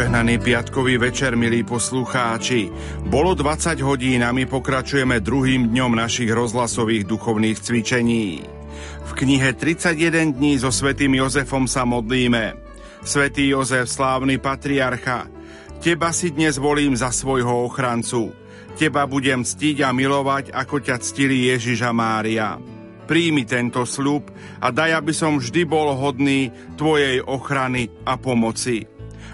Požehnaný 0.00 0.40
piatkový 0.40 0.96
večer, 0.96 1.36
milí 1.36 1.60
poslucháči. 1.60 2.72
Bolo 3.04 3.36
20 3.36 3.84
hodín 3.84 4.24
a 4.24 4.32
my 4.32 4.48
pokračujeme 4.48 5.20
druhým 5.20 5.68
dňom 5.76 5.92
našich 5.92 6.32
rozhlasových 6.32 7.04
duchovných 7.04 7.60
cvičení. 7.60 8.40
V 9.04 9.10
knihe 9.12 9.52
31 9.52 10.40
dní 10.40 10.56
so 10.56 10.72
svätým 10.72 11.20
Jozefom 11.20 11.68
sa 11.68 11.84
modlíme. 11.84 12.56
Svetý 13.04 13.52
Jozef, 13.52 13.92
slávny 13.92 14.40
patriarcha, 14.40 15.28
teba 15.84 16.16
si 16.16 16.32
dnes 16.32 16.56
volím 16.56 16.96
za 16.96 17.12
svojho 17.12 17.68
ochrancu. 17.68 18.32
Teba 18.80 19.04
budem 19.04 19.44
ctiť 19.44 19.84
a 19.84 19.92
milovať, 19.92 20.56
ako 20.56 20.80
ťa 20.80 20.96
ctili 20.96 21.52
Ježiš 21.52 21.84
a 21.84 21.92
Mária. 21.92 22.56
Príjmi 23.04 23.44
tento 23.44 23.84
sľub 23.84 24.32
a 24.64 24.72
daj, 24.72 24.96
aby 24.96 25.12
som 25.12 25.36
vždy 25.36 25.68
bol 25.68 25.92
hodný 25.92 26.48
Tvojej 26.80 27.20
ochrany 27.20 27.92
a 28.08 28.16
pomoci. 28.16 28.89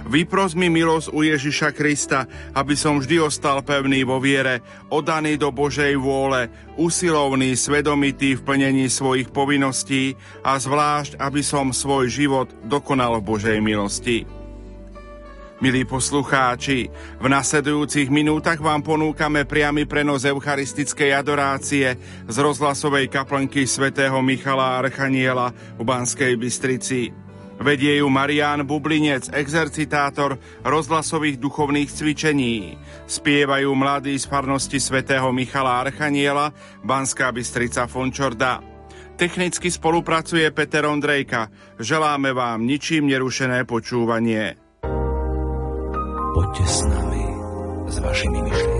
Vypros 0.06 0.54
mi 0.54 0.70
milosť 0.70 1.10
u 1.10 1.26
Ježiša 1.26 1.74
Krista, 1.74 2.30
aby 2.54 2.78
som 2.78 3.02
vždy 3.02 3.26
ostal 3.26 3.58
pevný 3.66 4.06
vo 4.06 4.22
viere, 4.22 4.62
odaný 4.86 5.34
do 5.34 5.50
Božej 5.50 5.98
vôle, 5.98 6.46
usilovný, 6.78 7.58
svedomitý 7.58 8.38
v 8.38 8.44
plnení 8.46 8.86
svojich 8.86 9.34
povinností 9.34 10.14
a 10.46 10.62
zvlášť, 10.62 11.18
aby 11.18 11.42
som 11.42 11.74
svoj 11.74 12.06
život 12.06 12.46
dokonal 12.62 13.18
v 13.18 13.26
Božej 13.34 13.58
milosti. 13.58 14.22
Milí 15.58 15.88
poslucháči, 15.88 16.86
v 17.18 17.26
nasledujúcich 17.26 18.06
minútach 18.06 18.62
vám 18.62 18.86
ponúkame 18.86 19.42
priamy 19.42 19.88
prenos 19.88 20.22
eucharistickej 20.22 21.16
adorácie 21.16 21.96
z 22.28 22.36
rozhlasovej 22.36 23.10
kaplnky 23.10 23.66
svätého 23.66 24.20
Michala 24.22 24.78
Archaniela 24.84 25.50
v 25.74 25.82
Banskej 25.82 26.36
Bystrici. 26.38 27.25
Vedie 27.56 28.04
ju 28.04 28.08
Marián 28.12 28.68
Bublinec, 28.68 29.32
exercitátor 29.32 30.36
rozhlasových 30.60 31.40
duchovných 31.40 31.88
cvičení. 31.88 32.76
Spievajú 33.08 33.72
mladí 33.72 34.12
z 34.20 34.28
farnosti 34.28 34.76
svätého 34.76 35.32
Michala 35.32 35.80
Archaniela, 35.80 36.52
Banská 36.84 37.32
Bystrica 37.32 37.88
Fončorda. 37.88 38.60
Technicky 39.16 39.72
spolupracuje 39.72 40.44
Peter 40.52 40.84
Ondrejka. 40.84 41.48
Želáme 41.80 42.36
vám 42.36 42.68
ničím 42.68 43.08
nerušené 43.08 43.64
počúvanie. 43.64 44.60
Poďte 46.36 46.64
s 46.68 46.84
nami, 46.84 47.24
s 47.88 47.96
vašimi 48.04 48.40
myšlienkami. 48.44 48.75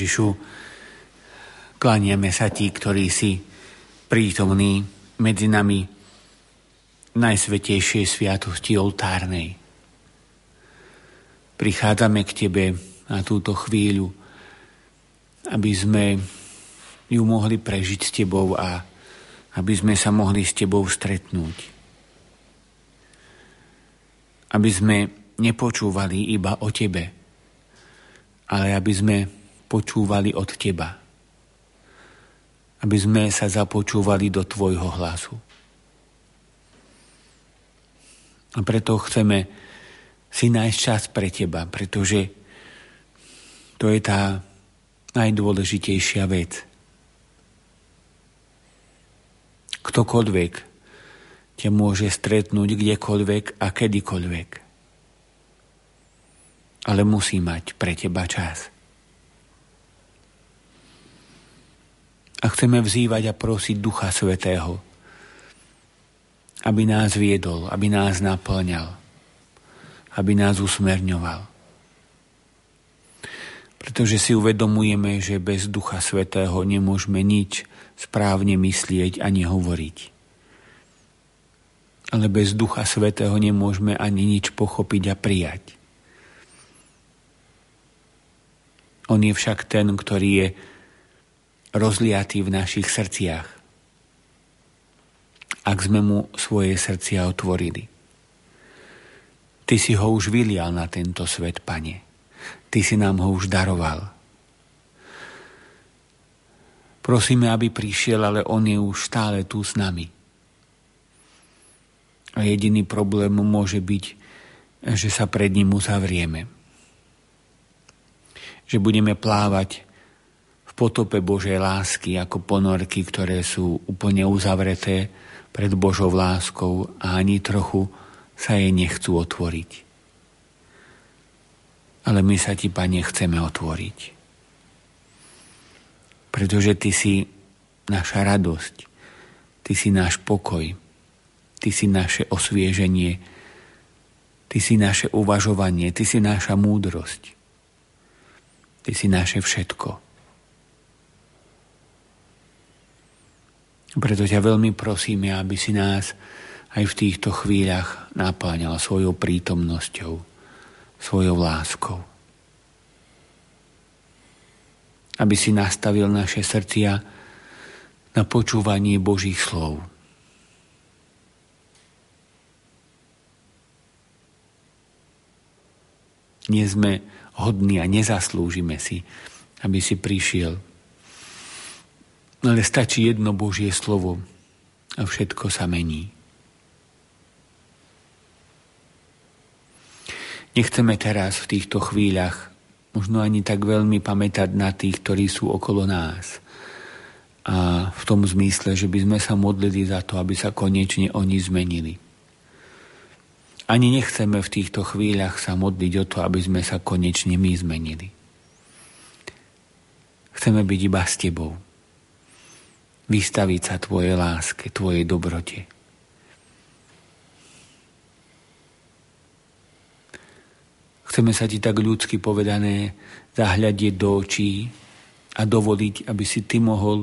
Ježišu, 0.00 0.32
klaniame 1.76 2.32
sa 2.32 2.48
Ti, 2.48 2.72
ktorý 2.72 3.12
si 3.12 3.36
prítomný 4.08 4.80
medzi 5.20 5.44
nami 5.44 5.84
najsvetejšej 7.20 8.04
sviatosti 8.08 8.80
oltárnej. 8.80 9.60
Prichádzame 11.60 12.24
k 12.24 12.32
Tebe 12.32 12.64
na 13.12 13.20
túto 13.20 13.52
chvíľu, 13.52 14.08
aby 15.52 15.72
sme 15.76 16.16
ju 17.12 17.20
mohli 17.20 17.60
prežiť 17.60 18.00
s 18.00 18.10
Tebou 18.16 18.56
a 18.56 18.80
aby 19.60 19.72
sme 19.76 20.00
sa 20.00 20.08
mohli 20.08 20.48
s 20.48 20.56
Tebou 20.56 20.80
stretnúť. 20.88 21.56
Aby 24.56 24.70
sme 24.72 24.96
nepočúvali 25.36 26.32
iba 26.32 26.56
o 26.64 26.72
Tebe, 26.72 27.04
ale 28.48 28.72
aby 28.72 28.92
sme 28.96 29.39
počúvali 29.70 30.34
od 30.34 30.50
Teba. 30.58 30.90
Aby 32.82 32.96
sme 32.98 33.30
sa 33.30 33.46
započúvali 33.46 34.34
do 34.34 34.42
Tvojho 34.42 34.90
hlasu. 34.98 35.38
A 38.50 38.66
preto 38.66 38.98
chceme 38.98 39.46
si 40.26 40.50
nájsť 40.50 40.78
čas 40.82 41.06
pre 41.06 41.30
Teba, 41.30 41.70
pretože 41.70 42.26
to 43.78 43.86
je 43.86 44.02
tá 44.02 44.42
najdôležitejšia 45.14 46.26
vec. 46.26 46.66
Ktokoľvek 49.80 50.52
ťa 51.60 51.68
môže 51.68 52.08
stretnúť 52.08 52.72
kdekoľvek 52.72 53.60
a 53.60 53.66
kedykoľvek. 53.68 54.50
Ale 56.88 57.02
musí 57.04 57.36
mať 57.36 57.76
pre 57.76 57.92
teba 57.92 58.24
čas. 58.24 58.69
A 62.40 62.46
chceme 62.48 62.80
vzývať 62.80 63.30
a 63.30 63.36
prosiť 63.36 63.76
Ducha 63.76 64.08
Svetého, 64.08 64.80
aby 66.64 66.88
nás 66.88 67.16
viedol, 67.16 67.68
aby 67.68 67.92
nás 67.92 68.20
naplňal, 68.20 68.96
aby 70.16 70.32
nás 70.36 70.60
usmerňoval. 70.60 71.48
Pretože 73.80 74.20
si 74.20 74.32
uvedomujeme, 74.36 75.24
že 75.24 75.40
bez 75.40 75.68
Ducha 75.68 76.04
Svetého 76.04 76.56
nemôžeme 76.64 77.24
nič 77.24 77.64
správne 77.96 78.56
myslieť 78.60 79.24
ani 79.24 79.48
hovoriť. 79.48 79.98
Ale 82.12 82.26
bez 82.28 82.52
Ducha 82.52 82.84
Svetého 82.84 83.32
nemôžeme 83.40 83.96
ani 83.96 84.28
nič 84.28 84.52
pochopiť 84.52 85.02
a 85.12 85.16
prijať. 85.16 85.64
On 89.08 89.18
je 89.18 89.32
však 89.32 89.64
ten, 89.66 89.90
ktorý 89.96 90.30
je 90.30 90.48
rozliatý 91.70 92.42
v 92.42 92.50
našich 92.50 92.90
srdciach, 92.90 93.46
ak 95.66 95.78
sme 95.78 96.00
mu 96.02 96.18
svoje 96.34 96.74
srdcia 96.74 97.30
otvorili. 97.30 97.86
Ty 99.68 99.76
si 99.78 99.94
ho 99.94 100.06
už 100.10 100.34
vylial 100.34 100.74
na 100.74 100.90
tento 100.90 101.22
svet, 101.30 101.62
pane. 101.62 102.02
Ty 102.70 102.80
si 102.82 102.98
nám 102.98 103.22
ho 103.22 103.30
už 103.30 103.46
daroval. 103.46 104.02
Prosíme, 107.00 107.50
aby 107.54 107.70
prišiel, 107.70 108.18
ale 108.22 108.40
on 108.42 108.66
je 108.66 108.78
už 108.78 109.06
stále 109.06 109.46
tu 109.46 109.62
s 109.62 109.78
nami. 109.78 110.10
A 112.34 112.46
jediný 112.46 112.82
problém 112.82 113.30
môže 113.30 113.78
byť, 113.78 114.04
že 114.94 115.10
sa 115.10 115.30
pred 115.30 115.54
ním 115.54 115.70
uzavrieme. 115.74 116.50
že 118.70 118.78
budeme 118.78 119.18
plávať 119.18 119.82
potope 120.80 121.20
Božej 121.20 121.60
lásky 121.60 122.16
ako 122.16 122.40
ponorky, 122.40 123.04
ktoré 123.04 123.44
sú 123.44 123.84
úplne 123.84 124.24
uzavreté 124.24 125.12
pred 125.52 125.76
Božou 125.76 126.08
láskou 126.08 126.96
a 126.96 127.20
ani 127.20 127.44
trochu 127.44 127.84
sa 128.32 128.56
jej 128.56 128.72
nechcú 128.72 129.20
otvoriť. 129.20 129.70
Ale 132.08 132.24
my 132.24 132.32
sa 132.40 132.56
ti, 132.56 132.72
Pane, 132.72 133.04
chceme 133.04 133.36
otvoriť. 133.36 133.98
Pretože 136.32 136.72
Ty 136.80 136.90
si 136.96 137.28
naša 137.92 138.24
radosť, 138.24 138.74
Ty 139.60 139.72
si 139.76 139.92
náš 139.92 140.16
pokoj, 140.16 140.64
Ty 141.60 141.68
si 141.68 141.92
naše 141.92 142.24
osvieženie, 142.32 143.20
Ty 144.48 144.58
si 144.64 144.80
naše 144.80 145.12
uvažovanie, 145.12 145.92
Ty 145.92 146.08
si 146.08 146.24
naša 146.24 146.56
múdrosť. 146.56 147.36
Ty 148.80 148.92
si 148.96 149.12
naše 149.12 149.44
všetko. 149.44 150.09
Preto 153.90 154.22
ťa 154.22 154.38
veľmi 154.38 154.70
prosíme, 154.70 155.34
aby 155.34 155.58
si 155.58 155.74
nás 155.74 156.14
aj 156.78 156.84
v 156.86 156.94
týchto 156.94 157.34
chvíľach 157.34 158.14
naplňal 158.14 158.78
svojou 158.78 159.18
prítomnosťou, 159.18 160.14
svojou 161.02 161.34
láskou. 161.34 161.98
Aby 165.18 165.34
si 165.34 165.50
nastavil 165.50 166.06
naše 166.06 166.46
srdcia 166.46 166.92
na 168.14 168.22
počúvanie 168.22 169.02
Božích 169.02 169.42
slov. 169.42 169.82
Nie 176.50 176.66
sme 176.66 177.02
hodní 177.38 177.78
a 177.78 177.86
nezaslúžime 177.86 178.78
si, 178.78 179.02
aby 179.62 179.78
si 179.82 179.98
prišiel. 179.98 180.69
Ale 182.40 182.64
stačí 182.64 183.04
jedno 183.04 183.36
Božie 183.36 183.68
slovo 183.68 184.16
a 184.96 185.04
všetko 185.04 185.52
sa 185.52 185.68
mení. 185.68 186.08
Nechceme 190.56 190.98
teraz 190.98 191.38
v 191.44 191.56
týchto 191.56 191.78
chvíľach 191.78 192.50
možno 192.90 193.22
ani 193.22 193.46
tak 193.46 193.62
veľmi 193.62 194.02
pamätať 194.02 194.50
na 194.50 194.74
tých, 194.74 194.98
ktorí 194.98 195.30
sú 195.30 195.46
okolo 195.52 195.86
nás. 195.86 196.42
A 197.46 197.88
v 197.94 198.02
tom 198.02 198.26
zmysle, 198.26 198.74
že 198.74 198.90
by 198.90 198.98
sme 199.06 199.18
sa 199.22 199.38
modlili 199.38 199.86
za 199.86 200.02
to, 200.02 200.18
aby 200.18 200.34
sa 200.34 200.50
konečne 200.50 201.12
oni 201.14 201.38
zmenili. 201.38 201.94
Ani 203.70 203.94
nechceme 203.94 204.42
v 204.42 204.52
týchto 204.52 204.82
chvíľach 204.82 205.38
sa 205.38 205.54
modliť 205.54 205.92
o 206.02 206.04
to, 206.04 206.16
aby 206.26 206.42
sme 206.42 206.60
sa 206.66 206.82
konečne 206.82 207.38
my 207.38 207.52
zmenili. 207.54 208.10
Chceme 210.34 210.66
byť 210.66 210.80
iba 210.82 211.02
s 211.06 211.14
Tebou. 211.14 211.69
Vystaviť 213.10 213.60
sa 213.60 213.76
Tvojej 213.82 214.14
láske, 214.14 214.70
Tvojej 214.70 215.02
dobrote. 215.02 215.66
Chceme 221.10 221.34
sa 221.34 221.50
Ti 221.50 221.58
tak 221.58 221.82
ľudsky 221.82 222.22
povedané 222.22 222.94
zahľadiť 223.34 223.92
do 223.98 224.22
očí 224.22 224.70
a 225.36 225.42
dovoliť, 225.42 226.06
aby 226.06 226.24
si 226.24 226.46
Ty 226.46 226.62
mohol 226.62 227.02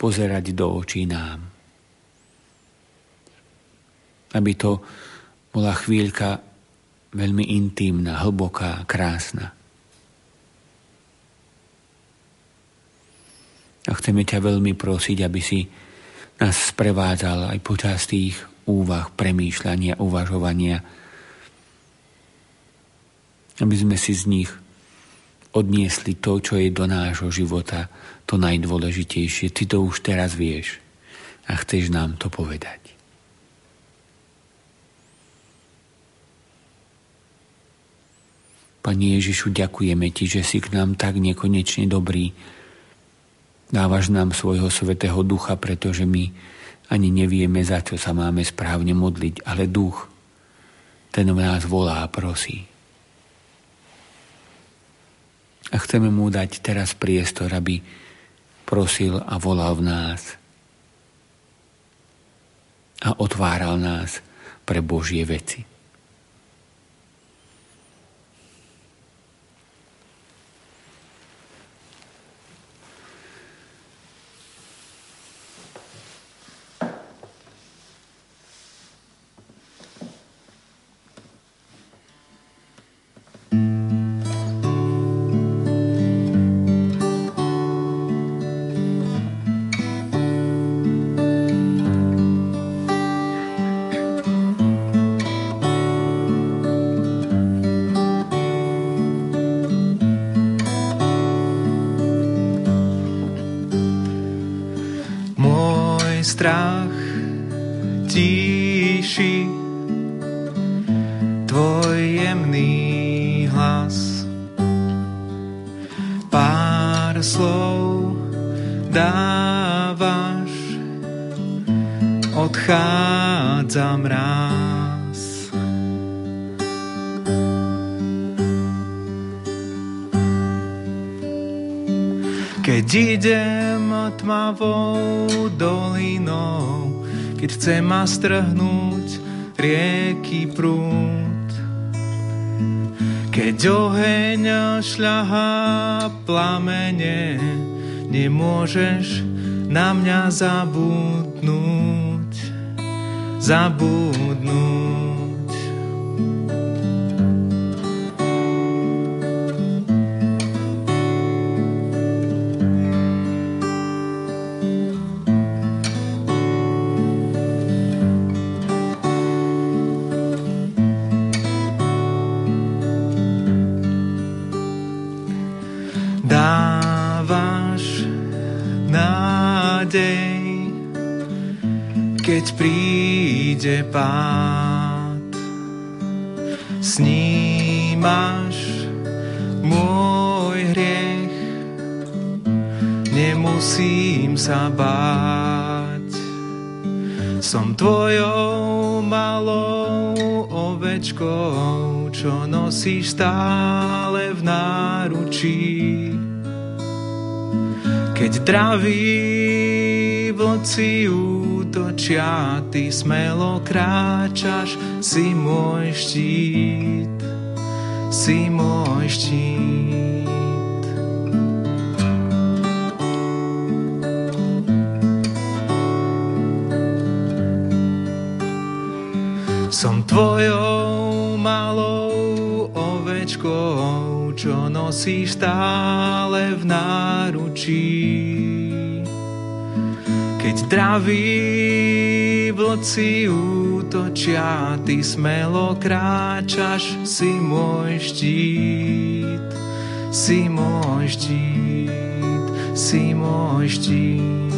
pozerať 0.00 0.56
do 0.56 0.66
očí 0.80 1.04
nám. 1.04 1.44
Aby 4.34 4.52
to 4.58 4.80
bola 5.54 5.76
chvíľka 5.76 6.42
veľmi 7.14 7.54
intimná, 7.54 8.26
hlboká, 8.26 8.82
krásna. 8.90 9.53
A 13.84 13.92
chceme 13.92 14.24
ťa 14.24 14.40
veľmi 14.40 14.72
prosiť, 14.72 15.18
aby 15.24 15.40
si 15.44 15.68
nás 16.40 16.72
sprevádzal 16.72 17.52
aj 17.52 17.58
počas 17.60 18.08
tých 18.08 18.34
úvah, 18.64 19.12
premýšľania, 19.12 20.00
uvažovania, 20.00 20.80
aby 23.60 23.74
sme 23.76 23.94
si 24.00 24.16
z 24.16 24.24
nich 24.26 24.50
odniesli 25.54 26.18
to, 26.18 26.42
čo 26.42 26.58
je 26.58 26.74
do 26.74 26.90
nášho 26.90 27.30
života 27.30 27.86
to 28.26 28.34
najdôležitejšie. 28.40 29.54
Ty 29.54 29.62
to 29.70 29.76
už 29.86 30.02
teraz 30.02 30.34
vieš 30.34 30.82
a 31.46 31.54
chceš 31.60 31.94
nám 31.94 32.18
to 32.18 32.26
povedať. 32.26 32.80
Pani 38.84 39.16
Ježišu, 39.16 39.48
ďakujeme 39.48 40.12
Ti, 40.12 40.28
že 40.28 40.42
si 40.44 40.60
k 40.60 40.76
nám 40.76 41.00
tak 41.00 41.16
nekonečne 41.16 41.88
dobrý. 41.88 42.36
Dávaš 43.74 44.06
nám 44.14 44.30
svojho 44.30 44.70
svetého 44.70 45.18
ducha, 45.26 45.58
pretože 45.58 46.06
my 46.06 46.30
ani 46.94 47.10
nevieme, 47.10 47.58
za 47.66 47.82
čo 47.82 47.98
sa 47.98 48.14
máme 48.14 48.46
správne 48.46 48.94
modliť, 48.94 49.42
ale 49.42 49.66
duch, 49.66 50.06
ten 51.10 51.26
v 51.26 51.42
nás 51.42 51.66
volá 51.66 52.06
a 52.06 52.10
prosí. 52.10 52.70
A 55.74 55.76
chceme 55.82 56.06
mu 56.06 56.30
dať 56.30 56.62
teraz 56.62 56.94
priestor, 56.94 57.50
aby 57.50 57.82
prosil 58.62 59.18
a 59.18 59.42
volal 59.42 59.74
v 59.82 59.90
nás 59.90 60.38
a 63.02 63.10
otváral 63.18 63.74
nás 63.74 64.22
pre 64.62 64.78
Božie 64.86 65.26
veci. 65.26 65.73
Chce 137.64 137.80
ma 137.80 138.04
strhnúť 138.04 139.08
rieky 139.56 140.52
prúd. 140.52 141.48
Keď 143.32 143.56
oheň 143.72 144.44
šľahá 144.84 146.12
plamene, 146.28 147.40
nemôžeš 148.12 149.24
na 149.72 149.96
mňa 149.96 150.28
zabudnúť, 150.28 151.32
zabudnúť. 153.40 154.83
Pád. 183.88 185.24
Snímaš 186.84 188.56
môj 189.64 190.68
hriech 190.68 191.32
nemusím 193.08 194.36
sa 194.36 194.68
báť. 194.68 196.12
Som 197.40 197.72
tvojou 197.72 199.00
malou 199.00 200.12
ovečkou, 200.52 202.12
čo 202.12 202.44
nosíš 202.44 203.16
stále 203.16 204.36
v 204.36 204.40
náručí. 204.44 206.12
Keď 208.12 208.32
draví 208.44 210.32
vlci 210.36 211.08
útočia, 211.74 212.62
ty 212.70 212.86
smelo 212.94 213.58
kráčaš, 213.66 214.78
si 215.02 215.34
môj 215.34 215.90
štít, 215.90 217.18
si 218.14 218.46
môj 218.46 219.10
štít. 219.10 220.86
Som 229.74 230.06
tvojou 230.06 231.34
malou 231.34 232.70
ovečkou, 232.70 234.30
čo 234.38 234.70
nosíš 234.70 235.42
stále 235.42 236.54
v 236.54 236.62
náručí. 236.70 238.33
Keď 240.44 240.68
draví 240.68 242.52
vlci 242.52 243.32
útočia, 243.32 244.76
ty 244.84 245.00
smelo 245.00 245.72
kráčaš, 245.80 247.00
si 247.00 247.32
môj 247.32 247.96
štít, 247.96 249.48
si 250.12 250.44
môj 250.52 251.08
štít, 251.08 252.44
si 252.76 253.16
môj 253.16 253.72
štít. 253.72 254.53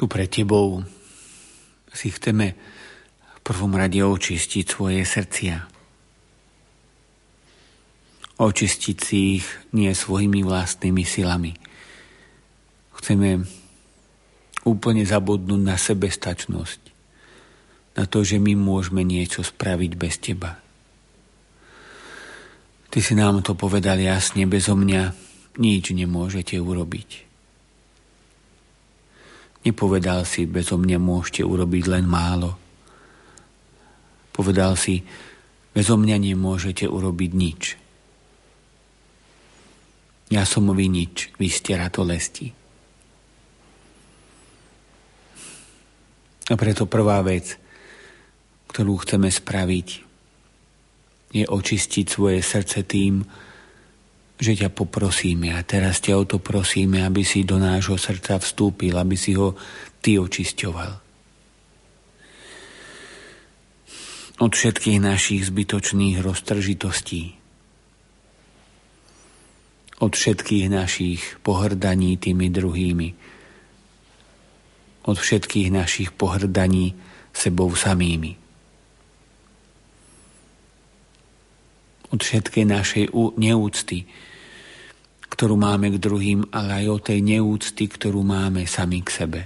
Tu 0.00 0.08
pre 0.08 0.24
Tebou 0.24 0.80
si 1.92 2.08
chceme 2.08 2.56
v 3.36 3.40
prvom 3.44 3.76
rade 3.76 4.00
očistiť 4.00 4.64
svoje 4.64 5.04
srdcia. 5.04 5.68
Očistiť 8.40 8.96
si 8.96 9.36
ich 9.36 9.46
nie 9.76 9.92
svojimi 9.92 10.40
vlastnými 10.40 11.04
silami. 11.04 11.52
Chceme 12.96 13.44
úplne 14.64 15.04
zabudnúť 15.04 15.60
na 15.60 15.76
sebestačnosť, 15.76 16.80
na 18.00 18.08
to, 18.08 18.24
že 18.24 18.40
my 18.40 18.56
môžeme 18.56 19.04
niečo 19.04 19.44
spraviť 19.44 19.92
bez 20.00 20.16
Teba. 20.16 20.56
Ty 22.88 22.98
si 23.04 23.12
nám 23.12 23.44
to 23.44 23.52
povedal 23.52 24.00
jasne, 24.00 24.48
bezo 24.48 24.72
mňa 24.80 25.12
nič 25.60 25.92
nemôžete 25.92 26.56
urobiť. 26.56 27.29
Nepovedal 29.60 30.24
si, 30.24 30.48
bezo 30.48 30.80
mňa 30.80 30.96
môžete 30.96 31.44
urobiť 31.44 31.84
len 31.92 32.08
málo. 32.08 32.56
Povedal 34.32 34.72
si, 34.80 35.04
bezo 35.76 36.00
mňa 36.00 36.16
nemôžete 36.16 36.88
urobiť 36.88 37.30
nič. 37.36 37.62
Ja 40.30 40.46
som 40.46 40.70
vy 40.70 40.86
nič, 40.86 41.34
vy 41.36 41.48
ste 41.50 41.76
ratolesti. 41.76 42.54
A 46.50 46.54
preto 46.58 46.86
prvá 46.86 47.20
vec, 47.22 47.58
ktorú 48.70 49.02
chceme 49.02 49.28
spraviť, 49.30 49.88
je 51.30 51.44
očistiť 51.46 52.06
svoje 52.10 52.42
srdce 52.42 52.82
tým, 52.86 53.22
že 54.40 54.56
ťa 54.56 54.72
poprosíme 54.72 55.52
a 55.52 55.60
teraz 55.60 56.00
ťa 56.00 56.16
o 56.16 56.24
to 56.24 56.40
prosíme, 56.40 57.04
aby 57.04 57.20
si 57.20 57.44
do 57.44 57.60
nášho 57.60 58.00
srdca 58.00 58.40
vstúpil, 58.40 58.96
aby 58.96 59.12
si 59.12 59.36
ho 59.36 59.52
ty 60.00 60.16
očisťoval. 60.16 60.92
Od 64.40 64.52
všetkých 64.56 64.98
našich 65.04 65.52
zbytočných 65.52 66.24
roztržitostí, 66.24 67.36
od 70.00 70.16
všetkých 70.16 70.66
našich 70.72 71.20
pohrdaní 71.44 72.16
tými 72.16 72.48
druhými, 72.48 73.08
od 75.04 75.16
všetkých 75.20 75.68
našich 75.68 76.16
pohrdaní 76.16 76.96
sebou 77.36 77.76
samými. 77.76 78.40
Od 82.10 82.20
všetkej 82.24 82.64
našej 82.64 83.04
neúcty, 83.36 84.08
ktorú 85.40 85.56
máme 85.56 85.88
k 85.88 85.96
druhým, 85.96 86.52
ale 86.52 86.84
aj 86.84 86.86
o 86.92 86.98
tej 87.00 87.24
neúcty, 87.24 87.88
ktorú 87.88 88.20
máme 88.20 88.68
sami 88.68 89.00
k 89.00 89.08
sebe. 89.08 89.40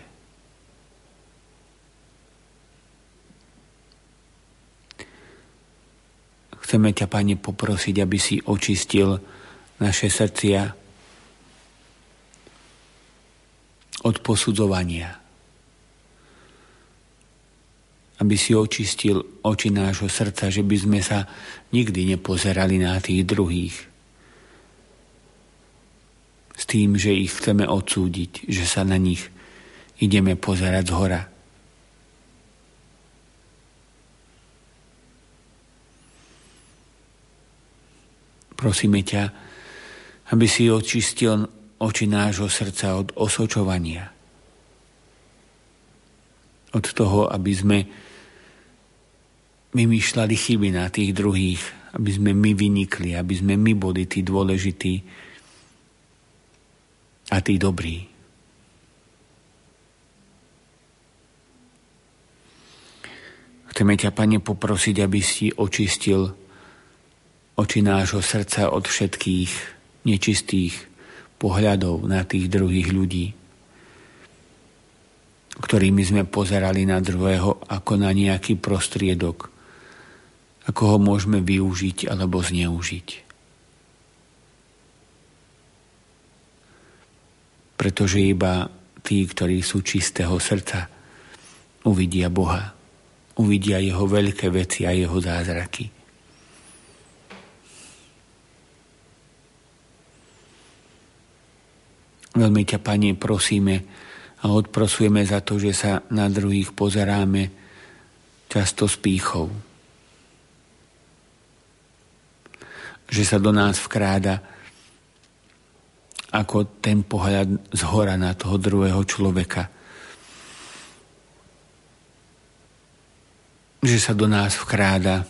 Chceme 6.66 6.90
ťa, 6.90 7.06
Pane, 7.06 7.38
poprosiť, 7.38 8.02
aby 8.02 8.18
si 8.18 8.42
očistil 8.42 9.22
naše 9.78 10.10
srdcia 10.10 10.74
od 14.02 14.16
posudzovania. 14.18 15.14
Aby 18.18 18.34
si 18.34 18.50
očistil 18.50 19.22
oči 19.46 19.70
nášho 19.70 20.10
srdca, 20.10 20.50
že 20.50 20.66
by 20.66 20.74
sme 20.74 20.98
sa 20.98 21.30
nikdy 21.70 22.18
nepozerali 22.18 22.82
na 22.82 22.98
tých 22.98 23.22
druhých 23.22 23.93
s 26.64 26.72
tým, 26.72 26.96
že 26.96 27.12
ich 27.12 27.28
chceme 27.36 27.68
odsúdiť, 27.68 28.48
že 28.48 28.64
sa 28.64 28.88
na 28.88 28.96
nich 28.96 29.28
ideme 30.00 30.32
pozerať 30.32 30.84
z 30.88 30.92
hora. 30.96 31.22
Prosíme 38.56 39.04
ťa, 39.04 39.22
aby 40.32 40.48
si 40.48 40.72
očistil 40.72 41.44
oči 41.84 42.08
nášho 42.08 42.48
srdca 42.48 42.96
od 42.96 43.12
osočovania. 43.12 44.08
Od 46.72 46.86
toho, 46.96 47.28
aby 47.28 47.52
sme 47.52 47.78
vymýšľali 49.76 50.32
chyby 50.32 50.72
na 50.72 50.88
tých 50.88 51.12
druhých, 51.12 51.60
aby 51.92 52.08
sme 52.08 52.32
my 52.32 52.56
vynikli, 52.56 53.12
aby 53.12 53.36
sme 53.36 53.60
my 53.60 53.76
boli 53.76 54.08
tí 54.08 54.24
dôležití, 54.24 54.94
a 57.30 57.36
tí 57.40 57.56
dobrí. 57.56 58.04
Chceme 63.74 63.98
ťa, 63.98 64.14
Pane, 64.14 64.38
poprosiť, 64.38 65.02
aby 65.02 65.18
si 65.18 65.50
očistil 65.50 66.30
oči 67.58 67.82
nášho 67.82 68.22
srdca 68.22 68.70
od 68.70 68.86
všetkých 68.86 69.50
nečistých 70.06 70.74
pohľadov 71.42 72.06
na 72.06 72.22
tých 72.22 72.46
druhých 72.46 72.94
ľudí, 72.94 73.26
ktorými 75.58 76.02
sme 76.06 76.22
pozerali 76.22 76.86
na 76.86 77.02
druhého 77.02 77.66
ako 77.66 77.98
na 77.98 78.14
nejaký 78.14 78.58
prostriedok, 78.62 79.50
ako 80.70 80.82
ho 80.94 80.98
môžeme 81.02 81.42
využiť 81.42 82.06
alebo 82.10 82.46
zneužiť. 82.46 83.23
pretože 87.84 88.16
iba 88.16 88.64
tí, 89.04 89.28
ktorí 89.28 89.60
sú 89.60 89.84
čistého 89.84 90.40
srdca, 90.40 90.88
uvidia 91.84 92.32
Boha, 92.32 92.72
uvidia 93.36 93.76
jeho 93.76 94.08
veľké 94.08 94.48
veci 94.48 94.88
a 94.88 94.96
jeho 94.96 95.20
zázraky. 95.20 95.92
Veľmi 102.40 102.64
ťa, 102.64 102.80
Pane, 102.80 103.12
prosíme 103.20 103.76
a 104.40 104.48
odprosujeme 104.48 105.20
za 105.20 105.44
to, 105.44 105.60
že 105.60 105.76
sa 105.76 106.00
na 106.08 106.32
druhých 106.32 106.72
pozeráme 106.72 107.52
často 108.48 108.88
s 108.88 108.96
pýchou. 108.96 109.52
Že 113.12 113.22
sa 113.28 113.36
do 113.36 113.52
nás 113.52 113.76
vkráda 113.76 114.53
ako 116.34 116.82
ten 116.82 117.06
pohľad 117.06 117.70
z 117.70 117.82
hora 117.86 118.18
na 118.18 118.34
toho 118.34 118.58
druhého 118.58 118.98
človeka. 119.06 119.70
Že 123.78 123.98
sa 124.02 124.12
do 124.18 124.26
nás 124.26 124.58
vkráda 124.58 125.22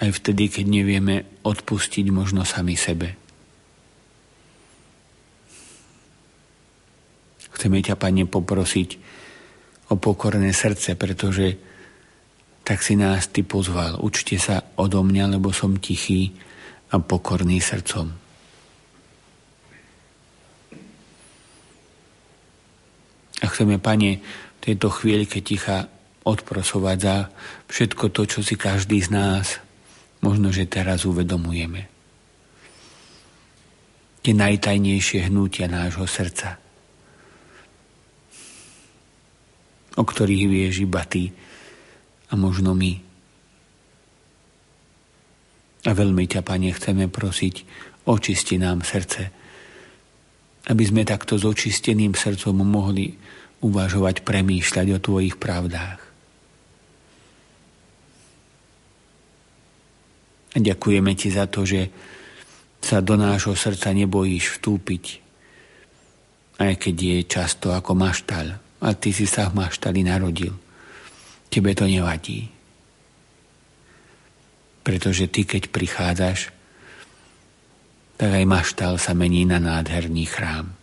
aj 0.00 0.10
vtedy, 0.10 0.50
keď 0.50 0.64
nevieme 0.66 1.16
odpustiť 1.46 2.06
možno 2.10 2.42
sami 2.42 2.74
sebe. 2.74 3.14
Chceme 7.54 7.84
ťa, 7.84 7.94
Pane, 7.94 8.24
poprosiť 8.24 8.90
o 9.92 10.00
pokorné 10.00 10.50
srdce, 10.56 10.96
pretože 10.96 11.60
tak 12.64 12.80
si 12.80 12.96
nás 12.96 13.28
Ty 13.28 13.44
pozval. 13.44 14.00
Učte 14.00 14.40
sa 14.40 14.64
odo 14.80 15.04
mňa, 15.04 15.36
lebo 15.36 15.52
som 15.52 15.76
tichý 15.76 16.32
a 16.90 16.98
pokorný 16.98 17.60
srdcom. 17.60 18.19
A 23.40 23.48
chceme, 23.48 23.80
Pane, 23.80 24.20
v 24.20 24.60
tejto 24.60 24.92
chvíľke 24.92 25.40
ticha 25.40 25.88
odprosovať 26.24 26.98
za 27.00 27.16
všetko 27.72 28.12
to, 28.12 28.22
čo 28.28 28.40
si 28.44 28.54
každý 28.60 29.00
z 29.00 29.10
nás 29.10 29.46
možno, 30.20 30.52
že 30.52 30.68
teraz 30.68 31.08
uvedomujeme. 31.08 31.88
Tie 34.20 34.36
najtajnejšie 34.36 35.32
hnutia 35.32 35.64
nášho 35.64 36.04
srdca, 36.04 36.60
o 39.96 40.04
ktorých 40.04 40.44
vieš 40.44 40.84
iba 40.84 41.00
Ty 41.08 41.32
a 42.28 42.36
možno 42.36 42.76
my. 42.76 42.92
A 45.88 45.90
veľmi 45.96 46.28
ťa, 46.28 46.44
Pane, 46.44 46.68
chceme 46.76 47.08
prosiť, 47.08 47.64
očisti 48.04 48.60
nám 48.60 48.84
srdce, 48.84 49.32
aby 50.68 50.84
sme 50.84 51.08
takto 51.08 51.40
s 51.40 51.48
očisteným 51.48 52.12
srdcom 52.12 52.60
mohli 52.60 53.16
uvažovať, 53.60 54.24
premýšľať 54.24 54.86
o 54.96 54.98
Tvojich 54.98 55.36
pravdách. 55.36 56.00
A 60.50 60.58
ďakujeme 60.58 61.12
Ti 61.14 61.28
za 61.30 61.46
to, 61.46 61.62
že 61.62 61.92
sa 62.80 63.04
do 63.04 63.14
nášho 63.14 63.54
srdca 63.54 63.92
nebojíš 63.92 64.58
vstúpiť, 64.58 65.04
aj 66.58 66.74
keď 66.80 66.96
je 66.96 67.16
často 67.28 67.70
ako 67.70 67.92
maštal. 67.94 68.58
A 68.80 68.96
Ty 68.96 69.10
si 69.12 69.28
sa 69.28 69.52
v 69.52 69.60
maštali 69.60 70.00
narodil. 70.00 70.56
Tebe 71.52 71.76
to 71.76 71.84
nevadí. 71.84 72.48
Pretože 74.80 75.28
Ty, 75.28 75.44
keď 75.44 75.62
prichádzaš, 75.68 76.48
tak 78.16 78.30
aj 78.32 78.44
maštal 78.48 78.96
sa 78.96 79.12
mení 79.12 79.44
na 79.44 79.60
nádherný 79.60 80.24
chrám. 80.24 80.79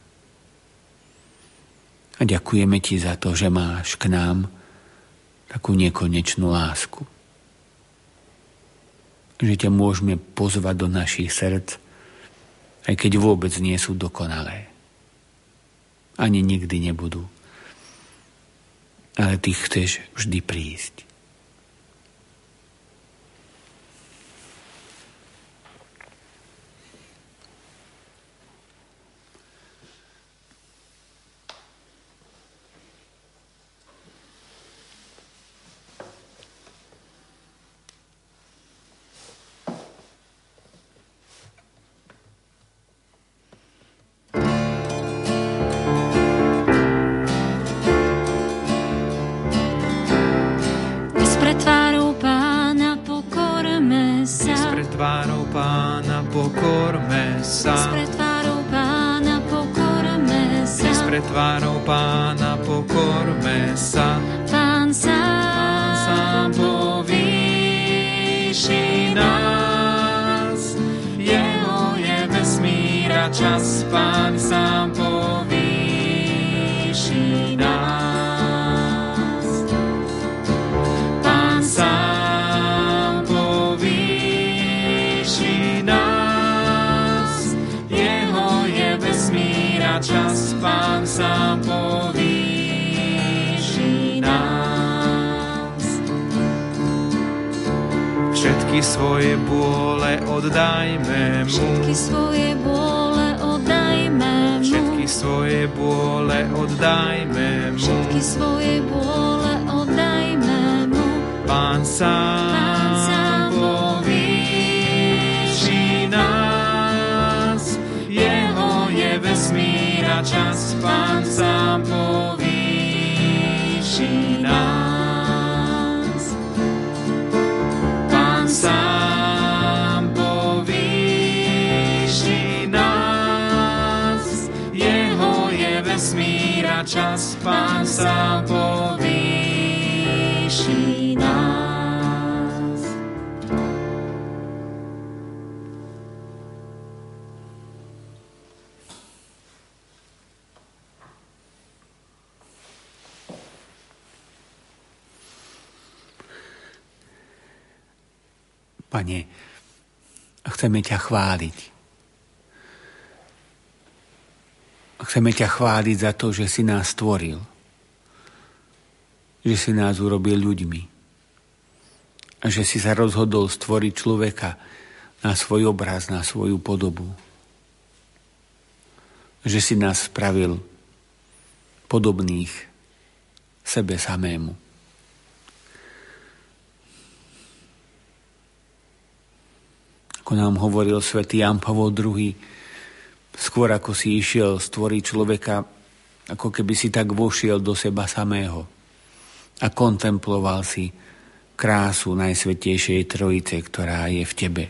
A 2.18 2.26
ďakujeme 2.26 2.82
ti 2.82 2.98
za 2.98 3.14
to, 3.16 3.38
že 3.38 3.54
máš 3.54 3.96
k 3.96 4.10
nám 4.10 4.50
takú 5.48 5.78
nekonečnú 5.78 6.50
lásku. 6.50 7.06
Že 9.38 9.54
ťa 9.66 9.70
môžeme 9.70 10.18
pozvať 10.18 10.76
do 10.76 10.88
našich 10.90 11.30
srdc, 11.30 11.78
aj 12.90 12.96
keď 12.98 13.22
vôbec 13.22 13.54
nie 13.62 13.78
sú 13.78 13.94
dokonalé. 13.94 14.68
Ani 16.18 16.42
nikdy 16.42 16.90
nebudú. 16.90 17.30
Ale 19.18 19.38
ty 19.38 19.54
chceš 19.54 20.02
vždy 20.18 20.42
prísť. 20.42 21.07
Chváliť 161.08 161.78
Chceme 164.98 165.30
ťa 165.30 165.46
chváliť 165.46 165.98
za 166.02 166.12
to, 166.18 166.34
že 166.34 166.50
si 166.50 166.66
nás 166.66 166.98
stvoril. 166.98 167.38
Že 169.46 169.56
si 169.56 169.72
nás 169.78 170.02
urobil 170.02 170.42
ľuďmi. 170.42 170.82
A 172.42 172.46
že 172.50 172.66
si 172.66 172.82
sa 172.82 172.98
rozhodol 172.98 173.46
stvoriť 173.46 173.94
človeka 173.94 174.58
na 175.22 175.38
svoj 175.38 175.70
obraz, 175.70 176.10
na 176.10 176.26
svoju 176.26 176.58
podobu. 176.58 177.06
Že 179.46 179.60
si 179.62 179.76
nás 179.78 180.10
spravil 180.10 180.58
podobných 181.86 182.52
sebe 183.62 184.02
samému. 184.02 184.67
Ako 190.28 190.36
nám 190.36 190.60
hovoril 190.60 191.00
svätý 191.00 191.40
Jan 191.40 191.56
Pavol 191.56 191.96
II, 191.96 192.36
skôr 193.32 193.72
ako 193.72 193.96
si 193.96 194.20
išiel 194.20 194.60
stvoriť 194.60 195.02
človeka, 195.16 195.64
ako 196.36 196.52
keby 196.52 196.76
si 196.76 196.92
tak 196.92 197.16
vošiel 197.16 197.64
do 197.64 197.72
seba 197.72 198.04
samého 198.12 198.68
a 199.64 199.72
kontemploval 199.72 200.68
si 200.68 200.92
krásu 201.56 202.12
Najsvetejšej 202.12 203.08
Trojice, 203.08 203.56
ktorá 203.56 204.12
je 204.12 204.28
v 204.28 204.34
tebe. 204.36 204.64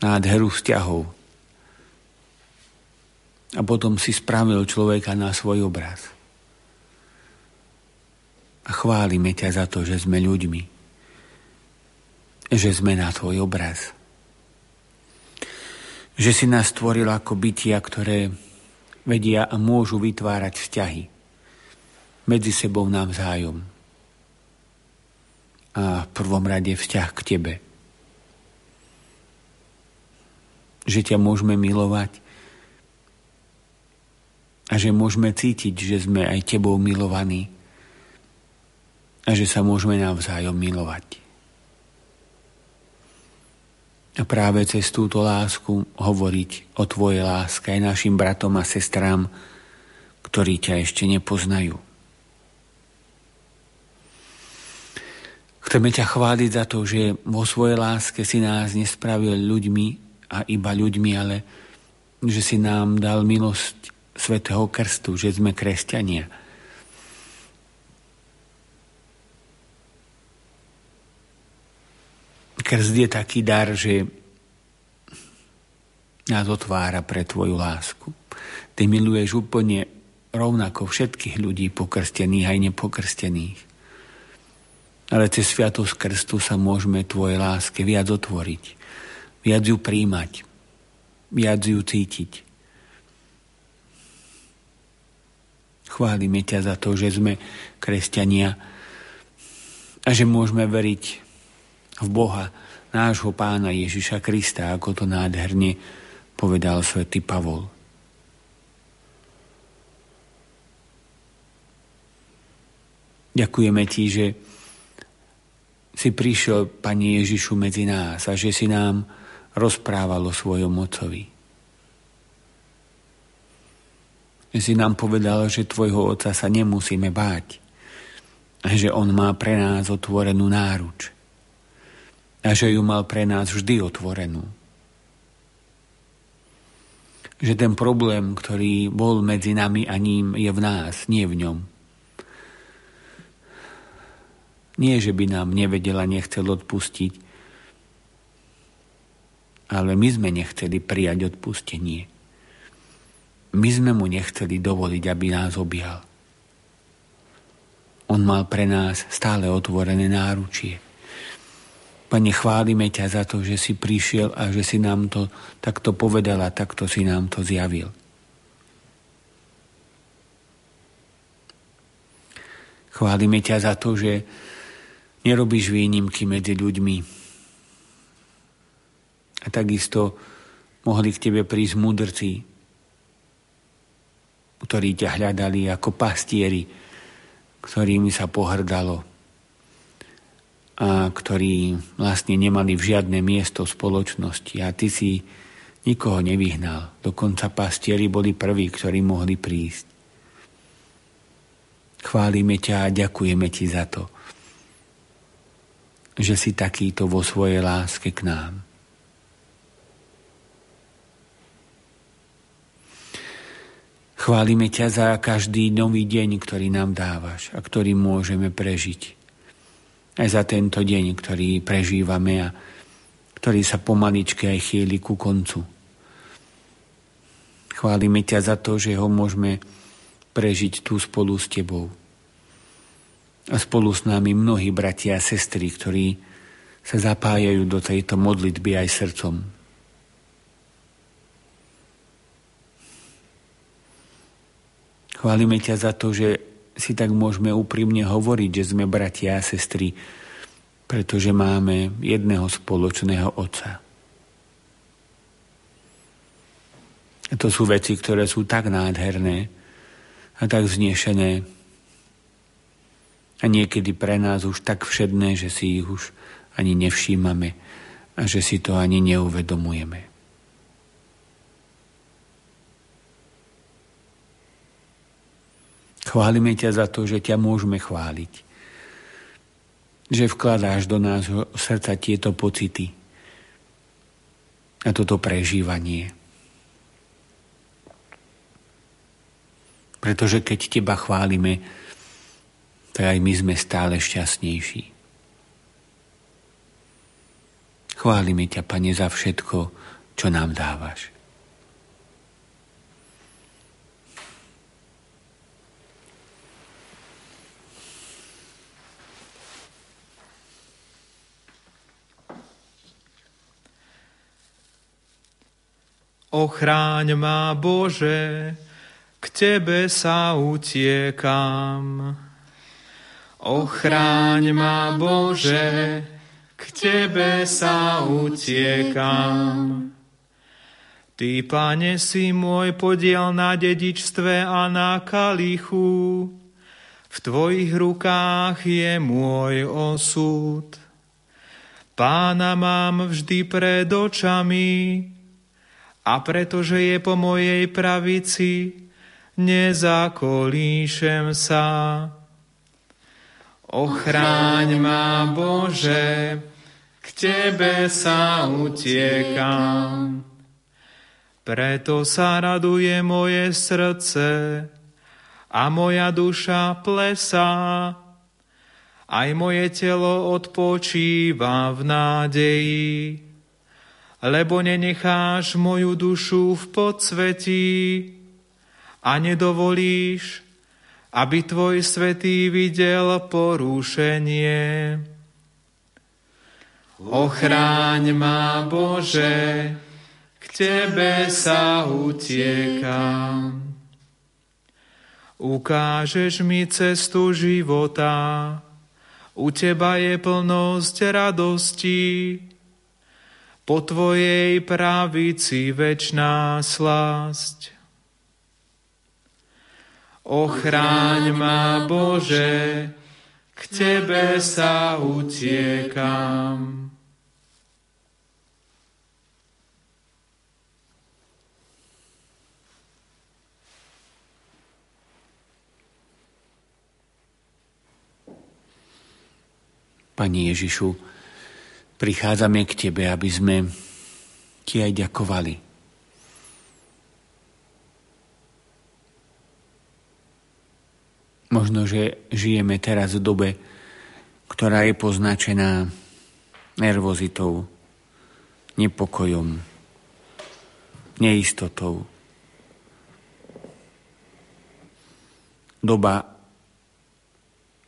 Nádheru 0.00 0.48
vzťahov. 0.48 1.04
A 3.52 3.60
potom 3.60 4.00
si 4.00 4.16
spravil 4.16 4.64
človeka 4.64 5.12
na 5.12 5.36
svoj 5.36 5.68
obraz. 5.68 6.00
A 8.64 8.72
chválime 8.72 9.36
ťa 9.36 9.52
za 9.52 9.68
to, 9.68 9.84
že 9.84 10.00
sme 10.00 10.16
ľuďmi. 10.16 10.75
Že 12.46 12.70
sme 12.78 12.94
na 12.94 13.10
tvoj 13.10 13.42
obraz. 13.42 13.90
Že 16.14 16.30
si 16.30 16.46
nás 16.46 16.70
stvoril 16.70 17.10
ako 17.10 17.34
bytia, 17.34 17.76
ktoré 17.82 18.30
vedia 19.02 19.46
a 19.46 19.58
môžu 19.58 19.98
vytvárať 19.98 20.54
vzťahy 20.54 21.02
medzi 22.26 22.52
sebou 22.54 22.86
navzájom. 22.86 23.62
A 25.76 26.06
v 26.06 26.10
prvom 26.14 26.44
rade 26.46 26.74
vzťah 26.74 27.08
k 27.14 27.20
Tebe. 27.22 27.54
Že 30.86 31.00
ťa 31.12 31.16
môžeme 31.18 31.58
milovať 31.58 32.22
a 34.70 34.74
že 34.78 34.90
môžeme 34.90 35.30
cítiť, 35.30 35.74
že 35.74 36.06
sme 36.06 36.26
aj 36.26 36.46
Tebou 36.46 36.78
milovaní 36.78 37.50
a 39.26 39.34
že 39.34 39.46
sa 39.46 39.62
môžeme 39.62 39.98
navzájom 39.98 40.54
milovať. 40.54 41.25
A 44.16 44.24
práve 44.24 44.64
cez 44.64 44.88
túto 44.88 45.20
lásku 45.20 45.84
hovoriť 46.00 46.80
o 46.80 46.88
Tvojej 46.88 47.20
láske 47.20 47.68
aj 47.76 47.80
našim 47.84 48.16
bratom 48.16 48.56
a 48.56 48.64
sestrám, 48.64 49.28
ktorí 50.24 50.56
ťa 50.56 50.80
ešte 50.80 51.04
nepoznajú. 51.04 51.76
Chceme 55.66 55.90
ťa 55.92 56.06
chváliť 56.08 56.50
za 56.54 56.64
to, 56.64 56.86
že 56.88 57.18
vo 57.26 57.44
svojej 57.44 57.76
láske 57.76 58.24
si 58.24 58.40
nás 58.40 58.72
nespravil 58.72 59.36
ľuďmi 59.36 59.86
a 60.32 60.46
iba 60.48 60.72
ľuďmi, 60.72 61.10
ale 61.12 61.36
že 62.24 62.40
si 62.40 62.56
nám 62.56 62.96
dal 62.96 63.26
milosť 63.26 63.92
svetého 64.16 64.64
krstu, 64.72 65.20
že 65.20 65.36
sme 65.36 65.52
kresťania 65.52 66.45
Krst 72.66 72.98
je 72.98 73.06
taký 73.06 73.46
dar, 73.46 73.70
že 73.78 74.02
nás 76.26 76.46
otvára 76.50 77.06
pre 77.06 77.22
tvoju 77.22 77.54
lásku. 77.54 78.10
Ty 78.74 78.90
miluješ 78.90 79.38
úplne 79.38 79.86
rovnako 80.34 80.90
všetkých 80.90 81.38
ľudí 81.38 81.70
pokrstených 81.70 82.50
aj 82.50 82.58
nepokrstených. 82.66 83.58
Ale 85.14 85.30
cez 85.30 85.46
Sviatosť 85.46 85.94
Krstu 85.94 86.42
sa 86.42 86.58
môžeme 86.58 87.06
tvoje 87.06 87.38
láske 87.38 87.86
viac 87.86 88.10
otvoriť, 88.10 88.64
viac 89.46 89.62
ju 89.62 89.78
príjmať, 89.78 90.42
viac 91.30 91.62
ju 91.62 91.78
cítiť. 91.78 92.42
Chválime 95.86 96.42
ťa 96.42 96.66
za 96.66 96.74
to, 96.74 96.98
že 96.98 97.14
sme 97.14 97.38
kresťania 97.78 98.58
a 100.02 100.10
že 100.10 100.26
môžeme 100.26 100.66
veriť 100.66 101.25
v 102.00 102.08
Boha, 102.12 102.52
nášho 102.92 103.32
pána 103.32 103.72
Ježiša 103.72 104.20
Krista, 104.20 104.72
ako 104.76 104.92
to 104.92 105.04
nádherne 105.08 105.76
povedal 106.36 106.84
svätý 106.84 107.24
Pavol. 107.24 107.64
Ďakujeme 113.36 113.82
ti, 113.84 114.08
že 114.08 114.26
si 115.96 116.12
prišiel, 116.12 116.68
Pani 116.68 117.20
Ježišu, 117.20 117.56
medzi 117.56 117.88
nás 117.88 118.28
a 118.28 118.36
že 118.36 118.52
si 118.52 118.68
nám 118.68 119.04
rozprával 119.56 120.20
o 120.24 120.32
svojom 120.32 120.72
mocovi. 120.72 121.24
Že 124.52 124.60
si 124.60 124.72
nám 124.76 124.96
povedal, 124.96 125.48
že 125.52 125.68
tvojho 125.68 126.16
oca 126.16 126.32
sa 126.32 126.48
nemusíme 126.48 127.12
báť 127.12 127.60
a 128.64 128.72
že 128.72 128.88
on 128.88 129.12
má 129.12 129.32
pre 129.36 129.56
nás 129.56 129.88
otvorenú 129.88 130.48
náruč 130.48 131.15
a 132.46 132.54
že 132.54 132.70
ju 132.70 132.78
mal 132.86 133.02
pre 133.10 133.26
nás 133.26 133.50
vždy 133.50 133.82
otvorenú. 133.82 134.46
Že 137.42 137.54
ten 137.58 137.72
problém, 137.74 138.38
ktorý 138.38 138.86
bol 138.86 139.18
medzi 139.26 139.50
nami 139.50 139.82
a 139.90 139.98
ním, 139.98 140.38
je 140.38 140.48
v 140.54 140.60
nás, 140.62 141.10
nie 141.10 141.26
v 141.26 141.34
ňom. 141.42 141.58
Nie, 144.78 145.02
že 145.02 145.10
by 145.10 145.26
nám 145.26 145.50
nevedela, 145.50 146.06
nechcel 146.06 146.46
odpustiť, 146.46 147.12
ale 149.66 149.98
my 149.98 150.08
sme 150.08 150.30
nechceli 150.30 150.78
prijať 150.78 151.34
odpustenie. 151.34 152.06
My 153.56 153.68
sme 153.72 153.90
mu 153.90 154.06
nechceli 154.06 154.62
dovoliť, 154.62 155.04
aby 155.10 155.26
nás 155.34 155.58
objal. 155.58 155.98
On 158.06 158.22
mal 158.22 158.46
pre 158.46 158.70
nás 158.70 159.02
stále 159.10 159.50
otvorené 159.50 160.06
náručie. 160.06 160.85
Pane, 162.06 162.30
chválime 162.30 162.86
ťa 162.86 163.06
za 163.10 163.22
to, 163.26 163.42
že 163.42 163.58
si 163.58 163.74
prišiel 163.74 164.30
a 164.30 164.54
že 164.54 164.62
si 164.62 164.78
nám 164.78 165.10
to 165.10 165.26
takto 165.58 165.90
povedal 165.90 166.38
a 166.38 166.54
takto 166.54 166.86
si 166.86 167.02
nám 167.02 167.26
to 167.26 167.42
zjavil. 167.42 167.90
Chválime 172.94 173.42
ťa 173.42 173.56
za 173.58 173.74
to, 173.74 173.98
že 173.98 174.22
nerobíš 175.26 175.74
výnimky 175.74 176.30
medzi 176.30 176.54
ľuďmi. 176.54 176.96
A 179.42 179.46
takisto 179.50 180.14
mohli 180.86 181.10
k 181.10 181.28
tebe 181.28 181.42
prísť 181.42 181.74
mudrci, 181.74 182.30
ktorí 184.62 184.94
ťa 184.94 185.18
hľadali 185.18 185.66
ako 185.74 185.90
pastieri, 185.90 186.62
ktorými 187.66 188.14
sa 188.14 188.30
pohrdalo 188.30 189.15
a 190.76 191.08
ktorí 191.08 191.72
vlastne 191.96 192.36
nemali 192.36 192.76
v 192.76 192.86
žiadne 192.92 193.24
miesto 193.24 193.64
v 193.64 193.72
spoločnosti 193.72 194.56
a 194.60 194.76
ty 194.76 194.92
si 194.92 195.24
nikoho 195.88 196.20
nevyhnal. 196.20 197.00
Dokonca 197.00 197.48
pastieri 197.48 198.12
boli 198.12 198.36
prví, 198.36 198.68
ktorí 198.68 199.00
mohli 199.00 199.40
prísť. 199.40 199.86
Chválime 202.04 202.60
ťa 202.60 202.76
a 202.86 202.92
ďakujeme 202.92 203.48
ti 203.48 203.64
za 203.64 203.88
to, 203.88 204.04
že 206.20 206.36
si 206.36 206.52
takýto 206.52 207.08
vo 207.08 207.24
svojej 207.24 207.64
láske 207.64 208.12
k 208.12 208.28
nám. 208.28 208.60
Chválime 214.20 214.68
ťa 214.68 214.86
za 214.92 215.08
každý 215.22 215.72
nový 215.72 216.04
deň, 216.04 216.36
ktorý 216.36 216.68
nám 216.68 216.92
dávaš 216.92 217.48
a 217.56 217.62
ktorý 217.64 217.96
môžeme 217.96 218.52
prežiť 218.52 219.15
aj 220.16 220.28
za 220.32 220.42
tento 220.48 220.80
deň, 220.80 221.04
ktorý 221.12 221.60
prežívame 221.60 222.34
a 222.40 222.48
ktorý 223.36 223.60
sa 223.60 223.76
pomaličke 223.76 224.48
aj 224.48 224.60
chýli 224.60 224.96
ku 224.96 225.14
koncu. 225.14 225.60
Chválime 227.76 228.24
ťa 228.24 228.40
za 228.40 228.56
to, 228.56 228.80
že 228.80 228.96
ho 228.96 229.04
môžeme 229.12 229.60
prežiť 230.32 230.80
tu 230.80 230.96
spolu 230.96 231.36
s 231.36 231.52
tebou. 231.52 231.92
A 233.52 233.56
spolu 233.60 233.92
s 233.92 234.08
nami 234.08 234.32
mnohí 234.32 234.72
bratia 234.72 235.20
a 235.20 235.22
sestry, 235.22 235.68
ktorí 235.68 236.16
sa 236.80 236.96
zapájajú 236.96 237.68
do 237.68 237.78
tejto 237.84 238.16
modlitby 238.16 238.80
aj 238.80 238.88
srdcom. 238.88 239.34
Chválime 245.20 245.60
ťa 245.60 245.76
za 245.76 245.92
to, 245.92 246.16
že 246.16 246.55
si 246.76 246.92
tak 246.92 247.08
môžeme 247.10 247.50
úprimne 247.50 248.04
hovoriť, 248.04 248.50
že 248.52 248.64
sme 248.76 248.84
bratia 248.84 249.40
a 249.40 249.44
sestry, 249.44 249.96
pretože 250.86 251.32
máme 251.32 251.98
jedného 252.04 252.46
spoločného 252.46 253.40
Otca. 253.40 253.82
To 257.34 257.48
sú 257.50 257.66
veci, 257.66 257.98
ktoré 257.98 258.30
sú 258.30 258.46
tak 258.46 258.70
nádherné 258.70 259.50
a 260.38 260.42
tak 260.46 260.62
vznešené 260.62 261.42
a 263.42 263.44
niekedy 263.50 263.92
pre 263.92 264.16
nás 264.16 264.46
už 264.46 264.62
tak 264.62 264.86
všedné, 264.86 265.34
že 265.34 265.50
si 265.50 265.82
ich 265.82 265.86
už 265.90 266.14
ani 266.54 266.78
nevšímame 266.78 267.52
a 268.16 268.22
že 268.24 268.40
si 268.40 268.62
to 268.62 268.78
ani 268.78 269.02
neuvedomujeme. 269.02 270.05
Chválime 276.06 276.54
ťa 276.54 276.70
za 276.70 276.86
to, 276.86 277.02
že 277.02 277.18
ťa 277.18 277.34
môžeme 277.34 277.82
chváliť. 277.82 278.32
Že 280.06 280.30
vkladáš 280.30 280.86
do 280.86 281.02
nášho 281.02 281.50
srdca 281.58 281.98
tieto 281.98 282.30
pocity 282.30 282.94
a 284.86 284.94
toto 284.94 285.18
prežívanie. 285.18 286.14
Pretože 289.98 290.46
keď 290.46 290.70
teba 290.70 290.94
chválime, 290.94 291.58
tak 292.94 293.10
aj 293.10 293.18
my 293.18 293.32
sme 293.34 293.54
stále 293.58 293.98
šťastnejší. 293.98 294.94
Chválime 297.98 298.46
ťa, 298.46 298.62
Pane, 298.62 298.94
za 298.94 299.10
všetko, 299.10 299.58
čo 300.14 300.26
nám 300.30 300.54
dávaš. 300.54 301.15
Ochráň 316.36 317.16
ma, 317.16 317.56
Bože, 317.56 318.52
k 319.16 319.24
Tebe 319.32 319.88
sa 319.88 320.36
utiekam. 320.36 322.12
Ochráň 323.40 324.52
ma, 324.52 324.92
Bože, 325.00 326.04
k 326.60 326.62
Tebe 326.76 327.48
sa 327.48 328.04
utiekam. 328.04 329.88
Ty, 331.16 331.30
Pane, 331.48 331.96
si 331.96 332.36
môj 332.36 332.76
podiel 332.76 333.32
na 333.32 333.56
dedičstve 333.56 334.44
a 334.44 334.68
na 334.68 335.00
kalichu. 335.00 336.28
V 337.08 337.16
Tvojich 337.16 337.72
rukách 337.72 338.60
je 338.60 339.00
môj 339.00 339.64
osud. 339.64 340.68
Pána 341.96 342.52
mám 342.60 343.08
vždy 343.08 343.48
pred 343.48 343.88
očami, 343.88 345.15
a 346.06 346.22
pretože 346.22 346.78
je 346.78 347.02
po 347.02 347.18
mojej 347.18 347.66
pravici, 347.66 348.78
nezakolíšem 349.34 351.34
sa. 351.34 351.66
Ochráň 353.66 354.78
ma, 354.78 355.26
Bože, 355.34 356.38
k 357.02 357.06
Tebe 357.10 357.90
sa 357.90 358.46
utiekam. 358.46 360.22
Preto 361.42 362.06
sa 362.06 362.38
raduje 362.38 363.02
moje 363.02 363.50
srdce 363.50 364.62
a 365.50 365.62
moja 365.74 366.14
duša 366.14 366.86
plesá. 366.86 367.50
Aj 369.06 369.28
moje 369.34 369.70
telo 369.70 370.34
odpočíva 370.34 371.70
v 371.70 371.80
nádeji 371.86 373.25
lebo 374.22 374.64
nenecháš 374.64 375.54
moju 375.60 375.92
dušu 375.94 376.54
v 376.56 376.64
podsvetí 376.72 377.66
a 379.04 379.20
nedovolíš, 379.20 380.42
aby 381.12 381.42
tvoj 381.44 381.80
svetý 381.84 382.48
videl 382.48 383.20
porušenie. 383.28 384.98
Ochráň 386.96 388.16
ma, 388.16 388.64
Bože, 388.64 389.76
k 390.40 390.44
Tebe 390.48 391.28
sa 391.28 391.84
utiekam. 391.84 393.60
Ukážeš 395.36 396.40
mi 396.40 396.64
cestu 396.64 397.36
života, 397.36 398.56
u 399.36 399.52
Teba 399.52 400.00
je 400.00 400.16
plnosť 400.16 400.96
radosti, 401.12 402.00
po 403.66 403.82
Tvojej 403.82 404.62
pravici 404.62 405.74
večná 405.74 406.62
slasť. 406.62 407.74
Ochráň 410.22 411.34
ma, 411.34 411.82
Bože, 411.90 412.94
k 413.58 413.60
Tebe 413.66 414.38
sa 414.38 414.94
utiekam. 415.02 416.90
Pani 430.14 430.54
Ježišu, 430.54 431.05
prichádzame 431.96 432.64
k 432.68 432.72
Tebe, 432.88 433.08
aby 433.08 433.28
sme 433.32 433.56
Ti 434.66 434.84
aj 434.84 434.92
ďakovali. 434.92 435.54
Možno, 441.54 441.86
že 441.86 442.26
žijeme 442.34 442.76
teraz 442.82 443.14
v 443.16 443.22
dobe, 443.22 443.48
ktorá 444.50 444.84
je 444.84 444.94
poznačená 444.98 445.86
nervozitou, 446.76 447.64
nepokojom, 448.76 449.56
neistotou. 451.22 452.04
Doba, 455.80 456.26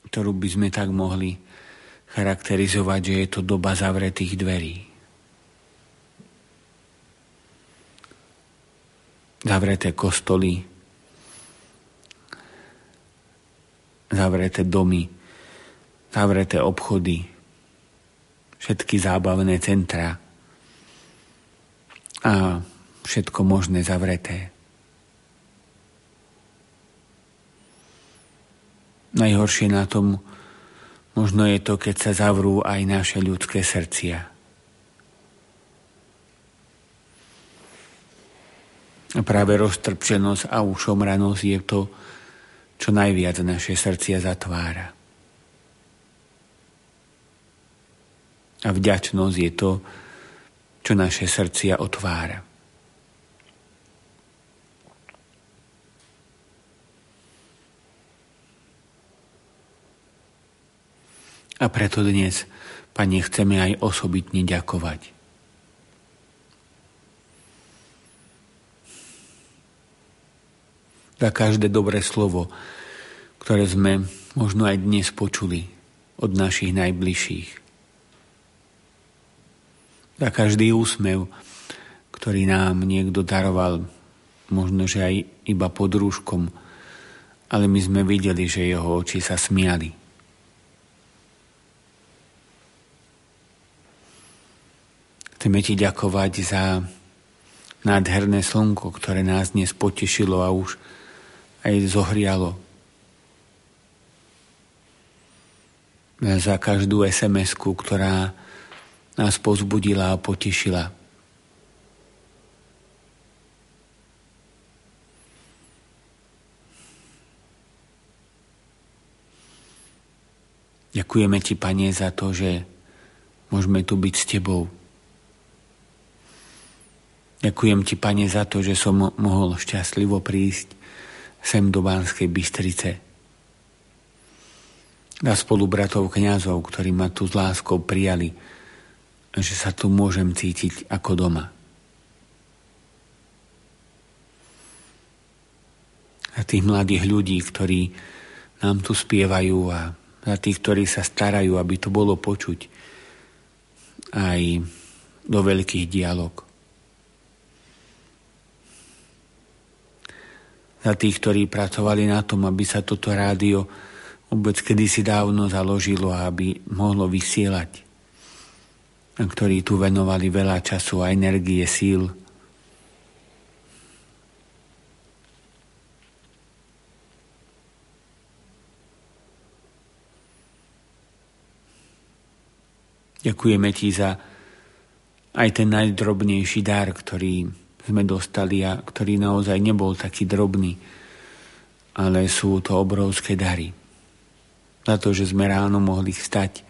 ktorú 0.09 0.33
by 0.33 0.49
sme 0.49 0.69
tak 0.71 0.89
mohli 0.95 1.37
charakterizovať, 2.13 3.01
že 3.05 3.15
je 3.25 3.29
to 3.29 3.41
doba 3.45 3.77
zavretých 3.77 4.39
dverí. 4.39 4.77
Zavreté 9.45 9.95
kostoly, 9.95 10.61
zavreté 14.11 14.67
domy, 14.67 15.07
zavreté 16.11 16.59
obchody, 16.59 17.23
všetky 18.59 18.99
zábavné 18.99 19.63
centra 19.63 20.19
a 22.27 22.59
všetko 23.07 23.41
možné 23.47 23.87
zavreté. 23.87 24.51
Najhoršie 29.15 29.71
na 29.71 29.87
tom 29.87 30.19
Možno 31.19 31.51
je 31.51 31.59
to, 31.59 31.75
keď 31.75 31.95
sa 31.99 32.13
zavrú 32.15 32.63
aj 32.63 32.81
naše 32.87 33.19
ľudské 33.19 33.67
srdcia. 33.67 34.19
A 39.19 39.21
práve 39.27 39.59
roztrpčenosť 39.59 40.47
a 40.47 40.63
ušomranosť 40.63 41.43
je 41.43 41.61
to, 41.67 41.81
čo 42.79 42.95
najviac 42.95 43.43
naše 43.43 43.75
srdcia 43.75 44.23
zatvára. 44.23 44.95
A 48.63 48.71
vďačnosť 48.71 49.37
je 49.43 49.51
to, 49.59 49.71
čo 50.87 50.93
naše 50.95 51.27
srdcia 51.27 51.83
otvára. 51.83 52.48
A 61.59 61.67
preto 61.67 62.07
dnes, 62.07 62.47
Pane, 62.95 63.19
chceme 63.19 63.59
aj 63.59 63.83
osobitne 63.83 64.47
ďakovať. 64.47 65.11
Za 71.19 71.31
každé 71.35 71.67
dobré 71.67 71.99
slovo, 71.99 72.47
ktoré 73.43 73.67
sme 73.67 74.07
možno 74.39 74.71
aj 74.71 74.79
dnes 74.79 75.11
počuli 75.11 75.67
od 76.23 76.31
našich 76.31 76.71
najbližších. 76.71 77.49
Za 80.23 80.31
každý 80.31 80.71
úsmev, 80.71 81.27
ktorý 82.15 82.47
nám 82.47 82.87
niekto 82.87 83.27
daroval, 83.27 83.83
možno, 84.47 84.87
že 84.87 85.03
aj 85.03 85.15
iba 85.51 85.67
pod 85.67 85.91
rúškom, 85.91 86.55
ale 87.51 87.65
my 87.67 87.81
sme 87.83 88.07
videli, 88.07 88.47
že 88.47 88.71
jeho 88.71 89.03
oči 89.03 89.19
sa 89.19 89.35
smiali. 89.35 89.98
Chceme 95.39 95.63
ti 95.63 95.79
ďakovať 95.79 96.33
za 96.43 96.83
nádherné 97.87 98.43
slnko, 98.43 98.91
ktoré 98.91 99.23
nás 99.23 99.55
dnes 99.55 99.71
potešilo 99.71 100.43
a 100.43 100.51
už 100.51 100.75
aj 101.63 101.79
zohrialo. 101.95 102.59
Za 106.19 106.59
každú 106.59 107.07
sms 107.07 107.55
ktorá 107.55 108.35
nás 109.15 109.39
pozbudila 109.39 110.11
a 110.11 110.19
potešila. 110.19 110.91
Ďakujeme 120.99 121.39
ti, 121.39 121.55
Pane, 121.55 121.95
za 121.95 122.11
to, 122.11 122.35
že 122.35 122.67
môžeme 123.55 123.87
tu 123.87 123.95
byť 123.95 124.15
s 124.19 124.27
Tebou. 124.27 124.78
Ďakujem 127.39 127.81
ti, 127.87 127.95
Pane, 127.95 128.27
za 128.27 128.45
to, 128.45 128.63
že 128.63 128.75
som 128.75 128.99
mohol 128.99 129.55
šťastlivo 129.55 130.19
prísť 130.19 130.75
sem 131.39 131.71
do 131.71 131.81
Banskej 131.87 132.27
Bystrice. 132.27 132.91
A 135.23 135.35
spolu 135.35 135.71
bratov 135.71 136.11
kňazov, 136.11 136.59
ktorí 136.67 136.91
ma 136.91 137.11
tu 137.11 137.27
s 137.27 137.35
láskou 137.35 137.83
prijali 137.83 138.35
že 139.37 139.55
sa 139.55 139.71
tu 139.77 139.93
môžem 139.93 140.33
cítiť 140.33 140.89
ako 140.89 141.11
doma. 141.15 141.45
A 146.39 146.41
tých 146.47 146.63
mladých 146.63 147.05
ľudí, 147.05 147.39
ktorí 147.43 147.91
nám 148.63 148.83
tu 148.83 148.95
spievajú 148.95 149.59
a 149.75 149.91
za 150.23 150.37
tých, 150.39 150.63
ktorí 150.63 150.85
sa 150.87 151.03
starajú, 151.03 151.59
aby 151.59 151.75
to 151.79 151.91
bolo 151.91 152.15
počuť 152.15 152.71
aj 154.15 154.63
do 155.29 155.41
veľkých 155.43 155.87
dialog. 155.91 156.48
Za 160.89 160.97
tých, 160.97 161.21
ktorí 161.21 161.53
pracovali 161.53 162.09
na 162.09 162.25
tom, 162.25 162.49
aby 162.49 162.65
sa 162.65 162.81
toto 162.81 163.13
rádio 163.13 163.69
vôbec 164.33 164.57
kedysi 164.57 165.05
dávno 165.05 165.45
založilo 165.45 166.09
aby 166.33 166.65
mohlo 166.73 167.05
vysielať. 167.05 167.85
A 169.21 169.29
ktorí 169.29 169.61
tu 169.61 169.77
venovali 169.77 170.33
veľa 170.33 170.65
času 170.65 171.05
a 171.05 171.13
energie, 171.13 171.61
síl. 171.69 172.09
Ďakujeme 183.29 183.69
ti 183.77 183.93
za 183.93 184.17
aj 185.37 185.49
ten 185.53 185.69
najdrobnejší 185.69 186.65
dar, 186.65 186.97
ktorý 186.97 187.68
sme 187.89 188.05
dostali 188.05 188.61
a 188.61 188.77
ktorý 188.77 189.17
naozaj 189.17 189.57
nebol 189.57 189.97
taký 189.97 190.29
drobný, 190.29 190.77
ale 191.97 192.29
sú 192.29 192.61
to 192.61 192.77
obrovské 192.77 193.33
dary. 193.35 193.73
Za 194.85 195.01
to, 195.01 195.17
že 195.17 195.33
sme 195.33 195.49
ráno 195.49 195.81
mohli 195.81 196.13
vstať, 196.13 196.63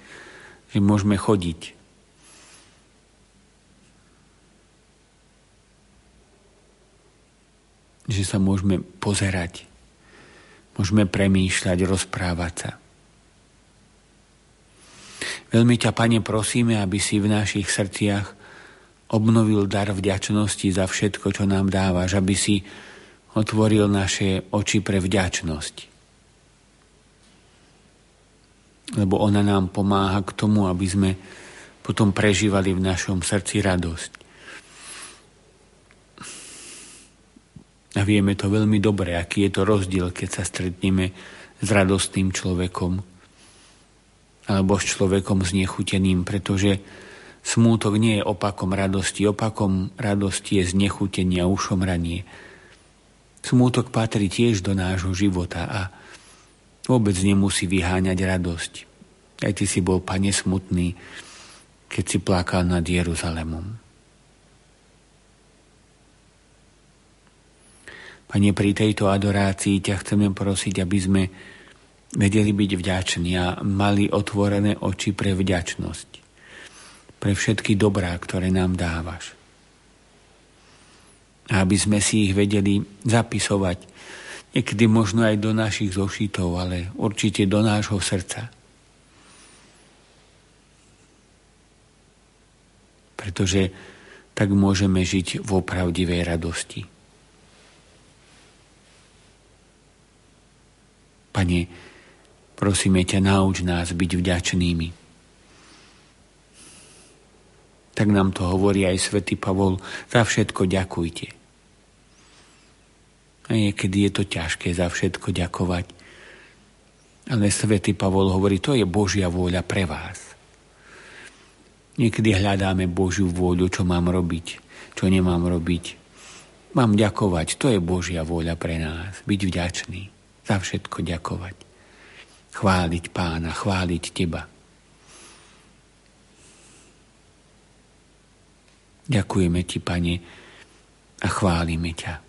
že 0.71 0.79
môžeme 0.79 1.19
chodiť. 1.19 1.75
Že 8.09 8.23
sa 8.25 8.39
môžeme 8.41 8.81
pozerať, 8.81 9.69
môžeme 10.79 11.05
premýšľať, 11.05 11.79
rozprávať 11.85 12.55
sa. 12.57 12.71
Veľmi 15.49 15.77
ťa, 15.81 15.93
Pane, 15.93 16.21
prosíme, 16.25 16.81
aby 16.81 17.01
si 17.01 17.21
v 17.21 17.29
našich 17.29 17.69
srdciach 17.69 18.38
obnovil 19.09 19.65
dar 19.65 19.89
vďačnosti 19.89 20.69
za 20.69 20.85
všetko, 20.85 21.33
čo 21.33 21.45
nám 21.49 21.73
dávaš, 21.73 22.17
aby 22.21 22.35
si 22.37 22.61
otvoril 23.37 23.89
naše 23.89 24.45
oči 24.53 24.85
pre 24.85 25.01
vďačnosť. 25.01 25.75
Lebo 28.97 29.21
ona 29.21 29.45
nám 29.45 29.69
pomáha 29.73 30.25
k 30.25 30.33
tomu, 30.33 30.69
aby 30.69 30.87
sme 30.89 31.11
potom 31.85 32.13
prežívali 32.13 32.77
v 32.77 32.85
našom 32.85 33.25
srdci 33.25 33.65
radosť. 33.65 34.11
A 37.97 38.05
vieme 38.05 38.37
to 38.37 38.53
veľmi 38.53 38.77
dobre, 38.77 39.17
aký 39.17 39.49
je 39.49 39.53
to 39.57 39.63
rozdiel, 39.65 40.13
keď 40.13 40.29
sa 40.29 40.43
stretneme 40.45 41.17
s 41.59 41.69
radostným 41.69 42.31
človekom 42.31 43.01
alebo 44.49 44.81
s 44.81 44.85
človekom 44.97 45.45
znechuteným, 45.45 46.25
pretože 46.25 46.81
smútok 47.43 47.99
nie 47.99 48.21
je 48.21 48.27
opakom 48.27 48.73
radosti. 48.75 49.27
Opakom 49.29 49.95
radosti 49.99 50.63
je 50.63 50.75
znechutenie 50.75 51.43
a 51.43 51.51
ušomranie. 51.51 52.25
Smútok 53.43 53.95
patrí 53.95 54.29
tiež 54.29 54.61
do 54.61 54.75
nášho 54.75 55.15
života 55.15 55.63
a 55.65 55.81
vôbec 56.89 57.15
nemusí 57.21 57.69
vyháňať 57.69 58.19
radosť. 58.19 58.73
Aj 59.45 59.53
ty 59.55 59.65
si 59.71 59.79
bol, 59.85 60.03
pane, 60.03 60.35
smutný, 60.35 60.99
keď 61.87 62.05
si 62.05 62.19
plakal 62.19 62.67
nad 62.67 62.83
Jeruzalemom. 62.83 63.89
Pane, 68.29 68.53
pri 68.53 68.71
tejto 68.77 69.09
adorácii 69.09 69.81
ťa 69.81 70.05
chceme 70.05 70.29
prosiť, 70.37 70.85
aby 70.85 70.99
sme 71.01 71.23
vedeli 72.13 72.53
byť 72.53 72.71
vďační 72.77 73.33
a 73.41 73.47
mali 73.65 74.09
otvorené 74.09 74.77
oči 74.77 75.17
pre 75.17 75.33
vďačnosť, 75.33 76.08
pre 77.19 77.35
všetky 77.35 77.75
dobrá, 77.75 78.15
ktoré 78.19 78.51
nám 78.51 78.79
dávaš. 78.79 79.35
A 81.49 81.65
aby 81.65 81.77
sme 81.77 81.99
si 81.99 82.31
ich 82.31 82.33
vedeli 82.37 82.79
zapisovať, 83.07 83.79
niekedy 84.55 84.85
možno 84.87 85.27
aj 85.27 85.37
do 85.41 85.51
našich 85.53 85.95
zošitov, 85.95 86.59
ale 86.59 86.95
určite 86.95 87.45
do 87.45 87.61
nášho 87.65 87.99
srdca. 87.99 88.51
Pretože 93.19 93.73
tak 94.33 94.55
môžeme 94.55 95.03
žiť 95.03 95.43
v 95.43 95.51
opravdivej 95.59 96.23
radosti. 96.23 96.87
Pane, 101.35 101.61
Prosíme 102.59 103.07
ťa, 103.07 103.23
nauč 103.23 103.63
nás 103.63 103.95
byť 103.95 104.11
vďačnými. 104.19 104.98
Tak 107.99 108.07
nám 108.07 108.31
to 108.31 108.47
hovorí 108.47 108.87
aj 108.87 109.11
svätý 109.11 109.35
Pavol, 109.35 109.83
za 110.07 110.23
všetko 110.23 110.71
ďakujte. 110.71 111.27
A 113.49 113.59
niekedy 113.59 114.07
je 114.07 114.11
to 114.15 114.23
ťažké 114.23 114.71
za 114.71 114.87
všetko 114.87 115.35
ďakovať. 115.35 115.87
Ale 117.35 117.51
svätý 117.51 117.99
Pavol 117.99 118.31
hovorí, 118.31 118.63
to 118.63 118.79
je 118.79 118.87
Božia 118.87 119.27
vôľa 119.27 119.67
pre 119.67 119.83
vás. 119.83 120.39
Niekedy 121.99 122.39
hľadáme 122.39 122.87
Božiu 122.87 123.27
vôľu, 123.27 123.67
čo 123.67 123.83
mám 123.83 124.07
robiť, 124.07 124.47
čo 124.95 125.11
nemám 125.11 125.51
robiť. 125.51 125.99
Mám 126.79 126.95
ďakovať, 126.95 127.59
to 127.59 127.75
je 127.75 127.83
Božia 127.83 128.23
vôľa 128.23 128.55
pre 128.55 128.79
nás. 128.79 129.19
Byť 129.27 129.41
vďačný, 129.43 130.03
za 130.47 130.63
všetko 130.63 131.03
ďakovať 131.03 131.69
chváliť 132.59 133.05
pána, 133.15 133.55
chváliť 133.55 134.05
teba. 134.11 134.43
Ďakujeme 139.09 139.65
ti, 139.65 139.81
pane, 139.81 140.15
a 141.19 141.29
chválime 141.33 141.97
ťa. 141.97 142.28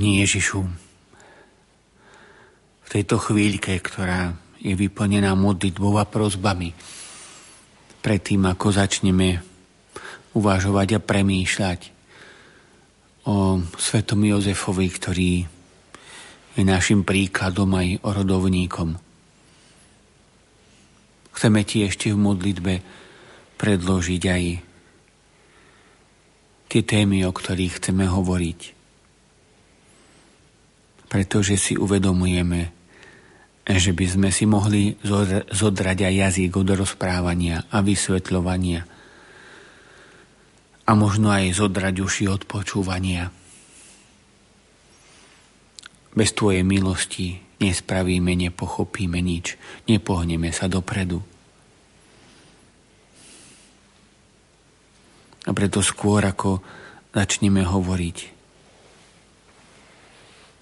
Pani 0.00 0.24
Ježišu, 0.24 0.64
v 2.80 2.88
tejto 2.88 3.20
chvíľke, 3.20 3.76
ktorá 3.84 4.32
je 4.56 4.72
vyplnená 4.72 5.36
modlitbou 5.36 6.00
a 6.00 6.08
prozbami, 6.08 6.72
predtým 8.00 8.48
ako 8.48 8.80
začneme 8.80 9.44
uvažovať 10.32 10.88
a 10.96 11.04
premýšľať 11.04 11.80
o 13.28 13.60
svetom 13.76 14.24
Jozefovi, 14.24 14.88
ktorý 14.88 15.44
je 16.56 16.62
našim 16.64 17.04
príkladom 17.04 17.68
aj 17.76 18.00
orodovníkom. 18.00 18.96
Chceme 21.36 21.60
ti 21.68 21.84
ešte 21.84 22.08
v 22.08 22.24
modlitbe 22.24 22.74
predložiť 23.60 24.22
aj 24.32 24.44
tie 26.72 26.82
témy, 26.88 27.20
o 27.28 27.32
ktorých 27.36 27.76
chceme 27.76 28.08
hovoriť. 28.08 28.79
Pretože 31.10 31.58
si 31.58 31.74
uvedomujeme, 31.74 32.70
že 33.66 33.90
by 33.90 34.06
sme 34.06 34.30
si 34.30 34.46
mohli 34.46 34.94
zodrať 35.50 35.98
aj 36.06 36.14
jazyk 36.14 36.50
od 36.54 36.68
rozprávania 36.78 37.66
a 37.68 37.82
vysvetľovania 37.82 38.86
a 40.90 40.90
možno 40.98 41.30
aj 41.30 41.54
zodrať 41.54 42.02
uši 42.02 42.24
od 42.26 42.42
počúvania. 42.50 43.30
Bez 46.10 46.34
Tvojej 46.34 46.66
milosti 46.66 47.38
nespravíme, 47.62 48.34
nepochopíme 48.34 49.22
nič, 49.22 49.54
nepohneme 49.86 50.50
sa 50.50 50.66
dopredu. 50.66 51.22
A 55.46 55.50
preto 55.54 55.78
skôr, 55.78 56.26
ako 56.26 56.58
začneme 57.14 57.62
hovoriť, 57.62 58.16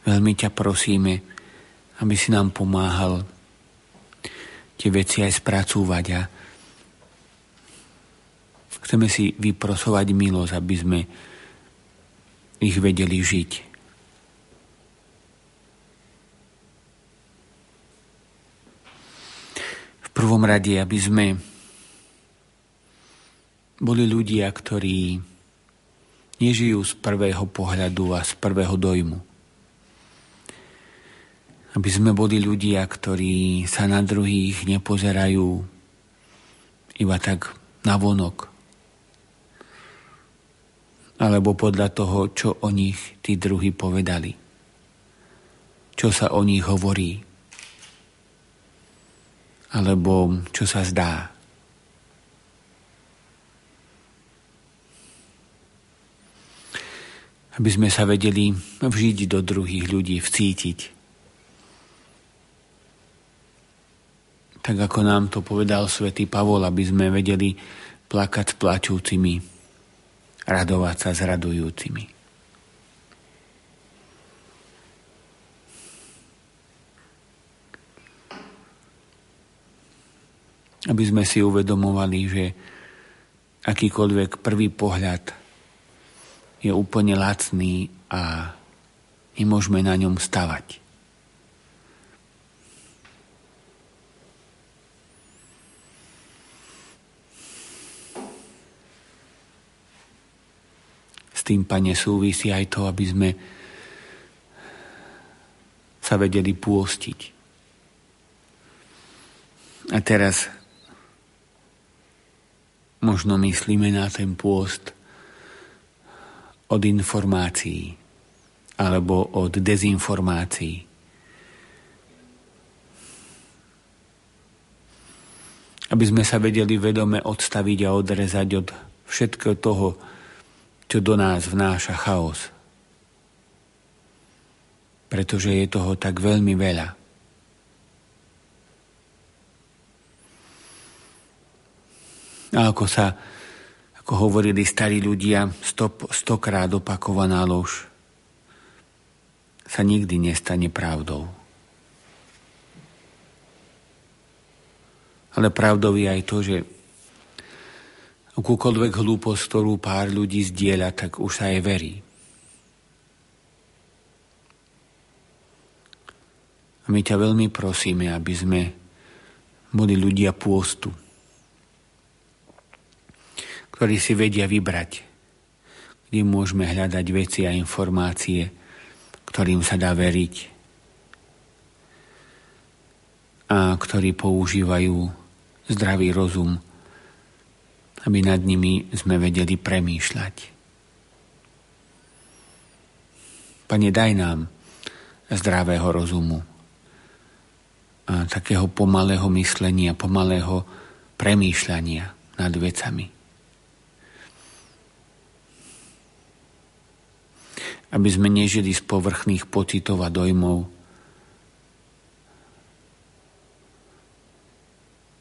veľmi 0.09 0.33
ťa 0.33 0.49
prosíme, 0.57 1.21
aby 2.01 2.15
si 2.17 2.33
nám 2.33 2.57
pomáhal 2.57 3.29
tie 4.81 4.89
veci 4.89 5.21
aj 5.21 5.45
spracúvať 5.45 6.05
a 6.17 6.21
chceme 8.89 9.05
si 9.13 9.37
vyprosovať 9.37 10.07
milosť, 10.17 10.53
aby 10.57 10.75
sme 10.81 10.99
ich 12.65 12.77
vedeli 12.81 13.21
žiť. 13.21 13.69
Prvom 20.19 20.43
rade, 20.43 20.75
aby 20.75 20.99
sme 20.99 21.39
boli 23.79 24.03
ľudia, 24.03 24.51
ktorí 24.51 25.15
nežijú 26.43 26.83
z 26.83 26.99
prvého 26.99 27.47
pohľadu 27.47 28.19
a 28.19 28.27
z 28.27 28.35
prvého 28.35 28.75
dojmu. 28.75 29.28
Aby 31.79 31.95
sme 31.95 32.11
boli 32.11 32.43
ľudia, 32.43 32.83
ktorí 32.83 33.63
sa 33.71 33.87
na 33.87 34.03
druhých 34.03 34.67
nepozerajú 34.67 35.63
iba 36.99 37.17
tak 37.23 37.55
na 37.87 37.95
vonok. 37.95 38.51
Alebo 41.23 41.55
podľa 41.55 41.95
toho, 41.95 42.35
čo 42.35 42.59
o 42.67 42.75
nich 42.75 42.99
tí 43.23 43.39
druhí 43.39 43.71
povedali. 43.71 44.35
Čo 45.95 46.11
sa 46.11 46.35
o 46.35 46.43
nich 46.43 46.67
hovorí. 46.67 47.23
Alebo 49.71 50.35
čo 50.51 50.67
sa 50.67 50.83
zdá. 50.83 51.31
Aby 57.55 57.71
sme 57.71 57.87
sa 57.87 58.03
vedeli 58.03 58.51
vžiť 58.83 59.31
do 59.31 59.47
druhých 59.47 59.87
ľudí, 59.87 60.19
vcítiť 60.19 60.98
tak 64.69 64.85
ako 64.85 65.01
nám 65.01 65.33
to 65.33 65.41
povedal 65.41 65.89
svätý 65.89 66.29
Pavol, 66.29 66.61
aby 66.61 66.85
sme 66.85 67.09
vedeli 67.09 67.57
plakať 68.05 68.53
s 68.53 68.59
plačúcimi, 68.61 69.41
radovať 70.45 70.97
sa 71.01 71.11
s 71.17 71.25
radujúcimi. 71.25 72.05
Aby 80.85 81.05
sme 81.09 81.25
si 81.25 81.41
uvedomovali, 81.41 82.21
že 82.29 82.45
akýkoľvek 83.65 84.45
prvý 84.45 84.69
pohľad 84.69 85.33
je 86.61 86.77
úplne 86.77 87.17
lacný 87.17 87.89
a 88.13 88.53
nemôžeme 89.41 89.81
na 89.81 89.97
ňom 89.97 90.21
stavať. 90.21 90.88
Tým, 101.49 101.65
Pane, 101.65 101.97
súvisí 101.97 102.53
aj 102.53 102.65
to, 102.69 102.85
aby 102.85 103.05
sme 103.09 103.29
sa 106.05 106.21
vedeli 106.21 106.53
pôstiť. 106.53 107.21
A 109.89 110.05
teraz 110.05 110.53
možno 113.01 113.41
myslíme 113.41 113.89
na 113.89 114.13
ten 114.13 114.37
pôst 114.37 114.93
od 116.69 116.83
informácií 116.85 117.97
alebo 118.77 119.33
od 119.33 119.57
dezinformácií. 119.57 120.85
Aby 125.89 126.05
sme 126.05 126.21
sa 126.21 126.37
vedeli 126.37 126.77
vedome 126.77 127.17
odstaviť 127.25 127.79
a 127.89 127.97
odrezať 127.97 128.49
od 128.61 128.69
všetkého 129.09 129.57
toho, 129.57 129.97
čo 130.89 131.05
do 131.05 131.15
nás 131.21 131.45
vnáša 131.45 131.93
chaos. 131.93 132.49
Pretože 135.13 135.53
je 135.53 135.69
toho 135.69 135.93
tak 136.01 136.17
veľmi 136.17 136.57
veľa. 136.57 136.89
A 142.57 142.73
ako 142.73 142.89
sa, 142.89 143.13
ako 144.01 144.13
hovorili 144.17 144.65
starí 144.65 145.05
ľudia, 145.05 145.53
stop, 145.61 146.09
stokrát 146.09 146.73
opakovaná 146.73 147.45
lož 147.45 147.85
sa 149.69 149.85
nikdy 149.85 150.17
nestane 150.17 150.73
pravdou. 150.73 151.29
Ale 155.37 155.53
pravdou 155.53 155.93
je 155.93 156.09
aj 156.09 156.23
to, 156.25 156.37
že 156.41 156.57
akúkoľvek 158.39 159.03
hlúposť, 159.03 159.43
ktorú 159.51 159.83
pár 159.83 160.15
ľudí 160.15 160.47
zdieľa, 160.47 160.95
tak 160.95 161.19
už 161.19 161.33
sa 161.43 161.51
aj 161.51 161.59
verí. 161.59 161.95
A 166.87 166.95
my 166.95 167.01
ťa 167.03 167.19
veľmi 167.19 167.51
prosíme, 167.51 168.09
aby 168.09 168.33
sme 168.33 168.61
boli 169.75 169.99
ľudia 169.99 170.33
pôstu, 170.33 170.89
ktorí 173.75 174.01
si 174.01 174.17
vedia 174.17 174.49
vybrať, 174.49 175.05
kde 176.09 176.21
môžeme 176.25 176.65
hľadať 176.65 177.07
veci 177.13 177.45
a 177.45 177.53
informácie, 177.53 178.49
ktorým 179.29 179.61
sa 179.61 179.77
dá 179.77 179.93
veriť 179.93 180.57
a 183.49 183.77
ktorí 183.77 184.17
používajú 184.17 184.97
zdravý 185.69 186.13
rozum, 186.13 186.57
aby 188.09 188.25
nad 188.25 188.41
nimi 188.41 188.89
sme 188.97 189.21
vedeli 189.21 189.61
premýšľať. 189.61 190.35
Pane, 193.69 193.89
daj 193.93 194.13
nám 194.17 194.49
zdravého 195.29 195.85
rozumu 195.93 196.41
a 198.09 198.25
takého 198.25 198.65
pomalého 198.73 199.29
myslenia, 199.37 199.93
pomalého 199.93 200.65
premýšľania 201.21 202.09
nad 202.41 202.53
vecami. 202.57 203.13
Aby 207.93 208.09
sme 208.09 208.33
nežili 208.33 208.73
z 208.73 208.81
povrchných 208.89 209.45
pocitov 209.53 210.01
a 210.01 210.09
dojmov, 210.09 210.65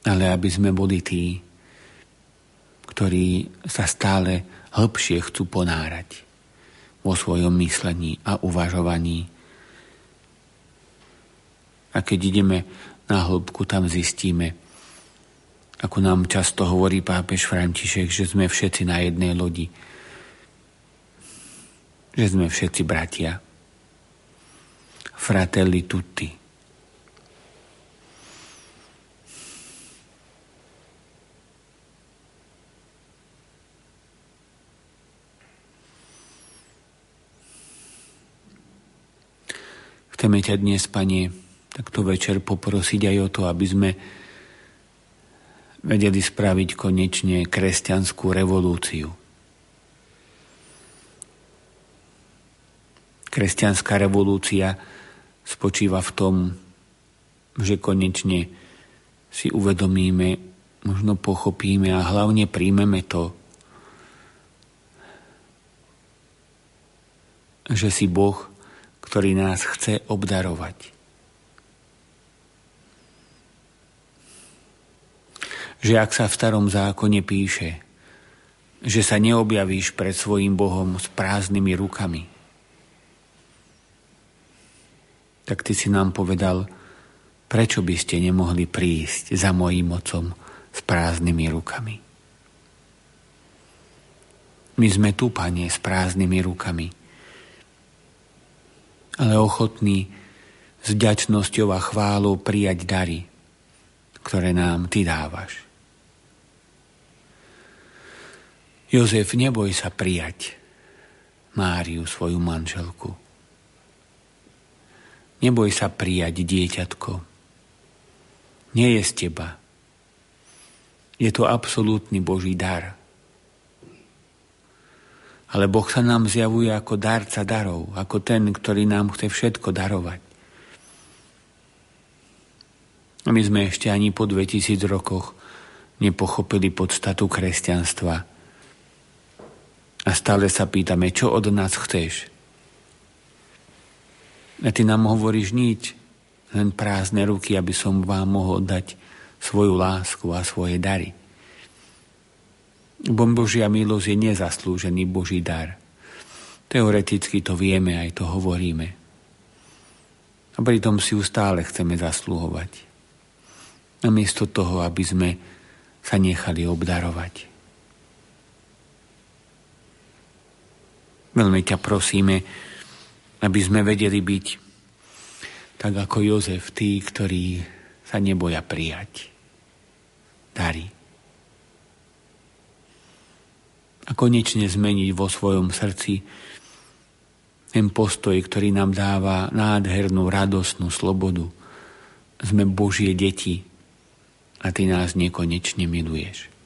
ale 0.07 0.23
aby 0.31 0.47
sme 0.47 0.71
boli 0.71 1.03
tí, 1.03 1.46
ktorí 2.97 3.45
sa 3.61 3.85
stále 3.85 4.41
hĺbšie 4.73 5.21
chcú 5.29 5.45
ponárať 5.45 6.25
vo 7.05 7.13
svojom 7.13 7.53
myslení 7.61 8.17
a 8.25 8.41
uvažovaní 8.41 9.29
a 11.97 12.05
keď 12.05 12.19
ideme 12.29 12.57
na 13.09 13.25
hĺbku, 13.25 13.65
tam 13.65 13.89
zistíme, 13.89 14.53
ako 15.81 15.97
nám 15.97 16.29
často 16.29 16.65
hovorí 16.65 17.01
pápež 17.01 17.49
František, 17.49 18.09
že 18.09 18.29
sme 18.29 18.45
všetci 18.45 18.85
na 18.85 19.01
jednej 19.01 19.33
lodi. 19.33 19.65
Že 22.13 22.25
sme 22.37 22.45
všetci 22.53 22.81
bratia. 22.85 23.41
Fratelli 25.17 25.89
tutti. 25.89 26.29
Chceme 40.17 40.41
ťa 40.41 40.57
dnes, 40.57 40.81
Pane, 40.89 41.29
takto 41.69 42.01
večer 42.01 42.41
poprosiť 42.41 43.05
aj 43.05 43.17
o 43.21 43.27
to, 43.29 43.41
aby 43.45 43.65
sme 43.69 43.89
vedeli 45.85 46.17
spraviť 46.17 46.73
konečne 46.73 47.45
kresťanskú 47.45 48.33
revolúciu. 48.33 49.13
Kresťanská 53.29 54.01
revolúcia 54.01 54.81
spočíva 55.45 56.01
v 56.01 56.11
tom, 56.17 56.35
že 57.53 57.77
konečne 57.77 58.49
si 59.29 59.53
uvedomíme, 59.53 60.41
možno 60.81 61.13
pochopíme 61.13 61.93
a 61.93 62.01
hlavne 62.01 62.49
príjmeme 62.49 63.05
to, 63.05 63.37
že 67.69 67.93
si 67.93 68.09
Boh, 68.09 68.56
ktorý 69.07 69.39
nás 69.39 69.63
chce 69.63 70.03
obdarovať. 70.11 70.97
že 75.77 75.93
ak 75.97 76.11
sa 76.13 76.25
v 76.25 76.37
starom 76.37 76.65
zákone 76.67 77.21
píše, 77.21 77.81
že 78.81 79.01
sa 79.01 79.17
neobjavíš 79.17 79.93
pred 79.93 80.13
svojim 80.13 80.57
Bohom 80.57 80.97
s 80.97 81.09
prázdnymi 81.09 81.73
rukami, 81.77 82.23
tak 85.47 85.63
ty 85.63 85.71
si 85.71 85.87
nám 85.87 86.11
povedal, 86.11 86.67
prečo 87.47 87.79
by 87.79 87.95
ste 87.95 88.19
nemohli 88.19 88.67
prísť 88.67 89.31
za 89.31 89.55
mojím 89.55 89.95
mocom 89.95 90.35
s 90.75 90.79
prázdnymi 90.83 91.45
rukami. 91.47 91.95
My 94.77 94.87
sme 94.91 95.15
tu, 95.15 95.33
Pane, 95.33 95.71
s 95.71 95.79
prázdnymi 95.81 96.43
rukami, 96.43 96.91
ale 99.17 99.33
ochotní 99.37 100.09
s 100.81 100.93
vďačnosťou 100.93 101.73
a 101.73 101.79
chválou 101.81 102.37
prijať 102.37 102.85
dary, 102.85 103.19
ktoré 104.21 104.53
nám 104.53 104.89
Ty 104.89 105.05
dávaš. 105.05 105.67
Jozef, 108.87 109.35
neboj 109.35 109.75
sa 109.75 109.91
prijať 109.91 110.55
Máriu, 111.57 112.05
svoju 112.05 112.37
manželku. 112.37 113.09
Neboj 115.41 115.69
sa 115.69 115.89
prijať 115.89 116.45
dieťatko. 116.45 117.11
Nie 118.77 118.97
je 118.97 119.01
z 119.05 119.11
teba. 119.25 119.57
Je 121.17 121.33
to 121.33 121.49
absolútny 121.49 122.21
Boží 122.21 122.53
dar. 122.53 122.96
Ale 125.47 125.71
Boh 125.71 125.87
sa 125.87 126.03
nám 126.03 126.27
zjavuje 126.27 126.67
ako 126.71 126.99
darca 126.99 127.47
darov, 127.47 127.95
ako 127.95 128.19
ten, 128.19 128.51
ktorý 128.51 128.83
nám 128.83 129.15
chce 129.15 129.31
všetko 129.31 129.71
darovať. 129.71 130.19
A 133.27 133.29
my 133.31 133.41
sme 133.43 133.67
ešte 133.67 133.91
ani 133.91 134.15
po 134.15 134.27
2000 134.27 134.87
rokoch 134.87 135.35
nepochopili 135.99 136.71
podstatu 136.71 137.27
kresťanstva 137.27 138.15
a 140.07 140.11
stále 140.15 140.47
sa 140.47 140.63
pýtame, 140.63 141.11
čo 141.11 141.35
od 141.35 141.51
nás 141.51 141.75
chceš. 141.75 142.31
A 144.63 144.71
ty 144.71 144.87
nám 144.87 145.11
hovoríš 145.11 145.51
nič, 145.51 145.91
len 146.55 146.71
prázdne 146.71 147.27
ruky, 147.27 147.59
aby 147.59 147.75
som 147.75 147.99
vám 147.99 148.31
mohol 148.31 148.63
dať 148.63 148.95
svoju 149.43 149.75
lásku 149.75 150.25
a 150.31 150.41
svoje 150.47 150.79
dary. 150.79 151.11
Bo 152.97 153.29
Božia 153.29 153.69
milosť 153.69 154.07
je 154.09 154.17
nezaslúžený 154.17 155.05
Boží 155.05 155.45
dar. 155.45 155.77
Teoreticky 156.65 157.45
to 157.45 157.53
vieme, 157.53 157.93
aj 157.93 158.17
to 158.17 158.25
hovoríme. 158.25 158.87
A 160.57 160.59
pritom 160.65 160.97
si 160.97 161.13
ju 161.13 161.21
stále 161.21 161.61
chceme 161.61 161.93
zaslúhovať. 161.93 162.71
Namiesto 164.01 164.49
toho, 164.49 164.81
aby 164.81 165.03
sme 165.05 165.29
sa 166.01 166.17
nechali 166.17 166.65
obdarovať. 166.65 167.33
Veľmi 171.37 171.61
ťa 171.61 171.77
prosíme, 171.77 172.41
aby 173.45 173.59
sme 173.61 173.85
vedeli 173.85 174.17
byť 174.25 174.45
tak 175.77 175.93
ako 175.93 176.25
Jozef, 176.25 176.73
tí, 176.73 176.97
ktorí 176.97 177.61
sa 178.01 178.17
neboja 178.17 178.65
prijať 178.65 179.29
dary. 180.57 180.96
A 184.07 184.15
konečne 184.15 184.67
zmeniť 184.67 185.09
vo 185.11 185.27
svojom 185.27 185.71
srdci 185.75 186.23
ten 187.75 187.91
postoj, 187.91 188.33
ktorý 188.33 188.71
nám 188.73 188.95
dáva 188.95 189.51
nádhernú, 189.51 190.31
radosnú 190.31 190.87
slobodu. 190.89 191.45
Sme 192.39 192.63
Božie 192.63 193.11
deti 193.13 193.67
a 194.63 194.71
Ty 194.71 194.89
nás 194.89 195.13
nekonečne 195.13 195.85
miluješ. 195.85 196.56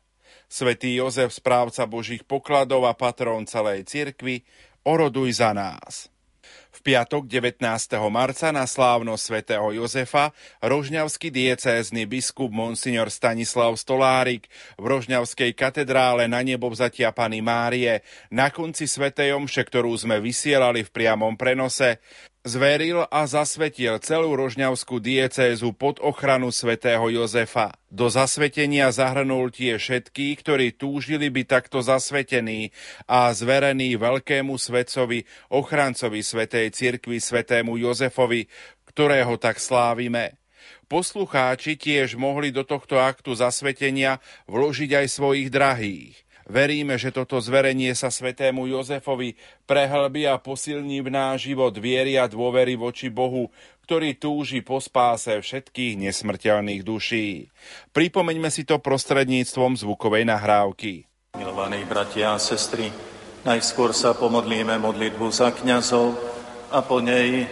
Svetý 0.51 0.99
Jozef, 0.99 1.31
správca 1.31 1.87
Božích 1.87 2.27
pokladov 2.27 2.91
a 2.91 2.99
patrón 2.99 3.47
celej 3.47 3.87
cirkvi, 3.87 4.43
oroduj 4.83 5.39
za 5.39 5.55
nás. 5.55 6.11
V 6.79 6.95
piatok 6.95 7.27
19. 7.27 7.59
marca 8.07 8.55
na 8.55 8.63
slávno 8.63 9.19
svätého 9.19 9.67
Jozefa 9.75 10.31
rožňavský 10.63 11.27
diecézny 11.27 12.07
biskup 12.07 12.55
Monsignor 12.55 13.11
Stanislav 13.11 13.75
Stolárik 13.75 14.47
v 14.79 14.87
Rožňavskej 14.87 15.59
katedrále 15.59 16.31
na 16.31 16.39
nebo 16.39 16.71
vzatia 16.71 17.11
Pany 17.11 17.43
Márie 17.43 18.07
na 18.31 18.55
konci 18.55 18.87
svätej 18.87 19.35
omše, 19.35 19.67
ktorú 19.67 19.91
sme 19.99 20.23
vysielali 20.23 20.87
v 20.87 20.95
priamom 20.95 21.35
prenose, 21.35 21.99
zveril 22.47 23.07
a 23.09 23.27
zasvetil 23.27 23.99
celú 23.99 24.35
rožňavskú 24.39 25.03
diecézu 25.03 25.75
pod 25.75 25.99
ochranu 25.99 26.55
svätého 26.55 27.03
Jozefa. 27.11 27.75
Do 27.89 28.13
zasvetenia 28.13 28.93
zahrnul 28.95 29.51
tie 29.51 29.81
všetky, 29.81 30.39
ktorí 30.39 30.77
túžili 30.77 31.33
byť 31.33 31.47
takto 31.49 31.79
zasvetení 31.83 32.71
a 33.09 33.33
zverení 33.33 33.97
veľkému 33.97 34.55
svetcovi, 34.55 35.25
ochrancovi 35.51 36.21
svätej 36.23 36.71
cirkvi 36.71 37.19
svätému 37.19 37.81
Jozefovi, 37.81 38.47
ktorého 38.89 39.39
tak 39.41 39.59
slávime. 39.63 40.39
Poslucháči 40.89 41.77
tiež 41.77 42.17
mohli 42.17 42.49
do 42.49 42.65
tohto 42.65 42.97
aktu 42.97 43.37
zasvetenia 43.37 44.25
vložiť 44.49 45.05
aj 45.05 45.07
svojich 45.13 45.49
drahých. 45.53 46.28
Veríme, 46.49 46.97
že 46.97 47.13
toto 47.13 47.37
zverenie 47.45 47.93
sa 47.93 48.09
svetému 48.09 48.65
Jozefovi 48.73 49.37
prehlbí 49.69 50.25
a 50.25 50.41
posilní 50.41 51.05
v 51.05 51.13
náš 51.13 51.53
život 51.53 51.77
viery 51.77 52.17
a 52.17 52.25
dôvery 52.25 52.73
voči 52.73 53.13
Bohu, 53.13 53.53
ktorý 53.85 54.17
túži 54.17 54.65
po 54.65 54.81
spáse 54.81 55.29
všetkých 55.29 56.09
nesmrteľných 56.09 56.81
duší. 56.81 57.53
Pripomeňme 57.93 58.49
si 58.49 58.65
to 58.65 58.81
prostredníctvom 58.81 59.77
zvukovej 59.77 60.25
nahrávky. 60.25 61.05
Milovaní 61.37 61.85
bratia 61.85 62.33
a 62.33 62.41
sestry, 62.41 62.89
najskôr 63.45 63.93
sa 63.93 64.17
pomodlíme 64.17 64.81
modlitbu 64.81 65.29
za 65.29 65.53
kňazov 65.53 66.17
a 66.73 66.81
po 66.81 67.05
nej 67.05 67.45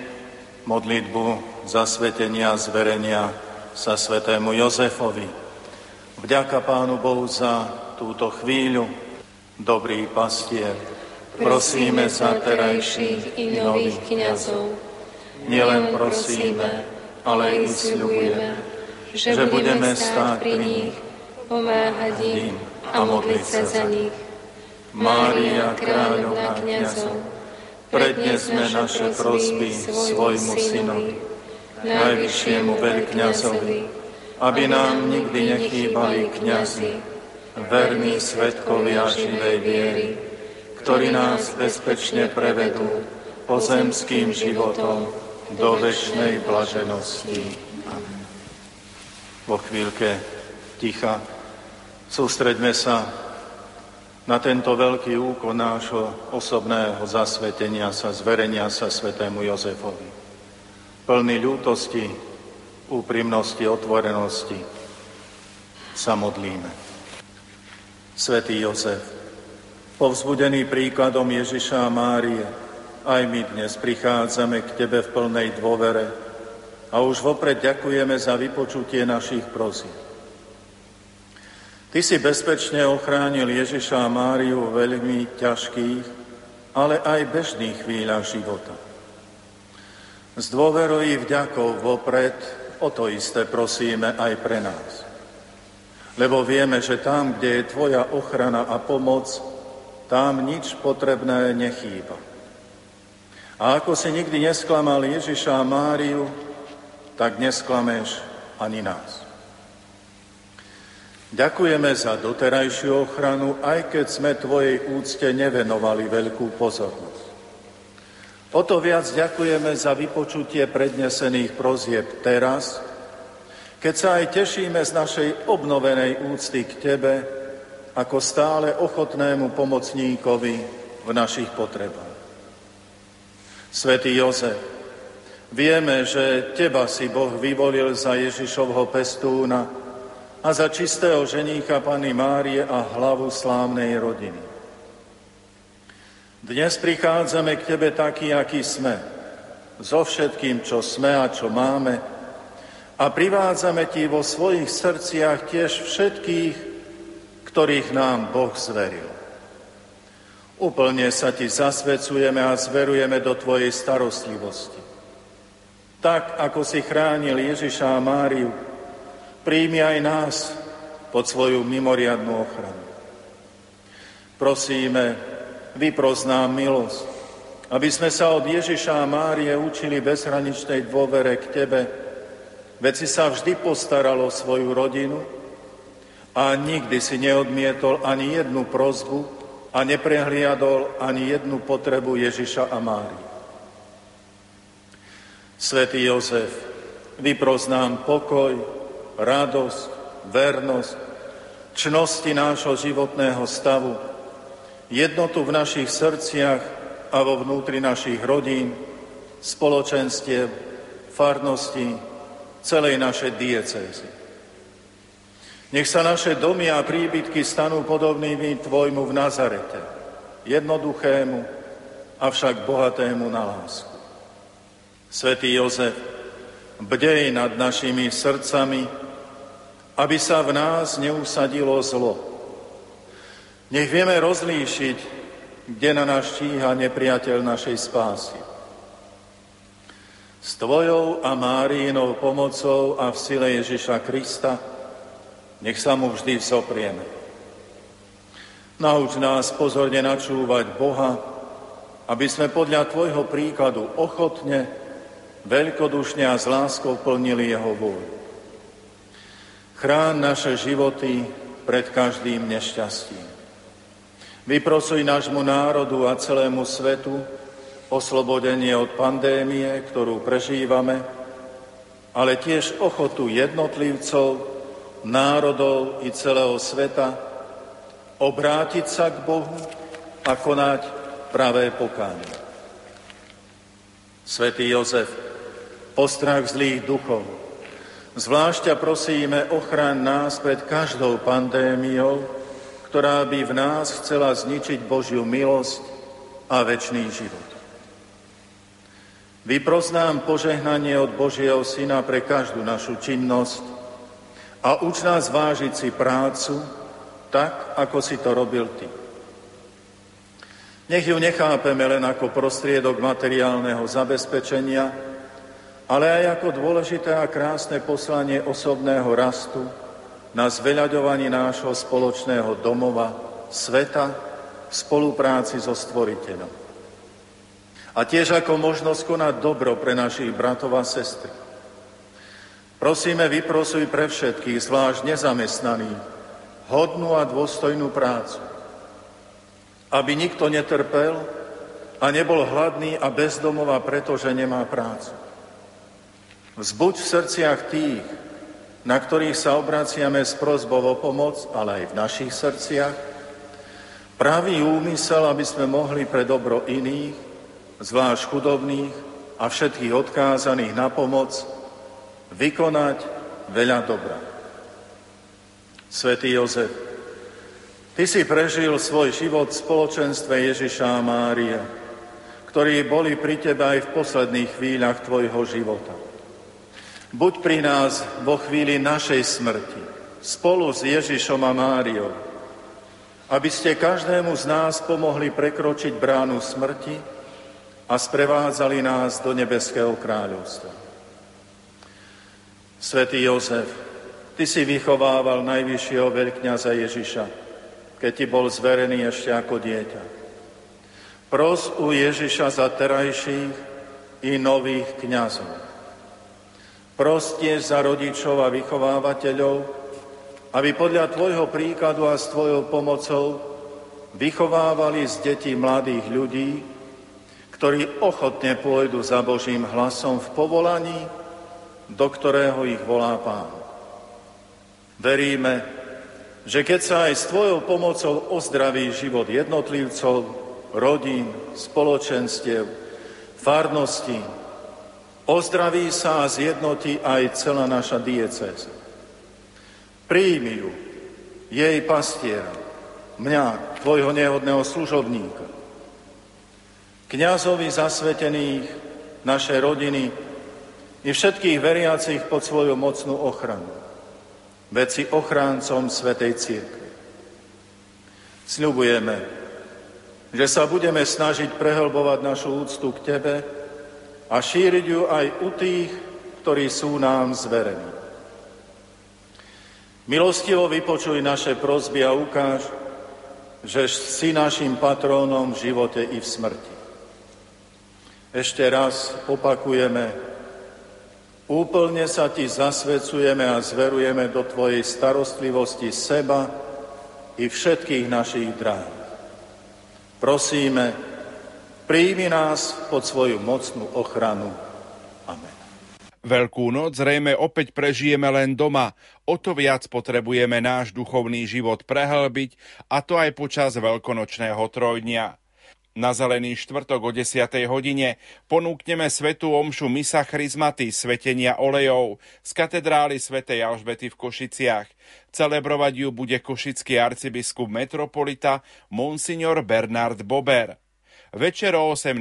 modlitbu 0.64 1.24
zasvetenia 1.68 2.56
zverenia 2.56 3.28
sa 3.76 3.92
svetému 4.00 4.56
Jozefovi. 4.56 5.28
Vďaka 6.16 6.64
Pánu 6.64 6.96
Bohu 6.96 7.28
za 7.28 7.84
túto 7.96 8.28
chvíľu, 8.28 8.84
dobrý 9.56 10.04
pastier, 10.12 10.76
prosíme 11.40 12.12
za 12.12 12.36
terajších 12.36 13.40
i 13.40 13.56
nových 13.56 13.96
kniazov. 14.04 14.76
Nielen 15.48 15.96
prosíme, 15.96 16.84
ale 17.24 17.64
i 17.64 17.68
sľubujeme, 17.68 18.52
že 19.16 19.42
budeme 19.48 19.96
stáť 19.96 20.38
pri 20.44 20.54
nich, 20.60 20.94
pomáhať 21.48 22.16
im 22.20 22.56
a 22.92 23.00
modliť 23.04 23.44
sa 23.44 23.62
za 23.64 23.84
nich. 23.88 24.12
Mária, 24.96 25.76
kráľovná 25.76 26.56
kniazov, 26.60 27.16
prednesme 27.92 28.64
naše 28.76 29.12
prosby 29.16 29.72
svojmu 29.72 30.54
synovi, 30.56 31.16
najvyššiemu 31.84 32.72
veľkňazovi, 32.76 33.78
aby 34.40 34.62
nám 34.68 35.08
nikdy 35.12 35.40
nechýbali 35.52 36.32
kňazi, 36.40 37.15
verní 37.56 38.20
svetkovia 38.20 39.08
živej 39.08 39.56
viery, 39.64 40.08
ktorí 40.84 41.08
nás 41.08 41.56
bezpečne 41.56 42.28
prevedú 42.28 43.02
pozemským 43.48 44.30
životom 44.30 45.08
do 45.56 45.68
väčšnej 45.80 46.44
blaženosti. 46.44 47.40
Amen. 47.88 48.20
Vo 49.48 49.56
chvíľke 49.56 50.20
ticha 50.76 51.22
sústreďme 52.12 52.76
sa 52.76 53.08
na 54.26 54.42
tento 54.42 54.74
veľký 54.74 55.14
úkon 55.14 55.54
nášho 55.54 56.34
osobného 56.34 56.98
zasvetenia 57.06 57.94
sa, 57.94 58.10
zverenia 58.10 58.66
sa 58.68 58.90
svetému 58.90 59.46
Jozefovi. 59.46 60.10
Plný 61.06 61.36
ľútosti, 61.38 62.10
úprimnosti, 62.90 63.62
otvorenosti 63.62 64.58
sa 65.94 66.18
modlíme. 66.18 66.85
Svetý 68.16 68.64
Jozef, 68.64 69.04
povzbudený 70.00 70.64
príkladom 70.64 71.28
Ježiša 71.28 71.84
a 71.84 71.92
Márie, 71.92 72.40
aj 73.04 73.22
my 73.28 73.44
dnes 73.52 73.76
prichádzame 73.76 74.64
k 74.64 74.72
Tebe 74.72 75.04
v 75.04 75.12
plnej 75.12 75.60
dôvere 75.60 76.08
a 76.88 77.04
už 77.04 77.20
vopred 77.20 77.60
ďakujeme 77.60 78.16
za 78.16 78.40
vypočutie 78.40 79.04
našich 79.04 79.44
prosí. 79.52 79.92
Ty 81.92 82.00
si 82.00 82.16
bezpečne 82.16 82.88
ochránil 82.88 83.52
Ježiša 83.52 84.00
a 84.00 84.08
Máriu 84.08 84.72
v 84.72 84.76
veľmi 84.80 85.36
ťažkých, 85.36 86.06
ale 86.72 87.04
aj 87.04 87.20
bežných 87.36 87.84
chvíľach 87.84 88.24
života. 88.24 88.72
Z 90.40 90.56
dôveru 90.56 91.04
i 91.04 91.20
vďakov 91.20 91.84
vopred 91.84 92.36
o 92.80 92.88
to 92.88 93.12
isté 93.12 93.44
prosíme 93.44 94.16
aj 94.16 94.32
pre 94.40 94.64
nás. 94.64 95.05
Lebo 96.16 96.40
vieme, 96.44 96.80
že 96.80 96.96
tam, 96.96 97.36
kde 97.36 97.60
je 97.60 97.68
Tvoja 97.68 98.08
ochrana 98.16 98.64
a 98.72 98.80
pomoc, 98.80 99.28
tam 100.08 100.48
nič 100.48 100.72
potrebné 100.80 101.52
nechýba. 101.52 102.16
A 103.60 103.80
ako 103.80 103.96
si 103.96 104.12
nikdy 104.12 104.40
nesklamal 104.48 105.04
Ježiša 105.04 105.60
a 105.60 105.64
Máriu, 105.64 106.28
tak 107.16 107.40
nesklameš 107.40 108.20
ani 108.60 108.84
nás. 108.84 109.24
Ďakujeme 111.36 111.90
za 111.92 112.16
doterajšiu 112.16 112.96
ochranu, 112.96 113.60
aj 113.60 113.92
keď 113.92 114.06
sme 114.08 114.38
Tvojej 114.40 114.88
úcte 114.94 115.26
nevenovali 115.36 116.08
veľkú 116.08 116.54
pozornosť. 116.56 117.24
O 118.54 118.62
to 118.62 118.80
viac 118.80 119.04
ďakujeme 119.10 119.74
za 119.74 119.92
vypočutie 119.92 120.64
prednesených 120.70 121.52
prozieb 121.58 122.24
teraz, 122.24 122.80
keď 123.80 123.94
sa 123.94 124.08
aj 124.20 124.32
tešíme 124.32 124.80
z 124.80 124.92
našej 124.96 125.28
obnovenej 125.46 126.24
úcty 126.32 126.64
k 126.64 126.72
Tebe, 126.80 127.14
ako 127.96 128.16
stále 128.20 128.76
ochotnému 128.76 129.56
pomocníkovi 129.56 130.54
v 131.04 131.10
našich 131.16 131.48
potrebách. 131.56 132.16
Svetý 133.72 134.16
Jozef, 134.16 134.56
vieme, 135.52 136.04
že 136.04 136.52
teba 136.56 136.88
si 136.88 137.08
Boh 137.08 137.32
vyvolil 137.36 137.92
za 137.96 138.16
Ježišovho 138.16 138.88
pestúna 138.88 139.68
a 140.40 140.48
za 140.52 140.68
čistého 140.68 141.24
ženícha 141.24 141.80
Pany 141.80 142.12
Márie 142.12 142.64
a 142.64 142.84
hlavu 142.96 143.28
slávnej 143.28 143.96
rodiny. 144.00 144.42
Dnes 146.46 146.78
prichádzame 146.78 147.58
k 147.58 147.66
Tebe 147.74 147.90
taký, 147.90 148.30
aký 148.30 148.62
sme, 148.62 148.96
so 149.82 150.04
všetkým, 150.06 150.62
čo 150.64 150.78
sme 150.78 151.16
a 151.16 151.26
čo 151.28 151.50
máme, 151.50 152.15
a 152.96 153.12
privádzame 153.12 153.84
Ti 153.92 154.08
vo 154.08 154.24
svojich 154.24 154.68
srdciach 154.72 155.52
tiež 155.52 155.84
všetkých, 155.84 156.56
ktorých 157.44 157.92
nám 157.92 158.32
Boh 158.32 158.52
zveril. 158.56 159.08
Úplne 160.56 161.12
sa 161.12 161.36
Ti 161.36 161.44
zasvedcujeme 161.44 162.40
a 162.40 162.56
zverujeme 162.56 163.20
do 163.20 163.36
Tvojej 163.36 163.68
starostlivosti. 163.68 164.80
Tak, 166.00 166.40
ako 166.40 166.64
si 166.64 166.80
chránil 166.80 167.36
Ježiša 167.36 167.96
a 167.96 168.00
Máriu, 168.00 168.48
príjmi 169.44 169.84
aj 169.84 169.98
nás 170.00 170.34
pod 171.12 171.28
svoju 171.28 171.60
mimoriadnú 171.64 172.32
ochranu. 172.32 172.84
Prosíme, 174.36 175.16
vypros 175.76 176.24
nám 176.24 176.52
milosť, 176.52 177.04
aby 177.72 177.88
sme 177.92 178.08
sa 178.08 178.32
od 178.32 178.44
Ježiša 178.48 179.04
a 179.04 179.08
Márie 179.08 179.52
učili 179.56 180.00
bezhraničnej 180.00 180.88
dôvere 180.88 181.36
k 181.40 181.44
Tebe, 181.52 182.05
veď 182.80 182.94
si 182.96 183.06
sa 183.08 183.28
vždy 183.32 183.58
postaral 183.60 184.20
o 184.20 184.30
svoju 184.30 184.72
rodinu 184.74 185.22
a 186.36 186.52
nikdy 186.54 187.00
si 187.00 187.16
neodmietol 187.16 188.04
ani 188.04 188.36
jednu 188.36 188.68
prozbu, 188.68 189.36
a 189.76 189.84
neprehliadol 189.84 190.96
ani 190.96 191.36
jednu 191.36 191.60
potrebu 191.60 192.16
Ježiša 192.16 192.72
a 192.72 192.80
Mári. 192.80 193.20
Svetý 195.60 196.00
Jozef, 196.08 196.48
vypros 197.20 197.68
nám 197.68 198.08
pokoj, 198.08 198.56
radosť, 199.20 199.82
vernosť, 200.32 200.96
čnosti 201.76 202.32
nášho 202.32 202.72
životného 202.72 203.44
stavu, 203.44 204.00
jednotu 204.88 205.44
v 205.44 205.52
našich 205.52 205.92
srdciach 205.92 206.62
a 207.12 207.18
vo 207.20 207.44
vnútri 207.44 207.76
našich 207.76 208.24
rodín, 208.24 208.72
spoločenstiev, 209.44 210.48
farnosti, 211.12 212.15
celej 212.66 212.98
našej 212.98 213.38
diecézy. 213.38 214.08
Nech 215.70 215.86
sa 215.86 216.02
naše 216.02 216.34
domy 216.34 216.66
a 216.66 216.82
príbytky 216.82 217.46
stanú 217.46 217.86
podobnými 217.86 218.58
Tvojmu 218.62 219.06
v 219.06 219.12
Nazarete, 219.14 219.80
jednoduchému, 220.46 221.42
avšak 222.18 222.66
bohatému 222.66 223.26
na 223.30 223.42
lásku. 223.44 223.94
Svetý 225.10 225.54
Jozef, 225.54 225.94
bdej 226.82 227.34
nad 227.34 227.54
našimi 227.58 228.10
srdcami, 228.10 228.86
aby 229.96 230.16
sa 230.20 230.42
v 230.42 230.54
nás 230.54 230.98
neusadilo 231.02 231.74
zlo. 231.82 232.14
Nech 233.74 233.90
vieme 233.90 234.14
rozlíšiť, 234.22 234.98
kde 235.66 235.90
na 235.90 236.06
nás 236.06 236.38
číha 236.38 236.70
nepriateľ 236.78 237.42
našej 237.42 237.76
spásy. 237.90 238.45
S 240.46 240.54
Tvojou 240.62 241.26
a 241.26 241.34
Máriinou 241.34 242.14
pomocou 242.22 242.94
a 243.02 243.10
v 243.10 243.18
sile 243.18 243.58
Ježiša 243.58 243.98
Krista 244.06 244.54
nech 245.58 245.74
sa 245.74 245.98
mu 245.98 246.14
vždy 246.14 246.38
vzoprieme. 246.38 247.02
Nauč 248.78 249.18
nás 249.18 249.50
pozorne 249.50 249.98
načúvať 250.06 250.78
Boha, 250.78 251.18
aby 252.06 252.30
sme 252.30 252.46
podľa 252.46 252.86
Tvojho 252.86 253.26
príkladu 253.26 253.90
ochotne, 253.98 254.70
veľkodušne 255.50 256.22
a 256.22 256.38
s 256.38 256.46
láskou 256.46 256.94
plnili 256.94 257.50
Jeho 257.50 257.74
vôľu. 257.74 258.14
Chrán 259.82 260.22
naše 260.22 260.54
životy 260.54 261.26
pred 261.66 261.90
každým 261.90 262.46
nešťastím. 262.46 263.26
Vyprosuj 264.46 265.02
nášmu 265.02 265.42
národu 265.42 266.06
a 266.06 266.14
celému 266.14 266.62
svetu 266.62 267.18
oslobodenie 267.90 268.74
od 268.74 268.94
pandémie, 268.98 269.66
ktorú 269.86 270.22
prežívame, 270.26 271.02
ale 272.16 272.40
tiež 272.40 272.80
ochotu 272.82 273.28
jednotlivcov 273.28 274.42
národov 275.06 276.02
i 276.02 276.10
celého 276.10 276.58
sveta, 276.58 277.14
obrátiť 278.18 278.86
sa 278.88 279.12
k 279.12 279.22
Bohu 279.22 279.56
a 280.24 280.32
konať 280.34 280.82
pravé 281.30 281.70
pokánie. 281.70 282.34
Svetý 284.26 284.66
Jozef, 284.72 285.06
postrach 285.94 286.50
zlých 286.50 286.82
duchov, 286.82 287.22
zvlášť 288.18 288.74
prosíme 288.74 289.46
ochraň 289.54 289.94
nás 290.02 290.42
pred 290.42 290.58
každou 290.66 291.22
pandémiou, 291.22 292.26
ktorá 292.90 293.22
by 293.28 293.40
v 293.46 293.52
nás 293.52 293.92
chcela 294.02 294.34
zničiť 294.34 294.82
Božiu 294.88 295.22
milosť 295.22 295.84
a 296.50 296.64
väčší 296.66 297.06
život. 297.12 297.45
Vypros 299.46 299.94
nám 299.94 300.26
požehnanie 300.26 300.98
od 300.98 301.14
Božieho 301.14 301.62
Syna 301.62 302.02
pre 302.02 302.26
každú 302.26 302.66
našu 302.66 302.98
činnosť, 302.98 303.78
a 304.66 304.82
uč 304.82 305.06
nás 305.06 305.30
vážiť 305.30 305.70
si 305.78 305.88
prácu, 305.94 306.58
tak 307.30 307.78
ako 307.78 308.02
si 308.02 308.18
to 308.18 308.34
robil 308.34 308.66
ty. 308.74 308.90
Nech 310.90 311.06
ju 311.06 311.14
nechápeme 311.22 311.86
len 311.86 312.02
ako 312.02 312.34
prostriedok 312.34 312.98
materiálneho 312.98 313.86
zabezpečenia, 313.86 314.90
ale 315.86 316.06
aj 316.10 316.42
ako 316.42 316.48
dôležité 316.58 317.14
a 317.14 317.30
krásne 317.30 317.78
poslanie 317.78 318.42
osobného 318.42 319.06
rastu 319.14 319.62
na 320.34 320.50
zveľaďovaní 320.50 321.30
nášho 321.30 321.70
spoločného 321.70 322.58
domova, 322.58 323.14
sveta, 323.54 324.10
v 324.66 324.74
spolupráci 324.74 325.62
so 325.62 325.78
Stvoriteľom. 325.78 326.65
A 327.96 328.04
tiež 328.04 328.36
ako 328.36 328.60
možnosť 328.60 329.08
konať 329.08 329.34
dobro 329.40 329.72
pre 329.80 329.96
našich 329.96 330.28
bratov 330.36 330.76
a 330.76 330.84
sestry. 330.84 331.32
Prosíme, 332.76 333.24
vyprosuj 333.32 333.88
pre 333.88 334.04
všetkých, 334.04 334.60
zvlášť 334.60 335.08
nezamestnaných, 335.08 335.96
hodnú 336.68 337.16
a 337.16 337.24
dôstojnú 337.24 337.88
prácu, 337.88 338.36
aby 339.88 340.12
nikto 340.12 340.52
netrpel 340.52 341.24
a 341.96 342.06
nebol 342.12 342.44
hladný 342.44 343.00
a 343.00 343.08
bezdomová, 343.08 343.80
pretože 343.80 344.28
nemá 344.28 344.60
prácu. 344.68 345.16
Vzbuď 346.60 346.94
v 347.00 347.10
srdciach 347.16 347.60
tých, 347.72 348.04
na 348.84 349.00
ktorých 349.00 349.36
sa 349.36 349.56
obraciame 349.56 350.20
s 350.20 350.36
prozbou 350.36 350.84
o 350.84 350.94
pomoc, 351.00 351.48
ale 351.56 351.80
aj 351.80 351.84
v 351.90 351.96
našich 351.96 352.32
srdciach, 352.32 352.94
pravý 354.20 354.60
úmysel, 354.60 355.24
aby 355.32 355.44
sme 355.48 355.64
mohli 355.64 356.04
pre 356.04 356.28
dobro 356.28 356.68
iných, 356.68 357.25
zvlášť 357.80 358.28
chudobných 358.28 358.94
a 359.36 359.48
všetkých 359.48 359.92
odkázaných 359.92 360.72
na 360.72 360.88
pomoc, 360.88 361.32
vykonať 362.32 362.98
veľa 363.52 363.78
dobra. 363.84 364.18
Svetý 365.86 366.34
Jozef, 366.34 366.86
Ty 367.96 368.04
si 368.04 368.28
prežil 368.28 368.76
svoj 368.76 369.08
život 369.08 369.48
v 369.48 369.56
spoločenstve 369.56 370.52
Ježiša 370.52 370.84
a 370.84 371.00
Mária, 371.00 371.64
ktorí 372.52 372.84
boli 372.84 373.16
pri 373.16 373.40
tebe 373.40 373.64
aj 373.64 373.88
v 373.88 373.92
posledných 373.96 374.50
chvíľach 374.60 375.00
tvojho 375.00 375.40
života. 375.48 375.96
Buď 377.16 377.40
pri 377.40 377.64
nás 377.64 378.04
vo 378.20 378.36
chvíli 378.36 378.76
našej 378.76 379.24
smrti, 379.24 379.82
spolu 380.20 380.68
s 380.76 380.84
Ježišom 380.84 381.40
a 381.40 381.56
Máriou, 381.56 382.12
aby 383.32 383.48
ste 383.48 383.72
každému 383.72 384.28
z 384.36 384.44
nás 384.44 384.84
pomohli 384.84 385.32
prekročiť 385.32 385.96
bránu 385.96 386.36
smrti 386.36 387.15
a 387.86 387.94
sprevádzali 387.94 388.82
nás 388.82 389.22
do 389.22 389.30
nebeského 389.30 389.94
kráľovstva. 389.94 390.70
Svetý 392.82 393.22
Jozef, 393.22 393.70
ty 394.34 394.44
si 394.44 394.66
vychovával 394.66 395.46
najvyššieho 395.46 396.08
veľkňaza 396.10 396.74
Ježiša, 396.76 397.24
keď 397.98 398.12
ti 398.12 398.26
bol 398.26 398.50
zverený 398.50 399.06
ešte 399.06 399.30
ako 399.32 399.56
dieťa. 399.62 400.02
Pros 401.30 401.72
u 401.78 401.90
Ježiša 401.90 402.46
za 402.54 402.66
terajších 402.70 403.54
i 404.22 404.38
nových 404.38 404.98
kňazov. 405.02 405.50
Pros 406.94 407.36
tiež 407.38 407.70
za 407.70 407.82
rodičov 407.82 408.40
a 408.40 408.48
vychovávateľov, 408.48 409.56
aby 410.54 410.70
podľa 410.72 411.12
Tvojho 411.12 411.46
príkladu 411.52 412.08
a 412.08 412.16
s 412.16 412.32
Tvojou 412.32 412.66
pomocou 412.72 413.40
vychovávali 414.16 415.04
z 415.04 415.14
detí 415.32 415.52
mladých 415.52 416.06
ľudí, 416.08 416.75
ktorí 417.56 418.04
ochotne 418.04 418.52
pôjdu 418.60 419.00
za 419.00 419.24
Božím 419.24 419.64
hlasom 419.64 420.20
v 420.20 420.28
povolaní, 420.36 421.00
do 421.88 422.06
ktorého 422.12 422.68
ich 422.68 422.82
volá 422.84 423.16
Pán. 423.16 423.48
Veríme, 425.00 425.64
že 426.44 426.60
keď 426.60 426.80
sa 426.84 426.96
aj 427.08 427.14
s 427.16 427.24
Tvojou 427.32 427.64
pomocou 427.64 428.28
ozdraví 428.36 428.92
život 428.92 429.24
jednotlivcov, 429.32 430.28
rodín, 430.76 431.32
spoločenstiev, 431.56 432.68
farností, 433.40 434.20
ozdraví 435.24 435.88
sa 435.88 436.28
a 436.28 436.30
zjednotí 436.30 437.00
aj 437.00 437.40
celá 437.40 437.64
naša 437.64 437.96
diecéza. 438.04 438.68
Príjmi 440.04 440.54
ju, 440.60 440.70
jej 441.48 441.80
pastiera, 441.88 442.52
mňa, 443.16 443.80
Tvojho 443.80 444.12
nehodného 444.12 444.60
služobníka, 444.60 445.55
kňazovi 447.08 447.68
zasvetených, 447.70 448.66
naše 449.26 449.58
rodiny 449.58 450.14
i 451.02 451.10
všetkých 451.10 451.58
veriacich 451.58 452.22
pod 452.30 452.46
svoju 452.46 452.78
mocnú 452.78 453.18
ochranu 453.18 453.86
veci 454.70 455.06
ochráncom 455.06 455.90
Svetej 455.90 456.32
Církvy. 456.34 456.88
Sľubujeme, 458.46 459.16
že 460.30 460.46
sa 460.46 460.66
budeme 460.66 461.02
snažiť 461.02 461.54
prehlbovať 461.58 462.18
našu 462.22 462.50
úctu 462.62 462.94
k 462.94 463.02
Tebe 463.02 463.34
a 464.30 464.36
šíriť 464.38 464.84
ju 464.86 465.02
aj 465.06 465.26
u 465.42 465.48
tých, 465.54 465.90
ktorí 466.42 466.66
sú 466.70 466.98
nám 466.98 467.34
zverení. 467.34 467.90
Milostivo 470.06 470.70
vypočuj 470.70 471.18
naše 471.18 471.58
prozby 471.58 472.06
a 472.06 472.14
ukáž, 472.14 472.62
že 473.66 473.90
si 473.90 474.30
našim 474.30 474.78
patrónom 474.78 475.50
v 475.50 475.70
živote 475.70 475.98
i 475.98 476.22
v 476.22 476.26
smrti. 476.26 476.75
Ešte 478.36 478.68
raz 478.68 479.16
opakujeme, 479.32 480.26
Úplne 481.46 482.10
sa 482.10 482.26
ti 482.26 482.50
zasvedcujeme 482.50 483.46
a 483.46 483.62
zverujeme 483.62 484.26
do 484.34 484.42
tvojej 484.42 484.82
starostlivosti 484.82 485.94
seba 485.94 486.50
i 487.38 487.46
všetkých 487.46 488.10
našich 488.10 488.50
dráh. 488.58 488.82
Prosíme, 490.18 490.90
príjmi 491.86 492.26
nás 492.26 492.74
pod 492.90 493.06
svoju 493.06 493.38
mocnú 493.38 493.86
ochranu. 493.94 494.50
Amen. 495.30 495.54
Veľkú 496.26 496.74
noc 496.74 496.98
zrejme 496.98 497.38
opäť 497.38 497.70
prežijeme 497.70 498.26
len 498.26 498.58
doma, 498.58 498.90
o 499.22 499.38
to 499.38 499.54
viac 499.54 499.86
potrebujeme 499.86 500.58
náš 500.58 500.90
duchovný 500.90 501.46
život 501.46 501.86
prehlbiť, 501.86 502.58
a 502.90 503.06
to 503.06 503.14
aj 503.14 503.30
počas 503.38 503.78
veľkonočného 503.78 504.66
trojdnia. 504.74 505.38
Na 505.96 506.12
zelený 506.12 506.60
štvrtok 506.60 507.08
o 507.08 507.10
10. 507.10 507.48
hodine 507.72 508.20
ponúkneme 508.52 509.08
svetú 509.08 509.56
omšu 509.56 509.88
Misa 509.88 510.28
Chryzmaty 510.28 510.92
svetenia 510.92 511.56
olejov 511.56 512.20
z 512.44 512.52
katedrály 512.52 513.16
svätej 513.16 513.64
Alžbety 513.64 514.12
v 514.12 514.20
Košiciach. 514.20 514.92
Celebrovať 515.32 516.04
ju 516.04 516.08
bude 516.12 516.36
košický 516.36 517.00
arcibiskup 517.00 517.72
metropolita 517.72 518.60
Monsignor 518.92 519.64
Bernard 519.64 520.20
Bober. 520.20 520.76
Večer 521.32 521.72
o 521.72 521.88
18. 521.96 522.20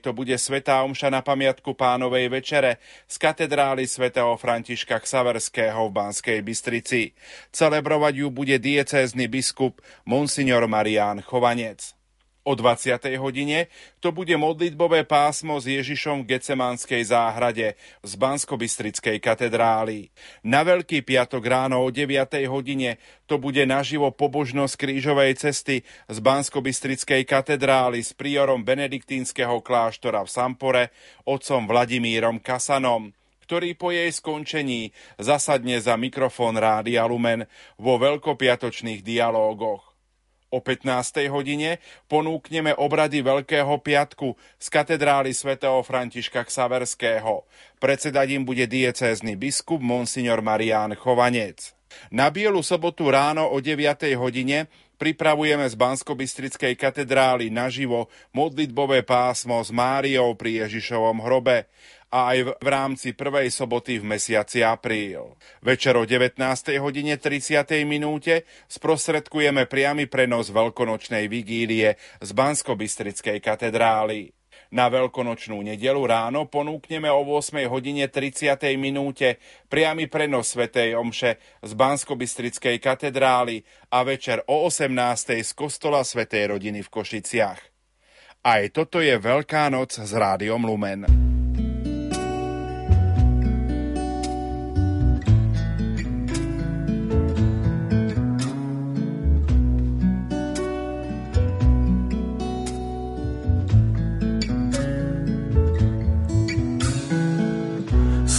to 0.00 0.16
bude 0.16 0.40
Svetá 0.40 0.80
Omša 0.88 1.12
na 1.12 1.20
pamiatku 1.20 1.76
pánovej 1.76 2.32
večere 2.32 2.80
z 3.04 3.20
katedrály 3.20 3.84
svätého 3.84 4.32
Františka 4.40 4.96
Ksaverského 4.96 5.92
v 5.92 5.92
Banskej 5.92 6.40
Bystrici. 6.40 7.12
Celebrovať 7.52 8.24
ju 8.24 8.32
bude 8.32 8.56
diecézny 8.56 9.28
biskup 9.28 9.84
Monsignor 10.08 10.64
Marián 10.64 11.20
Chovanec. 11.20 11.99
O 12.40 12.56
20. 12.56 13.20
hodine 13.20 13.68
to 14.00 14.16
bude 14.16 14.32
modlitbové 14.32 15.04
pásmo 15.04 15.60
s 15.60 15.68
Ježišom 15.68 16.24
v 16.24 16.36
Gecemánskej 16.36 17.12
záhrade 17.12 17.76
z 18.00 18.12
bansko 18.16 18.56
katedrály. 19.20 20.08
Na 20.40 20.64
Veľký 20.64 21.04
piatok 21.04 21.44
ráno 21.44 21.84
o 21.84 21.92
9. 21.92 22.08
hodine 22.48 22.96
to 23.28 23.36
bude 23.36 23.60
naživo 23.68 24.08
pobožnosť 24.08 24.72
krížovej 24.72 25.36
cesty 25.36 25.84
z 26.08 26.18
bansko 26.24 26.64
katedrály 27.28 28.00
s 28.00 28.16
priorom 28.16 28.64
benediktínskeho 28.64 29.60
kláštora 29.60 30.24
v 30.24 30.32
Sampore, 30.32 30.84
otcom 31.28 31.68
Vladimírom 31.68 32.40
Kasanom 32.40 33.12
ktorý 33.50 33.74
po 33.74 33.90
jej 33.90 34.06
skončení 34.14 34.94
zasadne 35.18 35.82
za 35.82 35.98
mikrofón 35.98 36.54
Rádia 36.54 37.02
Lumen 37.02 37.50
vo 37.82 37.98
veľkopiatočných 37.98 39.02
dialógoch. 39.02 39.89
O 40.50 40.58
15. 40.58 41.30
hodine 41.30 41.78
ponúkneme 42.10 42.74
obrady 42.74 43.22
Veľkého 43.22 43.70
piatku 43.78 44.34
z 44.58 44.66
katedrály 44.66 45.30
svätého 45.30 45.78
Františka 45.86 46.42
Ksaverského. 46.42 47.46
Predsedať 47.78 48.34
im 48.34 48.42
bude 48.42 48.66
diecézny 48.66 49.38
biskup 49.38 49.78
Monsignor 49.78 50.42
Marián 50.42 50.98
Chovanec. 50.98 51.70
Na 52.10 52.34
Bielu 52.34 52.66
sobotu 52.66 53.06
ráno 53.14 53.46
o 53.46 53.62
9. 53.62 53.78
hodine 54.18 54.66
pripravujeme 54.98 55.70
z 55.70 55.74
bansko 55.78 56.18
katedrály 56.74 57.46
naživo 57.46 58.10
modlitbové 58.34 59.06
pásmo 59.06 59.62
s 59.62 59.70
Máriou 59.70 60.34
pri 60.34 60.66
Ježišovom 60.66 61.22
hrobe 61.22 61.70
a 62.10 62.34
aj 62.34 62.58
v 62.58 62.68
rámci 62.68 63.14
prvej 63.14 63.54
soboty 63.54 64.02
v 64.02 64.18
mesiaci 64.18 64.66
apríl. 64.66 65.38
Večer 65.62 65.94
o 65.94 66.02
19. 66.02 66.38
hodine 66.82 67.16
30. 67.16 67.86
minúte 67.86 68.44
sprostredkujeme 68.66 69.70
priamy 69.70 70.10
prenos 70.10 70.50
veľkonočnej 70.50 71.30
vigílie 71.30 71.94
z 72.18 72.30
bansko 72.34 72.74
katedrály. 73.38 74.34
Na 74.70 74.86
veľkonočnú 74.86 75.58
nedelu 75.66 75.98
ráno 76.06 76.46
ponúkneme 76.46 77.10
o 77.10 77.26
8 77.26 77.66
hodine 77.66 78.06
30. 78.06 78.54
minúte 78.78 79.42
priamy 79.66 80.06
prenos 80.06 80.54
Svetej 80.54 80.94
Omše 80.94 81.42
z 81.62 81.72
Banskobystrickej 81.74 82.78
katedrály 82.78 83.66
a 83.90 84.06
večer 84.06 84.46
o 84.46 84.70
18. 84.70 85.42
z 85.42 85.50
kostola 85.58 86.06
Svetej 86.06 86.54
rodiny 86.54 86.86
v 86.86 86.88
Košiciach. 86.90 87.60
Aj 88.46 88.62
toto 88.70 89.02
je 89.02 89.18
Veľká 89.18 89.66
noc 89.74 89.98
s 89.98 90.12
Rádiom 90.14 90.62
Lumen. 90.62 91.29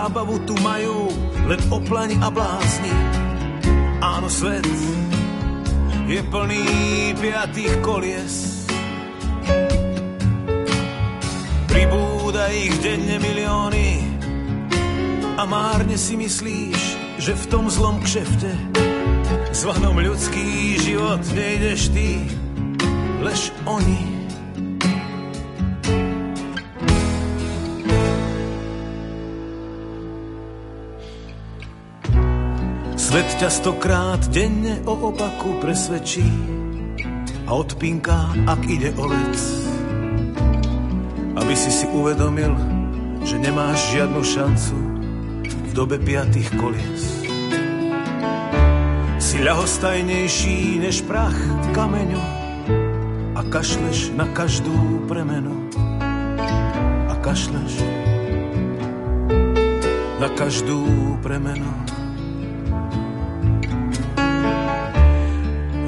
Zábavu 0.00 0.40
tu 0.48 0.56
majú 0.64 1.12
len 1.44 1.60
oplani 1.68 2.16
a 2.24 2.32
blázni. 2.32 2.88
Áno, 4.00 4.32
svet 4.32 4.64
je 6.08 6.24
plný 6.24 6.64
piatých 7.20 7.84
kolies. 7.84 8.64
Pribúda 11.68 12.48
ich 12.48 12.72
denne 12.80 13.20
milióny 13.20 13.88
a 15.36 15.44
márne 15.44 16.00
si 16.00 16.16
myslíš, 16.16 16.80
že 17.20 17.36
v 17.36 17.44
tom 17.52 17.68
zlom 17.68 18.00
kšefte 18.00 18.56
zvanom 19.52 20.00
ľudský 20.00 20.80
život 20.80 21.20
nejdeš 21.36 21.92
ty, 21.92 22.24
lež 23.20 23.52
oni 23.68 24.09
Svet 33.10 33.42
ťa 33.42 33.50
stokrát 33.50 34.22
denne 34.30 34.86
o 34.86 35.10
opaku 35.10 35.58
presvedčí 35.58 36.22
a 37.42 37.58
odpínka, 37.58 38.38
ak 38.46 38.62
ide 38.70 38.94
o 38.94 39.10
vec. 39.10 39.34
Aby 41.34 41.54
si 41.58 41.74
si 41.74 41.90
uvedomil, 41.90 42.54
že 43.26 43.34
nemáš 43.42 43.98
žiadnu 43.98 44.22
šancu 44.22 44.76
v 45.42 45.70
dobe 45.74 45.98
piatých 45.98 46.54
kolies. 46.54 47.26
Si 49.18 49.42
ľahostajnejší 49.42 50.78
než 50.78 51.02
prach 51.02 51.34
kameňu 51.74 52.22
a 53.34 53.42
kašleš 53.42 54.14
na 54.14 54.30
každú 54.30 55.02
premenu. 55.10 55.66
A 57.10 57.18
kašleš 57.18 57.74
na 60.22 60.30
každú 60.38 60.86
premenu. 61.26 61.89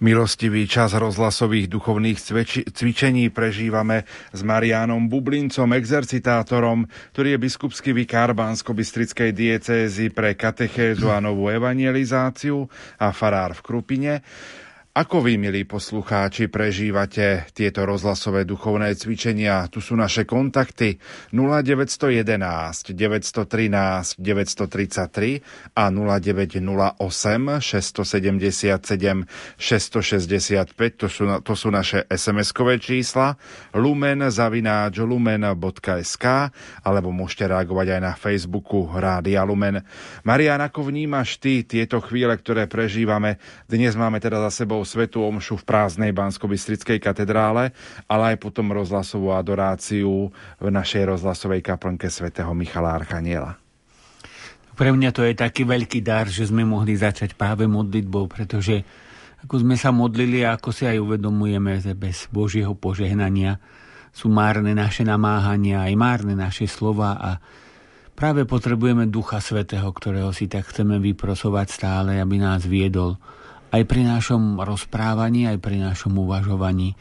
Milostivý 0.00 0.64
čas 0.64 0.96
rozhlasových 0.96 1.68
duchovných 1.68 2.16
cvičení 2.72 3.28
prežívame 3.28 4.08
s 4.32 4.40
Marianom 4.40 5.12
Bublincom, 5.12 5.76
exercitátorom, 5.76 6.88
ktorý 7.12 7.36
je 7.36 7.42
biskupský 7.44 7.92
vikár 7.92 8.32
Bansko-Bystrickej 8.32 9.36
diecézy 9.36 10.08
pre 10.08 10.32
katechézu 10.40 11.12
a 11.12 11.20
novú 11.20 11.52
evangelizáciu 11.52 12.64
a 12.96 13.12
farár 13.12 13.52
v 13.52 13.60
Krupine. 13.60 14.24
Ako 14.90 15.22
vy, 15.22 15.38
milí 15.38 15.62
poslucháči, 15.70 16.50
prežívate 16.50 17.46
tieto 17.54 17.86
rozhlasové 17.86 18.42
duchovné 18.42 18.98
cvičenia? 18.98 19.70
Tu 19.70 19.78
sú 19.78 19.94
naše 19.94 20.26
kontakty 20.26 20.98
0911 21.30 22.98
913 22.98 24.18
933 24.18 25.78
a 25.78 25.84
0908 25.94 26.98
677 27.62 29.30
665. 29.62 30.74
To 30.98 31.06
sú, 31.06 31.22
to 31.38 31.54
sú 31.54 31.70
naše 31.70 32.10
SMS-kové 32.10 32.82
čísla 32.82 33.38
lumen 33.78 34.26
zavináč 34.26 34.98
lumen.sk 34.98 36.26
alebo 36.82 37.14
môžete 37.14 37.46
reagovať 37.46 37.94
aj 37.94 38.00
na 38.02 38.18
Facebooku 38.18 38.90
Rádia 38.90 39.46
Lumen. 39.46 39.86
Marian, 40.26 40.58
ako 40.58 40.90
vnímaš 40.90 41.38
ty 41.38 41.62
tieto 41.62 42.02
chvíle, 42.02 42.34
ktoré 42.34 42.66
prežívame? 42.66 43.38
Dnes 43.70 43.94
máme 43.94 44.18
teda 44.18 44.42
za 44.50 44.66
sebou 44.66 44.79
svetú 44.82 45.24
omšu 45.24 45.60
v 45.60 45.66
prázdnej 45.66 46.12
bansko 46.14 46.48
katedrále, 47.00 47.72
ale 48.06 48.34
aj 48.34 48.36
potom 48.40 48.72
rozhlasovú 48.74 49.32
adoráciu 49.32 50.32
v 50.58 50.68
našej 50.68 51.16
rozhlasovej 51.16 51.62
kaplnke 51.62 52.08
svätého 52.10 52.50
Michala 52.52 52.96
Archaniela. 52.96 53.56
Pre 54.74 54.90
mňa 54.96 55.10
to 55.12 55.28
je 55.28 55.36
taký 55.36 55.68
veľký 55.68 56.00
dar, 56.00 56.24
že 56.24 56.48
sme 56.48 56.64
mohli 56.64 56.96
začať 56.96 57.36
práve 57.36 57.68
modlitbou, 57.68 58.32
pretože 58.32 58.80
ako 59.44 59.60
sme 59.60 59.76
sa 59.76 59.92
modlili 59.92 60.44
a 60.44 60.56
ako 60.56 60.72
si 60.72 60.84
aj 60.88 61.00
uvedomujeme, 61.00 61.80
že 61.80 61.92
bez 61.96 62.28
Božieho 62.32 62.72
požehnania 62.76 63.60
sú 64.12 64.28
márne 64.28 64.72
naše 64.72 65.04
namáhania, 65.04 65.84
aj 65.84 65.94
márne 65.96 66.34
naše 66.36 66.64
slova 66.68 67.16
a 67.16 67.30
práve 68.16 68.44
potrebujeme 68.44 69.08
Ducha 69.08 69.40
Svetého, 69.40 69.88
ktorého 69.88 70.32
si 70.36 70.50
tak 70.50 70.68
chceme 70.68 71.00
vyprosovať 71.00 71.66
stále, 71.72 72.10
aby 72.20 72.36
nás 72.36 72.64
viedol 72.68 73.16
aj 73.70 73.82
pri 73.86 74.02
našom 74.06 74.58
rozprávaní, 74.62 75.46
aj 75.46 75.58
pri 75.62 75.82
našom 75.82 76.14
uvažovaní. 76.18 76.98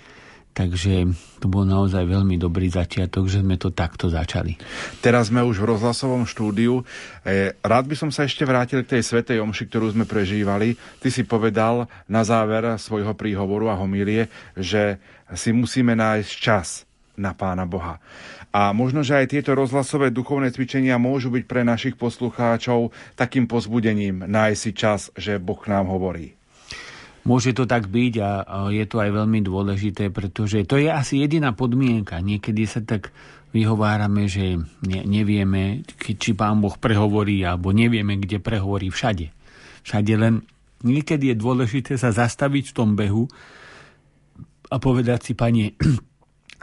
Takže 0.50 1.08
to 1.40 1.48
bol 1.48 1.64
naozaj 1.64 2.04
veľmi 2.04 2.36
dobrý 2.36 2.68
začiatok, 2.68 3.32
že 3.32 3.40
sme 3.40 3.56
to 3.56 3.72
takto 3.72 4.12
začali. 4.12 4.60
Teraz 5.00 5.32
sme 5.32 5.40
už 5.40 5.64
v 5.64 5.72
rozhlasovom 5.72 6.28
štúdiu. 6.28 6.84
E, 7.24 7.56
rád 7.64 7.88
by 7.88 7.96
som 7.96 8.10
sa 8.12 8.28
ešte 8.28 8.44
vrátil 8.44 8.84
k 8.84 9.00
tej 9.00 9.08
svetej 9.08 9.40
omši, 9.40 9.72
ktorú 9.72 9.96
sme 9.96 10.04
prežívali. 10.04 10.76
Ty 11.00 11.08
si 11.16 11.24
povedal 11.24 11.88
na 12.12 12.28
záver 12.28 12.76
svojho 12.76 13.16
príhovoru 13.16 13.72
a 13.72 13.80
homílie, 13.80 14.28
že 14.58 15.00
si 15.32 15.56
musíme 15.56 15.96
nájsť 15.96 16.32
čas 16.36 16.84
na 17.16 17.32
Pána 17.32 17.64
Boha. 17.64 18.04
A 18.50 18.74
možno, 18.74 19.06
že 19.06 19.16
aj 19.16 19.32
tieto 19.32 19.54
rozhlasové 19.54 20.10
duchovné 20.10 20.50
cvičenia 20.50 20.98
môžu 20.98 21.30
byť 21.30 21.44
pre 21.46 21.62
našich 21.62 21.96
poslucháčov 21.96 22.90
takým 23.14 23.46
pozbudením 23.46 24.26
nájsť 24.26 24.60
si 24.60 24.72
čas, 24.74 25.02
že 25.14 25.38
Boh 25.38 25.62
nám 25.70 25.88
hovorí. 25.88 26.39
Môže 27.28 27.52
to 27.52 27.68
tak 27.68 27.92
byť 27.92 28.14
a, 28.24 28.30
je 28.72 28.86
to 28.88 29.04
aj 29.04 29.10
veľmi 29.12 29.40
dôležité, 29.44 30.08
pretože 30.10 30.64
to 30.64 30.80
je 30.80 30.88
asi 30.88 31.20
jediná 31.20 31.52
podmienka. 31.52 32.24
Niekedy 32.24 32.64
sa 32.64 32.80
tak 32.80 33.12
vyhovárame, 33.52 34.30
že 34.30 34.62
ne, 34.86 35.00
nevieme, 35.04 35.82
či 35.98 36.32
pán 36.38 36.62
Boh 36.62 36.78
prehovorí, 36.78 37.42
alebo 37.44 37.74
nevieme, 37.74 38.18
kde 38.22 38.38
prehovorí 38.40 38.94
všade. 38.94 39.34
Všade 39.84 40.14
len 40.16 40.46
niekedy 40.86 41.34
je 41.34 41.36
dôležité 41.36 41.98
sa 41.98 42.14
zastaviť 42.14 42.72
v 42.72 42.76
tom 42.76 42.94
behu 42.94 43.26
a 44.70 44.76
povedať 44.78 45.32
si, 45.32 45.34
pane, 45.34 45.76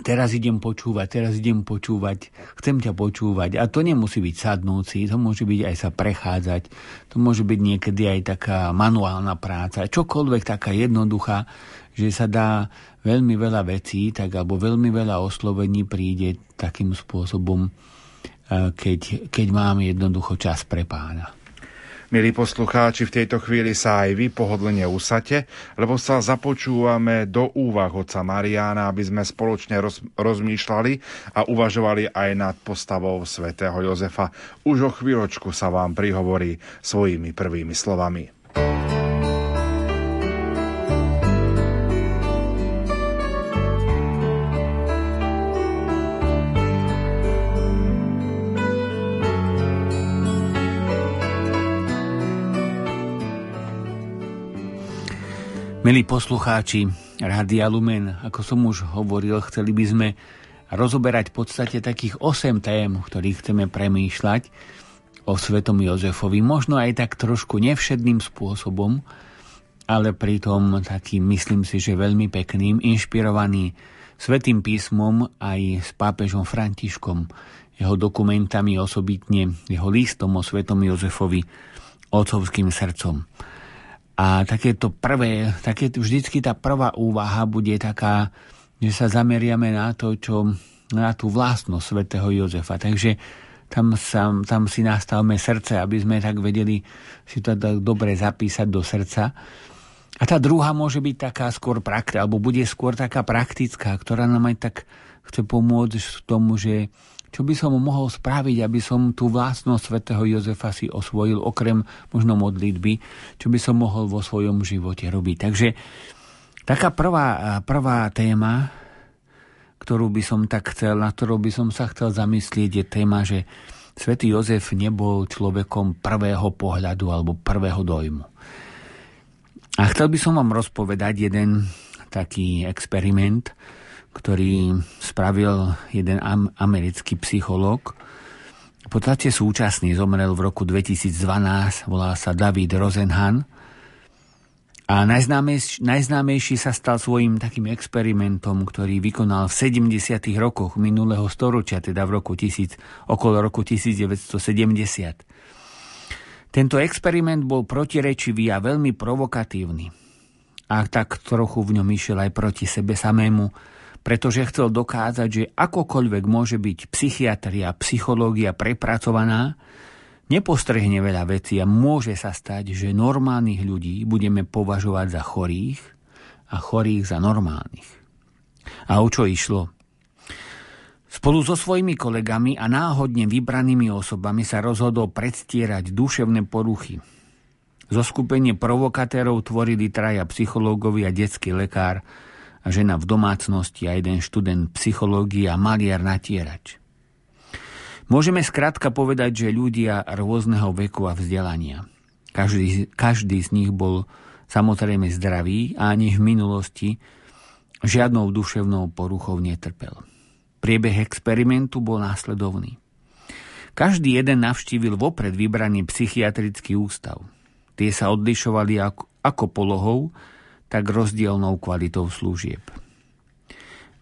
teraz 0.01 0.37
idem 0.37 0.61
počúvať, 0.61 1.07
teraz 1.09 1.33
idem 1.41 1.65
počúvať, 1.65 2.33
chcem 2.61 2.77
ťa 2.81 2.93
počúvať. 2.93 3.57
A 3.61 3.69
to 3.69 3.81
nemusí 3.81 4.21
byť 4.21 4.37
sadnúci, 4.37 5.09
to 5.09 5.17
môže 5.17 5.49
byť 5.49 5.61
aj 5.65 5.75
sa 5.77 5.89
prechádzať, 5.93 6.63
to 7.09 7.17
môže 7.17 7.47
byť 7.47 7.61
niekedy 7.61 8.03
aj 8.09 8.21
taká 8.37 8.59
manuálna 8.77 9.37
práca, 9.37 9.89
čokoľvek 9.89 10.43
taká 10.45 10.73
jednoduchá, 10.73 11.49
že 11.97 12.13
sa 12.13 12.29
dá 12.29 12.69
veľmi 13.07 13.39
veľa 13.39 13.63
vecí, 13.65 14.13
tak 14.13 14.35
alebo 14.35 14.59
veľmi 14.61 14.93
veľa 14.93 15.23
oslovení 15.23 15.87
príde 15.87 16.37
takým 16.59 16.93
spôsobom, 16.93 17.69
eh, 17.69 18.73
keď, 18.75 19.31
keď 19.31 19.47
mám 19.53 19.81
jednoducho 19.81 20.37
čas 20.37 20.65
pre 20.65 20.85
pána. 20.85 21.36
Milí 22.07 22.31
poslucháči, 22.31 23.03
v 23.03 23.15
tejto 23.19 23.43
chvíli 23.43 23.75
sa 23.75 24.07
aj 24.07 24.15
vy 24.15 24.27
pohodlne 24.31 24.87
usate, 24.87 25.51
lebo 25.75 25.99
sa 25.99 26.23
započúvame 26.23 27.27
do 27.27 27.51
úvah 27.59 27.91
otca 27.91 28.23
Mariána, 28.23 28.87
aby 28.87 29.03
sme 29.03 29.27
spoločne 29.27 29.83
roz, 29.83 29.99
rozmýšľali 30.15 30.93
a 31.35 31.51
uvažovali 31.51 32.15
aj 32.15 32.31
nad 32.39 32.55
postavou 32.63 33.27
svätého 33.27 33.75
Jozefa. 33.83 34.31
Už 34.63 34.87
o 34.87 34.91
chvíľočku 34.95 35.51
sa 35.51 35.67
vám 35.67 35.99
prihovorí 35.99 36.63
svojimi 36.79 37.35
prvými 37.35 37.75
slovami. 37.75 38.31
Milí 55.87 56.03
poslucháči 56.03 56.91
Rádia 57.23 57.71
Lumen, 57.71 58.11
ako 58.27 58.43
som 58.43 58.59
už 58.67 58.91
hovoril, 58.91 59.39
chceli 59.47 59.71
by 59.71 59.85
sme 59.87 60.09
rozoberať 60.75 61.31
v 61.31 61.35
podstate 61.39 61.79
takých 61.79 62.19
8 62.19 62.59
tém, 62.59 62.91
ktorých 62.99 63.39
chceme 63.39 63.71
premýšľať 63.71 64.51
o 65.31 65.39
Svetom 65.39 65.79
Jozefovi. 65.79 66.43
Možno 66.43 66.75
aj 66.75 66.99
tak 66.99 67.15
trošku 67.15 67.63
nevšedným 67.63 68.19
spôsobom, 68.19 68.99
ale 69.87 70.11
pritom 70.11 70.83
takým, 70.83 71.23
myslím 71.31 71.63
si, 71.63 71.79
že 71.79 71.95
veľmi 71.95 72.35
pekným, 72.35 72.83
inšpirovaný 72.83 73.71
Svetým 74.19 74.67
písmom 74.67 75.39
aj 75.39 75.87
s 75.87 75.95
pápežom 75.95 76.43
Františkom, 76.43 77.31
jeho 77.79 77.95
dokumentami 77.95 78.75
osobitne, 78.75 79.55
jeho 79.71 79.87
listom 79.87 80.35
o 80.35 80.43
Svetom 80.43 80.83
Jozefovi, 80.83 81.47
otcovským 82.11 82.75
srdcom. 82.75 83.23
A 84.17 84.49
takéto 84.49 84.89
prvé, 84.89 85.53
také, 85.61 85.93
vždycky 85.93 86.41
tá 86.41 86.57
prvá 86.57 86.97
úvaha 86.97 87.45
bude 87.45 87.77
taká, 87.77 88.33
že 88.81 88.93
sa 88.93 89.13
zameriame 89.13 89.69
na 89.73 89.93
to, 89.93 90.17
čo, 90.17 90.57
na 90.97 91.13
tú 91.13 91.29
vlastnosť 91.29 91.85
svätého 91.85 92.29
Jozefa. 92.33 92.81
Takže 92.81 93.21
tam, 93.69 93.93
sa, 93.99 94.33
tam 94.49 94.73
si 94.73 94.81
nastavme 94.81 95.37
srdce, 95.37 95.77
aby 95.77 96.01
sme 96.01 96.17
tak 96.25 96.41
vedeli 96.41 96.81
si 97.29 97.45
to 97.45 97.59
tak 97.61 97.85
dobre 97.85 98.17
zapísať 98.17 98.67
do 98.73 98.81
srdca. 98.81 99.37
A 100.17 100.25
tá 100.25 100.41
druhá 100.41 100.73
môže 100.73 101.05
byť 101.05 101.17
taká 101.29 101.53
skôr 101.53 101.85
praktická, 101.85 102.25
alebo 102.25 102.41
bude 102.41 102.65
skôr 102.65 102.97
taká 102.97 103.21
praktická, 103.21 103.93
ktorá 104.01 104.25
nám 104.25 104.49
aj 104.49 104.57
tak 104.57 104.77
chce 105.29 105.45
pomôcť 105.45 106.01
v 106.01 106.19
tomu, 106.25 106.57
že 106.57 106.89
čo 107.37 107.45
by 107.45 107.53
som 107.53 107.77
mohol 107.77 108.09
spraviť, 108.09 108.65
aby 108.65 108.81
som 108.81 109.13
tú 109.13 109.29
vlastnosť 109.29 109.93
svätého 109.93 110.25
Jozefa 110.25 110.73
si 110.73 110.89
osvojil, 110.89 111.37
okrem 111.37 111.85
možno 112.09 112.33
modlitby, 112.33 112.97
čo 113.37 113.53
by 113.53 113.61
som 113.61 113.77
mohol 113.77 114.09
vo 114.09 114.25
svojom 114.25 114.65
živote 114.65 115.05
robiť. 115.13 115.37
Takže 115.37 115.69
taká 116.65 116.97
prvá, 116.97 117.61
prvá 117.61 118.09
téma, 118.09 118.73
ktorú 119.77 120.09
by 120.09 120.23
som 120.25 120.49
tak 120.49 120.73
chcel, 120.73 120.97
na 120.97 121.13
ktorú 121.13 121.37
by 121.37 121.53
som 121.53 121.69
sa 121.69 121.93
chcel 121.93 122.09
zamyslieť, 122.09 122.71
je 122.73 122.85
téma, 122.89 123.21
že 123.21 123.45
svätý 123.93 124.33
Jozef 124.33 124.73
nebol 124.73 125.29
človekom 125.29 126.01
prvého 126.01 126.49
pohľadu 126.57 127.13
alebo 127.13 127.37
prvého 127.37 127.85
dojmu. 127.85 128.25
A 129.77 129.83
chcel 129.93 130.09
by 130.09 130.17
som 130.17 130.41
vám 130.41 130.57
rozpovedať 130.57 131.29
jeden 131.29 131.69
taký 132.09 132.65
experiment, 132.65 133.53
ktorý 134.17 134.81
spravil 134.97 135.77
jeden 135.93 136.17
americký 136.57 137.21
psychológ. 137.21 137.93
V 138.87 138.89
podstate 138.89 139.29
súčasný 139.29 139.93
zomrel 139.93 140.33
v 140.33 140.49
roku 140.49 140.65
2012, 140.65 141.13
volá 141.85 142.17
sa 142.17 142.33
David 142.33 142.73
Rosenhan. 142.81 143.45
A 144.87 145.03
najznámejší, 145.03 145.83
najznámejší 145.83 146.55
sa 146.57 146.71
stal 146.71 147.03
svojim 147.03 147.43
takým 147.43 147.67
experimentom, 147.69 148.63
ktorý 148.63 149.03
vykonal 149.03 149.51
v 149.51 149.75
70. 149.91 149.99
rokoch 150.39 150.79
minulého 150.79 151.27
storočia, 151.27 151.83
teda 151.83 152.07
v 152.07 152.23
roku 152.23 152.39
1000, 152.39 152.79
okolo 153.11 153.43
roku 153.43 153.67
1970. 153.67 155.27
Tento 156.55 156.79
experiment 156.79 157.43
bol 157.45 157.67
protirečivý 157.67 158.49
a 158.55 158.63
veľmi 158.63 158.95
provokatívny. 158.95 159.91
A 160.71 160.87
tak 160.87 161.19
trochu 161.19 161.67
v 161.67 161.83
ňom 161.83 161.89
išiel 161.91 162.23
aj 162.23 162.31
proti 162.31 162.71
sebe 162.71 162.95
samému, 162.95 163.76
pretože 164.07 164.47
chcel 164.47 164.71
dokázať, 164.71 165.29
že 165.35 165.51
akokoľvek 165.51 166.25
môže 166.31 166.63
byť 166.63 166.95
psychiatria, 166.95 167.75
psychológia 167.75 168.55
prepracovaná, 168.55 169.59
nepostrehne 170.31 171.03
veľa 171.03 171.27
vecí 171.27 171.59
a 171.59 171.67
môže 171.67 172.15
sa 172.15 172.31
stať, 172.31 172.71
že 172.71 172.95
normálnych 172.95 173.67
ľudí 173.67 174.07
budeme 174.07 174.47
považovať 174.47 175.11
za 175.11 175.23
chorých 175.27 175.83
a 176.55 176.63
chorých 176.63 177.03
za 177.03 177.19
normálnych. 177.19 177.91
A 178.87 179.03
o 179.03 179.11
čo 179.11 179.27
išlo? 179.27 179.75
Spolu 181.11 181.43
so 181.43 181.59
svojimi 181.59 181.99
kolegami 181.99 182.55
a 182.55 182.71
náhodne 182.71 183.27
vybranými 183.27 183.91
osobami 183.91 184.47
sa 184.47 184.63
rozhodol 184.63 185.11
predstierať 185.11 185.91
duševné 185.91 186.47
poruchy. 186.47 187.03
Zo 187.91 188.07
skupenie 188.07 188.55
provokatérov 188.55 189.43
tvorili 189.43 189.91
traja 189.91 190.23
psychológovia, 190.31 191.11
detský 191.11 191.51
lekár 191.59 192.07
a 192.67 192.69
žena 192.75 192.99
v 192.99 193.07
domácnosti 193.07 193.87
a 193.87 193.95
jeden 193.95 194.19
študent 194.19 194.75
psychológie 194.75 195.47
a 195.47 195.55
maliar 195.55 196.03
natierač. 196.03 196.83
Môžeme 198.11 198.43
skrátka 198.43 198.91
povedať, 198.91 199.47
že 199.47 199.55
ľudia 199.55 200.03
rôzneho 200.03 200.75
veku 200.75 201.07
a 201.07 201.15
vzdelania. 201.15 201.87
Každý, 202.35 202.91
každý 202.91 203.39
z 203.43 203.55
nich 203.55 203.71
bol 203.71 204.11
samozrejme 204.51 205.07
zdravý 205.15 205.79
a 205.79 205.95
ani 205.95 206.15
v 206.15 206.21
minulosti 206.23 206.99
žiadnou 207.87 208.35
duševnou 208.35 208.91
poruchou 208.91 209.39
netrpel. 209.39 209.95
Priebeh 210.59 210.99
experimentu 210.99 211.79
bol 211.79 212.03
následovný. 212.03 212.83
Každý 213.79 214.19
jeden 214.19 214.43
navštívil 214.43 214.99
vopred 214.99 215.39
vybraný 215.39 215.87
psychiatrický 215.87 216.75
ústav– 216.75 217.23
Tie 217.77 217.93
sa 217.93 218.09
odlišovali 218.09 218.81
ako, 218.81 219.05
ako 219.21 219.45
polohou, 219.53 220.01
tak 220.69 220.91
rozdielnou 220.91 221.59
kvalitou 221.59 222.11
služieb. 222.11 222.63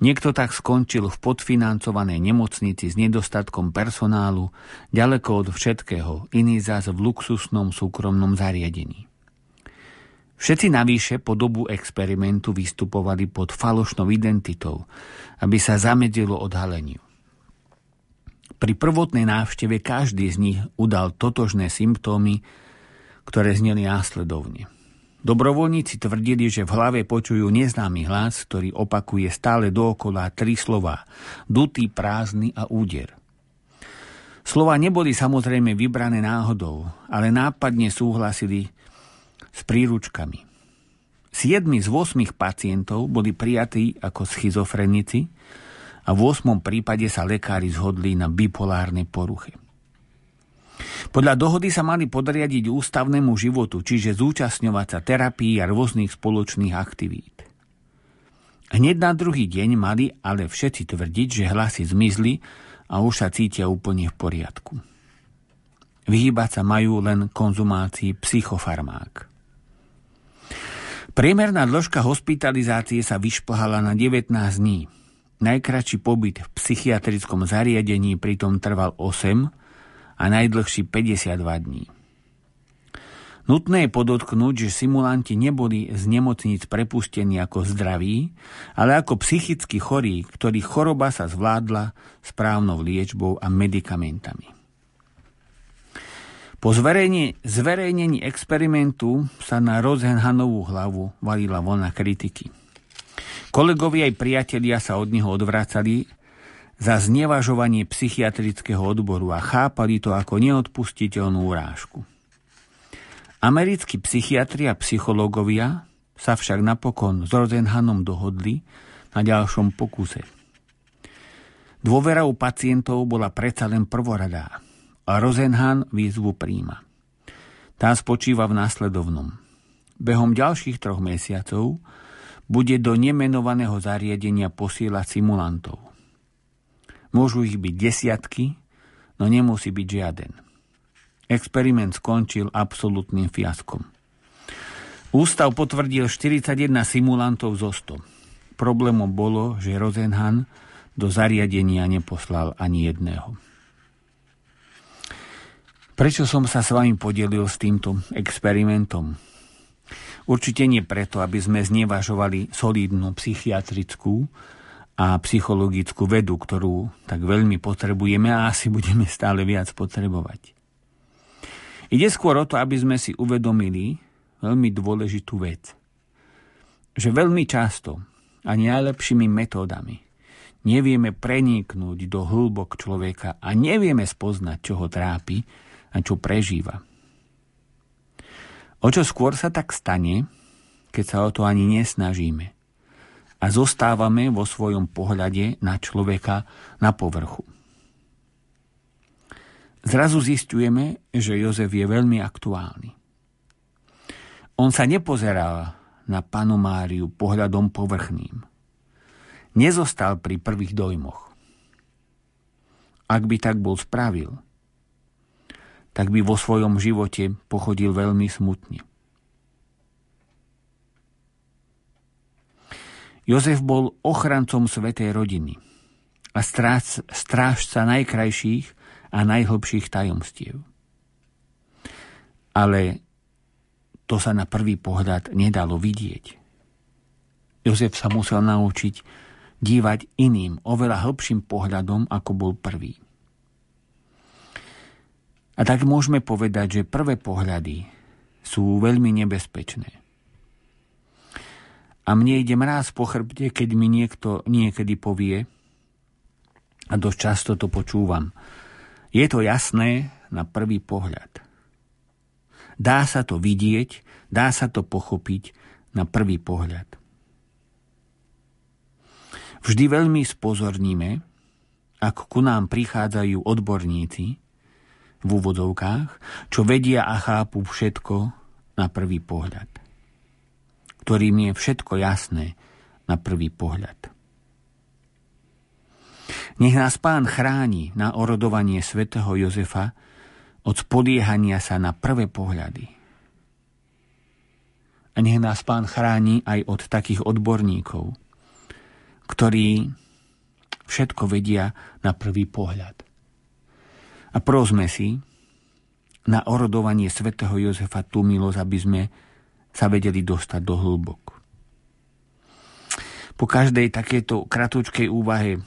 Niekto 0.03 0.35
tak 0.35 0.53
skončil 0.53 1.07
v 1.07 1.17
podfinancovanej 1.17 2.19
nemocnici 2.19 2.91
s 2.91 2.99
nedostatkom 2.99 3.71
personálu, 3.71 4.51
ďaleko 4.91 5.31
od 5.47 5.49
všetkého, 5.55 6.29
iný 6.35 6.59
zás 6.59 6.91
v 6.91 6.99
luxusnom 6.99 7.71
súkromnom 7.71 8.35
zariadení. 8.35 9.07
Všetci 10.35 10.67
navýše 10.69 11.23
po 11.23 11.39
dobu 11.39 11.71
experimentu 11.71 12.51
vystupovali 12.51 13.31
pod 13.31 13.55
falošnou 13.55 14.11
identitou, 14.11 14.85
aby 15.41 15.57
sa 15.63 15.79
zamedzilo 15.79 16.37
odhaleniu. 16.37 17.01
Pri 18.59 18.75
prvotnej 18.75 19.25
návšteve 19.25 19.79
každý 19.79 20.27
z 20.29 20.37
nich 20.37 20.61
udal 20.75 21.15
totožné 21.15 21.71
symptómy, 21.71 22.43
ktoré 23.25 23.55
zneli 23.55 23.87
následovne. 23.87 24.74
Dobrovoľníci 25.25 26.05
tvrdili, 26.05 26.53
že 26.53 26.69
v 26.69 26.75
hlave 26.77 27.01
počujú 27.09 27.49
neznámy 27.49 28.05
hlas, 28.05 28.45
ktorý 28.45 28.77
opakuje 28.77 29.33
stále 29.33 29.73
dookola 29.73 30.29
tri 30.37 30.53
slova. 30.53 31.09
Dutý, 31.49 31.89
prázdny 31.89 32.53
a 32.53 32.69
úder. 32.69 33.17
Slova 34.45 34.77
neboli 34.77 35.17
samozrejme 35.17 35.73
vybrané 35.73 36.21
náhodou, 36.21 36.85
ale 37.09 37.33
nápadne 37.33 37.89
súhlasili 37.89 38.69
s 39.49 39.65
príručkami. 39.65 40.45
Siedmi 41.33 41.81
z 41.81 41.89
8 41.89 42.21
pacientov 42.37 43.09
boli 43.09 43.33
prijatí 43.33 43.97
ako 44.05 44.29
schizofrenici 44.29 45.25
a 46.05 46.13
v 46.13 46.21
8. 46.21 46.61
prípade 46.61 47.09
sa 47.09 47.25
lekári 47.25 47.73
zhodli 47.73 48.13
na 48.13 48.29
bipolárnej 48.29 49.09
poruche. 49.09 49.64
Podľa 51.15 51.35
dohody 51.39 51.71
sa 51.71 51.87
mali 51.87 52.11
podriadiť 52.11 52.67
ústavnému 52.67 53.31
životu, 53.39 53.81
čiže 53.87 54.19
zúčastňovať 54.19 54.87
sa 54.91 54.99
terapii 54.99 55.63
a 55.63 55.71
rôznych 55.71 56.11
spoločných 56.11 56.75
aktivít. 56.75 57.47
Hneď 58.75 58.97
na 58.99 59.13
druhý 59.15 59.47
deň 59.47 59.71
mali 59.79 60.11
ale 60.27 60.51
všetci 60.51 60.91
tvrdiť, 60.91 61.29
že 61.31 61.45
hlasy 61.55 61.87
zmizli 61.87 62.43
a 62.91 62.99
už 62.99 63.15
sa 63.23 63.29
cítia 63.31 63.71
úplne 63.71 64.11
v 64.11 64.19
poriadku. 64.19 64.75
Vyhýbať 66.11 66.61
sa 66.61 66.63
majú 66.67 67.01
len 67.01 67.31
konzumácii 67.31 68.19
psychofarmák. 68.19 69.31
Priemerná 71.15 71.63
dĺžka 71.71 72.03
hospitalizácie 72.03 72.99
sa 73.07 73.23
vyšplhala 73.23 73.79
na 73.79 73.95
19 73.95 74.35
dní. 74.35 74.91
Najkračší 75.39 76.03
pobyt 76.03 76.43
v 76.43 76.49
psychiatrickom 76.59 77.47
zariadení 77.47 78.19
pritom 78.19 78.59
trval 78.59 78.99
8 78.99 79.64
a 80.19 80.25
najdlhší 80.31 80.87
52 80.89 81.65
dní. 81.65 81.85
Nutné 83.45 83.85
je 83.85 83.91
podotknúť, 83.93 84.55
že 84.67 84.73
simulanti 84.73 85.37
neboli 85.37 85.93
z 85.93 86.09
nemocníc 86.09 86.65
prepustení 86.65 87.37
ako 87.45 87.69
zdraví, 87.69 88.33
ale 88.73 88.97
ako 88.97 89.21
psychicky 89.21 89.77
chorí, 89.77 90.25
ktorých 90.25 90.65
choroba 90.65 91.13
sa 91.13 91.29
zvládla 91.29 91.93
správnou 92.25 92.81
liečbou 92.81 93.37
a 93.37 93.53
medikamentami. 93.53 94.49
Po 96.57 96.73
zverejnení, 96.73 98.25
experimentu 98.25 99.29
sa 99.37 99.61
na 99.61 99.85
Rosenhanovú 99.85 100.65
hlavu 100.65 101.13
valila 101.21 101.61
vlna 101.61 101.93
kritiky. 101.93 102.49
Kolegovia 103.53 104.09
aj 104.09 104.17
priatelia 104.17 104.81
sa 104.81 104.97
od 104.97 105.13
neho 105.13 105.29
odvracali 105.29 106.09
za 106.79 106.99
znevažovanie 106.99 107.87
psychiatrického 107.87 108.83
odboru 108.83 109.31
a 109.35 109.41
chápali 109.41 110.03
to 110.03 110.11
ako 110.11 110.43
neodpustiteľnú 110.43 111.47
urážku. 111.47 112.03
Americkí 113.45 114.01
psychiatri 114.01 114.67
a 114.73 114.75
psychológovia 114.75 115.85
sa 116.17 116.35
však 116.35 116.65
napokon 116.65 117.29
s 117.29 117.31
Rosenhanom 117.31 118.03
dohodli 118.03 118.65
na 119.13 119.21
ďalšom 119.21 119.77
pokuse. 119.77 120.25
Dôvera 121.85 122.25
u 122.25 122.33
pacientov 122.33 123.05
bola 123.05 123.29
predsa 123.29 123.69
len 123.69 123.85
prvoradá 123.85 124.65
a 125.05 125.13
Rosenhan 125.21 125.85
výzvu 125.93 126.33
príjma. 126.33 126.81
Tá 127.77 127.93
spočíva 127.93 128.49
v 128.49 128.57
následovnom. 128.57 129.37
Behom 130.01 130.33
ďalších 130.33 130.81
troch 130.81 131.05
mesiacov 131.05 131.77
bude 132.49 132.81
do 132.81 132.97
nemenovaného 132.97 133.77
zariadenia 133.77 134.49
posielať 134.49 135.21
simulantov– 135.21 135.77
Môžu 137.15 137.47
ich 137.47 137.55
byť 137.55 137.75
desiatky, 137.79 138.59
no 139.23 139.31
nemusí 139.31 139.71
byť 139.71 139.87
žiaden. 139.87 140.33
Experiment 141.31 141.95
skončil 141.95 142.51
absolútnym 142.51 143.31
fiaskom. 143.31 143.87
Ústav 145.15 145.55
potvrdil 145.55 146.11
41 146.11 146.75
simulantov 146.83 147.55
zo 147.55 147.71
100. 147.71 148.59
Problémom 148.59 149.15
bolo, 149.15 149.55
že 149.63 149.79
Rosenhan 149.79 150.51
do 150.99 151.07
zariadenia 151.07 151.87
neposlal 151.87 152.59
ani 152.59 152.91
jedného. 152.91 153.39
Prečo 155.95 156.27
som 156.27 156.51
sa 156.51 156.67
s 156.67 156.75
vami 156.75 156.99
podelil 156.99 157.47
s 157.47 157.55
týmto 157.63 158.03
experimentom? 158.11 159.15
Určite 160.27 160.67
nie 160.67 160.83
preto, 160.83 161.23
aby 161.23 161.39
sme 161.39 161.63
znevažovali 161.63 162.51
solidnú 162.51 163.15
psychiatrickú 163.15 164.27
a 164.95 165.19
psychologickú 165.19 166.07
vedu, 166.07 166.39
ktorú 166.39 166.87
tak 167.11 167.27
veľmi 167.27 167.59
potrebujeme 167.59 168.31
a 168.31 168.47
asi 168.47 168.71
budeme 168.71 169.11
stále 169.11 169.43
viac 169.43 169.75
potrebovať. 169.75 170.55
Ide 171.91 172.09
skôr 172.11 172.39
o 172.39 172.47
to, 172.47 172.55
aby 172.59 172.79
sme 172.79 172.97
si 172.99 173.11
uvedomili 173.19 173.99
veľmi 174.39 174.71
dôležitú 174.71 175.35
vec. 175.43 175.75
Že 176.95 177.11
veľmi 177.11 177.43
často 177.43 177.99
a 178.47 178.55
najlepšími 178.55 179.27
metódami 179.27 179.99
nevieme 180.65 181.11
preniknúť 181.11 181.99
do 182.07 182.21
hĺbok 182.25 182.79
človeka 182.79 183.37
a 183.43 183.53
nevieme 183.53 184.07
spoznať, 184.07 184.59
čo 184.63 184.79
ho 184.79 184.87
trápi 184.87 185.43
a 185.93 186.01
čo 186.01 186.17
prežíva. 186.17 186.79
O 188.79 188.89
čo 188.95 189.03
skôr 189.03 189.35
sa 189.35 189.51
tak 189.51 189.75
stane, 189.75 190.29
keď 190.95 191.05
sa 191.05 191.19
o 191.27 191.31
to 191.35 191.43
ani 191.43 191.67
nesnažíme 191.67 192.54
a 193.45 193.53
zostávame 193.53 194.33
vo 194.33 194.49
svojom 194.49 194.89
pohľade 194.89 195.61
na 195.61 195.77
človeka 195.77 196.49
na 196.81 196.97
povrchu. 196.97 197.45
Zrazu 199.85 200.25
zistujeme, 200.25 201.05
že 201.13 201.37
Jozef 201.37 201.69
je 201.69 201.85
veľmi 201.85 202.25
aktuálny. 202.25 202.97
On 204.57 204.73
sa 204.73 204.89
nepozeral 204.89 205.77
na 206.09 206.25
panu 206.25 206.57
Máriu 206.57 207.13
pohľadom 207.13 207.69
povrchným. 207.69 208.49
Nezostal 209.61 210.25
pri 210.25 210.41
prvých 210.41 210.73
dojmoch. 210.73 211.37
Ak 213.13 213.29
by 213.29 213.37
tak 213.37 213.61
bol 213.61 213.77
spravil, 213.77 214.41
tak 215.93 216.09
by 216.09 216.25
vo 216.25 216.41
svojom 216.41 216.81
živote 216.81 217.37
pochodil 217.53 217.93
veľmi 217.93 218.25
smutne. 218.25 218.81
Jozef 223.25 223.65
bol 223.65 223.97
ochrancom 224.05 224.69
svetej 224.69 225.17
rodiny 225.17 225.57
a 226.37 226.41
stráž, 226.45 227.01
strážca 227.09 227.89
najkrajších 227.89 228.67
a 229.15 229.25
najhlbších 229.25 229.89
tajomstiev. 229.89 230.61
Ale 232.53 233.01
to 234.05 234.21
sa 234.21 234.37
na 234.37 234.45
prvý 234.45 234.77
pohľad 234.77 235.33
nedalo 235.33 235.81
vidieť. 235.81 236.37
Jozef 237.65 237.97
sa 237.97 238.13
musel 238.13 238.45
naučiť 238.45 239.01
dívať 239.65 240.21
iným, 240.21 240.61
oveľa 240.61 241.09
hĺbším 241.09 241.49
pohľadom, 241.49 242.13
ako 242.13 242.31
bol 242.37 242.53
prvý. 242.53 243.01
A 245.57 245.65
tak 245.65 245.89
môžeme 245.89 246.21
povedať, 246.21 246.83
že 246.83 246.83
prvé 246.85 247.17
pohľady 247.17 247.89
sú 248.45 248.77
veľmi 248.85 249.25
nebezpečné. 249.25 250.04
A 252.05 252.11
mne 252.13 252.45
ide 252.45 252.53
mráz 252.53 252.93
po 252.93 253.09
chrbte, 253.09 253.49
keď 253.49 253.69
mi 253.73 253.89
niekto 253.89 254.45
niekedy 254.45 254.97
povie, 255.01 255.49
a 256.93 256.95
dosť 257.01 257.19
často 257.19 257.53
to 257.57 257.73
počúvam, 257.73 258.37
je 259.09 259.25
to 259.25 259.41
jasné 259.41 260.13
na 260.29 260.45
prvý 260.45 260.85
pohľad. 260.85 261.41
Dá 262.77 263.07
sa 263.09 263.25
to 263.25 263.41
vidieť, 263.41 264.05
dá 264.29 264.51
sa 264.51 264.69
to 264.69 264.85
pochopiť 264.85 265.55
na 265.95 266.05
prvý 266.05 266.43
pohľad. 266.43 266.99
Vždy 269.65 269.85
veľmi 269.89 270.21
spozorníme, 270.27 271.25
ak 272.05 272.29
ku 272.29 272.45
nám 272.45 272.69
prichádzajú 272.69 273.49
odborníci 273.49 274.27
v 275.25 275.29
úvodzovkách, 275.31 276.09
čo 276.53 276.61
vedia 276.69 277.09
a 277.09 277.17
chápu 277.17 277.65
všetko 277.65 278.17
na 278.77 278.87
prvý 278.93 279.25
pohľad, 279.25 279.74
ktorým 281.05 281.53
je 281.53 281.53
všetko 281.53 282.01
jasné 282.01 282.57
na 283.05 283.21
prvý 283.21 283.53
pohľad. 283.53 284.09
Nech 286.57 286.73
nás 286.73 286.97
pán 286.97 287.29
chráni 287.29 287.93
na 287.93 288.17
orodovanie 288.17 288.81
svätého 288.81 289.29
Jozefa 289.37 289.93
od 290.65 290.81
spoliehania 290.81 291.61
sa 291.61 291.77
na 291.77 291.93
prvé 291.93 292.25
pohľady. 292.25 292.89
A 295.15 295.21
nech 295.21 295.39
nás 295.39 295.61
pán 295.61 295.85
chráni 295.85 296.41
aj 296.43 296.65
od 296.65 296.81
takých 296.89 297.21
odborníkov, 297.23 298.17
ktorí 299.29 299.93
všetko 300.89 301.29
vedia 301.29 301.71
na 302.01 302.17
prvý 302.17 302.49
pohľad. 302.49 302.97
A 304.35 304.39
prosme 304.41 304.89
si 304.89 305.15
na 306.25 306.41
orodovanie 306.49 307.13
svätého 307.13 307.55
Jozefa 307.61 308.03
tú 308.03 308.25
milosť, 308.25 308.59
aby 308.59 308.79
sme 308.81 309.01
sa 309.75 309.91
vedeli 309.91 310.23
dostať 310.23 310.63
do 310.63 310.79
hĺbok. 310.79 311.23
Po 313.35 313.51
každej 313.51 313.91
takéto 313.91 314.47
kratúčkej 314.47 315.11
úvahe 315.11 315.59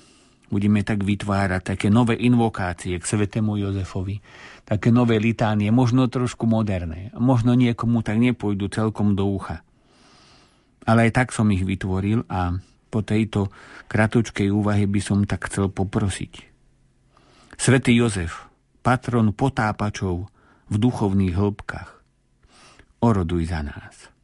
budeme 0.47 0.79
tak 0.87 1.03
vytvárať 1.03 1.75
také 1.75 1.87
nové 1.91 2.15
invokácie 2.15 2.95
k 2.95 3.03
svetému 3.03 3.59
Jozefovi, 3.59 4.23
také 4.63 4.87
nové 4.95 5.19
litánie, 5.19 5.67
možno 5.75 6.07
trošku 6.07 6.47
moderné. 6.47 7.11
Možno 7.19 7.51
niekomu 7.59 7.99
tak 7.99 8.23
nepôjdu 8.23 8.71
celkom 8.71 9.19
do 9.19 9.27
ucha. 9.27 9.67
Ale 10.87 11.11
aj 11.11 11.11
tak 11.11 11.27
som 11.35 11.51
ich 11.51 11.67
vytvoril 11.67 12.23
a 12.31 12.55
po 12.87 13.03
tejto 13.03 13.51
kratučkej 13.91 14.47
úvahe 14.47 14.87
by 14.87 15.03
som 15.03 15.27
tak 15.27 15.51
chcel 15.51 15.67
poprosiť. 15.67 16.47
Svetý 17.59 17.99
Jozef, 17.99 18.47
patron 18.79 19.35
potápačov 19.35 20.31
v 20.71 20.75
duchovných 20.79 21.35
hĺbkach, 21.35 21.96
oroduj 22.99 23.45
za 23.45 23.61
nás. 23.61 24.16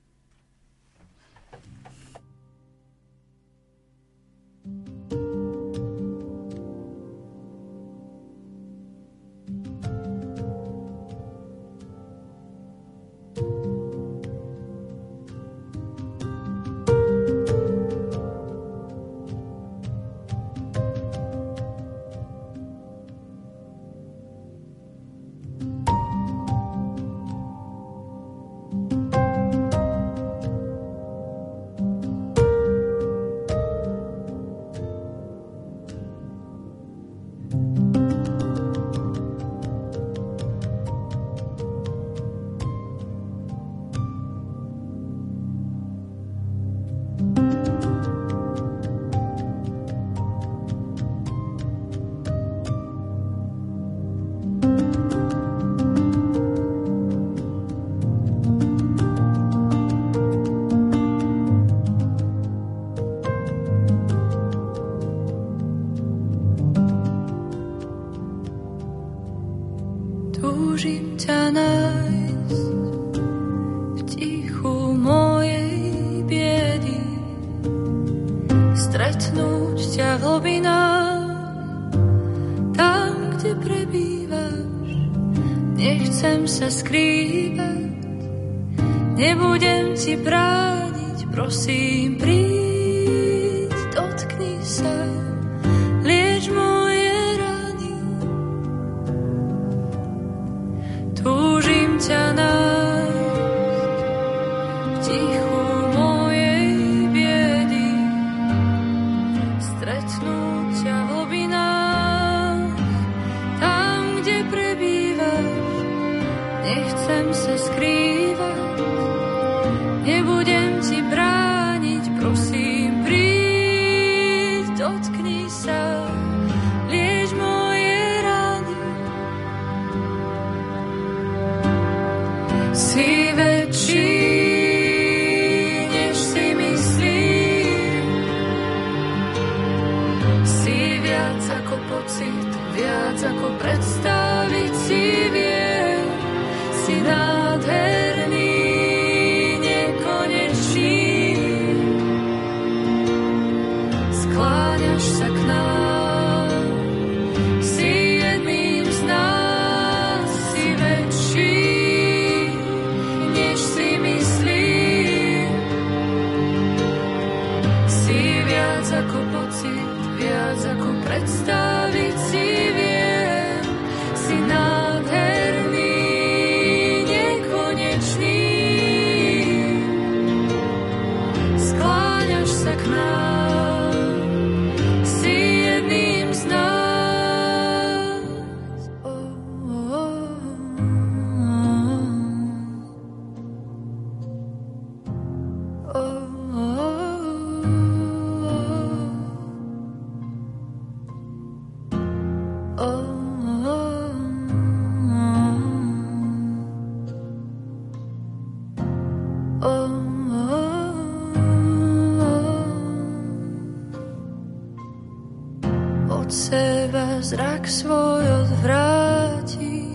Zrak 217.64 217.72
svoj 217.72 218.24
odvrátim. 218.44 219.88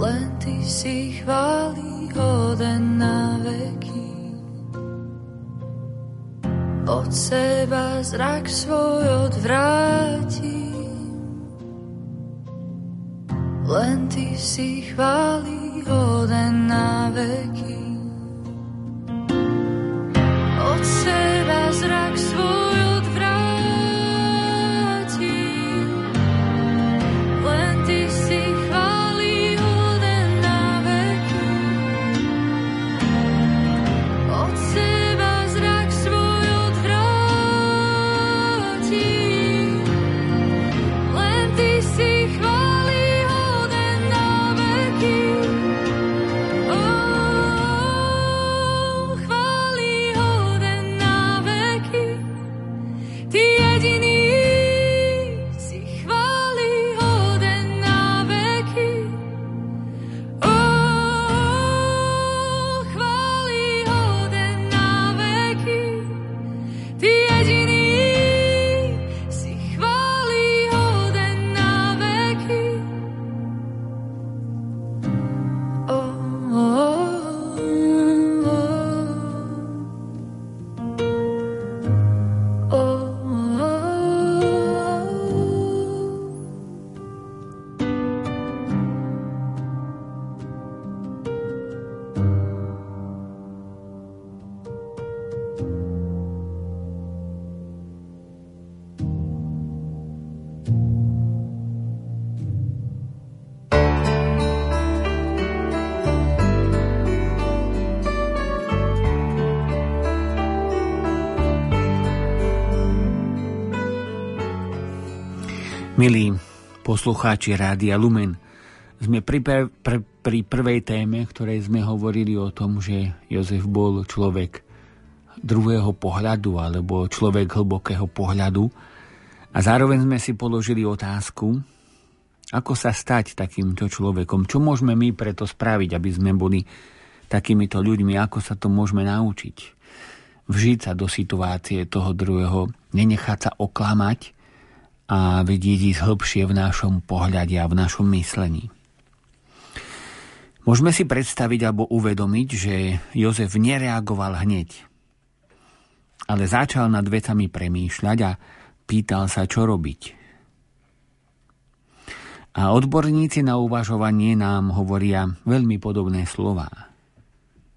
len 0.00 0.32
Ty 0.40 0.64
si 0.64 1.20
chváli 1.20 2.08
hoden 2.16 2.96
na 2.96 3.36
veky. 3.44 4.32
Od 6.88 7.12
seba 7.12 8.00
zrak 8.00 8.48
svoj 8.48 8.81
Milí 116.02 116.34
poslucháči 116.82 117.54
Rádia 117.54 117.94
Lumen, 117.94 118.34
sme 118.98 119.22
pri, 119.22 119.38
per, 119.38 119.70
pr, 119.70 120.02
pri 120.02 120.42
prvej 120.42 120.82
téme, 120.82 121.22
ktorej 121.22 121.70
sme 121.70 121.78
hovorili 121.78 122.34
o 122.34 122.50
tom, 122.50 122.82
že 122.82 123.14
Jozef 123.30 123.62
bol 123.70 124.02
človek 124.02 124.66
druhého 125.38 125.94
pohľadu 125.94 126.58
alebo 126.58 127.06
človek 127.06 127.54
hlbokého 127.54 128.10
pohľadu. 128.10 128.66
A 129.54 129.62
zároveň 129.62 130.02
sme 130.02 130.18
si 130.18 130.34
položili 130.34 130.82
otázku, 130.82 131.62
ako 132.50 132.72
sa 132.74 132.90
stať 132.90 133.38
takýmto 133.38 133.86
človekom, 133.86 134.50
čo 134.50 134.58
môžeme 134.58 134.98
my 134.98 135.14
preto 135.14 135.46
spraviť, 135.46 135.94
aby 135.94 136.10
sme 136.10 136.34
boli 136.34 136.66
takýmito 137.30 137.78
ľuďmi, 137.78 138.18
ako 138.18 138.42
sa 138.42 138.58
to 138.58 138.66
môžeme 138.66 139.06
naučiť. 139.06 139.56
Vžiť 140.50 140.78
sa 140.82 140.98
do 140.98 141.06
situácie 141.06 141.86
toho 141.86 142.10
druhého, 142.10 142.74
nenechať 142.90 143.38
sa 143.38 143.50
oklamať, 143.54 144.41
a 145.10 145.42
vidieť 145.42 145.80
ísť 145.94 146.04
hĺbšie 146.06 146.42
v 146.46 146.54
našom 146.54 147.02
pohľade 147.02 147.56
a 147.58 147.66
v 147.66 147.74
našom 147.74 148.06
myslení. 148.14 148.70
Môžeme 150.62 150.94
si 150.94 151.02
predstaviť 151.02 151.60
alebo 151.66 151.90
uvedomiť, 151.90 152.48
že 152.54 152.74
Jozef 153.18 153.58
nereagoval 153.58 154.46
hneď, 154.46 154.86
ale 156.30 156.46
začal 156.46 156.86
nad 156.86 157.02
vecami 157.02 157.50
premýšľať 157.50 158.18
a 158.22 158.38
pýtal 158.86 159.26
sa, 159.26 159.50
čo 159.50 159.66
robiť. 159.66 160.22
A 162.52 162.70
odborníci 162.70 163.42
na 163.42 163.58
uvažovanie 163.58 164.38
nám 164.38 164.70
hovoria 164.76 165.26
veľmi 165.48 165.82
podobné 165.82 166.28
slová. 166.28 166.68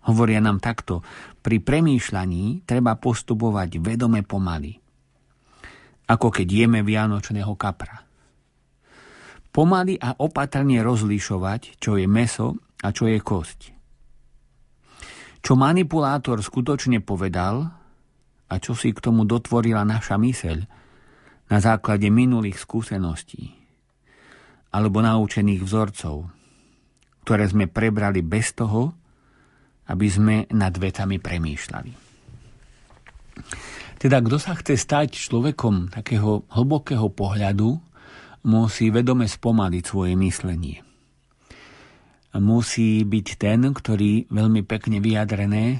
Hovoria 0.05 0.37
nám 0.37 0.61
takto, 0.61 1.01
pri 1.41 1.57
premýšľaní 1.57 2.69
treba 2.69 2.93
postupovať 2.93 3.81
vedome 3.81 4.21
pomaly– 4.21 4.77
ako 6.05 6.27
keď 6.29 6.47
jeme 6.47 6.79
vianočného 6.85 7.53
kapra. 7.57 8.05
Pomaly 9.49 9.95
a 9.97 10.19
opatrne 10.19 10.83
rozlišovať, 10.83 11.79
čo 11.79 11.95
je 11.95 12.05
meso 12.05 12.59
a 12.83 12.91
čo 12.91 13.07
je 13.07 13.19
kosť. 13.23 13.59
Čo 15.39 15.53
manipulátor 15.55 16.41
skutočne 16.41 16.99
povedal 17.05 17.69
a 18.49 18.53
čo 18.59 18.73
si 18.73 18.91
k 18.91 18.99
tomu 18.99 19.23
dotvorila 19.23 19.85
naša 19.85 20.17
myseľ 20.19 20.57
na 21.45 21.57
základe 21.61 22.09
minulých 22.09 22.61
skúseností 22.61 23.53
alebo 24.75 24.99
naučených 24.99 25.61
vzorcov, 25.63 26.27
ktoré 27.23 27.47
sme 27.47 27.71
prebrali 27.71 28.19
bez 28.19 28.51
toho, 28.51 28.91
aby 29.87 30.07
sme 30.11 30.35
nad 30.51 30.75
vetami 30.75 31.21
premýšľali. 31.21 31.93
Teda 33.95 34.21
kto 34.21 34.37
sa 34.37 34.53
chce 34.59 34.75
stať 34.75 35.15
človekom 35.15 35.89
takého 35.89 36.45
hlbokého 36.51 37.09
pohľadu, 37.09 37.79
musí 38.45 38.93
vedome 38.93 39.25
spomaliť 39.25 39.83
svoje 39.83 40.13
myslenie. 40.19 40.85
Musí 42.35 43.07
byť 43.07 43.27
ten, 43.39 43.63
ktorý 43.71 44.27
veľmi 44.27 44.61
pekne 44.67 44.99
vyjadrené 44.99 45.79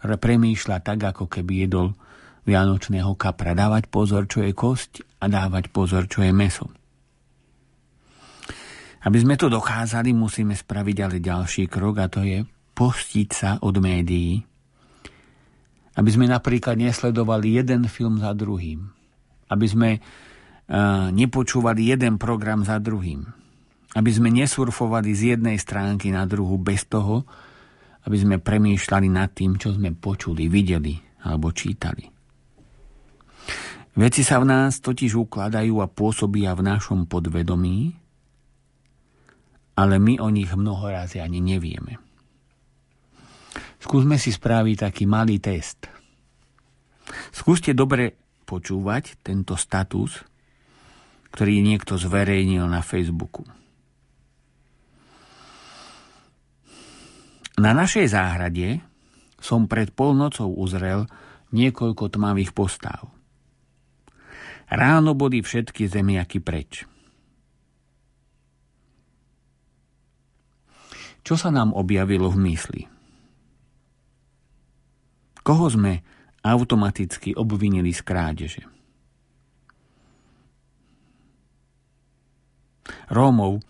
premýšľa 0.00 0.80
tak, 0.80 1.04
ako 1.12 1.28
keby 1.28 1.68
jedol 1.68 1.92
vianočného 2.48 3.12
kapra. 3.20 3.52
Dávať 3.52 3.92
pozor, 3.92 4.24
čo 4.24 4.40
je 4.40 4.56
kosť 4.56 5.20
a 5.20 5.28
dávať 5.28 5.68
pozor, 5.68 6.08
čo 6.08 6.24
je 6.24 6.32
meso. 6.32 6.72
Aby 9.04 9.20
sme 9.20 9.36
to 9.36 9.52
dokázali, 9.52 10.12
musíme 10.16 10.56
spraviť 10.56 10.96
ale 11.04 11.16
ďalší 11.20 11.68
krok 11.68 12.00
a 12.00 12.08
to 12.08 12.24
je 12.24 12.44
postiť 12.72 13.28
sa 13.28 13.50
od 13.60 13.76
médií, 13.76 14.40
aby 15.98 16.10
sme 16.10 16.30
napríklad 16.30 16.78
nesledovali 16.78 17.58
jeden 17.58 17.90
film 17.90 18.22
za 18.22 18.30
druhým. 18.36 18.86
Aby 19.50 19.66
sme 19.66 19.90
uh, 19.98 21.10
nepočúvali 21.10 21.90
jeden 21.90 22.18
program 22.18 22.62
za 22.62 22.78
druhým. 22.78 23.26
Aby 23.98 24.10
sme 24.14 24.30
nesurfovali 24.30 25.10
z 25.10 25.34
jednej 25.34 25.58
stránky 25.58 26.14
na 26.14 26.22
druhú 26.30 26.54
bez 26.62 26.86
toho, 26.86 27.26
aby 28.06 28.16
sme 28.16 28.36
premýšľali 28.38 29.08
nad 29.10 29.34
tým, 29.34 29.58
čo 29.58 29.74
sme 29.74 29.90
počuli, 29.92 30.46
videli 30.46 30.94
alebo 31.26 31.50
čítali. 31.50 32.06
Veci 33.90 34.22
sa 34.22 34.38
v 34.38 34.46
nás 34.46 34.78
totiž 34.78 35.18
ukladajú 35.18 35.82
a 35.82 35.90
pôsobia 35.90 36.54
v 36.54 36.62
našom 36.62 37.10
podvedomí, 37.10 37.92
ale 39.74 39.98
my 39.98 40.22
o 40.22 40.28
nich 40.30 40.48
mnoho 40.54 40.86
razy 40.88 41.18
ani 41.18 41.42
nevieme. 41.42 42.09
Skúsme 43.80 44.20
si 44.20 44.28
spraviť 44.28 44.76
taký 44.86 45.04
malý 45.08 45.40
test. 45.40 45.88
Skúste 47.32 47.72
dobre 47.72 48.12
počúvať 48.44 49.24
tento 49.24 49.56
status, 49.56 50.20
ktorý 51.32 51.64
niekto 51.64 51.96
zverejnil 51.96 52.68
na 52.68 52.84
Facebooku. 52.84 53.48
Na 57.60 57.72
našej 57.76 58.12
záhrade 58.12 58.80
som 59.40 59.64
pred 59.64 59.92
polnocou 59.92 60.52
uzrel 60.52 61.08
niekoľko 61.52 62.12
tmavých 62.12 62.52
postáv. 62.52 63.08
Ráno 64.70 65.18
boli 65.18 65.42
všetky 65.42 65.90
zemiaky 65.90 66.38
preč. 66.38 66.86
Čo 71.20 71.34
sa 71.36 71.50
nám 71.50 71.74
objavilo 71.74 72.30
v 72.30 72.38
mysli? 72.48 72.82
Koho 75.40 75.66
sme 75.72 76.04
automaticky 76.40 77.36
obvinili 77.36 77.92
z 77.92 78.00
krádeže? 78.04 78.62
Rómov 83.10 83.60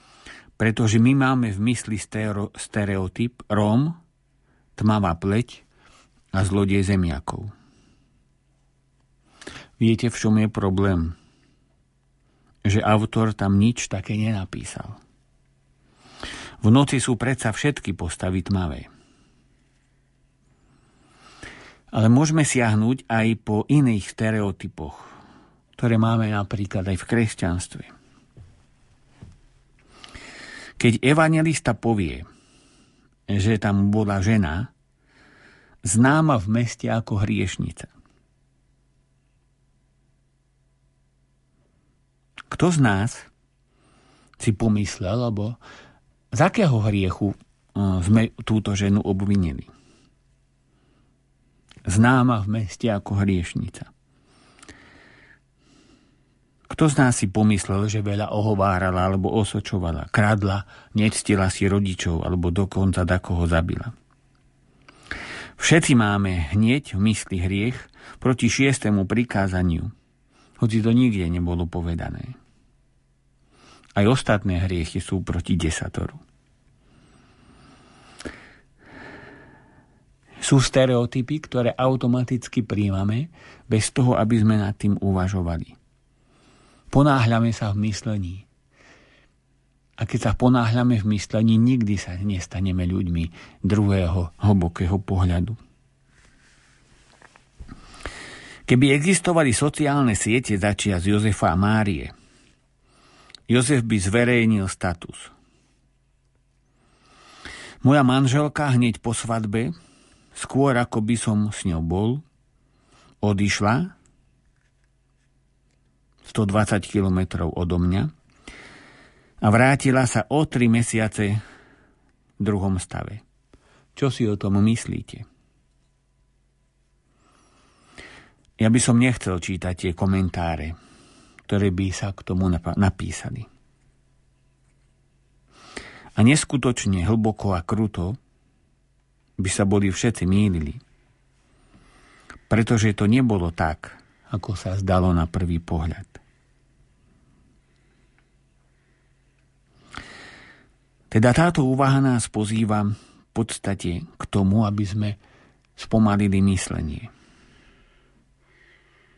Pretože 0.60 1.00
my 1.00 1.16
máme 1.16 1.48
v 1.56 1.72
mysli 1.72 1.96
stereotyp 1.96 3.48
Róm, 3.48 3.96
tmavá 4.76 5.16
pleť 5.16 5.64
a 6.36 6.44
zlodej 6.44 6.84
zemiakov. 6.84 7.48
Viete, 9.80 10.12
v 10.12 10.16
čom 10.20 10.36
je 10.36 10.52
problém? 10.52 11.16
Že 12.60 12.84
autor 12.84 13.32
tam 13.32 13.56
nič 13.56 13.88
také 13.88 14.20
nenapísal. 14.20 15.00
V 16.60 16.68
noci 16.68 17.00
sú 17.00 17.16
predsa 17.16 17.56
všetky 17.56 17.96
postavy 17.96 18.44
tmavé. 18.44 18.99
Ale 21.90 22.06
môžeme 22.06 22.46
siahnuť 22.46 23.10
aj 23.10 23.26
po 23.42 23.66
iných 23.66 24.14
stereotypoch, 24.14 24.94
ktoré 25.74 25.98
máme 25.98 26.30
napríklad 26.30 26.86
aj 26.86 26.96
v 27.02 27.08
kresťanstve. 27.08 27.84
Keď 30.80 31.02
evangelista 31.02 31.74
povie, 31.74 32.22
že 33.26 33.58
tam 33.58 33.90
bola 33.90 34.22
žena, 34.22 34.70
známa 35.82 36.38
v 36.38 36.46
meste 36.62 36.86
ako 36.86 37.26
hriešnica. 37.26 37.90
Kto 42.50 42.66
z 42.70 42.78
nás 42.82 43.10
si 44.40 44.50
pomyslel, 44.54 45.20
alebo 45.20 45.58
z 46.30 46.40
akého 46.42 46.80
hriechu 46.86 47.34
sme 47.76 48.30
túto 48.46 48.74
ženu 48.78 49.02
obvinili? 49.02 49.66
Známa 51.86 52.42
v 52.44 52.60
meste 52.60 52.88
ako 52.88 53.24
hriešnica. 53.24 53.88
Kto 56.70 56.84
z 56.86 56.94
nás 57.02 57.18
si 57.18 57.26
pomyslel, 57.26 57.90
že 57.90 57.98
veľa 57.98 58.30
ohovárala 58.30 59.10
alebo 59.10 59.34
osočovala, 59.34 60.06
kradla, 60.14 60.64
nectila 60.94 61.50
si 61.50 61.66
rodičov 61.66 62.22
alebo 62.22 62.54
dokonca 62.54 63.02
koho 63.18 63.44
zabila? 63.50 63.90
Všetci 65.60 65.92
máme 65.92 66.56
hneď 66.56 66.96
v 66.96 67.00
mysli 67.10 67.36
hriech 67.42 67.76
proti 68.22 68.48
šiestému 68.48 69.04
prikázaniu, 69.04 69.92
hoci 70.62 70.80
to 70.80 70.94
nikde 70.94 71.26
nebolo 71.28 71.66
povedané. 71.68 72.38
Aj 73.92 74.06
ostatné 74.06 74.62
hriechy 74.62 75.02
sú 75.02 75.20
proti 75.26 75.58
desatoru. 75.58 76.29
Sú 80.40 80.58
stereotypy, 80.58 81.36
ktoré 81.44 81.70
automaticky 81.76 82.64
príjmame, 82.64 83.28
bez 83.68 83.92
toho, 83.92 84.16
aby 84.16 84.40
sme 84.40 84.56
nad 84.56 84.72
tým 84.74 84.96
uvažovali. 84.96 85.76
Ponáhľame 86.90 87.52
sa 87.52 87.70
v 87.70 87.86
myslení. 87.86 88.48
A 90.00 90.08
keď 90.08 90.20
sa 90.26 90.32
ponáhľame 90.32 90.96
v 90.96 91.06
myslení, 91.12 91.60
nikdy 91.60 92.00
sa 92.00 92.16
nestaneme 92.16 92.88
ľuďmi 92.88 93.24
druhého 93.60 94.32
hlbokého 94.40 94.96
pohľadu. 94.96 95.54
Keby 98.64 98.96
existovali 98.96 99.52
sociálne 99.52 100.16
siete 100.16 100.56
začia 100.56 100.96
z 101.02 101.14
Jozefa 101.14 101.52
a 101.52 101.58
Márie, 101.58 102.08
Jozef 103.50 103.82
by 103.82 103.98
zverejnil 103.98 104.70
status. 104.70 105.34
Moja 107.82 108.06
manželka 108.06 108.70
hneď 108.70 109.02
po 109.02 109.10
svadbe 109.10 109.74
skôr 110.40 110.72
ako 110.72 111.04
by 111.04 111.16
som 111.20 111.38
s 111.52 111.68
ňou 111.68 111.84
bol, 111.84 112.10
odišla 113.20 113.92
120 116.24 116.80
kilometrov 116.88 117.52
odo 117.52 117.76
mňa 117.76 118.02
a 119.44 119.46
vrátila 119.52 120.08
sa 120.08 120.24
o 120.32 120.48
3 120.48 120.72
mesiace 120.72 121.26
v 122.36 122.40
druhom 122.40 122.80
stave. 122.80 123.20
Čo 123.92 124.08
si 124.08 124.24
o 124.24 124.40
tom 124.40 124.64
myslíte? 124.64 125.28
Ja 128.60 128.68
by 128.68 128.80
som 128.80 129.00
nechcel 129.00 129.36
čítať 129.40 129.74
tie 129.76 129.92
komentáre, 129.92 130.76
ktoré 131.44 131.68
by 131.68 131.86
sa 131.92 132.16
k 132.16 132.24
tomu 132.24 132.48
napísali. 132.52 133.44
A 136.16 136.18
neskutočne 136.20 137.04
hlboko 137.08 137.56
a 137.56 137.64
kruto 137.64 138.16
by 139.40 139.50
sa 139.50 139.64
boli 139.64 139.88
všetci 139.88 140.24
mýlili. 140.28 140.76
Pretože 142.46 142.92
to 142.92 143.08
nebolo 143.08 143.50
tak, 143.50 143.90
ako 144.30 144.54
sa 144.54 144.78
zdalo 144.78 145.10
na 145.10 145.26
prvý 145.26 145.58
pohľad. 145.58 146.06
Teda 151.10 151.34
táto 151.34 151.66
úvaha 151.66 151.98
nás 151.98 152.30
pozýva 152.30 152.86
v 152.86 153.30
podstate 153.34 154.06
k 154.06 154.22
tomu, 154.30 154.62
aby 154.62 154.84
sme 154.86 155.10
spomalili 155.74 156.38
myslenie. 156.38 157.10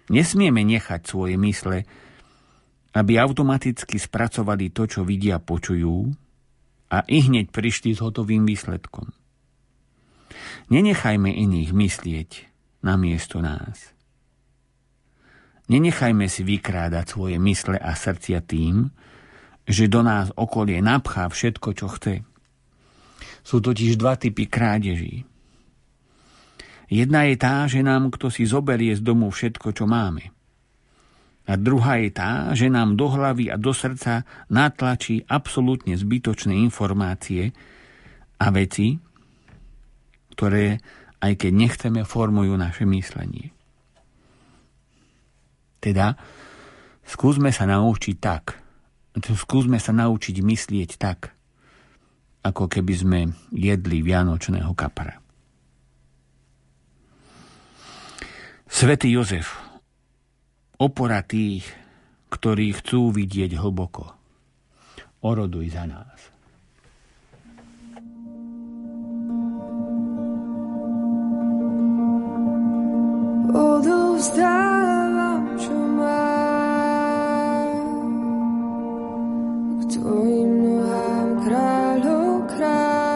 Nesmieme 0.08 0.64
nechať 0.64 1.04
svoje 1.04 1.36
mysle, 1.36 1.84
aby 2.96 3.16
automaticky 3.16 3.96
spracovali 3.96 4.72
to, 4.72 4.88
čo 4.88 5.04
vidia, 5.04 5.40
počujú 5.40 6.12
a 6.92 7.04
i 7.08 7.24
hneď 7.24 7.48
prišli 7.48 7.96
s 7.96 8.04
hotovým 8.04 8.44
výsledkom. 8.44 9.08
Nenechajme 10.68 11.30
iných 11.30 11.70
myslieť 11.72 12.30
na 12.82 12.98
miesto 12.98 13.38
nás. 13.38 13.92
Nenechajme 15.70 16.26
si 16.26 16.42
vykrádať 16.42 17.16
svoje 17.16 17.36
mysle 17.38 17.78
a 17.78 17.94
srdcia 17.94 18.42
tým, 18.44 18.90
že 19.62 19.86
do 19.86 20.02
nás 20.02 20.34
okolie 20.34 20.82
napchá 20.82 21.30
všetko, 21.30 21.68
čo 21.72 21.86
chce. 21.86 22.14
Sú 23.46 23.62
totiž 23.62 23.96
dva 23.96 24.18
typy 24.18 24.50
krádeží. 24.50 25.22
Jedna 26.92 27.24
je 27.24 27.36
tá, 27.40 27.64
že 27.70 27.80
nám 27.80 28.12
kto 28.12 28.28
si 28.28 28.44
zoberie 28.44 28.92
z 28.92 29.00
domu 29.00 29.32
všetko, 29.32 29.72
čo 29.72 29.88
máme. 29.88 30.28
A 31.48 31.58
druhá 31.58 31.98
je 31.98 32.10
tá, 32.12 32.52
že 32.54 32.70
nám 32.70 32.94
do 32.94 33.10
hlavy 33.10 33.50
a 33.50 33.56
do 33.58 33.74
srdca 33.74 34.22
natlačí 34.52 35.24
absolútne 35.26 35.98
zbytočné 35.98 36.54
informácie 36.54 37.50
a 38.38 38.46
veci, 38.54 38.94
ktoré, 40.32 40.80
aj 41.20 41.32
keď 41.36 41.52
nechceme, 41.52 42.00
formujú 42.02 42.56
naše 42.56 42.88
myslenie. 42.88 43.52
Teda, 45.82 46.16
skúsme 47.04 47.52
sa 47.52 47.68
naučiť 47.68 48.16
tak, 48.16 48.56
skúsme 49.20 49.76
sa 49.76 49.92
naučiť 49.92 50.36
myslieť 50.40 50.90
tak, 50.96 51.36
ako 52.42 52.66
keby 52.66 52.94
sme 52.96 53.20
jedli 53.52 54.02
vianočného 54.02 54.72
kapara. 54.74 55.20
Svetý 58.72 59.12
Jozef, 59.12 59.52
opora 60.80 61.20
tých, 61.20 61.68
ktorí 62.32 62.72
chcú 62.72 63.12
vidieť 63.12 63.60
hlboko, 63.60 64.16
oroduj 65.20 65.76
za 65.76 65.84
nás. 65.84 66.31
Odovzdávam, 73.52 75.44
čo 75.60 75.76
mám. 75.76 77.76
K 79.76 79.82
tvojim 79.92 80.50
nohám 80.64 81.28
kráľov 81.44 82.48
kráľ. 82.48 83.12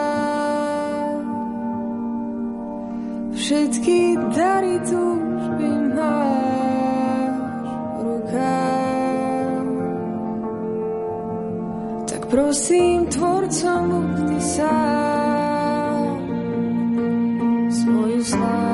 Tak 12.07 12.21
prosím, 12.29 13.05
tvorcom 13.07 14.15
ty 14.27 14.41
sám 14.41 16.17
svoju 17.67 18.23
slávu 18.23 18.66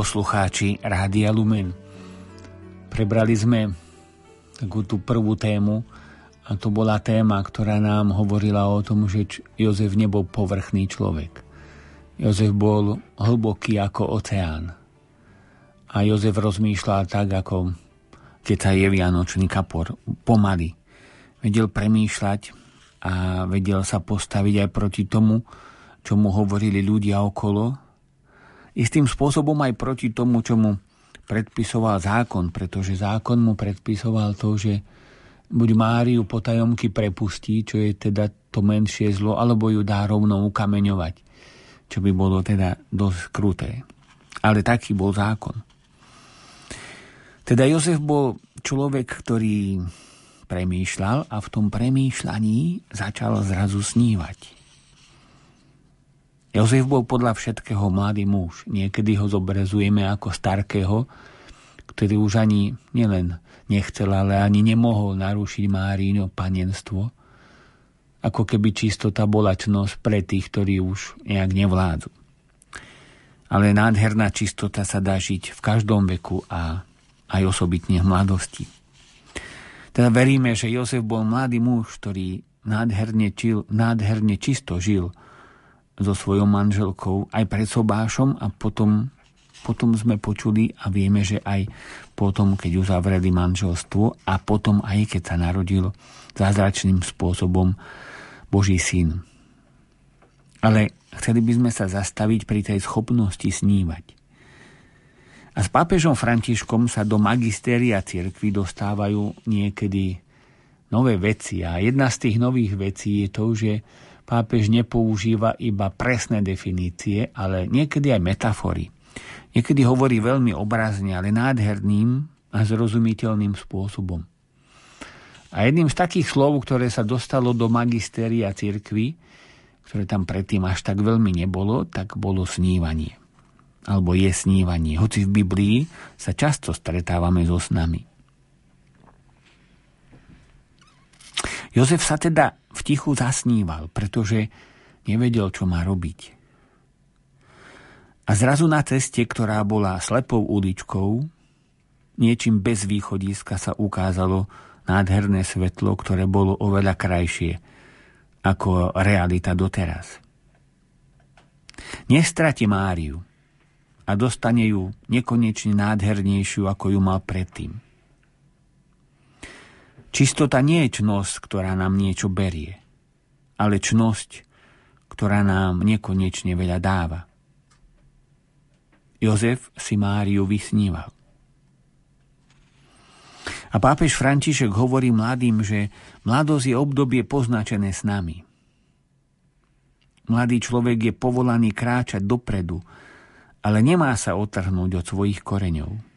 poslucháči 0.00 0.80
Rádia 0.80 1.28
Lumen, 1.28 1.76
prebrali 2.88 3.36
sme 3.36 3.68
takú 4.56 4.80
tú 4.80 4.96
prvú 4.96 5.36
tému 5.36 5.84
a 6.48 6.56
to 6.56 6.72
bola 6.72 7.04
téma, 7.04 7.36
ktorá 7.44 7.76
nám 7.84 8.16
hovorila 8.16 8.64
o 8.72 8.80
tom, 8.80 9.04
že 9.12 9.44
Jozef 9.60 9.92
nebol 10.00 10.24
povrchný 10.24 10.88
človek. 10.88 11.44
Jozef 12.16 12.48
bol 12.56 12.96
hlboký 13.20 13.76
ako 13.76 14.16
oceán. 14.16 14.72
A 15.92 16.00
Jozef 16.00 16.32
rozmýšľal 16.32 17.04
tak, 17.04 17.36
ako 17.36 17.76
keď 18.40 18.56
sa 18.56 18.72
je 18.72 18.88
Vianočný 18.88 19.52
kapor, 19.52 20.00
pomaly. 20.24 20.72
Vedel 21.44 21.68
premýšľať 21.68 22.56
a 23.04 23.44
vedel 23.44 23.84
sa 23.84 24.00
postaviť 24.00 24.64
aj 24.64 24.68
proti 24.72 25.04
tomu, 25.04 25.44
čo 26.00 26.16
mu 26.16 26.32
hovorili 26.32 26.80
ľudia 26.80 27.20
okolo, 27.20 27.89
istým 28.76 29.06
spôsobom 29.06 29.56
aj 29.66 29.72
proti 29.74 30.14
tomu, 30.14 30.42
čo 30.44 30.54
mu 30.54 30.76
predpisoval 31.26 32.02
zákon, 32.02 32.50
pretože 32.50 32.98
zákon 32.98 33.38
mu 33.38 33.54
predpisoval 33.54 34.34
to, 34.34 34.58
že 34.58 34.82
buď 35.50 35.68
Máriu 35.74 36.22
potajomky 36.26 36.90
prepustí, 36.90 37.62
čo 37.62 37.78
je 37.78 37.94
teda 37.94 38.30
to 38.50 38.62
menšie 38.62 39.14
zlo, 39.14 39.38
alebo 39.38 39.70
ju 39.70 39.86
dá 39.86 40.06
rovno 40.06 40.42
ukameňovať, 40.50 41.14
čo 41.86 41.98
by 42.02 42.10
bolo 42.10 42.42
teda 42.42 42.74
dosť 42.90 43.20
kruté. 43.30 43.70
Ale 44.42 44.66
taký 44.66 44.94
bol 44.94 45.14
zákon. 45.14 45.54
Teda 47.46 47.66
Jozef 47.66 47.98
bol 47.98 48.38
človek, 48.62 49.06
ktorý 49.06 49.82
premýšľal 50.50 51.30
a 51.30 51.36
v 51.38 51.48
tom 51.50 51.70
premýšľaní 51.70 52.90
začal 52.90 53.38
zrazu 53.46 53.82
snívať. 53.82 54.59
Jozef 56.50 56.82
bol 56.82 57.06
podľa 57.06 57.38
všetkého 57.38 57.86
mladý 57.94 58.26
muž. 58.26 58.66
Niekedy 58.66 59.14
ho 59.22 59.30
zobrazujeme 59.30 60.02
ako 60.10 60.34
starkého, 60.34 61.06
ktorý 61.94 62.18
už 62.18 62.42
ani 62.42 62.74
nielen 62.90 63.38
nechcel, 63.70 64.10
ale 64.10 64.34
ani 64.42 64.66
nemohol 64.66 65.14
narušiť 65.14 65.64
Márino 65.70 66.26
panenstvo. 66.26 67.14
Ako 68.20 68.42
keby 68.42 68.74
čistota 68.74 69.30
bola 69.30 69.54
čnosť 69.54 70.02
pre 70.02 70.26
tých, 70.26 70.50
ktorí 70.50 70.82
už 70.82 71.22
nejak 71.22 71.50
nevládzu. 71.54 72.10
Ale 73.50 73.70
nádherná 73.70 74.34
čistota 74.34 74.82
sa 74.82 74.98
dá 74.98 75.22
žiť 75.22 75.54
v 75.54 75.60
každom 75.62 76.06
veku 76.10 76.42
a 76.50 76.82
aj 77.30 77.42
osobitne 77.46 78.02
v 78.02 78.10
mladosti. 78.10 78.66
Teda 79.94 80.10
veríme, 80.10 80.58
že 80.58 80.70
Jozef 80.70 81.02
bol 81.06 81.22
mladý 81.22 81.62
muž, 81.62 81.94
ktorý 81.98 82.42
nádherne, 82.66 83.30
čil, 83.30 83.62
nádherne 83.70 84.34
čisto 84.34 84.82
žil– 84.82 85.14
so 85.96 86.12
svojou 86.14 86.46
manželkou 86.46 87.32
aj 87.32 87.44
pred 87.48 87.66
sobášom 87.66 88.38
a 88.38 88.52
potom, 88.52 89.10
potom 89.64 89.96
sme 89.96 90.16
počuli 90.16 90.72
a 90.80 90.88
vieme, 90.92 91.24
že 91.24 91.42
aj 91.42 91.68
potom, 92.14 92.56
keď 92.56 92.84
uzavreli 92.84 93.32
manželstvo 93.32 94.28
a 94.28 94.34
potom 94.40 94.84
aj 94.84 95.16
keď 95.16 95.22
sa 95.24 95.36
narodil 95.40 95.90
zázračným 96.36 97.00
spôsobom 97.04 97.74
Boží 98.48 98.76
syn. 98.76 99.24
Ale 100.60 100.92
chceli 101.16 101.40
by 101.40 101.52
sme 101.56 101.70
sa 101.72 101.88
zastaviť 101.88 102.44
pri 102.44 102.60
tej 102.60 102.78
schopnosti 102.84 103.48
snívať. 103.48 104.20
A 105.56 105.66
s 105.66 105.68
pápežom 105.68 106.14
Františkom 106.14 106.86
sa 106.86 107.02
do 107.02 107.18
magistéria 107.18 107.98
cirkvi 108.04 108.54
dostávajú 108.54 109.44
niekedy 109.50 110.20
nové 110.94 111.18
veci. 111.18 111.66
A 111.66 111.82
jedna 111.82 112.06
z 112.10 112.16
tých 112.28 112.36
nových 112.38 112.78
vecí 112.78 113.26
je 113.26 113.28
to, 113.28 113.44
že 113.54 113.72
pápež 114.30 114.70
nepoužíva 114.70 115.58
iba 115.58 115.90
presné 115.90 116.38
definície, 116.38 117.34
ale 117.34 117.66
niekedy 117.66 118.14
aj 118.14 118.22
metafory. 118.22 118.86
Niekedy 119.50 119.82
hovorí 119.82 120.22
veľmi 120.22 120.54
obrazne, 120.54 121.18
ale 121.18 121.34
nádherným 121.34 122.30
a 122.54 122.62
zrozumiteľným 122.62 123.58
spôsobom. 123.58 124.22
A 125.50 125.66
jedným 125.66 125.90
z 125.90 125.98
takých 125.98 126.30
slov, 126.30 126.62
ktoré 126.62 126.86
sa 126.86 127.02
dostalo 127.02 127.50
do 127.50 127.66
magistéria 127.66 128.54
cirkvy, 128.54 129.18
ktoré 129.90 130.06
tam 130.06 130.22
predtým 130.22 130.62
až 130.62 130.86
tak 130.86 131.02
veľmi 131.02 131.34
nebolo, 131.34 131.82
tak 131.82 132.14
bolo 132.14 132.46
snívanie. 132.46 133.18
Alebo 133.90 134.14
je 134.14 134.30
snívanie. 134.30 134.94
Hoci 134.94 135.26
v 135.26 135.42
Biblii 135.42 135.82
sa 136.14 136.30
často 136.30 136.70
stretávame 136.70 137.42
so 137.42 137.58
snami. 137.58 138.09
Jozef 141.70 142.02
sa 142.02 142.18
teda 142.18 142.58
v 142.74 142.80
tichu 142.82 143.14
zasníval, 143.14 143.90
pretože 143.94 144.50
nevedel, 145.06 145.54
čo 145.54 145.66
má 145.66 145.86
robiť. 145.86 146.34
A 148.26 148.30
zrazu 148.34 148.70
na 148.70 148.82
ceste, 148.86 149.22
ktorá 149.26 149.62
bola 149.66 149.98
slepou 149.98 150.42
uličkou, 150.46 151.26
niečím 152.18 152.62
bez 152.62 152.86
východiska 152.86 153.58
sa 153.58 153.74
ukázalo 153.74 154.46
nádherné 154.86 155.42
svetlo, 155.42 155.94
ktoré 155.98 156.26
bolo 156.30 156.54
oveľa 156.58 156.94
krajšie 156.94 157.58
ako 158.42 158.94
realita 158.94 159.54
doteraz. 159.54 160.22
Nestrati 162.06 162.70
Máriu 162.70 163.18
a 164.06 164.12
dostane 164.18 164.66
ju 164.66 164.90
nekonečne 165.06 165.74
nádhernejšiu, 165.74 166.66
ako 166.66 166.96
ju 166.96 167.00
mal 167.02 167.22
predtým. 167.22 167.89
Čistota 170.10 170.58
nie 170.58 170.86
je 170.86 171.00
čnosť, 171.00 171.46
ktorá 171.46 171.78
nám 171.78 171.94
niečo 171.94 172.26
berie, 172.26 172.74
ale 173.54 173.78
čnosť, 173.78 174.30
ktorá 175.06 175.46
nám 175.46 175.86
nekonečne 175.86 176.58
veľa 176.58 176.78
dáva. 176.82 177.30
Jozef 179.22 179.70
si 179.78 179.94
Máriu 179.94 180.48
vysníval. 180.48 181.14
A 183.70 183.76
pápež 183.78 184.18
František 184.18 184.74
hovorí 184.74 185.14
mladým, 185.14 185.62
že 185.62 185.94
mladosť 186.26 186.66
je 186.66 186.74
obdobie 186.74 187.22
poznačené 187.22 187.94
s 187.94 188.02
nami. 188.02 188.42
Mladý 190.26 190.58
človek 190.58 190.98
je 191.10 191.12
povolaný 191.14 191.70
kráčať 191.70 192.26
dopredu, 192.26 192.82
ale 193.62 193.78
nemá 193.78 194.10
sa 194.18 194.34
otrhnúť 194.34 194.90
od 194.98 195.04
svojich 195.06 195.46
koreňov. 195.46 196.09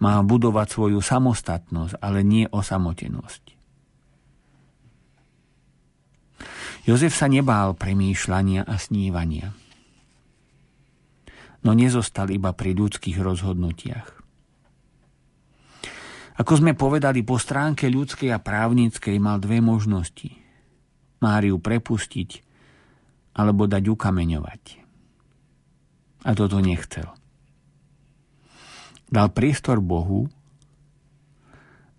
Má 0.00 0.16
budovať 0.24 0.66
svoju 0.72 1.00
samostatnosť, 1.04 2.00
ale 2.00 2.24
nie 2.24 2.48
osamotenosť. 2.48 3.60
Jozef 6.88 7.12
sa 7.12 7.28
nebál 7.28 7.76
premýšľania 7.76 8.64
a 8.64 8.74
snívania. 8.80 9.52
No 11.60 11.76
nezostal 11.76 12.32
iba 12.32 12.56
pri 12.56 12.72
ľudských 12.72 13.20
rozhodnutiach. 13.20 14.08
Ako 16.40 16.56
sme 16.56 16.72
povedali, 16.72 17.20
po 17.20 17.36
stránke 17.36 17.92
ľudskej 17.92 18.32
a 18.32 18.40
právnickej 18.40 19.20
mal 19.20 19.36
dve 19.36 19.60
možnosti. 19.60 20.32
Máriu 21.20 21.60
prepustiť 21.60 22.48
alebo 23.36 23.68
dať 23.68 23.84
ukameňovať. 23.92 24.62
A 26.24 26.30
toto 26.32 26.64
nechcel. 26.64 27.19
Dal 29.10 29.28
priestor 29.34 29.82
Bohu 29.82 30.30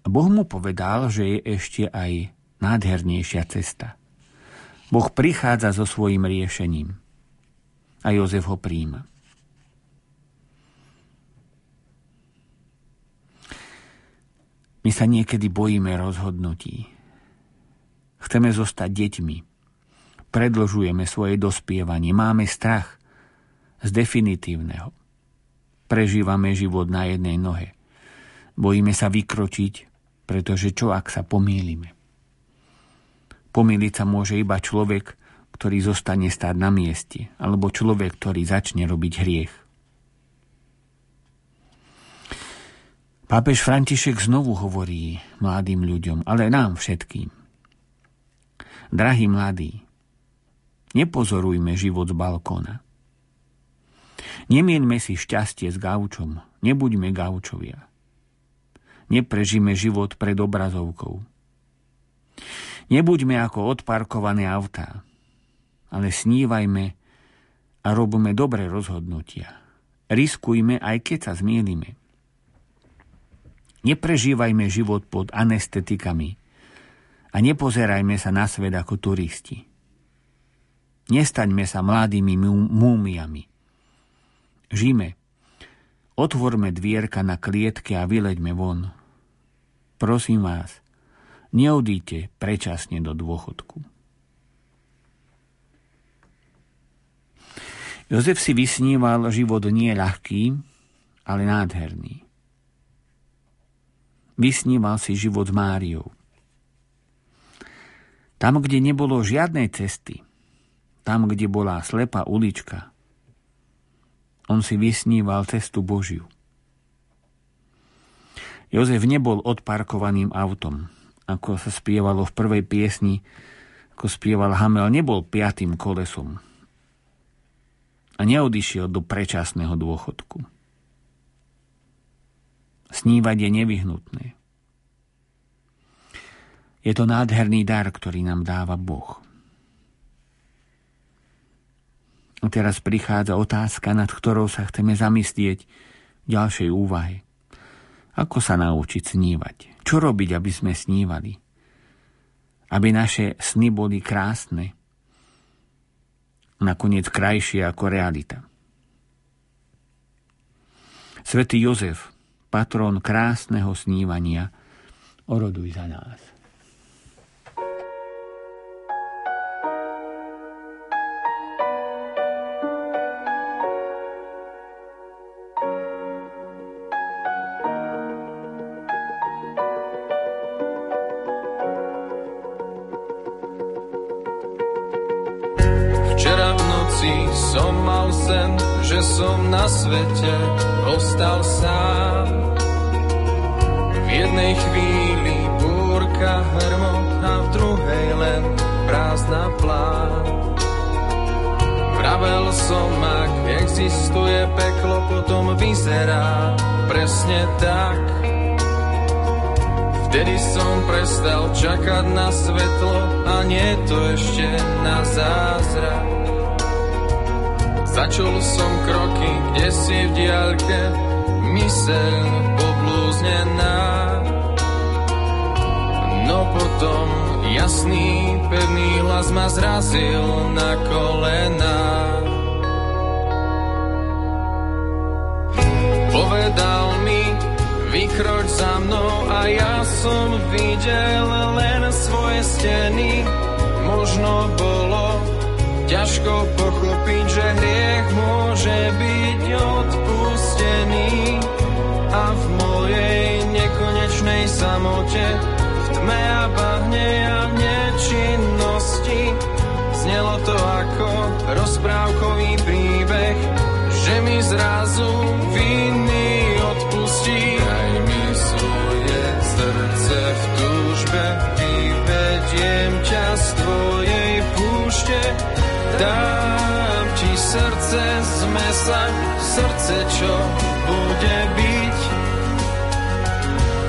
a 0.01 0.07
Boh 0.07 0.27
mu 0.31 0.47
povedal, 0.47 1.11
že 1.11 1.27
je 1.27 1.39
ešte 1.59 1.83
aj 1.91 2.31
nádhernejšia 2.63 3.43
cesta. 3.51 3.99
Boh 4.88 5.11
prichádza 5.11 5.75
so 5.75 5.83
svojim 5.83 6.23
riešením 6.23 6.95
a 8.01 8.07
Jozef 8.15 8.47
ho 8.47 8.55
príjma. 8.55 9.11
My 14.81 14.89
sa 14.89 15.05
niekedy 15.05 15.45
bojíme 15.51 15.93
rozhodnutí. 15.93 16.89
Chceme 18.17 18.49
zostať 18.49 18.89
deťmi. 18.89 19.38
Predlžujeme 20.33 21.05
svoje 21.05 21.38
dospievanie. 21.38 22.15
Máme 22.17 22.49
strach 22.49 22.97
z 23.85 23.89
definitívneho. 23.93 25.01
Prežívame 25.91 26.55
život 26.55 26.88
na 26.88 27.03
jednej 27.11 27.35
nohe. 27.35 27.76
Bojíme 28.55 28.95
sa 28.95 29.11
vykročiť, 29.11 29.73
pretože 30.23 30.72
čo 30.72 30.95
ak 30.95 31.11
sa 31.11 31.27
pomýlime? 31.27 31.91
Pomýliť 33.51 33.93
sa 33.99 34.07
môže 34.07 34.39
iba 34.39 34.55
človek, 34.55 35.19
ktorý 35.51 35.84
zostane 35.84 36.31
stáť 36.31 36.55
na 36.55 36.72
mieste, 36.72 37.27
alebo 37.35 37.68
človek, 37.68 38.15
ktorý 38.15 38.39
začne 38.47 38.88
robiť 38.88 39.13
hriech. 39.19 39.53
Pápež 43.27 43.59
František 43.59 44.15
znovu 44.23 44.55
hovorí 44.55 45.19
mladým 45.43 45.84
ľuďom, 45.84 46.23
ale 46.23 46.47
nám 46.47 46.80
všetkým. 46.80 47.27
Drahí 48.95 49.27
mladí, 49.27 49.84
nepozorujme 50.95 51.76
život 51.76 52.07
z 52.07 52.15
balkóna. 52.15 52.80
Nemieňme 54.48 54.98
si 54.98 55.16
šťastie 55.16 55.72
s 55.72 55.78
gaučom, 55.78 56.40
nebuďme 56.62 57.12
gaučovia. 57.16 57.88
Neprežime 59.12 59.76
život 59.76 60.16
pred 60.16 60.40
obrazovkou. 60.40 61.20
Nebuďme 62.91 63.40
ako 63.44 63.76
odparkované 63.76 64.48
autá, 64.48 65.03
ale 65.91 66.12
snívajme 66.12 66.86
a 67.84 67.88
robíme 67.91 68.32
dobré 68.32 68.68
rozhodnutia. 68.68 69.60
Riskujme, 70.12 70.80
aj 70.80 70.98
keď 71.03 71.20
sa 71.32 71.34
zmielime. 71.40 71.95
Neprežívajme 73.82 74.68
život 74.68 75.08
pod 75.08 75.32
anestetikami 75.34 76.38
a 77.32 77.38
nepozerajme 77.40 78.20
sa 78.20 78.30
na 78.30 78.45
svet 78.45 78.76
ako 78.76 78.99
turisti. 78.99 79.64
Nestaňme 81.12 81.66
sa 81.66 81.84
mladými 81.84 82.36
múmiami. 82.72 83.51
Žime. 84.72 85.19
Otvorme 86.15 86.72
dvierka 86.72 87.19
na 87.27 87.35
klietke 87.35 87.99
a 87.99 88.07
vyleďme 88.07 88.56
von. 88.56 88.88
Prosím 89.99 90.48
vás, 90.48 90.80
neodíte 91.52 92.31
prečasne 92.39 93.03
do 93.03 93.11
dôchodku. 93.11 93.84
Jozef 98.11 98.43
si 98.43 98.52
vysníval 98.52 99.31
život 99.31 99.64
nie 99.72 99.91
ľahký, 99.95 100.56
ale 101.23 101.41
nádherný. 101.48 102.27
Vysníval 104.35 104.99
si 104.99 105.15
život 105.15 105.48
s 105.48 105.56
Máriou. 105.56 106.11
Tam, 108.35 108.60
kde 108.60 108.84
nebolo 108.84 109.23
žiadnej 109.23 109.72
cesty, 109.72 110.23
tam, 111.07 111.30
kde 111.30 111.48
bola 111.48 111.80
slepá 111.85 112.27
ulička, 112.27 112.90
on 114.52 114.60
si 114.60 114.76
vysníval 114.76 115.48
cestu 115.48 115.80
Božiu. 115.80 116.28
Jozef 118.68 119.07
nebol 119.07 119.40
odparkovaným 119.40 120.36
autom, 120.36 120.91
ako 121.28 121.56
sa 121.56 121.72
spievalo 121.72 122.28
v 122.28 122.36
prvej 122.36 122.64
piesni, 122.68 123.23
ako 123.95 124.11
spieval 124.11 124.52
Hamel, 124.56 124.91
nebol 124.91 125.23
piatým 125.23 125.80
kolesom 125.80 126.44
a 128.19 128.22
neodišiel 128.22 128.86
do 128.86 129.02
predčasného 129.02 129.73
dôchodku. 129.73 130.45
Snívať 132.94 133.38
je 133.40 133.49
nevyhnutné. 133.49 134.26
Je 136.86 136.94
to 136.94 137.10
nádherný 137.10 137.65
dar, 137.65 137.90
ktorý 137.90 138.22
nám 138.22 138.45
dáva 138.45 138.78
Boh. 138.78 139.18
A 139.18 139.22
teraz 142.49 142.81
prichádza 142.81 143.38
otázka, 143.38 143.93
nad 143.93 144.09
ktorou 144.09 144.49
sa 144.49 144.65
chceme 144.65 144.97
zamyslieť 144.97 145.59
v 146.26 146.27
ďalšej 146.27 146.69
úvahe. 146.73 147.22
Ako 148.18 148.41
sa 148.41 148.57
naučiť 148.57 149.13
snívať? 149.13 149.85
Čo 149.85 150.01
robiť, 150.01 150.30
aby 150.34 150.49
sme 150.49 150.73
snívali? 150.73 151.38
Aby 152.72 152.95
naše 152.95 153.38
sny 153.38 153.69
boli 153.69 154.01
krásne, 154.01 154.73
nakoniec 156.63 157.09
krajšie 157.11 157.61
ako 157.68 157.84
realita. 157.91 158.41
Svetý 161.22 161.61
Jozef 161.61 162.09
patrón 162.51 162.99
krásneho 162.99 163.72
snívania, 163.72 164.51
oroduj 165.31 165.72
za 165.72 165.88
nás. 165.88 166.31
Noci 187.02 187.18
som 187.34 187.73
mal 187.82 188.14
sen, 188.14 188.52
že 188.86 189.02
som 189.02 189.49
na 189.49 189.65
svete 189.65 190.36
ostal 190.86 191.41
sám 191.41 192.28
jednej 194.11 194.53
chvíli 194.53 195.38
búrka 195.64 196.44
hrmot 196.44 197.10
a 197.23 197.34
v 197.41 197.48
druhej 197.56 198.07
len 198.19 198.44
prázdna 198.86 199.49
plán. 199.57 200.23
Vravel 201.95 202.45
som, 202.52 202.91
ak 203.02 203.34
existuje 203.65 204.45
peklo, 204.53 204.99
potom 205.07 205.56
vyzerá 205.56 206.53
presne 206.91 207.48
tak. 207.57 208.03
Vtedy 210.11 210.36
som 210.38 210.73
prestal 210.91 211.49
čakať 211.56 212.06
na 212.11 212.30
svetlo 212.36 212.98
a 213.26 213.48
nie 213.48 213.80
to 213.88 213.95
ešte 214.11 214.48
na 214.84 215.07
zázrak. 215.07 216.10
Začul 217.91 218.39
som 218.39 218.72
kroky, 218.88 219.31
kde 219.51 219.68
si 219.68 219.97
v 220.07 220.11
diaľke, 220.15 220.81
myseľ 221.43 222.23
poblúznená. 222.55 223.80
No 226.23 226.39
potom 226.55 227.07
jasný, 227.51 228.39
pevný 228.47 228.89
hlas 229.03 229.27
ma 229.35 229.51
zrazil 229.51 230.23
na 230.55 230.72
kolena. 230.88 231.80
Povedal 236.15 236.85
mi, 237.03 237.22
vykroč 237.91 238.47
za 238.55 238.73
mnou 238.88 239.11
a 239.27 239.51
ja 239.51 239.84
som 239.99 240.39
videl 240.47 241.27
len 241.59 241.91
svoje 241.91 242.39
steny. 242.55 243.27
Možno 243.84 244.47
bolo 244.55 245.19
ťažko 245.91 246.34
pochopiť, 246.55 246.81
že 247.11 247.47
hriech 247.59 248.07
môže 248.11 248.79
byť 248.99 249.43
odpustený 249.55 251.39
a 252.11 252.23
v 252.35 252.43
mojej 252.59 253.27
nekonečnej 253.55 254.43
samote 254.51 255.27
tme 255.95 256.21
a 256.27 256.45
bahne 256.51 257.09
a 257.31 257.41
nečinnosti. 257.55 259.31
Znelo 260.01 260.35
to 260.43 260.55
ako 260.55 261.09
rozprávkový 261.55 262.51
príbeh, 262.67 263.38
že 263.91 264.15
mi 264.27 264.38
zrazu 264.43 265.11
viny 265.55 266.57
odpustí. 266.57 267.41
Daj 267.63 267.91
mi 268.07 268.23
svoje 268.35 269.23
srdce 269.45 270.17
v 270.19 270.43
túžbe, 270.59 271.25
vyvediem 271.59 272.91
ťa 273.07 273.27
z 273.39 273.47
tvojej 273.55 274.33
púšte. 274.57 275.19
Ti 276.01 276.81
srdce 277.52 278.03
z 278.23 278.40
mesa, 278.48 279.02
srdce, 279.40 279.95
čo 280.07 280.34
bude 280.88 281.40
byť 281.60 281.99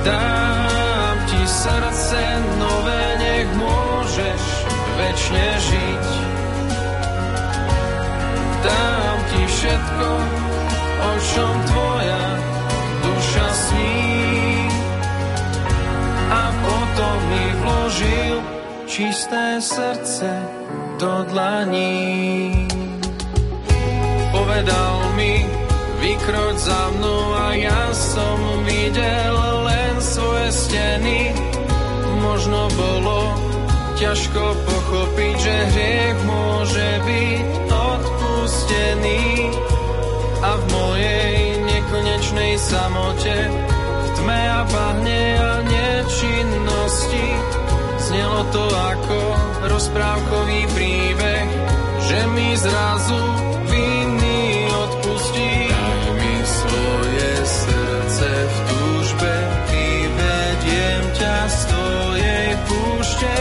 Dám 0.02 1.16
ti 1.30 1.42
srdce 1.46 2.22
nové, 2.58 3.02
nech 3.22 3.48
môžeš 3.54 4.42
večne 4.98 5.46
žiť. 5.62 6.06
Dám 8.66 9.18
ti 9.30 9.42
všetko, 9.46 10.08
o 11.06 11.12
čom 11.22 11.54
tvoja 11.70 12.24
duša 12.98 13.48
sní. 13.54 14.10
A 16.34 16.42
potom 16.50 17.16
mi 17.30 17.46
vložil 17.62 18.36
čisté 18.90 19.62
srdce 19.62 20.30
do 20.98 21.22
dlaní. 21.30 22.61
Povedal 24.42 25.14
mi, 25.14 25.38
vykroč 26.02 26.66
za 26.66 26.90
mnou 26.98 27.30
a 27.30 27.54
ja 27.54 27.94
som 27.94 28.66
videl 28.66 29.38
len 29.38 29.94
svoje 30.02 30.50
steny. 30.50 31.30
Možno 32.18 32.66
bolo 32.74 33.38
ťažko 34.02 34.42
pochopiť, 34.66 35.34
že 35.38 35.54
hriech 35.78 36.18
môže 36.26 36.90
byť 37.06 37.46
odpustený 37.70 39.22
a 40.42 40.50
v 40.58 40.64
mojej 40.74 41.34
nekonečnej 41.62 42.58
samote 42.58 43.36
v 43.78 44.06
tme 44.18 44.42
a 44.42 44.62
bahne 44.66 45.22
a 45.38 45.52
nečinnosti 45.62 47.26
znelo 48.10 48.42
to 48.50 48.64
ako 48.90 49.18
rozprávkový 49.70 50.66
príbeh, 50.74 51.46
že 52.10 52.18
mi 52.34 52.58
zrazu 52.58 53.41
púšte. 63.22 63.34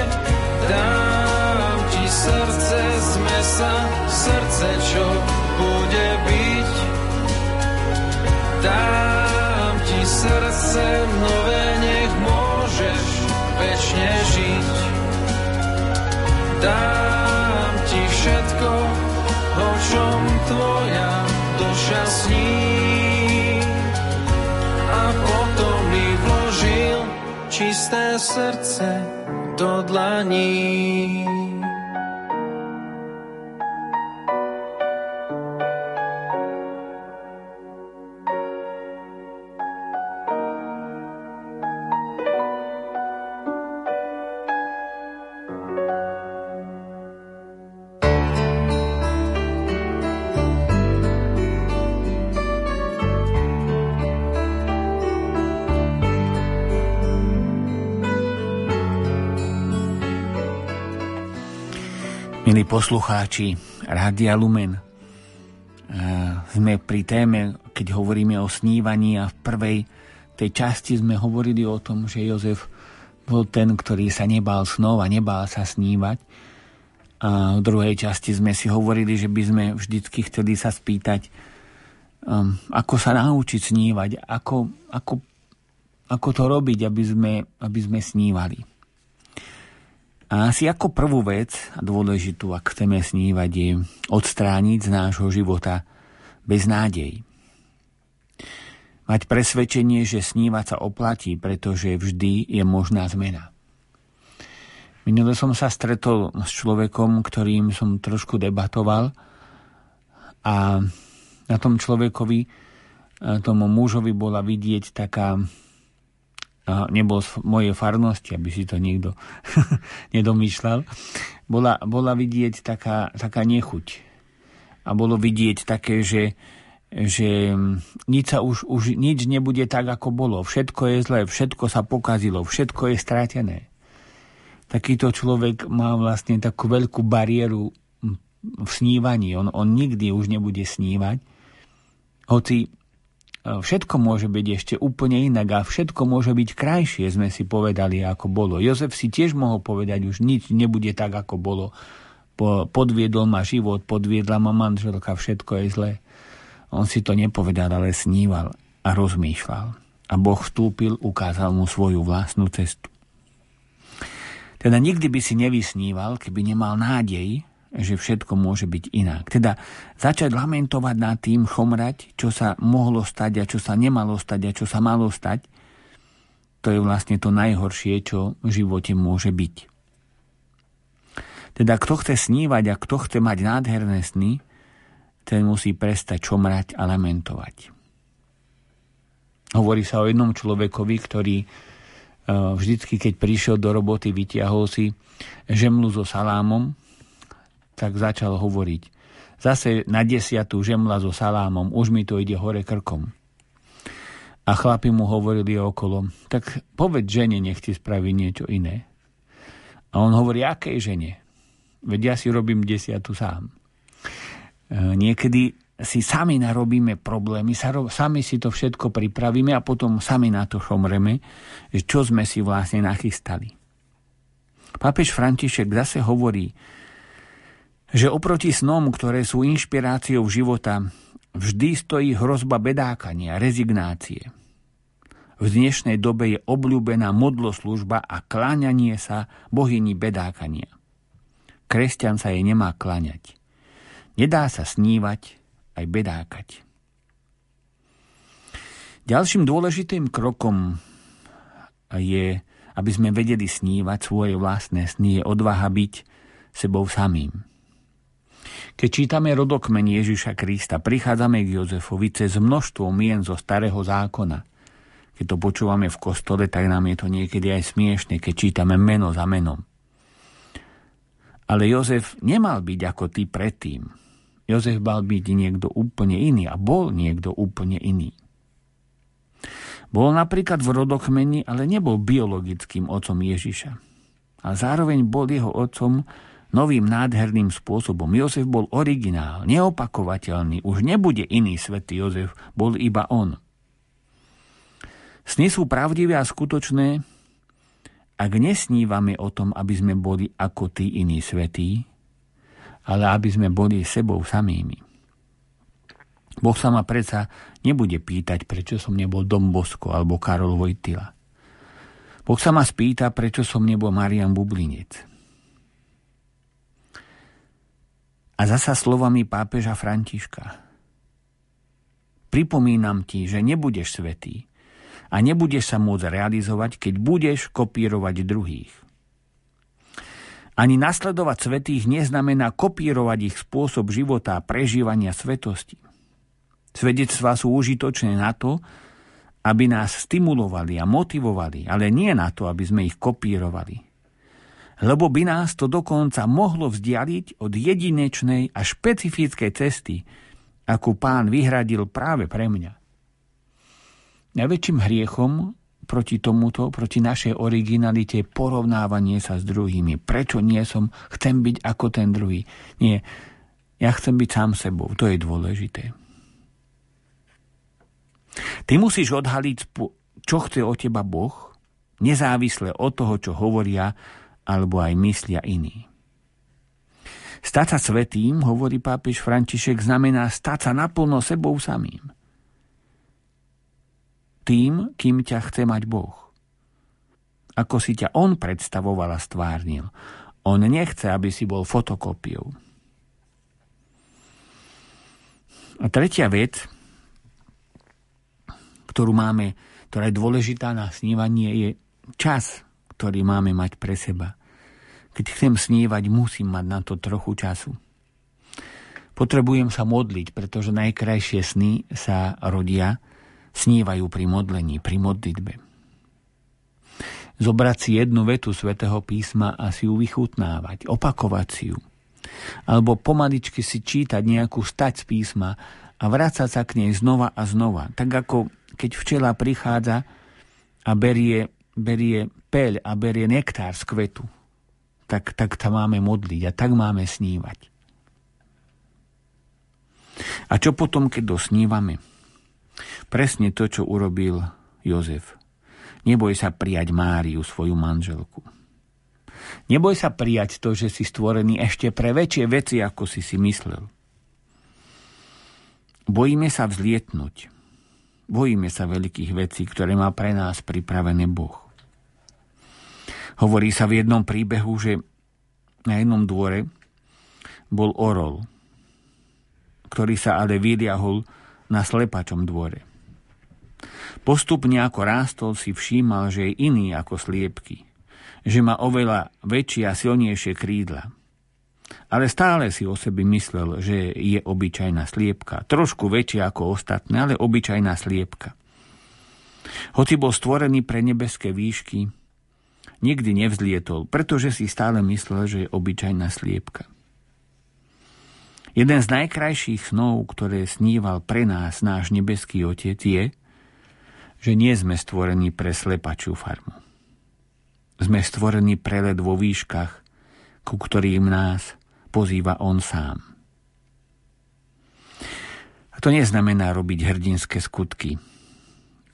Dám 0.69 1.79
ti 1.89 2.05
srdce 2.07 2.79
z 3.01 3.11
mesa, 3.17 3.73
srdce, 4.07 4.67
čo 4.93 5.05
bude 5.57 6.09
byť. 6.25 6.73
Dám 8.61 9.73
ti 9.85 10.01
srdce 10.05 10.85
nové, 11.17 11.65
nech 11.81 12.13
môžeš 12.21 13.05
večne 13.57 14.09
žiť. 14.33 14.71
Dám 16.61 17.73
ti 17.89 18.01
všetko, 18.05 18.71
o 19.57 19.69
čom 19.89 20.19
tvoja 20.45 21.13
duša 21.57 22.03
sní. 22.05 22.53
A 24.91 25.03
potom 25.25 25.77
mi 25.89 26.07
vložil 26.21 26.99
čisté 27.49 28.19
srdce 28.21 29.20
do 29.61 29.81
dlaní. 29.81 31.20
Poslucháči 62.71 63.59
Rádia 63.83 64.39
Lumen, 64.39 64.79
eh, 64.79 66.31
sme 66.55 66.79
pri 66.79 67.03
téme, 67.03 67.59
keď 67.75 67.99
hovoríme 67.99 68.39
o 68.39 68.47
snívaní 68.47 69.19
a 69.19 69.27
v 69.27 69.35
prvej 69.43 69.77
tej 70.39 70.49
časti 70.55 70.95
sme 70.95 71.19
hovorili 71.19 71.67
o 71.67 71.83
tom, 71.83 72.07
že 72.07 72.23
Jozef 72.23 72.71
bol 73.27 73.43
ten, 73.43 73.75
ktorý 73.75 74.07
sa 74.07 74.23
nebál 74.23 74.63
snov 74.63 75.03
a 75.03 75.11
nebál 75.11 75.51
sa 75.51 75.67
snívať. 75.67 76.15
A 77.19 77.59
v 77.59 77.61
druhej 77.61 77.91
časti 77.99 78.31
sme 78.31 78.55
si 78.55 78.71
hovorili, 78.71 79.19
že 79.19 79.27
by 79.27 79.43
sme 79.43 79.63
vždycky 79.75 80.23
chceli 80.31 80.55
sa 80.55 80.71
spýtať, 80.71 81.27
um, 82.23 82.55
ako 82.71 82.95
sa 82.95 83.11
naučiť 83.13 83.61
snívať, 83.67 84.23
ako, 84.25 84.71
ako, 84.95 85.19
ako 86.07 86.27
to 86.31 86.43
robiť, 86.47 86.87
aby 86.87 87.03
sme, 87.03 87.33
aby 87.61 87.79
sme 87.83 87.99
snívali. 87.99 88.70
A 90.31 90.47
asi 90.47 90.63
ako 90.71 90.95
prvú 90.95 91.27
vec 91.27 91.51
dôležitú, 91.75 92.55
ak 92.55 92.71
chceme 92.71 93.03
snívať, 93.03 93.51
je 93.51 93.83
odstrániť 94.07 94.79
z 94.79 94.89
nášho 94.89 95.27
života 95.27 95.83
beznádej. 96.47 97.19
Mať 99.11 99.27
presvedčenie, 99.27 100.07
že 100.07 100.23
snívať 100.23 100.65
sa 100.71 100.77
oplatí, 100.79 101.35
pretože 101.35 101.99
vždy 101.99 102.47
je 102.47 102.63
možná 102.63 103.11
zmena. 103.11 103.51
Minule 105.03 105.35
som 105.35 105.51
sa 105.51 105.67
stretol 105.67 106.31
s 106.31 106.49
človekom, 106.55 107.27
ktorým 107.27 107.75
som 107.75 107.99
trošku 107.99 108.39
debatoval 108.39 109.11
a 110.47 110.55
na 111.51 111.57
tom 111.59 111.75
človekovi, 111.75 112.47
tomu 113.43 113.67
mužovi 113.67 114.15
bola 114.15 114.39
vidieť 114.39 114.95
taká 114.95 115.43
nebol 116.67 117.19
z 117.25 117.41
mojej 117.41 117.73
farnosti, 117.73 118.37
aby 118.37 118.49
si 118.53 118.63
to 118.69 118.77
niekto 118.77 119.17
nedomýšľal, 120.15 120.85
bola, 121.49 121.81
bola 121.83 122.13
vidieť 122.13 122.61
taká, 122.61 123.09
taká 123.17 123.41
nechuť. 123.43 124.09
A 124.85 124.97
bolo 124.97 125.17
vidieť 125.17 125.65
také, 125.65 126.01
že, 126.01 126.33
že 126.89 127.53
nič, 128.09 128.25
sa 128.33 128.41
už, 128.41 128.65
už 128.65 128.97
nič 128.97 129.29
nebude 129.29 129.65
tak, 129.69 129.89
ako 129.89 130.09
bolo. 130.09 130.37
Všetko 130.41 130.81
je 130.89 130.97
zlé, 131.05 131.19
všetko 131.25 131.65
sa 131.69 131.85
pokazilo, 131.85 132.41
všetko 132.41 132.93
je 132.93 132.97
stratené. 132.97 133.57
Takýto 134.71 135.11
človek 135.11 135.67
má 135.67 135.99
vlastne 135.99 136.39
takú 136.39 136.71
veľkú 136.71 137.03
bariéru 137.03 137.75
v 138.41 138.69
snívaní. 138.69 139.37
On, 139.37 139.51
on 139.53 139.75
nikdy 139.75 140.09
už 140.09 140.31
nebude 140.31 140.63
snívať. 140.63 141.21
Hoci 142.31 142.71
všetko 143.41 143.95
môže 143.97 144.29
byť 144.29 144.45
ešte 144.53 144.73
úplne 144.77 145.25
inak 145.25 145.47
a 145.49 145.59
všetko 145.65 146.05
môže 146.05 146.37
byť 146.37 146.49
krajšie, 146.53 147.09
sme 147.09 147.33
si 147.33 147.41
povedali, 147.41 148.05
ako 148.05 148.29
bolo. 148.29 148.61
Jozef 148.61 148.93
si 148.93 149.09
tiež 149.09 149.33
mohol 149.33 149.61
povedať, 149.65 150.05
už 150.05 150.21
nič 150.21 150.53
nebude 150.53 150.93
tak, 150.93 151.17
ako 151.17 151.41
bolo. 151.41 151.65
Podviedol 152.69 153.25
ma 153.25 153.41
život, 153.41 153.81
podviedla 153.85 154.37
ma 154.37 154.53
manželka, 154.53 155.17
všetko 155.17 155.51
je 155.61 155.65
zlé. 155.73 155.91
On 156.69 156.85
si 156.85 157.01
to 157.01 157.17
nepovedal, 157.17 157.69
ale 157.73 157.91
sníval 157.91 158.53
a 158.85 158.89
rozmýšľal. 158.93 159.67
A 160.11 160.13
Boh 160.19 160.39
vstúpil, 160.39 160.97
ukázal 161.01 161.53
mu 161.53 161.65
svoju 161.65 162.05
vlastnú 162.05 162.45
cestu. 162.49 162.89
Teda 164.61 164.77
nikdy 164.77 165.09
by 165.09 165.19
si 165.21 165.33
nevysníval, 165.33 166.21
keby 166.21 166.53
nemal 166.53 166.77
nádej, 166.77 167.41
že 167.71 167.95
všetko 167.95 168.35
môže 168.35 168.67
byť 168.67 168.91
inak. 168.91 169.31
Teda 169.31 169.55
začať 169.95 170.35
lamentovať 170.35 170.95
nad 170.99 171.15
tým, 171.23 171.47
chomrať, 171.47 172.19
čo 172.19 172.27
sa 172.27 172.59
mohlo 172.59 173.07
stať 173.07 173.31
a 173.39 173.47
čo 173.47 173.63
sa 173.63 173.79
nemalo 173.79 174.19
stať 174.19 174.41
a 174.43 174.51
čo 174.51 174.65
sa 174.67 174.83
malo 174.83 175.07
stať, 175.07 175.47
to 176.61 176.69
je 176.69 176.79
vlastne 176.83 177.17
to 177.17 177.31
najhoršie, 177.31 178.03
čo 178.05 178.37
v 178.43 178.49
živote 178.51 178.91
môže 178.93 179.31
byť. 179.31 179.55
Teda 181.55 181.79
kto 181.79 181.99
chce 182.03 182.15
snívať 182.29 182.63
a 182.71 182.75
kto 182.79 182.95
chce 183.07 183.17
mať 183.23 183.37
nádherné 183.39 184.03
sny, 184.03 184.43
ten 185.23 185.47
musí 185.47 185.71
prestať 185.71 186.21
čomrať 186.21 186.75
a 186.75 186.85
lamentovať. 186.85 187.71
Hovorí 189.51 189.83
sa 189.83 190.03
o 190.03 190.07
jednom 190.07 190.31
človekovi, 190.31 190.95
ktorý 190.95 191.37
e, 191.43 191.45
vždycky, 192.31 192.95
keď 192.95 193.13
prišiel 193.19 193.55
do 193.59 193.75
roboty, 193.75 194.15
vytiahol 194.15 194.67
si 194.67 194.95
žemlu 195.51 195.91
so 195.91 196.07
salámom 196.07 196.71
tak 197.81 197.97
začal 197.97 198.37
hovoriť. 198.37 198.83
Zase 199.41 199.89
na 199.89 200.05
desiatú 200.05 200.61
žemla 200.61 201.01
so 201.01 201.09
salámom, 201.09 201.73
už 201.73 201.89
mi 201.89 202.05
to 202.05 202.21
ide 202.21 202.37
hore 202.37 202.61
krkom. 202.61 203.09
A 204.45 204.51
chlapi 204.53 204.93
mu 204.93 205.09
hovorili 205.09 205.57
okolo, 205.57 206.05
tak 206.29 206.61
povedz 206.77 207.09
žene, 207.09 207.41
nech 207.41 207.57
ti 207.57 207.73
spraví 207.73 208.13
niečo 208.13 208.45
iné. 208.45 208.85
A 209.89 209.97
on 209.97 210.13
hovorí, 210.13 210.45
akej 210.45 210.77
žene? 210.77 211.17
Veď 211.81 212.13
ja 212.13 212.15
si 212.17 212.29
robím 212.29 212.61
desiatu 212.61 213.17
sám. 213.17 213.49
E, 213.49 213.53
niekedy 214.93 215.57
si 215.81 216.05
sami 216.05 216.37
narobíme 216.37 217.01
problémy, 217.01 217.57
sami 217.89 218.21
si 218.21 218.37
to 218.37 218.53
všetko 218.53 218.93
pripravíme 218.93 219.57
a 219.57 219.65
potom 219.65 219.97
sami 219.97 220.29
na 220.29 220.45
to 220.45 220.61
šomreme, 220.61 221.17
čo 221.73 222.05
sme 222.05 222.29
si 222.29 222.45
vlastne 222.45 222.85
nachystali. 222.85 223.49
Pápež 224.77 225.11
František 225.17 225.67
zase 225.73 225.99
hovorí, 226.05 226.53
že 227.91 228.07
oproti 228.07 228.55
snom, 228.55 228.87
ktoré 228.87 229.27
sú 229.27 229.43
inšpiráciou 229.43 230.23
života, 230.31 230.87
vždy 231.35 231.69
stojí 231.75 232.09
hrozba 232.15 232.55
bedákania, 232.55 233.35
rezignácie. 233.35 234.31
V 235.41 235.47
dnešnej 235.49 235.99
dobe 235.99 236.37
je 236.37 236.39
obľúbená 236.45 237.11
modloslužba 237.11 237.99
a 237.99 238.23
kláňanie 238.23 238.95
sa 238.95 239.27
bohyni 239.51 239.91
bedákania. 239.97 240.69
Kresťan 241.67 242.15
sa 242.21 242.31
jej 242.31 242.45
nemá 242.45 242.77
kláňať. 242.77 243.35
Nedá 244.15 244.47
sa 244.47 244.63
snívať 244.63 245.39
aj 245.75 245.85
bedákať. 245.87 246.47
Ďalším 249.09 249.43
dôležitým 249.49 250.13
krokom 250.13 250.77
je, 251.91 252.39
aby 252.77 252.91
sme 252.93 253.09
vedeli 253.11 253.49
snívať 253.49 253.99
svoje 253.99 254.37
vlastné 254.37 254.85
sny, 254.87 255.19
je 255.19 255.23
odvaha 255.25 255.67
byť 255.67 255.93
sebou 256.53 256.85
samým. 256.85 257.50
Keď 258.75 258.89
čítame 258.89 259.31
rodokmen 259.33 259.85
Ježiša 259.85 260.33
Krista, 260.37 260.81
prichádzame 260.81 261.45
k 261.45 261.61
Jozefovi 261.61 262.09
cez 262.13 262.37
množstvo 262.37 262.89
mien 262.89 263.21
zo 263.25 263.37
starého 263.37 263.79
zákona– 263.81 264.45
keď 265.21 265.37
to 265.37 265.37
počúvame 265.37 265.85
v 265.85 266.01
kostole, 266.01 266.49
tak 266.49 266.65
nám 266.65 266.89
je 266.89 266.97
to 266.97 267.05
niekedy 267.05 267.53
aj 267.53 267.77
smiešne, 267.77 268.17
keď 268.17 268.33
čítame 268.33 268.73
meno 268.73 269.13
za 269.13 269.29
menom. 269.29 269.61
Ale 271.45 271.69
Jozef 271.69 272.17
nemal 272.25 272.65
byť 272.65 272.79
ako 272.89 273.05
ty 273.13 273.29
predtým. 273.29 273.85
Jozef 274.49 274.81
mal 274.81 275.05
byť 275.05 275.25
niekto 275.37 275.69
úplne 275.69 276.17
iný 276.17 276.49
a 276.49 276.57
bol 276.57 276.89
niekto 276.89 277.29
úplne 277.29 277.77
iný. 277.77 278.17
Bol 279.93 280.09
napríklad 280.17 280.65
v 280.65 280.73
rodokmeni, 280.73 281.45
ale 281.45 281.69
nebol 281.69 282.01
biologickým 282.01 282.89
otcom 282.89 283.21
Ježiša. 283.21 283.71
A 284.41 284.57
zároveň 284.57 285.05
bol 285.05 285.29
jeho 285.29 285.53
otcom 285.53 286.01
novým 286.51 286.87
nádherným 286.87 287.51
spôsobom. 287.51 288.11
Jozef 288.15 288.47
bol 288.47 288.67
originál, 288.71 289.47
neopakovateľný, 289.47 290.63
už 290.63 290.83
nebude 290.83 291.23
iný 291.27 291.55
svetý 291.55 291.99
Jozef, 291.99 292.35
bol 292.55 292.75
iba 292.75 293.07
on. 293.07 293.39
Sny 295.23 295.47
sú 295.47 295.67
pravdivé 295.67 296.19
a 296.19 296.27
skutočné, 296.27 296.99
ak 298.21 298.31
nesnívame 298.37 299.17
o 299.17 299.33
tom, 299.33 299.49
aby 299.57 299.73
sme 299.73 299.93
boli 299.97 300.29
ako 300.37 300.69
tí 300.69 301.01
iní 301.01 301.23
svetí, 301.25 301.81
ale 302.85 303.09
aby 303.09 303.29
sme 303.33 303.49
boli 303.49 303.81
sebou 303.81 304.21
samými. 304.21 304.77
Boh 306.41 306.55
sa 306.55 306.71
ma 306.71 306.87
predsa 306.87 307.27
nebude 307.61 307.99
pýtať, 307.99 308.47
prečo 308.47 308.79
som 308.79 308.95
nebol 308.95 309.27
Dom 309.27 309.51
Bosko 309.51 309.91
alebo 309.93 310.17
Karol 310.17 310.55
Vojtila. 310.55 311.11
Boh 312.21 312.39
sa 312.39 312.53
ma 312.53 312.61
spýta, 312.63 313.11
prečo 313.11 313.41
som 313.41 313.65
nebol 313.65 313.91
Marian 313.91 314.31
Bublinec. 314.31 315.10
A 318.41 318.49
zasa 318.49 318.73
slovami 318.73 319.21
pápeža 319.21 319.77
Františka. 319.77 320.65
Pripomínam 322.33 323.05
ti, 323.05 323.29
že 323.29 323.37
nebudeš 323.37 324.01
svetý, 324.01 324.49
a 325.13 325.21
nebudeš 325.21 325.75
sa 325.75 325.77
môcť 325.77 326.09
realizovať, 326.09 326.81
keď 326.81 326.93
budeš 326.97 327.39
kopírovať 327.53 328.25
druhých. 328.25 328.73
Ani 330.57 330.79
nasledovať 330.79 331.37
svetých 331.37 331.85
neznamená 331.85 332.49
kopírovať 332.49 333.19
ich 333.29 333.35
spôsob 333.37 333.93
života 333.93 334.39
a 334.39 334.43
prežívania 334.43 335.13
svetosti. 335.13 335.77
Svedectvá 336.73 337.37
sú 337.37 337.53
užitočné 337.53 338.15
na 338.17 338.33
to, 338.33 338.57
aby 339.45 339.69
nás 339.69 340.07
stimulovali 340.09 340.81
a 340.81 340.89
motivovali, 340.89 341.69
ale 341.69 341.93
nie 341.93 342.09
na 342.17 342.33
to, 342.33 342.49
aby 342.49 342.63
sme 342.65 342.81
ich 342.89 342.97
kopírovali. 342.97 343.90
Lebo 344.81 345.13
by 345.13 345.21
nás 345.29 345.53
to 345.53 345.69
dokonca 345.69 346.25
mohlo 346.25 346.65
vzdialiť 346.73 347.37
od 347.37 347.53
jedinečnej 347.53 348.49
a 348.49 348.59
špecifickej 348.65 349.51
cesty, 349.53 350.01
akú 350.65 350.97
pán 350.97 351.29
vyhradil 351.29 351.85
práve 351.85 352.25
pre 352.25 352.49
mňa. 352.49 352.73
Najväčším 354.31 354.77
hriechom 354.81 355.53
proti 355.85 356.23
tomuto, 356.23 356.71
proti 356.71 357.03
našej 357.03 357.35
originalite 357.35 358.23
je 358.23 358.25
porovnávanie 358.25 359.19
sa 359.19 359.35
s 359.37 359.43
druhými. 359.43 359.99
Prečo 359.99 360.39
nie 360.39 360.63
som, 360.63 360.89
chcem 361.11 361.43
byť 361.43 361.61
ako 361.61 361.85
ten 361.91 362.15
druhý. 362.15 362.47
Nie, 362.79 363.03
ja 363.77 363.91
chcem 363.91 364.15
byť 364.15 364.29
sám 364.31 364.51
sebou, 364.55 364.87
to 364.95 365.11
je 365.11 365.19
dôležité. 365.19 365.91
Ty 368.63 368.73
musíš 368.79 369.11
odhaliť, 369.11 369.57
čo 370.23 370.37
chce 370.47 370.63
od 370.63 370.79
teba 370.79 371.03
Boh, 371.03 371.51
nezávisle 371.99 372.71
od 372.71 372.95
toho, 372.95 373.19
čo 373.19 373.35
hovoria 373.35 373.91
alebo 374.45 374.81
aj 374.81 374.93
myslia 374.97 375.41
iní. 375.45 375.85
Stať 377.41 377.77
sa 377.77 377.79
svetým, 377.81 378.45
hovorí 378.45 378.77
pápež 378.77 379.21
František, 379.25 379.81
znamená 379.81 380.29
stať 380.29 380.69
sa 380.69 380.71
naplno 380.77 381.21
sebou 381.25 381.57
samým 381.57 382.21
tým, 384.51 384.97
kým 384.97 385.21
ťa 385.21 385.39
chce 385.49 385.63
mať 385.63 385.85
Boh. 385.85 386.11
Ako 387.55 387.77
si 387.77 387.93
ťa 387.93 388.15
On 388.17 388.35
predstavoval 388.35 389.13
a 389.13 389.19
stvárnil. 389.21 389.87
On 390.47 390.57
nechce, 390.57 391.05
aby 391.07 391.29
si 391.29 391.45
bol 391.45 391.67
fotokópiou. 391.67 392.49
A 395.81 395.85
tretia 395.89 396.29
vec, 396.29 396.65
ktorú 398.89 399.13
máme, 399.13 399.55
ktorá 399.89 400.09
je 400.09 400.19
dôležitá 400.19 400.73
na 400.73 400.89
snívanie, 400.89 401.49
je 401.57 401.69
čas, 402.17 402.65
ktorý 403.01 403.25
máme 403.25 403.49
mať 403.57 403.81
pre 403.81 403.97
seba. 403.97 404.37
Keď 405.17 405.25
chcem 405.33 405.53
snívať, 405.57 406.05
musím 406.13 406.53
mať 406.53 406.65
na 406.69 406.85
to 406.85 407.01
trochu 407.01 407.33
času. 407.33 407.73
Potrebujem 409.17 409.73
sa 409.73 409.89
modliť, 409.89 410.37
pretože 410.37 410.69
najkrajšie 410.69 411.41
sny 411.41 411.89
sa 411.97 412.37
rodia, 412.45 413.01
snívajú 413.57 414.05
pri 414.05 414.29
modlení, 414.29 414.77
pri 414.77 415.01
modlitbe. 415.01 415.53
Zobrať 417.41 417.77
si 417.81 417.89
jednu 417.97 418.21
vetu 418.21 418.53
svätého 418.53 419.01
písma 419.01 419.57
a 419.57 419.73
si 419.73 419.89
ju 419.89 419.97
vychutnávať, 419.97 420.85
opakovať 420.85 421.47
si 421.49 421.73
ju. 421.73 421.81
Alebo 422.69 423.01
pomaličky 423.01 423.65
si 423.65 423.81
čítať 423.81 424.21
nejakú 424.21 424.61
stať 424.61 425.01
z 425.01 425.03
písma 425.09 425.57
a 425.97 426.05
vrácať 426.05 426.49
sa 426.53 426.61
k 426.69 426.85
nej 426.85 426.93
znova 426.93 427.33
a 427.33 427.49
znova. 427.49 427.89
Tak 427.97 428.09
ako 428.13 428.37
keď 428.77 428.91
včela 428.93 429.33
prichádza 429.33 430.05
a 430.85 430.91
berie, 430.93 431.49
berie 431.81 432.29
peľ 432.53 432.79
a 432.85 432.93
berie 432.93 433.25
nektár 433.25 433.73
z 433.73 433.83
kvetu, 433.83 434.23
tak, 435.09 435.33
tak 435.35 435.59
tam 435.59 435.75
máme 435.75 435.99
modliť 435.99 436.41
a 436.47 436.51
tak 436.55 436.71
máme 436.71 437.03
snívať. 437.03 437.67
A 440.51 440.59
čo 440.61 440.71
potom, 440.71 441.09
keď 441.09 441.35
dosnívame? 441.35 441.97
Presne 443.11 443.51
to, 443.51 443.67
čo 443.67 443.83
urobil 443.83 444.39
Jozef. 444.85 445.35
Neboj 446.07 446.33
sa 446.33 446.49
prijať 446.49 446.89
Máriu, 446.93 447.43
svoju 447.45 447.77
manželku. 447.77 448.41
Neboj 449.69 449.93
sa 449.93 450.09
prijať 450.13 450.57
to, 450.61 450.73
že 450.73 450.89
si 450.89 451.03
stvorený 451.05 451.61
ešte 451.61 451.91
pre 451.93 452.15
väčšie 452.15 452.45
veci, 452.49 452.75
ako 452.81 453.03
si 453.05 453.21
si 453.21 453.37
myslel. 453.37 453.85
Bojíme 456.09 456.49
sa 456.49 456.65
vzlietnúť. 456.65 457.51
Bojíme 458.31 458.71
sa 458.71 458.87
veľkých 458.87 459.31
vecí, 459.35 459.67
ktoré 459.67 459.93
má 459.93 460.09
pre 460.15 460.31
nás 460.31 460.63
pripravené 460.63 461.27
Boh. 461.27 461.70
Hovorí 463.41 463.73
sa 463.73 463.89
v 463.89 464.05
jednom 464.05 464.21
príbehu, 464.21 464.77
že 464.77 465.01
na 465.89 465.97
jednom 465.97 466.29
dvore 466.29 466.69
bol 467.73 467.89
orol, 467.97 468.45
ktorý 469.89 470.13
sa 470.13 470.37
ale 470.37 470.61
vyliahol 470.61 471.25
na 471.73 471.81
slepačom 471.81 472.45
dvore. 472.45 472.85
Postupne 474.21 474.77
ako 474.85 474.99
rástol 475.01 475.51
si 475.57 475.73
všímal, 475.73 476.29
že 476.29 476.53
je 476.53 476.69
iný 476.69 476.93
ako 476.93 477.17
sliepky, 477.17 477.81
že 478.45 478.61
má 478.61 478.77
oveľa 478.77 479.33
väčšie 479.41 479.89
a 479.89 479.97
silnejšie 479.97 480.53
krídla. 480.53 481.09
Ale 482.13 482.29
stále 482.29 482.69
si 482.69 482.85
o 482.85 482.93
sebi 482.93 483.25
myslel, 483.25 483.81
že 483.81 484.13
je 484.13 484.39
obyčajná 484.39 485.09
sliepka, 485.09 485.65
trošku 485.65 486.13
väčšia 486.13 486.53
ako 486.53 486.77
ostatné, 486.77 487.17
ale 487.17 487.33
obyčajná 487.33 487.97
sliepka. 487.97 488.53
Hoci 489.97 490.15
bol 490.15 490.29
stvorený 490.29 490.85
pre 490.85 491.01
nebeské 491.01 491.49
výšky, 491.49 492.20
nikdy 493.01 493.45
nevzlietol, 493.45 494.07
pretože 494.07 494.53
si 494.53 494.65
stále 494.69 495.01
myslel, 495.05 495.43
že 495.49 495.57
je 495.65 495.73
obyčajná 495.73 496.29
sliepka. 496.29 496.87
Jeden 498.71 499.03
z 499.03 499.07
najkrajších 499.11 499.91
snov, 499.91 500.31
ktoré 500.31 500.63
sníval 500.63 501.19
pre 501.19 501.43
nás 501.43 501.83
náš 501.83 502.15
nebeský 502.15 502.63
Otec 502.63 503.01
je, 503.03 503.35
že 504.41 504.51
nie 504.55 504.71
sme 504.73 504.95
stvorení 504.95 505.51
pre 505.51 505.75
slepačú 505.75 506.33
farmu. 506.33 506.73
Sme 507.99 508.23
stvorení 508.23 508.79
pre 508.79 509.03
led 509.03 509.19
vo 509.19 509.35
výškach, 509.35 510.01
ku 510.63 510.79
ktorým 510.79 511.27
nás 511.27 511.75
pozýva 512.09 512.57
On 512.63 512.79
sám. 512.79 513.21
A 515.91 515.97
to 515.99 516.09
neznamená 516.09 516.73
robiť 516.73 517.11
hrdinské 517.11 517.61
skutky, 517.61 518.17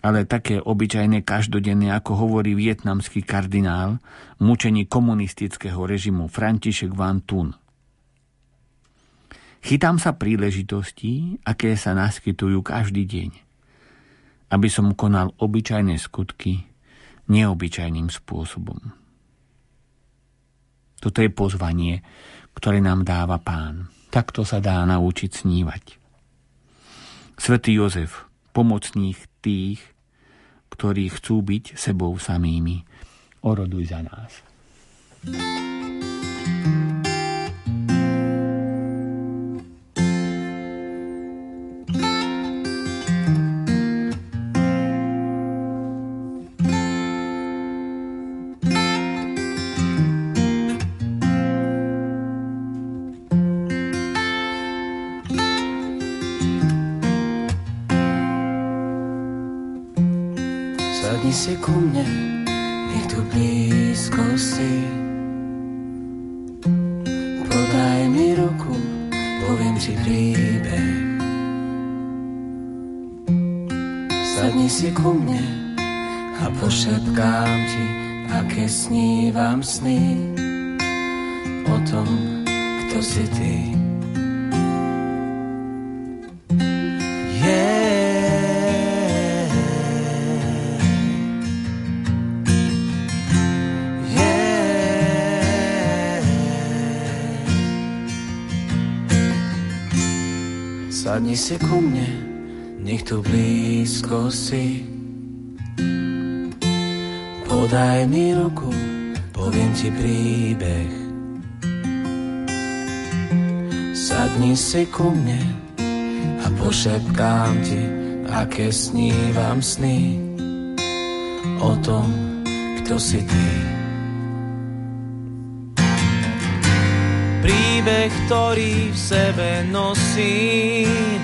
ale 0.02 0.30
také 0.30 0.62
obyčajné 0.62 1.26
každodenné, 1.26 1.94
ako 1.94 2.28
hovorí 2.28 2.54
vietnamský 2.54 3.26
kardinál, 3.26 3.98
mučení 4.38 4.86
komunistického 4.86 5.84
režimu 5.86 6.30
František 6.30 6.94
Van 6.94 7.22
Thun. 7.26 7.54
Chytám 9.66 9.98
sa 9.98 10.16
príležitostí, 10.16 11.42
aké 11.44 11.74
sa 11.76 11.98
naskytujú 11.98 12.62
každý 12.62 13.04
deň 13.04 13.48
aby 14.48 14.68
som 14.72 14.96
konal 14.96 15.36
obyčajné 15.36 16.00
skutky 16.00 16.64
neobyčajným 17.28 18.08
spôsobom. 18.08 18.80
Toto 20.98 21.20
je 21.20 21.30
pozvanie, 21.30 22.02
ktoré 22.56 22.80
nám 22.80 23.04
dáva 23.04 23.38
pán. 23.38 23.92
Takto 24.08 24.48
sa 24.48 24.64
dá 24.64 24.82
naučiť 24.88 25.30
snívať. 25.44 25.84
Svetý 27.38 27.78
Jozef, 27.78 28.26
pomocných 28.56 29.20
tých, 29.42 29.82
ktorí 30.74 31.10
chcú 31.14 31.42
byť 31.42 31.78
sebou 31.78 32.14
samými, 32.18 32.84
oroduj 33.46 33.90
za 33.90 34.02
nás. 34.04 34.32
Si 61.48 61.56
ku 61.64 61.72
mne, 61.80 62.04
nech 62.92 63.08
tu 63.08 63.24
blízko 63.32 64.20
si. 64.36 64.84
Podaj 67.48 68.00
mi 68.12 68.36
ruku, 68.36 68.76
poviem 69.48 69.80
ti 69.80 69.96
príbeh. 69.96 70.92
Sadni 74.36 74.68
si 74.68 74.92
ku 74.92 75.16
mne 75.16 75.40
a 76.44 76.52
pošepkám 76.60 77.52
ti, 77.72 77.86
aké 78.28 78.68
snívam 78.68 79.64
sny 79.64 80.20
o 81.64 81.80
tom, 81.88 82.44
kto 82.92 83.00
si 83.00 83.24
ty. 83.32 83.87
Si 101.38 101.54
ku 101.62 101.78
mne, 101.78 102.10
nech 102.82 103.06
tu 103.06 103.22
blízko 103.22 104.34
si. 104.34 104.82
Podaj 107.46 108.10
mi 108.10 108.34
ruku, 108.34 108.74
poviem 109.38 109.70
ti 109.78 109.94
príbeh. 109.94 110.92
Sadni 113.94 114.58
si 114.58 114.90
ku 114.90 115.14
mne 115.14 115.38
a 116.42 116.50
pošepkám 116.58 117.54
ti, 117.62 117.82
aké 118.34 118.74
snívam 118.74 119.62
sny 119.62 120.18
o 121.62 121.72
tom, 121.86 122.10
kto 122.82 122.98
si 122.98 123.22
ty. 123.22 123.77
Ktorý 128.08 128.92
v 128.92 128.98
sebe 128.98 129.50
nosím. 129.72 131.22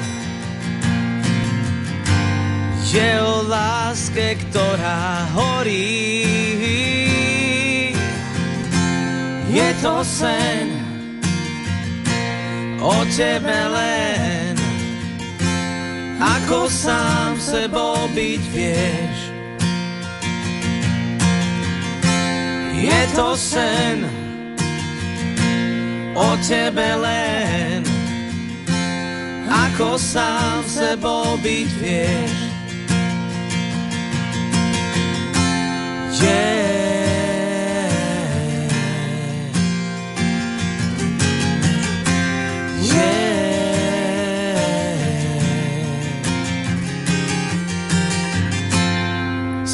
Je 2.93 3.17
o 3.25 3.41
láske, 3.49 4.37
ktorá 4.37 5.25
horí. 5.33 6.29
Je 9.49 9.69
to 9.81 10.05
sen 10.05 10.69
o 12.77 12.97
tebe 13.17 13.57
len, 13.73 14.53
ako 16.21 16.69
sám 16.69 17.33
sebou 17.41 17.97
byť 18.13 18.41
vieš. 18.53 19.17
Je 22.77 23.01
to 23.17 23.33
sen, 23.33 24.12
o 26.15 26.37
tebe 26.45 26.89
len, 27.01 27.81
ako 29.49 29.97
sám 29.97 30.61
sebou 30.65 31.37
byť 31.41 31.69
vieš. 31.81 32.33
Yeah. 36.23 36.73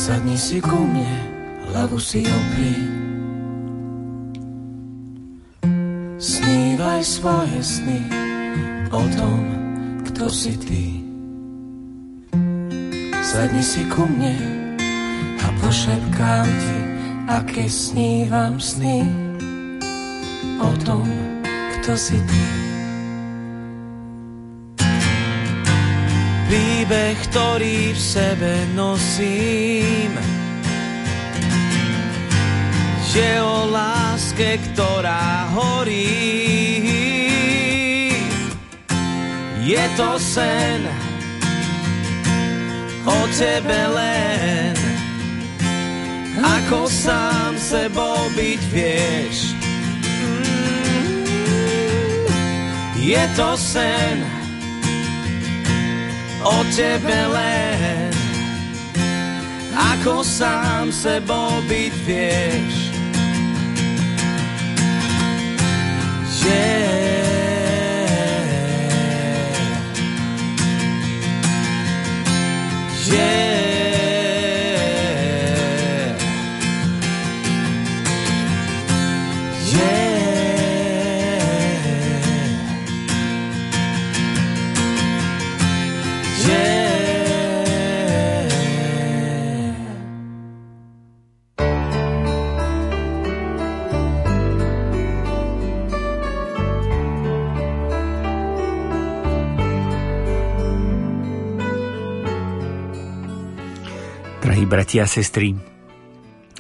Sadni 0.10 0.42
si 0.42 0.58
ku 0.58 0.90
mne, 0.90 1.06
hlavu 1.70 2.02
si 2.02 2.26
opri 2.26 2.99
svoje 7.20 7.60
sny 7.60 8.00
o 8.96 9.04
tom, 9.12 9.44
kto 10.08 10.32
si 10.32 10.56
ty. 10.56 11.04
Sadni 13.20 13.60
si 13.60 13.84
ku 13.92 14.08
mne 14.08 14.40
a 15.36 15.48
pošepkám 15.60 16.48
ti, 16.48 16.80
aké 17.28 17.68
snívam 17.68 18.56
sny 18.56 19.04
o 20.64 20.72
tom, 20.88 21.04
kto 21.76 21.92
si 22.00 22.16
ty. 22.24 22.46
Príbeh, 26.48 27.20
ktorý 27.28 27.92
v 27.92 28.00
sebe 28.00 28.54
nosím, 28.80 30.16
že 33.12 33.44
o 33.44 33.68
láske, 33.68 34.56
ktorá 34.72 35.52
horí. 35.52 36.69
Je 39.70 39.90
to 39.98 40.18
sen 40.18 40.82
o 43.06 43.20
tebe 43.38 43.82
len, 43.94 44.74
ako 46.42 46.90
sám 46.90 47.54
sebou 47.54 48.18
byť 48.34 48.62
vieš. 48.74 49.54
Je 52.98 53.24
to 53.38 53.54
sen 53.62 54.26
o 56.42 56.66
tebe 56.74 57.20
len, 57.30 58.10
ako 59.78 60.26
sám 60.26 60.90
sebou 60.90 61.62
byť 61.70 61.94
vieš. 62.10 62.74
Yeah. 66.50 66.99
Yeah. 73.12 73.49
Bratia 104.70 105.02
a 105.02 105.10
sestry, 105.10 105.58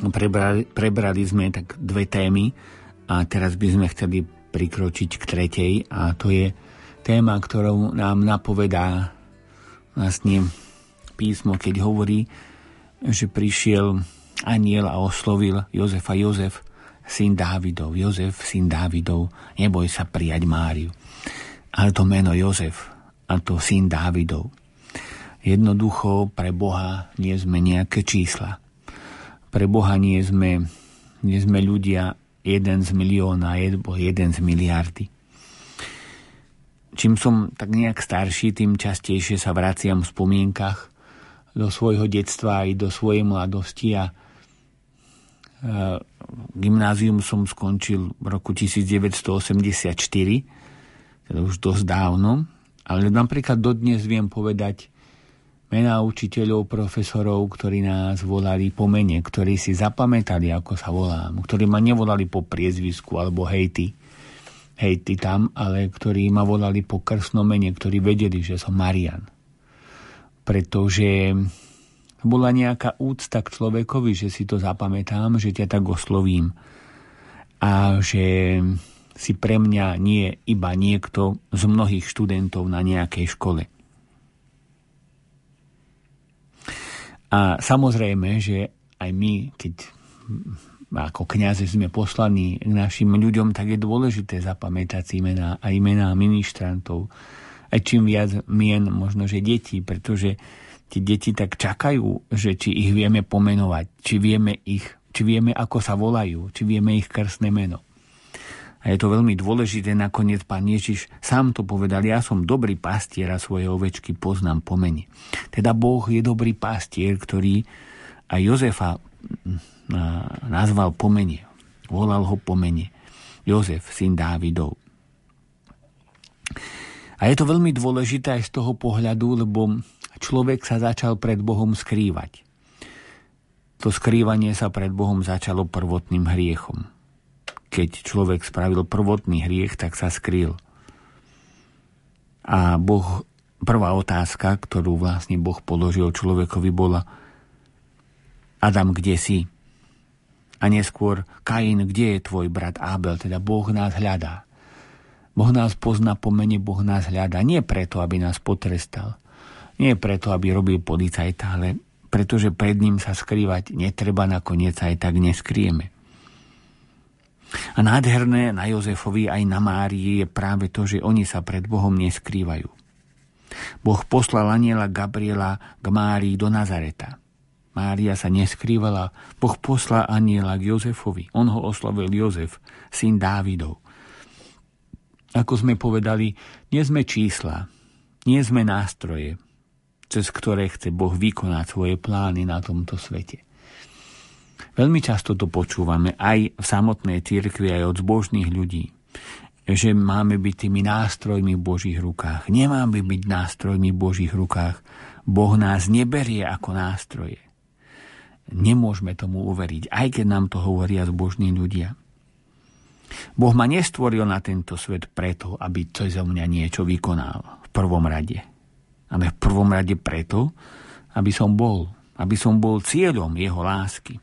prebrali, 0.09 0.65
prebrali 0.65 1.21
sme 1.21 1.53
tak 1.53 1.77
dve 1.77 2.09
témy 2.09 2.49
a 3.05 3.21
teraz 3.29 3.53
by 3.53 3.69
sme 3.69 3.85
chceli 3.93 4.25
prikročiť 4.25 5.09
k 5.13 5.23
tretej 5.29 5.73
a 5.93 6.17
to 6.17 6.33
je 6.33 6.49
téma, 7.05 7.37
ktorou 7.37 7.93
nám 7.93 8.25
napovedá 8.25 9.13
vlastne 9.93 10.49
písmo, 11.21 11.53
keď 11.53 11.85
hovorí, 11.85 12.25
že 13.05 13.29
prišiel 13.29 14.01
aniel 14.41 14.89
a 14.89 14.97
oslovil 14.97 15.69
Jozefa 15.69 16.17
Jozef, 16.17 16.65
syn 17.05 17.37
Dávidov. 17.37 17.93
Jozef, 17.93 18.41
syn 18.41 18.65
Dávidov, 18.65 19.29
neboj 19.53 19.85
sa 19.85 20.09
prijať 20.09 20.49
Máriu. 20.49 20.89
Ale 21.77 21.93
to 21.93 22.09
meno 22.09 22.33
Jozef 22.33 22.89
a 23.29 23.37
to 23.37 23.61
syn 23.61 23.85
Dávidov 23.85 24.58
Jednoducho 25.39 26.27
pre 26.35 26.51
Boha 26.51 27.07
nie 27.15 27.35
sme 27.39 27.63
nejaké 27.63 28.03
čísla. 28.03 28.59
Pre 29.49 29.65
Boha 29.65 29.95
nie 29.95 30.19
sme, 30.19 30.67
nie 31.23 31.39
sme 31.39 31.63
ľudia 31.63 32.19
jeden 32.43 32.79
z 32.83 32.89
milióna 32.91 33.55
alebo 33.55 33.95
jeden 33.95 34.35
z 34.35 34.39
miliardy. 34.43 35.05
Čím 36.99 37.15
som 37.15 37.55
tak 37.55 37.71
nejak 37.71 38.03
starší, 38.03 38.51
tým 38.51 38.75
častejšie 38.75 39.39
sa 39.39 39.55
vraciam 39.55 40.03
v 40.03 40.11
spomienkach 40.11 40.91
do 41.55 41.71
svojho 41.71 42.11
detstva 42.11 42.67
aj 42.67 42.75
do 42.75 42.87
svojej 42.91 43.23
mladosti 43.23 43.95
a 43.95 44.11
gymnázium 46.55 47.19
som 47.19 47.43
skončil 47.43 48.15
v 48.15 48.25
roku 48.27 48.55
1984, 48.55 49.95
teda 51.27 51.39
už 51.39 51.59
dosť 51.59 51.83
dávno, 51.83 52.47
ale 52.87 53.11
napríklad 53.11 53.59
dodnes 53.59 54.07
viem 54.07 54.31
povedať 54.31 54.87
mená 55.69 56.01
učiteľov, 56.01 56.65
profesorov, 56.65 57.45
ktorí 57.53 57.85
nás 57.85 58.25
volali 58.25 58.73
po 58.73 58.89
mene, 58.89 59.21
ktorí 59.21 59.53
si 59.53 59.77
zapamätali, 59.77 60.49
ako 60.49 60.73
sa 60.73 60.89
volám, 60.89 61.37
ktorí 61.45 61.69
ma 61.69 61.77
nevolali 61.77 62.25
po 62.25 62.41
priezvisku 62.41 63.21
alebo 63.21 63.45
hejty, 63.45 63.93
hejty 64.81 65.13
tam, 65.13 65.53
ale 65.53 65.93
ktorí 65.93 66.33
ma 66.33 66.41
volali 66.41 66.81
po 66.81 67.05
krstnom 67.05 67.45
mene, 67.45 67.69
ktorí 67.69 68.01
vedeli, 68.01 68.41
že 68.41 68.57
som 68.57 68.73
Marian. 68.73 69.21
Pretože 70.41 71.37
bola 72.25 72.49
nejaká 72.49 72.97
úcta 72.97 73.45
k 73.45 73.53
človekovi, 73.53 74.11
že 74.17 74.33
si 74.33 74.49
to 74.49 74.57
zapamätám, 74.57 75.37
že 75.37 75.53
ťa 75.53 75.69
tak 75.69 75.85
oslovím 75.85 76.51
a 77.61 78.01
že 78.01 78.57
si 79.19 79.31
pre 79.35 79.59
mňa 79.59 79.99
nie 79.99 80.31
iba 80.47 80.71
niekto 80.73 81.43
z 81.51 81.63
mnohých 81.67 82.07
študentov 82.07 82.63
na 82.71 82.79
nejakej 82.79 83.27
škole. 83.35 83.67
A 87.29 87.61
samozrejme, 87.61 88.41
že 88.41 88.73
aj 88.97 89.09
my, 89.13 89.53
keď 89.53 89.73
ako 90.89 91.29
kniaze 91.29 91.69
sme 91.69 91.93
poslaní 91.93 92.57
k 92.57 92.73
našim 92.73 93.13
ľuďom, 93.13 93.53
tak 93.53 93.69
je 93.69 93.79
dôležité 93.79 94.41
zapamätať 94.41 95.03
si 95.05 95.17
mená, 95.21 95.61
aj 95.61 95.75
mená 95.77 96.09
ministrantov. 96.17 97.13
Aj 97.69 97.77
čím 97.85 98.09
viac 98.09 98.41
mien, 98.49 98.89
možno, 98.89 99.29
že 99.29 99.45
detí, 99.45 99.85
pretože 99.85 100.41
tie 100.89 101.01
deti 101.05 101.37
tak 101.37 101.53
čakajú, 101.53 102.33
že 102.33 102.57
či 102.57 102.73
ich 102.73 102.97
vieme 102.97 103.21
pomenovať, 103.21 103.85
či 104.01 104.17
vieme 104.17 104.57
ich, 104.65 104.89
či 105.13 105.21
vieme, 105.21 105.53
ako 105.53 105.77
sa 105.77 105.93
volajú, 105.93 106.49
či 106.49 106.65
vieme 106.65 106.97
ich 106.97 107.05
krstné 107.05 107.53
meno. 107.53 107.85
A 108.79 108.95
je 108.95 108.97
to 108.99 109.11
veľmi 109.11 109.35
dôležité, 109.35 109.91
nakoniec 109.91 110.47
pán 110.47 110.63
Ježiš 110.63 111.11
sám 111.19 111.51
to 111.51 111.67
povedal, 111.67 111.99
ja 111.99 112.23
som 112.23 112.47
dobrý 112.47 112.79
pastier 112.79 113.27
a 113.27 113.35
svoje 113.35 113.67
ovečky 113.67 114.15
poznám 114.15 114.63
po 114.63 114.79
mene. 114.79 115.11
Teda 115.51 115.75
Boh 115.75 115.99
je 116.07 116.23
dobrý 116.23 116.55
pastier, 116.55 117.19
ktorý 117.19 117.67
aj 118.31 118.39
Jozefa 118.39 118.95
mm, 118.95 119.59
nazval 120.47 120.95
po 120.95 121.11
mene. 121.11 121.43
Volal 121.91 122.23
ho 122.23 122.39
po 122.39 122.55
mene. 122.55 122.87
Jozef, 123.43 123.83
syn 123.91 124.15
Dávidov. 124.15 124.79
A 127.19 127.27
je 127.27 127.35
to 127.35 127.43
veľmi 127.43 127.75
dôležité 127.75 128.39
aj 128.39 128.47
z 128.47 128.51
toho 128.63 128.79
pohľadu, 128.79 129.43
lebo 129.43 129.83
človek 130.23 130.63
sa 130.63 130.79
začal 130.79 131.19
pred 131.19 131.43
Bohom 131.43 131.75
skrývať. 131.75 132.47
To 133.83 133.91
skrývanie 133.91 134.55
sa 134.55 134.71
pred 134.71 134.93
Bohom 134.95 135.19
začalo 135.19 135.67
prvotným 135.67 136.31
hriechom 136.31 136.98
keď 137.69 138.01
človek 138.01 138.41
spravil 138.41 138.83
prvotný 138.83 139.45
hriech, 139.45 139.77
tak 139.77 139.93
sa 139.93 140.09
skrýl. 140.09 140.57
A 142.43 142.81
Boh, 142.81 143.23
prvá 143.61 143.93
otázka, 143.93 144.57
ktorú 144.57 144.97
vlastne 144.97 145.37
Boh 145.37 145.61
položil 145.61 146.09
človekovi, 146.09 146.69
bola 146.73 147.05
Adam, 148.59 148.91
kde 148.91 149.15
si? 149.15 149.39
A 150.59 150.67
neskôr, 150.67 151.23
Kain, 151.47 151.87
kde 151.87 152.19
je 152.19 152.25
tvoj 152.25 152.51
brat 152.51 152.75
Abel? 152.81 153.15
Teda 153.15 153.39
Boh 153.39 153.63
nás 153.71 153.95
hľadá. 153.95 154.43
Boh 155.31 155.55
nás 155.55 155.71
pozná 155.79 156.19
po 156.19 156.35
mene, 156.35 156.59
Boh 156.59 156.83
nás 156.83 157.07
hľadá. 157.07 157.39
Nie 157.47 157.63
preto, 157.63 158.03
aby 158.03 158.19
nás 158.19 158.43
potrestal. 158.43 159.15
Nie 159.79 159.95
preto, 159.95 160.35
aby 160.35 160.51
robil 160.51 160.83
policajta, 160.83 161.55
ale 161.55 161.79
pretože 162.11 162.51
pred 162.51 162.75
ním 162.75 162.99
sa 162.99 163.15
skrývať 163.15 163.71
netreba, 163.71 164.27
nakoniec 164.27 164.75
aj 164.83 164.99
tak 164.99 165.15
neskrieme. 165.15 165.93
A 167.49 167.79
nádherné 167.81 168.53
na 168.53 168.69
Jozefovi 168.69 169.25
aj 169.25 169.41
na 169.45 169.57
Márii 169.57 170.21
je 170.21 170.27
práve 170.29 170.69
to, 170.69 170.85
že 170.85 171.01
oni 171.01 171.25
sa 171.25 171.41
pred 171.41 171.65
Bohom 171.65 171.93
neskrývajú. 171.97 172.69
Boh 173.81 174.01
poslal 174.05 174.53
aniela 174.53 174.85
Gabriela 174.85 175.57
k 175.81 175.85
Márii 175.89 176.37
do 176.37 176.47
Nazareta. 176.53 177.17
Mária 177.73 178.13
sa 178.13 178.29
neskrývala, 178.29 179.09
Boh 179.41 179.55
poslal 179.57 180.05
aniela 180.05 180.57
k 180.61 180.73
Jozefovi. 180.73 181.29
On 181.33 181.49
ho 181.49 181.65
oslavil 181.65 182.09
Jozef, 182.13 182.61
syn 182.93 183.17
Dávidov. 183.17 183.81
Ako 185.33 185.61
sme 185.61 185.77
povedali, 185.77 186.33
nie 186.73 186.81
sme 186.81 187.05
čísla, 187.05 187.69
nie 188.25 188.41
sme 188.41 188.65
nástroje, 188.65 189.37
cez 190.09 190.33
ktoré 190.33 190.69
chce 190.69 190.89
Boh 190.89 191.13
vykonať 191.13 191.65
svoje 191.69 191.95
plány 192.01 192.49
na 192.49 192.57
tomto 192.61 192.97
svete. 192.97 193.45
Veľmi 194.77 194.99
často 195.01 195.33
to 195.33 195.49
počúvame 195.49 196.13
aj 196.17 196.57
v 196.57 196.65
samotnej 196.65 197.25
cirkvi, 197.25 197.73
aj 197.73 197.83
od 197.89 197.95
zbožných 198.01 198.49
ľudí, 198.49 198.89
že 199.69 199.93
máme 199.93 200.41
byť 200.41 200.55
tými 200.65 200.81
nástrojmi 200.85 201.53
v 201.57 201.61
Božích 201.61 201.99
rukách. 202.01 202.49
Nemáme 202.49 203.05
byť 203.05 203.21
nástrojmi 203.25 203.89
v 203.93 203.97
Božích 203.97 204.33
rukách. 204.33 204.81
Boh 205.29 205.53
nás 205.59 205.91
neberie 205.91 206.41
ako 206.41 206.73
nástroje. 206.73 207.37
Nemôžeme 208.49 209.13
tomu 209.13 209.45
uveriť, 209.53 209.93
aj 209.93 210.07
keď 210.17 210.25
nám 210.25 210.49
to 210.49 210.57
hovoria 210.57 211.05
zbožní 211.05 211.53
ľudia. 211.53 211.93
Boh 213.37 213.53
ma 213.53 213.65
nestvoril 213.69 214.25
na 214.25 214.41
tento 214.41 214.77
svet 214.77 215.09
preto, 215.09 215.57
aby 215.57 215.89
cez 215.93 216.17
mňa 216.17 216.45
niečo 216.49 216.81
vykonal 216.85 217.65
v 217.65 217.69
prvom 217.69 218.05
rade. 218.05 218.41
Ale 219.09 219.33
v 219.33 219.35
prvom 219.37 219.69
rade 219.69 219.97
preto, 219.97 220.53
aby 221.17 221.33
som 221.33 221.57
bol, 221.57 221.89
aby 222.17 222.37
som 222.37 222.61
bol 222.61 222.81
cieľom 222.81 223.33
jeho 223.37 223.61
lásky. 223.61 224.17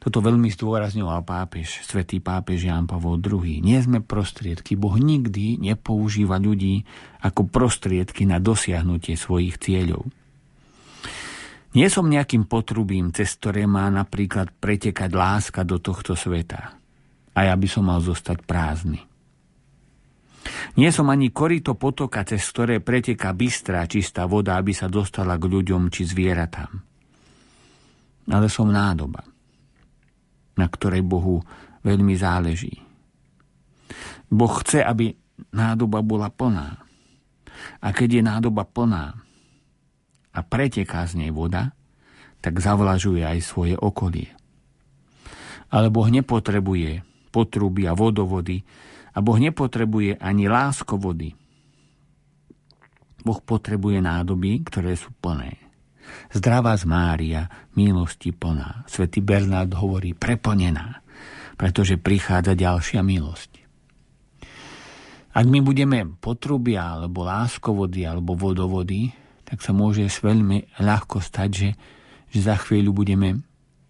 Toto 0.00 0.24
veľmi 0.24 0.48
zdôrazňoval 0.48 1.28
pápež, 1.28 1.84
svätý 1.84 2.24
pápež 2.24 2.72
Ján 2.72 2.88
Pavol 2.88 3.20
II. 3.20 3.60
Nie 3.60 3.84
sme 3.84 4.00
prostriedky. 4.00 4.72
Boh 4.72 4.96
nikdy 4.96 5.60
nepoužíva 5.60 6.40
ľudí 6.40 6.88
ako 7.20 7.52
prostriedky 7.52 8.24
na 8.24 8.40
dosiahnutie 8.40 9.20
svojich 9.20 9.60
cieľov. 9.60 10.08
Nie 11.76 11.92
som 11.92 12.08
nejakým 12.08 12.48
potrubím, 12.48 13.12
cez 13.12 13.36
ktoré 13.36 13.68
má 13.68 13.92
napríklad 13.92 14.48
pretekať 14.56 15.12
láska 15.12 15.68
do 15.68 15.76
tohto 15.76 16.16
sveta. 16.16 16.80
A 17.36 17.38
ja 17.44 17.54
by 17.54 17.68
som 17.68 17.84
mal 17.84 18.00
zostať 18.00 18.40
prázdny. 18.48 19.04
Nie 20.80 20.96
som 20.96 21.12
ani 21.12 21.28
korito 21.28 21.76
potoka, 21.76 22.24
cez 22.24 22.40
ktoré 22.48 22.80
preteká 22.80 23.36
bystrá 23.36 23.84
čistá 23.84 24.24
voda, 24.24 24.56
aby 24.56 24.72
sa 24.72 24.88
dostala 24.88 25.36
k 25.36 25.44
ľuďom 25.44 25.92
či 25.92 26.08
zvieratám. 26.08 26.72
Ale 28.32 28.48
som 28.48 28.72
nádoba 28.72 29.20
na 30.54 30.66
ktorej 30.66 31.02
Bohu 31.04 31.42
veľmi 31.82 32.14
záleží. 32.18 32.82
Boh 34.30 34.54
chce, 34.62 34.82
aby 34.82 35.14
nádoba 35.50 36.00
bola 36.06 36.30
plná. 36.30 36.78
A 37.82 37.88
keď 37.92 38.20
je 38.20 38.22
nádoba 38.22 38.62
plná 38.64 39.18
a 40.30 40.40
preteká 40.46 41.04
z 41.10 41.26
nej 41.26 41.30
voda, 41.34 41.74
tak 42.40 42.62
zavlažuje 42.62 43.20
aj 43.20 43.38
svoje 43.44 43.74
okolie. 43.76 44.32
Ale 45.70 45.92
Boh 45.92 46.08
nepotrebuje 46.08 47.04
potruby 47.30 47.86
a 47.86 47.94
vodovody 47.94 48.64
a 49.14 49.18
Boh 49.22 49.38
nepotrebuje 49.38 50.18
ani 50.18 50.44
vody. 50.98 51.30
Boh 53.20 53.40
potrebuje 53.44 54.00
nádoby, 54.00 54.64
ktoré 54.64 54.96
sú 54.96 55.12
plné. 55.20 55.69
Zdravá 56.30 56.78
z 56.78 56.86
Mária, 56.86 57.42
milosti 57.74 58.30
plná. 58.30 58.86
Svetý 58.86 59.18
Bernard 59.18 59.74
hovorí 59.74 60.14
preplnená, 60.14 61.02
pretože 61.58 61.98
prichádza 61.98 62.54
ďalšia 62.54 63.02
milosť. 63.02 63.50
Ak 65.30 65.46
my 65.46 65.58
budeme 65.62 66.06
potrubia, 66.22 66.94
alebo 66.94 67.26
láskovody, 67.26 68.06
alebo 68.06 68.38
vodovody, 68.38 69.10
tak 69.42 69.62
sa 69.62 69.74
môže 69.74 70.06
veľmi 70.06 70.78
ľahko 70.78 71.18
stať, 71.18 71.50
že, 71.50 71.70
že 72.30 72.38
za 72.46 72.54
chvíľu 72.62 72.94
budeme, 72.94 73.42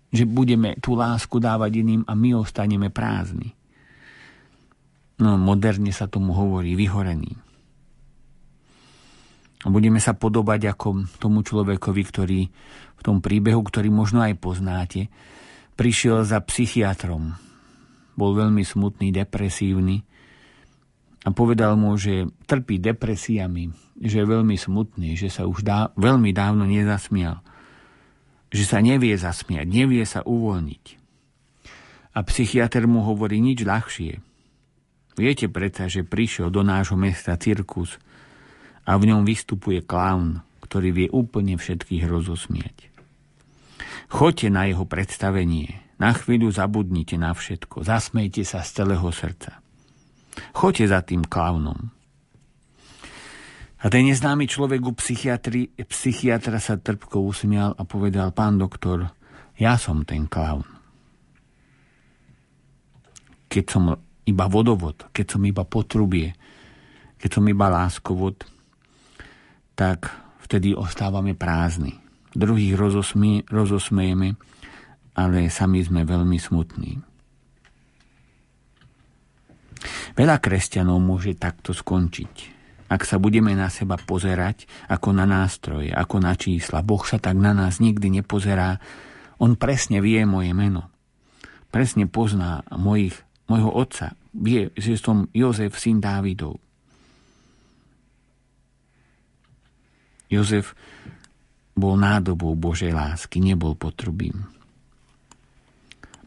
že 0.08 0.24
budeme 0.24 0.80
tú 0.80 0.96
lásku 0.96 1.36
dávať 1.36 1.84
iným 1.84 2.02
a 2.08 2.16
my 2.16 2.40
ostaneme 2.40 2.88
prázdni. 2.88 3.52
No, 5.20 5.36
moderne 5.36 5.92
sa 5.92 6.08
tomu 6.08 6.32
hovorí 6.32 6.72
vyhorený. 6.72 7.36
A 9.60 9.68
budeme 9.68 10.00
sa 10.00 10.16
podobať 10.16 10.72
ako 10.72 11.20
tomu 11.20 11.44
človekovi, 11.44 12.02
ktorý 12.08 12.40
v 12.96 13.02
tom 13.04 13.20
príbehu, 13.20 13.60
ktorý 13.60 13.92
možno 13.92 14.24
aj 14.24 14.40
poznáte, 14.40 15.12
prišiel 15.76 16.24
za 16.24 16.40
psychiatrom. 16.40 17.36
Bol 18.16 18.36
veľmi 18.36 18.64
smutný, 18.64 19.12
depresívny 19.12 20.04
a 21.24 21.28
povedal 21.32 21.76
mu, 21.76 21.92
že 22.00 22.28
trpí 22.48 22.80
depresiami, 22.80 23.68
že 24.00 24.24
je 24.24 24.26
veľmi 24.28 24.56
smutný, 24.56 25.16
že 25.16 25.28
sa 25.28 25.44
už 25.44 25.60
dá, 25.60 25.92
veľmi 25.96 26.32
dávno 26.32 26.64
nezasmial, 26.64 27.44
že 28.48 28.64
sa 28.64 28.80
nevie 28.80 29.12
zasmiať, 29.16 29.68
nevie 29.68 30.04
sa 30.08 30.24
uvoľniť. 30.24 30.84
A 32.16 32.24
psychiatr 32.24 32.88
mu 32.88 33.04
hovorí 33.04 33.38
nič 33.38 33.62
ľahšie. 33.62 34.18
Viete 35.20 35.46
predsa, 35.52 35.86
že 35.86 36.08
prišiel 36.08 36.48
do 36.48 36.64
nášho 36.64 36.96
mesta 36.96 37.36
cirkus 37.36 38.00
a 38.84 38.96
v 38.96 39.12
ňom 39.12 39.26
vystupuje 39.26 39.84
klaun, 39.84 40.44
ktorý 40.64 40.88
vie 40.94 41.08
úplne 41.10 41.58
všetkých 41.58 42.04
rozosmiať. 42.06 42.90
Choďte 44.10 44.48
na 44.50 44.66
jeho 44.66 44.86
predstavenie, 44.86 45.82
na 46.02 46.10
chvíľu 46.16 46.50
zabudnite 46.50 47.14
na 47.20 47.30
všetko, 47.30 47.86
zasmejte 47.86 48.42
sa 48.42 48.64
z 48.66 48.82
celého 48.82 49.08
srdca. 49.14 49.62
Choďte 50.54 50.84
za 50.90 51.00
tým 51.06 51.26
klaunom. 51.26 51.94
A 53.80 53.88
ten 53.88 54.04
neznámy 54.04 54.44
človek 54.44 54.84
u 54.84 54.92
psychiatra 54.92 56.58
sa 56.60 56.76
trpko 56.76 57.24
usmial 57.24 57.72
a 57.78 57.82
povedal, 57.88 58.28
pán 58.34 58.60
doktor, 58.60 59.08
ja 59.56 59.80
som 59.80 60.04
ten 60.04 60.28
klaun. 60.28 60.68
Keď 63.48 63.64
som 63.64 63.96
iba 64.28 64.46
vodovod, 64.52 65.08
keď 65.16 65.26
som 65.36 65.42
iba 65.48 65.64
potrubie, 65.64 66.36
keď 67.16 67.30
som 67.40 67.44
iba 67.48 67.72
láskovod, 67.72 68.44
tak 69.80 70.12
vtedy 70.44 70.76
ostávame 70.76 71.32
prázdni. 71.32 71.96
Druhých 72.36 72.76
rozosmie, 72.76 73.48
rozosmejeme, 73.48 74.36
ale 75.16 75.48
sami 75.48 75.80
sme 75.80 76.04
veľmi 76.04 76.36
smutní. 76.36 77.00
Veľa 80.12 80.36
kresťanov 80.36 81.00
môže 81.00 81.32
takto 81.40 81.72
skončiť. 81.72 82.60
Ak 82.92 83.08
sa 83.08 83.16
budeme 83.16 83.56
na 83.56 83.72
seba 83.72 83.96
pozerať 83.96 84.68
ako 84.92 85.16
na 85.16 85.24
nástroje, 85.24 85.88
ako 85.96 86.20
na 86.20 86.36
čísla, 86.36 86.84
Boh 86.84 87.00
sa 87.08 87.16
tak 87.16 87.40
na 87.40 87.56
nás 87.56 87.80
nikdy 87.80 88.20
nepozerá. 88.20 88.76
On 89.40 89.56
presne 89.56 90.04
vie 90.04 90.20
moje 90.28 90.52
meno. 90.52 90.92
Presne 91.72 92.04
pozná 92.04 92.68
mojich, 92.68 93.16
mojho 93.48 93.72
otca. 93.72 94.12
Vie, 94.36 94.76
že 94.76 95.00
som 95.00 95.30
Jozef, 95.32 95.80
syn 95.80 96.04
Dávidov. 96.04 96.60
Jozef 100.30 100.78
bol 101.74 101.98
nádobou 101.98 102.54
Božej 102.54 102.94
lásky, 102.94 103.42
nebol 103.42 103.74
potrubím. 103.74 104.46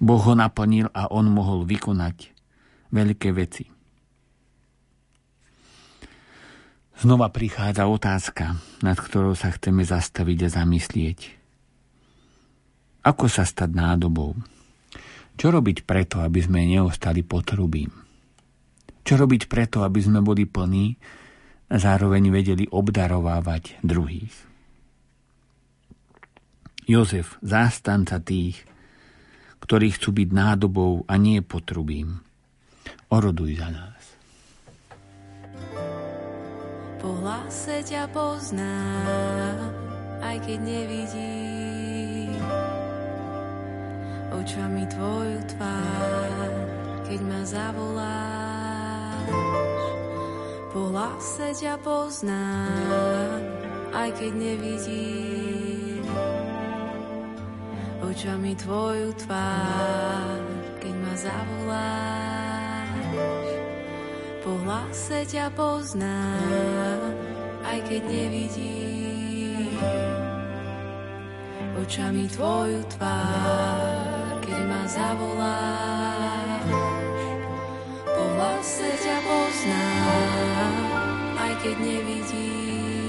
Boh 0.03 0.19
ho 0.19 0.35
naplnil 0.35 0.91
a 0.91 1.07
on 1.07 1.31
mohol 1.31 1.63
vykonať 1.63 2.35
veľké 2.91 3.31
veci. 3.31 3.63
Znova 6.99 7.31
prichádza 7.31 7.87
otázka, 7.87 8.59
nad 8.83 8.97
ktorou 8.99 9.33
sa 9.33 9.49
chceme 9.55 9.87
zastaviť 9.87 10.39
a 10.45 10.49
zamyslieť. 10.61 11.19
Ako 13.03 13.27
sa 13.27 13.43
stať 13.43 13.75
nádobou? 13.75 14.35
Čo 15.35 15.51
robiť 15.51 15.83
preto, 15.83 16.21
aby 16.23 16.39
sme 16.39 16.63
neostali 16.63 17.25
potrubím? 17.25 17.91
Čo 19.03 19.19
robiť 19.19 19.51
preto, 19.51 19.83
aby 19.83 19.99
sme 19.99 20.23
boli 20.23 20.47
plní 20.47 20.95
a 21.73 21.75
zároveň 21.81 22.29
vedeli 22.29 22.69
obdarovávať 22.69 23.81
druhých? 23.81 24.29
Jozef, 26.85 27.41
zástanca 27.41 28.21
tých, 28.21 28.61
ktorí 29.65 29.97
chcú 29.97 30.13
byť 30.13 30.29
nádobou 30.29 31.01
a 31.09 31.17
nie 31.17 31.41
potrubím. 31.41 32.21
Oroduj 33.09 33.57
za 33.57 33.73
nás. 33.73 34.03
Po 37.01 37.09
hlase 37.23 37.81
ťa 37.81 38.05
poznám, 38.13 39.57
aj 40.21 40.37
keď 40.45 40.59
nevidím 40.61 42.37
očami 44.33 44.83
tvoju 44.91 45.39
tvár, 45.55 46.51
keď 47.07 47.19
ma 47.23 47.41
zavoláš. 47.47 48.43
Po 50.73 50.89
hlase 50.89 51.53
ťa 51.53 51.77
poznám, 51.85 53.45
aj 53.93 54.09
keď 54.17 54.31
nevidím 54.33 56.01
očami 58.13 58.53
tvoju 58.53 59.09
tvár, 59.25 60.41
keď 60.77 60.93
ma 61.01 61.13
zavoláš. 61.17 62.93
Po 64.45 64.51
hlase 64.65 65.25
ťa 65.25 65.49
poznám, 65.57 67.09
aj 67.65 67.79
keď 67.89 68.01
nevidím. 68.05 69.77
Očami 71.73 72.29
tvoju 72.29 72.85
tvár, 72.93 74.37
keď 74.45 74.61
ma 74.69 74.83
zavoláš. 74.85 76.65
Po 78.05 78.23
hlase 78.37 78.89
ťa 79.01 79.17
poznám, 79.25 80.52
keď 81.63 81.79
nevidím. 81.79 83.07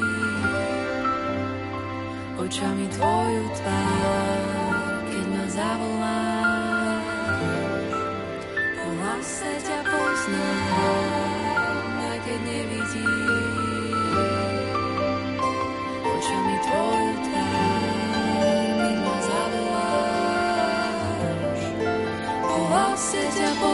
Očami 2.39 2.87
tvoju 2.87 3.51
tvár, 3.51 4.95
zavoláš. 5.51 7.03
Po 8.79 8.87
hlase 8.95 9.51
ťa 9.59 9.81
poznám, 9.91 11.35
aj 11.99 12.19
keď 12.23 12.39
nevidím. 12.47 13.91
Očami 15.99 16.57
tvoju 16.63 17.15
tvár, 17.27 18.39
keď 18.79 18.95
ma 19.03 19.17
zavoláš. 19.19 20.23
Po 22.39 22.55
hlase 22.71 23.23
ťa 23.35 23.51
poznám, 23.59 23.74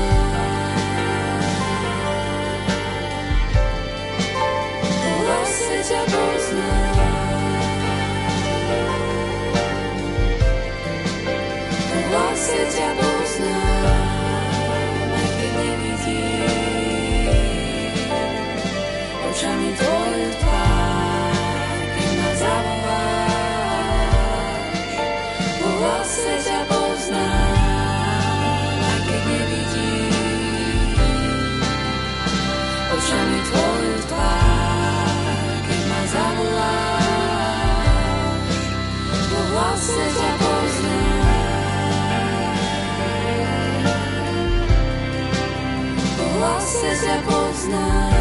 Vlastne 12.71 13.10
Se 47.01 47.21
poznáš. 47.25 48.20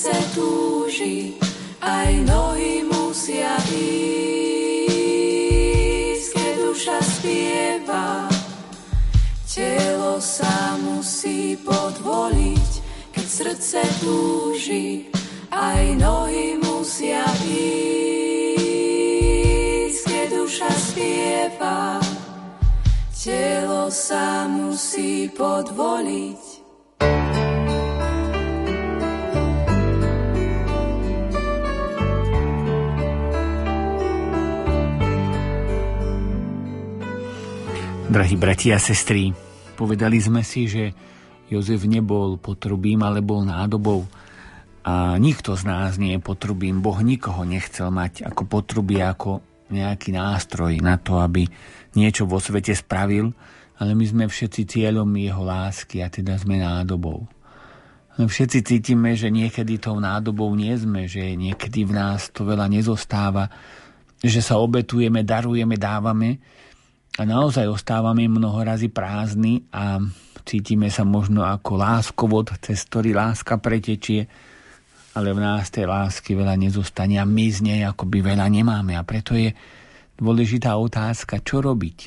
Srdce 0.00 0.16
túži, 0.32 1.36
aj 1.84 2.24
nohy 2.24 2.88
musia 2.88 3.52
ísť, 3.68 4.00
keď 6.32 6.56
duša 6.56 7.04
spieva. 7.04 8.24
Telo 9.44 10.16
sa 10.24 10.80
musí 10.80 11.52
podvoliť, 11.60 12.70
keď 13.12 13.26
srdce 13.28 13.84
túži, 14.00 15.12
aj 15.52 15.84
nohy 16.00 16.56
musia 16.56 17.28
ísť, 17.44 17.60
keď 20.00 20.28
duša 20.32 20.72
spieva. 20.80 22.00
Telo 23.12 23.92
sa 23.92 24.48
musí 24.48 25.28
podvoliť. 25.28 26.49
Drahí 38.10 38.34
bratia 38.34 38.74
a 38.74 38.82
sestry, 38.82 39.30
povedali 39.78 40.18
sme 40.18 40.42
si, 40.42 40.66
že 40.66 40.90
Jozef 41.46 41.86
nebol 41.86 42.42
potrubím, 42.42 43.06
ale 43.06 43.22
bol 43.22 43.46
nádobou. 43.46 44.02
A 44.82 45.14
nikto 45.14 45.54
z 45.54 45.62
nás 45.62 45.94
nie 45.94 46.18
je 46.18 46.20
potrubím. 46.20 46.82
Boh 46.82 46.98
nikoho 47.06 47.46
nechcel 47.46 47.94
mať 47.94 48.26
ako 48.26 48.50
potrubie, 48.50 48.98
ako 48.98 49.46
nejaký 49.70 50.10
nástroj 50.10 50.82
na 50.82 50.98
to, 50.98 51.22
aby 51.22 51.46
niečo 51.94 52.26
vo 52.26 52.42
svete 52.42 52.74
spravil, 52.74 53.30
ale 53.78 53.94
my 53.94 54.02
sme 54.02 54.24
všetci 54.26 54.66
cieľom 54.66 55.06
jeho 55.14 55.46
lásky 55.46 56.02
a 56.02 56.10
teda 56.10 56.34
sme 56.34 56.58
nádobou. 56.58 57.30
Všetci 58.18 58.66
cítime, 58.66 59.14
že 59.14 59.30
niekedy 59.30 59.78
tou 59.78 60.02
nádobou 60.02 60.50
nie 60.58 60.74
sme, 60.74 61.06
že 61.06 61.38
niekedy 61.38 61.86
v 61.86 61.94
nás 61.94 62.26
to 62.34 62.42
veľa 62.42 62.66
nezostáva, 62.74 63.46
že 64.18 64.42
sa 64.42 64.58
obetujeme, 64.58 65.22
darujeme, 65.22 65.78
dávame 65.78 66.58
a 67.20 67.28
naozaj 67.28 67.68
ostávame 67.68 68.24
mnoho 68.32 68.64
razy 68.64 68.88
prázdni 68.88 69.68
a 69.76 70.00
cítime 70.48 70.88
sa 70.88 71.04
možno 71.04 71.44
ako 71.44 71.76
láskovod, 71.76 72.56
cez 72.64 72.80
ktorý 72.88 73.12
láska 73.12 73.60
pretečie, 73.60 74.24
ale 75.12 75.36
v 75.36 75.44
nás 75.44 75.68
tej 75.68 75.84
lásky 75.84 76.32
veľa 76.32 76.56
nezostane 76.56 77.20
a 77.20 77.28
my 77.28 77.46
z 77.52 77.60
nej 77.60 77.80
akoby 77.84 78.24
veľa 78.24 78.48
nemáme. 78.48 78.96
A 78.96 79.04
preto 79.04 79.36
je 79.36 79.52
dôležitá 80.16 80.72
otázka, 80.80 81.44
čo 81.44 81.60
robiť, 81.60 81.98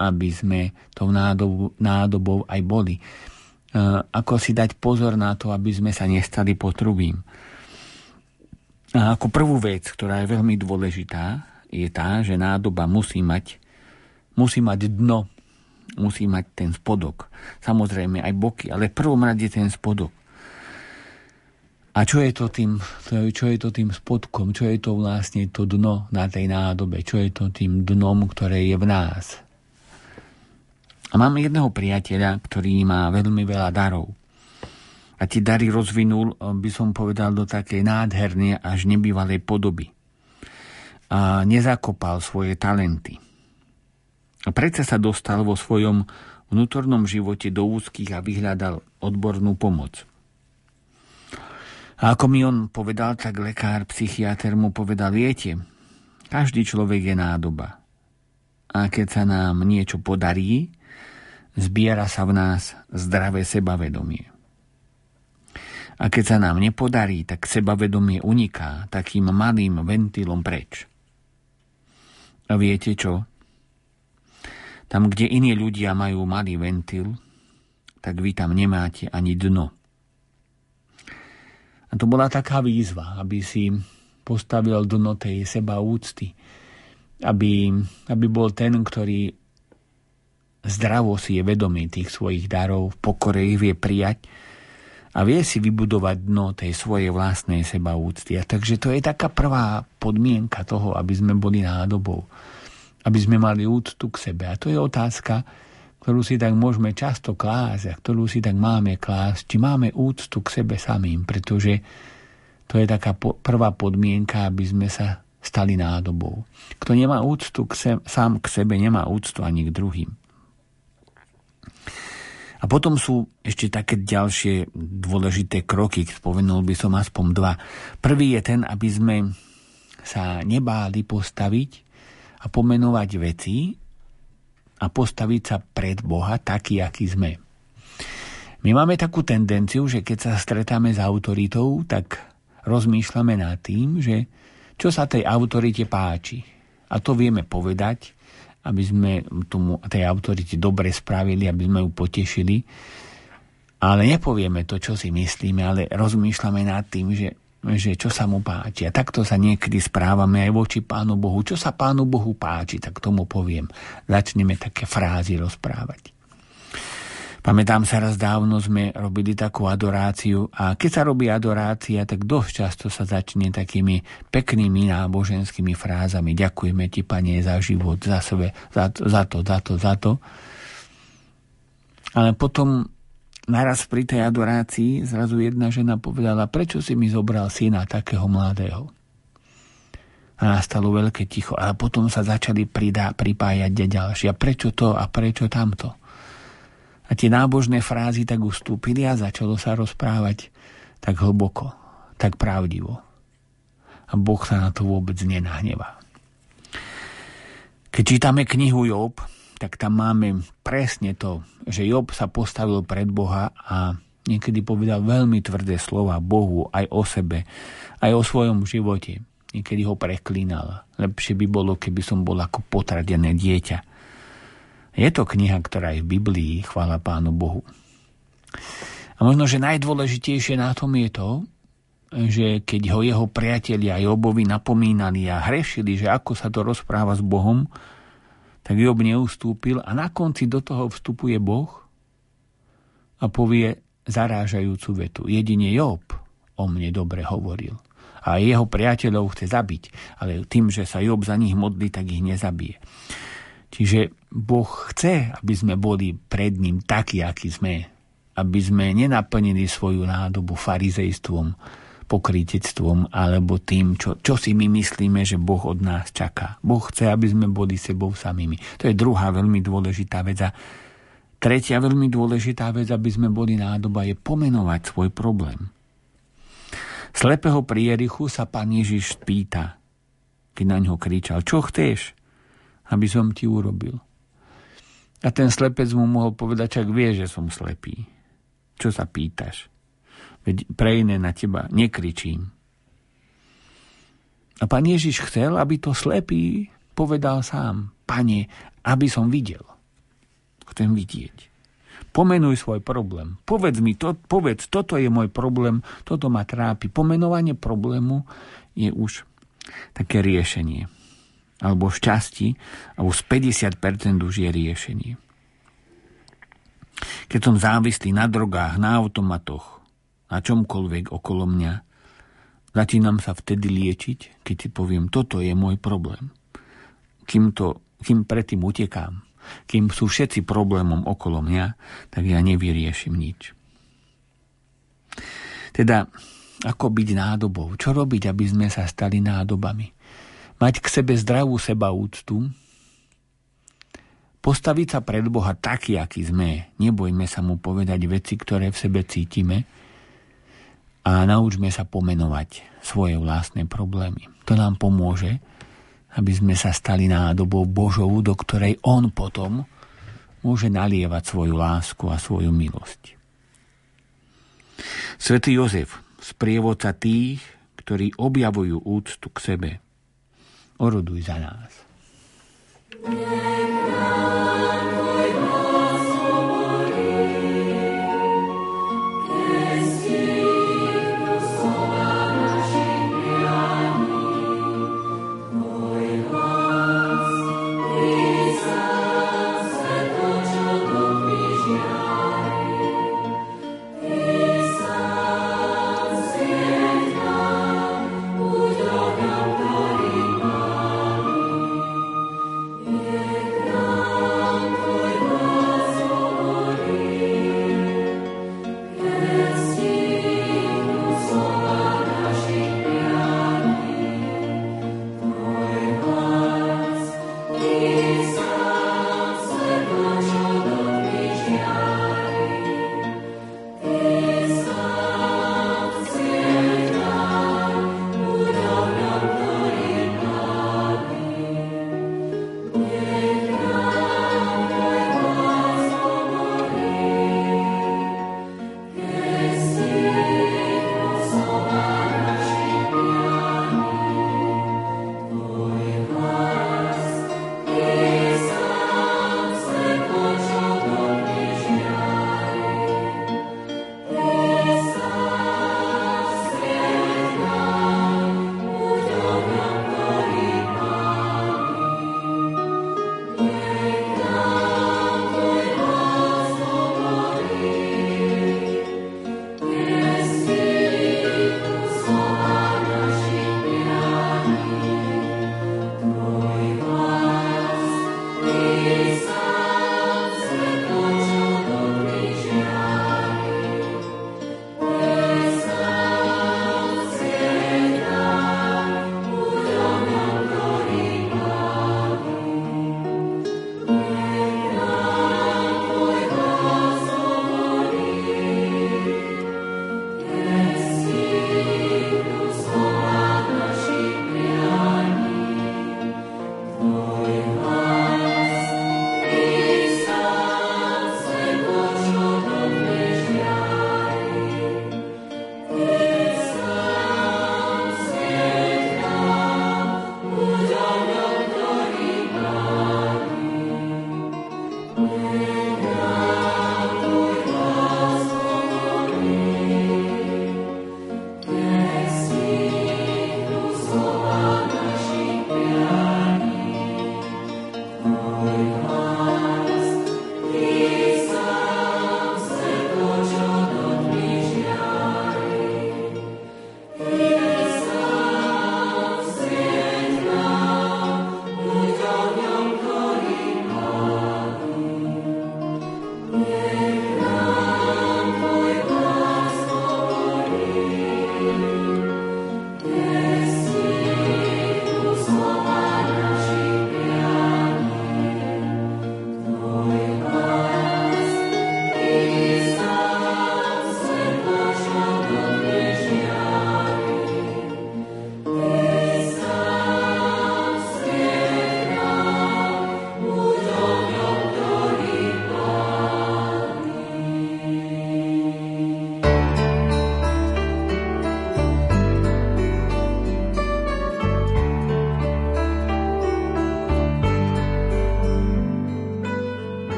aby 0.00 0.28
sme 0.32 0.72
tou 0.96 1.12
nádobou, 1.12 1.76
nádobou 1.76 2.48
aj 2.48 2.60
boli. 2.64 2.96
Ako 4.16 4.40
si 4.40 4.56
dať 4.56 4.80
pozor 4.80 5.20
na 5.20 5.36
to, 5.36 5.52
aby 5.52 5.76
sme 5.76 5.92
sa 5.92 6.08
nestali 6.08 6.56
potrubím. 6.56 7.20
A 8.96 9.12
ako 9.12 9.28
prvú 9.28 9.60
vec, 9.60 9.92
ktorá 9.92 10.24
je 10.24 10.32
veľmi 10.32 10.56
dôležitá, 10.56 11.44
je 11.68 11.84
tá, 11.92 12.24
že 12.24 12.40
nádoba 12.40 12.88
musí 12.88 13.20
mať, 13.20 13.60
musí 14.38 14.62
mať 14.62 14.86
dno, 14.94 15.26
musí 15.98 16.30
mať 16.30 16.44
ten 16.54 16.70
spodok. 16.70 17.26
Samozrejme 17.58 18.22
aj 18.22 18.32
boky, 18.38 18.66
ale 18.70 18.88
v 18.88 18.96
prvom 18.96 19.18
rade 19.26 19.50
ten 19.50 19.66
spodok. 19.66 20.14
A 21.98 22.06
čo 22.06 22.22
je 22.22 22.30
to 22.30 22.46
tým, 22.46 22.78
čo 23.10 23.50
je 23.50 23.58
to 23.58 23.74
tým 23.74 23.90
spodkom, 23.90 24.54
čo 24.54 24.70
je 24.70 24.78
to 24.78 24.94
vlastne 24.94 25.50
to 25.50 25.66
dno 25.66 26.06
na 26.14 26.30
tej 26.30 26.46
nádobe, 26.46 27.02
čo 27.02 27.18
je 27.18 27.34
to 27.34 27.50
tým 27.50 27.82
dnom, 27.82 28.30
ktoré 28.30 28.62
je 28.70 28.78
v 28.78 28.86
nás. 28.86 29.42
A 31.10 31.18
mám 31.18 31.34
jedného 31.40 31.74
priateľa, 31.74 32.38
ktorý 32.38 32.86
má 32.86 33.10
veľmi 33.10 33.42
veľa 33.42 33.74
darov. 33.74 34.14
A 35.18 35.26
tie 35.26 35.42
dary 35.42 35.66
rozvinul, 35.66 36.38
by 36.38 36.70
som 36.70 36.94
povedal, 36.94 37.34
do 37.34 37.42
takej 37.42 37.82
nádhernej 37.82 38.62
až 38.62 38.86
nebývalej 38.86 39.42
podoby. 39.42 39.90
A 41.10 41.42
nezakopal 41.42 42.22
svoje 42.22 42.54
talenty. 42.54 43.18
A 44.48 44.54
predsa 44.56 44.80
sa 44.80 44.96
dostal 44.96 45.44
vo 45.44 45.52
svojom 45.52 46.08
vnútornom 46.48 47.04
živote 47.04 47.52
do 47.52 47.68
úzkých 47.68 48.16
a 48.16 48.24
vyhľadal 48.24 48.80
odbornú 49.04 49.60
pomoc. 49.60 50.08
A 52.00 52.16
ako 52.16 52.24
mi 52.32 52.40
on 52.48 52.72
povedal, 52.72 53.20
tak 53.20 53.36
lekár, 53.36 53.84
psychiatr 53.84 54.56
mu 54.56 54.72
povedal, 54.72 55.12
viete, 55.12 55.60
každý 56.32 56.64
človek 56.64 57.12
je 57.12 57.16
nádoba. 57.20 57.76
A 58.72 58.88
keď 58.88 59.06
sa 59.12 59.22
nám 59.28 59.68
niečo 59.68 60.00
podarí, 60.00 60.72
zbiera 61.52 62.08
sa 62.08 62.24
v 62.24 62.32
nás 62.32 62.72
zdravé 62.88 63.44
sebavedomie. 63.44 64.32
A 66.00 66.08
keď 66.08 66.24
sa 66.24 66.38
nám 66.40 66.56
nepodarí, 66.56 67.28
tak 67.28 67.44
sebavedomie 67.44 68.24
uniká 68.24 68.88
takým 68.88 69.28
malým 69.28 69.84
ventilom 69.84 70.40
preč. 70.40 70.88
A 72.48 72.56
viete 72.56 72.96
čo? 72.96 73.27
Tam, 74.88 75.12
kde 75.12 75.28
iní 75.28 75.52
ľudia 75.52 75.92
majú 75.92 76.24
malý 76.24 76.56
ventil, 76.56 77.12
tak 78.00 78.18
vy 78.24 78.32
tam 78.32 78.56
nemáte 78.56 79.12
ani 79.12 79.36
dno. 79.36 79.68
A 81.88 81.92
to 81.96 82.04
bola 82.04 82.28
taká 82.28 82.60
výzva, 82.60 83.16
aby 83.20 83.40
si 83.40 83.72
postavil 84.24 84.84
dno 84.84 85.16
tej 85.16 85.44
seba 85.48 85.80
úcty. 85.80 86.32
Aby, 87.24 87.72
aby 88.08 88.26
bol 88.28 88.52
ten, 88.52 88.76
ktorý 88.80 89.32
zdravo 90.64 91.16
si 91.16 91.40
je 91.40 91.42
vedomý 91.42 91.88
tých 91.88 92.12
svojich 92.12 92.46
darov, 92.46 92.92
v 92.92 92.96
pokore 93.00 93.40
ich 93.40 93.56
vie 93.56 93.72
prijať 93.72 94.28
a 95.16 95.24
vie 95.24 95.40
si 95.42 95.58
vybudovať 95.58 96.16
dno 96.28 96.52
tej 96.52 96.76
svojej 96.76 97.08
vlastnej 97.08 97.64
seba 97.64 97.96
úcty. 97.96 98.36
A 98.36 98.44
takže 98.44 98.76
to 98.76 98.92
je 98.92 99.00
taká 99.00 99.32
prvá 99.32 99.82
podmienka 99.98 100.62
toho, 100.68 100.94
aby 100.94 101.16
sme 101.16 101.32
boli 101.34 101.64
nádobou. 101.64 102.28
Aby 103.08 103.18
sme 103.24 103.40
mali 103.40 103.64
úctu 103.64 104.12
k 104.12 104.20
sebe. 104.20 104.44
A 104.44 104.60
to 104.60 104.68
je 104.68 104.76
otázka, 104.76 105.40
ktorú 106.04 106.20
si 106.20 106.36
tak 106.36 106.52
môžeme 106.52 106.92
často 106.92 107.32
klásť 107.32 107.84
a 107.88 107.94
ktorú 107.96 108.28
si 108.28 108.44
tak 108.44 108.52
máme 108.52 109.00
klásť, 109.00 109.48
či 109.48 109.56
máme 109.56 109.96
úctu 109.96 110.44
k 110.44 110.60
sebe 110.60 110.76
samým, 110.76 111.24
pretože 111.24 111.80
to 112.68 112.76
je 112.76 112.84
taká 112.84 113.16
prvá 113.16 113.72
podmienka, 113.72 114.44
aby 114.44 114.64
sme 114.68 114.92
sa 114.92 115.24
stali 115.40 115.80
nádobou. 115.80 116.44
Kto 116.76 116.92
nemá 116.92 117.24
úctu 117.24 117.64
k 117.64 117.72
se, 117.72 117.90
sám 118.04 118.44
k 118.44 118.46
sebe, 118.52 118.76
nemá 118.76 119.08
úctu 119.08 119.40
ani 119.40 119.64
k 119.64 119.72
druhým. 119.72 120.10
A 122.58 122.64
potom 122.66 122.98
sú 122.98 123.24
ešte 123.40 123.70
také 123.70 124.02
ďalšie 124.02 124.74
dôležité 124.76 125.62
kroky, 125.62 126.04
spomenul 126.04 126.66
by 126.66 126.74
som 126.74 126.92
aspoň 126.98 127.26
dva. 127.30 127.52
Prvý 128.02 128.34
je 128.34 128.42
ten, 128.42 128.60
aby 128.66 128.88
sme 128.90 129.16
sa 130.02 130.42
nebáli 130.42 131.06
postaviť 131.06 131.87
a 132.38 132.46
pomenovať 132.46 133.10
veci, 133.18 133.56
a 134.78 134.86
postaviť 134.86 135.42
sa 135.42 135.56
pred 135.58 135.98
Boha 136.02 136.38
taký, 136.38 136.78
aký 136.78 137.10
sme. 137.10 137.30
My 138.62 138.70
máme 138.74 138.98
takú 138.98 139.22
tendenciu, 139.22 139.86
že 139.86 140.02
keď 140.02 140.18
sa 140.18 140.32
stretáme 140.34 140.90
s 140.90 140.98
autoritou, 140.98 141.82
tak 141.86 142.18
rozmýšľame 142.66 143.38
nad 143.38 143.58
tým, 143.62 144.02
že 144.02 144.26
čo 144.78 144.90
sa 144.90 145.06
tej 145.06 145.26
autorite 145.26 145.86
páči. 145.86 146.42
A 146.90 147.02
to 147.02 147.14
vieme 147.14 147.42
povedať, 147.42 148.14
aby 148.66 148.82
sme 148.82 149.12
tomu, 149.46 149.78
tej 149.86 150.06
autorite 150.06 150.58
dobre 150.58 150.90
spravili, 150.90 151.46
aby 151.46 151.66
sme 151.66 151.82
ju 151.86 151.90
potešili. 151.90 152.56
Ale 153.78 154.10
nepovieme 154.10 154.66
to, 154.66 154.82
čo 154.82 154.98
si 154.98 155.14
myslíme, 155.14 155.62
ale 155.62 155.86
rozmýšľame 155.90 156.66
nad 156.66 156.82
tým, 156.90 157.14
že 157.14 157.34
že 157.58 157.98
čo 157.98 158.06
sa 158.06 158.30
mu 158.30 158.38
páči. 158.38 158.86
A 158.86 158.94
takto 158.94 159.26
sa 159.26 159.34
niekedy 159.34 159.82
správame 159.82 160.46
aj 160.46 160.50
voči 160.54 160.78
Pánu 160.78 161.18
Bohu. 161.18 161.42
Čo 161.42 161.58
sa 161.58 161.74
Pánu 161.74 162.06
Bohu 162.06 162.38
páči, 162.38 162.78
tak 162.78 163.02
tomu 163.02 163.26
poviem. 163.26 163.66
Začneme 164.06 164.54
také 164.54 164.86
frázy 164.86 165.34
rozprávať. 165.34 166.14
Pamätám 167.38 167.86
sa 167.86 168.02
raz 168.02 168.18
dávno 168.18 168.60
sme 168.60 168.92
robili 168.92 169.32
takú 169.32 169.70
adoráciu 169.70 170.50
a 170.52 170.74
keď 170.76 170.90
sa 170.90 171.02
robí 171.06 171.30
adorácia, 171.30 172.04
tak 172.04 172.26
dosť 172.28 172.50
často 172.50 172.86
sa 172.92 173.08
začne 173.08 173.48
takými 173.48 174.04
peknými 174.28 174.90
náboženskými 174.90 175.72
frázami. 175.72 176.36
Ďakujeme 176.36 176.90
ti, 176.92 177.06
Pane, 177.06 177.40
za 177.40 177.56
život, 177.62 178.02
za 178.04 178.20
sebe, 178.20 178.52
za, 178.74 178.90
za 178.90 179.22
to, 179.24 179.40
za 179.40 179.58
to, 179.64 179.72
za 179.80 179.94
to. 179.96 180.20
Ale 182.12 182.36
potom 182.36 182.97
naraz 183.48 183.88
pri 183.88 184.04
tej 184.04 184.28
adorácii 184.28 185.08
zrazu 185.08 185.40
jedna 185.40 185.72
žena 185.72 185.96
povedala, 185.96 186.46
prečo 186.46 186.84
si 186.84 186.92
mi 186.94 187.08
zobral 187.08 187.48
syna 187.48 187.88
takého 187.88 188.28
mladého? 188.28 188.92
A 190.38 190.54
nastalo 190.54 190.94
veľké 190.94 191.26
ticho. 191.26 191.58
A 191.58 191.74
potom 191.74 192.06
sa 192.06 192.22
začali 192.22 192.62
pridá, 192.68 193.10
pripájať 193.10 193.74
ďalšie. 193.74 194.30
A 194.30 194.38
prečo 194.38 194.70
to 194.70 194.94
a 194.94 195.10
prečo 195.10 195.50
tamto? 195.50 195.98
A 197.08 197.16
tie 197.16 197.26
nábožné 197.26 197.82
frázy 197.82 198.22
tak 198.22 198.38
ustúpili 198.44 199.02
a 199.02 199.18
začalo 199.18 199.58
sa 199.58 199.74
rozprávať 199.74 200.52
tak 201.02 201.18
hlboko, 201.18 201.74
tak 202.20 202.38
pravdivo. 202.38 203.00
A 204.08 204.14
Boh 204.14 204.40
sa 204.46 204.62
na 204.62 204.70
to 204.70 204.86
vôbec 204.86 205.18
nenahnevá. 205.24 205.98
Keď 207.90 208.04
čítame 208.04 208.46
knihu 208.46 208.86
Job, 208.86 209.18
tak 209.58 209.74
tam 209.74 209.98
máme 209.98 210.46
presne 210.62 211.18
to, 211.18 211.42
že 211.66 211.82
Job 211.82 212.14
sa 212.14 212.30
postavil 212.30 212.86
pred 212.86 213.10
Boha 213.10 213.50
a 213.50 213.98
niekedy 214.30 214.62
povedal 214.62 215.02
veľmi 215.02 215.42
tvrdé 215.42 215.76
slova 215.82 216.22
Bohu 216.22 216.70
aj 216.70 216.86
o 216.94 217.02
sebe, 217.02 217.42
aj 217.98 218.12
o 218.14 218.22
svojom 218.22 218.62
živote. 218.64 219.18
Niekedy 219.48 219.82
ho 219.88 219.98
preklínal. 219.98 220.86
Lepšie 221.00 221.34
by 221.34 221.46
bolo, 221.48 221.74
keby 221.74 222.04
som 222.04 222.22
bol 222.22 222.36
ako 222.38 222.62
potradené 222.68 223.32
dieťa. 223.34 223.78
Je 224.98 225.08
to 225.10 225.24
kniha, 225.24 225.58
ktorá 225.62 225.96
je 225.96 226.04
v 226.04 226.18
Biblii, 226.18 226.62
chvála 226.62 227.00
Pánu 227.00 227.32
Bohu. 227.32 227.62
A 229.18 229.26
možno, 229.26 229.50
že 229.50 229.62
najdôležitejšie 229.62 230.54
na 230.58 230.70
tom 230.76 230.94
je 230.94 231.08
to, 231.10 231.30
že 232.08 232.64
keď 232.64 232.82
ho 232.96 233.00
jeho 233.04 233.26
priatelia 233.28 234.00
Jobovi 234.00 234.46
napomínali 234.46 235.28
a 235.28 235.44
hrešili, 235.44 235.98
že 235.98 236.08
ako 236.08 236.32
sa 236.32 236.48
to 236.48 236.64
rozpráva 236.64 237.12
s 237.12 237.22
Bohom, 237.24 237.68
tak 238.68 238.76
Job 238.76 239.00
neustúpil 239.00 239.80
a 239.80 239.96
na 239.96 240.12
konci 240.12 240.44
do 240.44 240.60
toho 240.60 240.92
vstupuje 240.92 241.40
Boh 241.40 241.72
a 243.16 243.32
povie 243.32 243.80
zarážajúcu 244.04 244.90
vetu. 244.92 245.22
Jedine 245.24 245.72
Job 245.72 246.04
o 246.60 246.64
mne 246.68 246.92
dobre 246.92 247.24
hovoril. 247.24 247.80
A 248.28 248.36
jeho 248.36 248.68
priateľov 248.68 249.32
chce 249.32 249.48
zabiť, 249.48 249.82
ale 250.20 250.44
tým, 250.44 250.68
že 250.68 250.84
sa 250.84 251.00
Job 251.00 251.24
za 251.24 251.40
nich 251.40 251.56
modlí, 251.56 251.88
tak 251.88 252.12
ich 252.12 252.20
nezabije. 252.20 252.76
Čiže 253.72 254.12
Boh 254.28 254.68
chce, 254.92 255.32
aby 255.32 255.54
sme 255.56 255.80
boli 255.80 256.12
pred 256.12 256.52
ním 256.60 256.84
takí, 256.84 257.24
akí 257.24 257.48
sme. 257.48 257.88
Aby 258.36 258.60
sme 258.60 258.92
nenaplnili 258.92 259.64
svoju 259.64 260.04
nádobu 260.04 260.52
farizejstvom, 260.52 261.56
pokrytectvom 262.08 263.12
alebo 263.12 263.60
tým, 263.60 264.00
čo, 264.00 264.16
čo 264.18 264.40
si 264.40 264.56
my 264.56 264.66
myslíme, 264.72 265.22
že 265.28 265.36
Boh 265.36 265.60
od 265.68 265.84
nás 265.84 266.08
čaká. 266.10 266.56
Boh 266.64 266.80
chce, 266.80 267.12
aby 267.12 267.28
sme 267.28 267.46
boli 267.52 267.76
sebou 267.76 268.16
samými. 268.16 268.56
To 268.80 268.88
je 268.88 268.96
druhá 268.96 269.28
veľmi 269.28 269.60
dôležitá 269.60 270.24
vec. 270.24 270.40
A 270.40 270.50
tretia 271.36 271.78
veľmi 271.78 272.08
dôležitá 272.08 272.72
vec, 272.72 272.88
aby 272.88 273.12
sme 273.12 273.28
boli 273.28 273.60
nádoba, 273.60 274.08
je 274.08 274.16
pomenovať 274.16 274.80
svoj 274.88 275.12
problém. 275.12 275.68
Slepého 277.12 277.60
pri 277.68 277.92
Jerichu 277.92 278.32
sa 278.32 278.48
pán 278.48 278.72
Ježiš 278.72 279.20
pýta, 279.20 279.76
keď 280.56 280.66
na 280.66 280.78
ňo 280.80 280.96
kričal, 280.96 281.44
čo 281.44 281.60
chceš? 281.60 282.18
aby 282.88 283.06
som 283.08 283.32
ti 283.36 283.44
urobil. 283.44 284.00
A 285.18 285.28
ten 285.34 285.50
slepec 285.50 285.90
mu 285.92 286.06
mohol 286.06 286.32
povedať, 286.38 286.80
čak 286.80 286.88
vie, 286.94 287.10
že 287.10 287.26
som 287.26 287.50
slepý. 287.50 288.06
Čo 288.78 288.94
sa 288.94 289.04
pýtaš? 289.04 289.66
Veď 290.48 290.64
pre 290.72 291.04
iné 291.04 291.20
na 291.20 291.36
teba 291.36 291.68
nekričím. 291.68 292.48
A 294.58 294.64
pán 294.64 294.88
Ježiš 294.88 295.28
chcel, 295.28 295.60
aby 295.60 295.76
to 295.76 295.92
slepý 295.92 296.72
povedal 296.96 297.44
sám. 297.44 297.92
Pane, 298.08 298.48
aby 298.80 299.06
som 299.12 299.28
videl. 299.28 299.60
Chcem 300.72 300.96
vidieť. 300.96 301.52
Pomenuj 302.16 302.64
svoj 302.64 302.80
problém. 302.80 303.36
Povedz 303.44 303.84
mi, 303.84 303.92
to, 303.92 304.16
povedz, 304.16 304.72
toto 304.72 304.96
je 304.96 305.12
môj 305.12 305.28
problém, 305.28 305.84
toto 306.08 306.32
ma 306.32 306.48
trápi. 306.48 306.88
Pomenovanie 306.88 307.52
problému 307.52 308.24
je 308.72 308.88
už 308.88 309.28
také 309.92 310.24
riešenie 310.24 310.88
alebo 311.58 311.90
šťastí, 311.90 312.54
alebo 312.94 313.10
z 313.10 313.22
50% 313.26 314.22
už 314.22 314.34
je 314.46 314.48
riešenie. 314.48 315.12
Keď 317.26 317.40
som 317.42 317.58
závislý 317.58 318.14
na 318.14 318.30
drogách, 318.30 318.78
na 318.78 318.94
automatoch, 318.98 319.77
na 320.28 320.38
čomkoľvek 320.38 321.10
okolo 321.12 321.44
mňa, 321.48 321.72
začínam 322.76 323.18
sa 323.18 323.32
vtedy 323.32 323.68
liečiť, 323.72 324.44
keď 324.44 324.56
si 324.56 324.68
poviem, 324.68 325.08
toto 325.08 325.40
je 325.40 325.52
môj 325.56 325.80
problém. 325.80 326.30
Kým, 327.28 327.52
to, 327.52 327.80
kým 328.00 328.24
predtým 328.24 328.64
utekám, 328.64 329.24
kým 329.68 329.88
sú 329.88 330.08
všetci 330.08 330.44
problémom 330.44 331.08
okolo 331.08 331.40
mňa, 331.44 331.66
tak 332.12 332.28
ja 332.28 332.40
nevyriešim 332.44 333.16
nič. 333.16 333.56
Teda, 335.72 336.08
ako 336.64 336.90
byť 336.90 337.08
nádobou? 337.16 337.72
Čo 337.76 337.96
robiť, 337.96 338.28
aby 338.28 338.44
sme 338.48 338.66
sa 338.68 338.84
stali 338.88 339.20
nádobami? 339.20 339.98
mať 340.58 340.82
k 340.82 340.86
sebe 340.90 341.14
zdravú 341.14 341.56
seba 341.56 341.94
úctu, 341.94 342.50
postaviť 344.42 344.86
sa 344.90 345.00
pred 345.02 345.26
Boha 345.30 345.54
taký, 345.54 345.98
aký 345.98 346.26
sme, 346.26 346.74
nebojme 346.82 347.24
sa 347.30 347.42
mu 347.42 347.58
povedať 347.58 348.00
veci, 348.10 348.34
ktoré 348.34 348.74
v 348.74 348.78
sebe 348.78 349.06
cítime 349.06 349.66
a 351.08 351.24
naučme 351.24 351.72
sa 351.72 351.88
pomenovať 351.88 352.80
svoje 352.84 353.16
vlastné 353.16 353.64
problémy. 353.64 354.28
To 354.44 354.52
nám 354.52 354.76
pomôže, 354.76 355.40
aby 356.20 356.32
sme 356.36 356.52
sa 356.52 356.68
stali 356.68 357.08
nádobou 357.08 357.64
Božou, 357.64 358.12
do 358.20 358.36
ktorej 358.36 358.76
On 358.84 359.08
potom 359.08 359.64
môže 360.44 360.68
nalievať 360.68 361.32
svoju 361.32 361.56
lásku 361.56 362.04
a 362.12 362.20
svoju 362.20 362.52
milosť. 362.52 363.16
Svetý 365.16 365.56
Jozef, 365.56 365.96
sprievodca 366.20 366.92
tých, 366.92 367.40
ktorí 367.80 368.12
objavujú 368.20 368.84
úctu 368.84 369.32
k 369.32 369.38
sebe, 369.40 369.70
oroduj 370.76 371.24
za 371.24 371.40
nás. 371.40 371.72
Yeah, 372.98 374.68
Drahí 374.68 374.77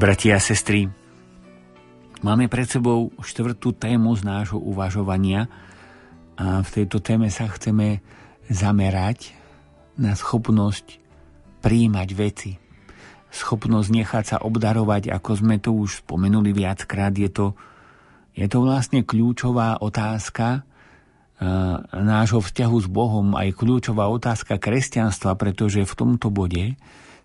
bratia 0.00 0.36
a 0.36 0.40
sestry, 0.40 0.88
máme 2.24 2.48
pred 2.48 2.64
sebou 2.64 3.12
štvrtú 3.20 3.76
tému 3.76 4.16
z 4.16 4.24
nášho 4.24 4.56
uvažovania 4.56 5.52
a 6.40 6.64
v 6.64 6.68
tejto 6.72 7.04
téme 7.04 7.28
sa 7.28 7.44
chceme 7.52 8.00
zamerať 8.48 9.36
na 10.00 10.16
schopnosť 10.16 10.96
príjmať 11.60 12.08
veci. 12.16 12.56
Schopnosť 13.28 13.88
nechať 13.92 14.24
sa 14.24 14.36
obdarovať, 14.40 15.12
ako 15.12 15.30
sme 15.36 15.60
to 15.60 15.76
už 15.76 16.00
spomenuli 16.00 16.56
viackrát, 16.56 17.12
je 17.12 17.28
to, 17.28 17.52
je 18.32 18.48
to 18.48 18.58
vlastne 18.64 19.04
kľúčová 19.04 19.84
otázka 19.84 20.64
nášho 21.92 22.40
vzťahu 22.40 22.76
s 22.80 22.88
Bohom, 22.88 23.36
aj 23.36 23.52
kľúčová 23.52 24.08
otázka 24.08 24.56
kresťanstva, 24.56 25.36
pretože 25.36 25.84
v 25.84 25.92
tomto 25.92 26.32
bode 26.32 26.80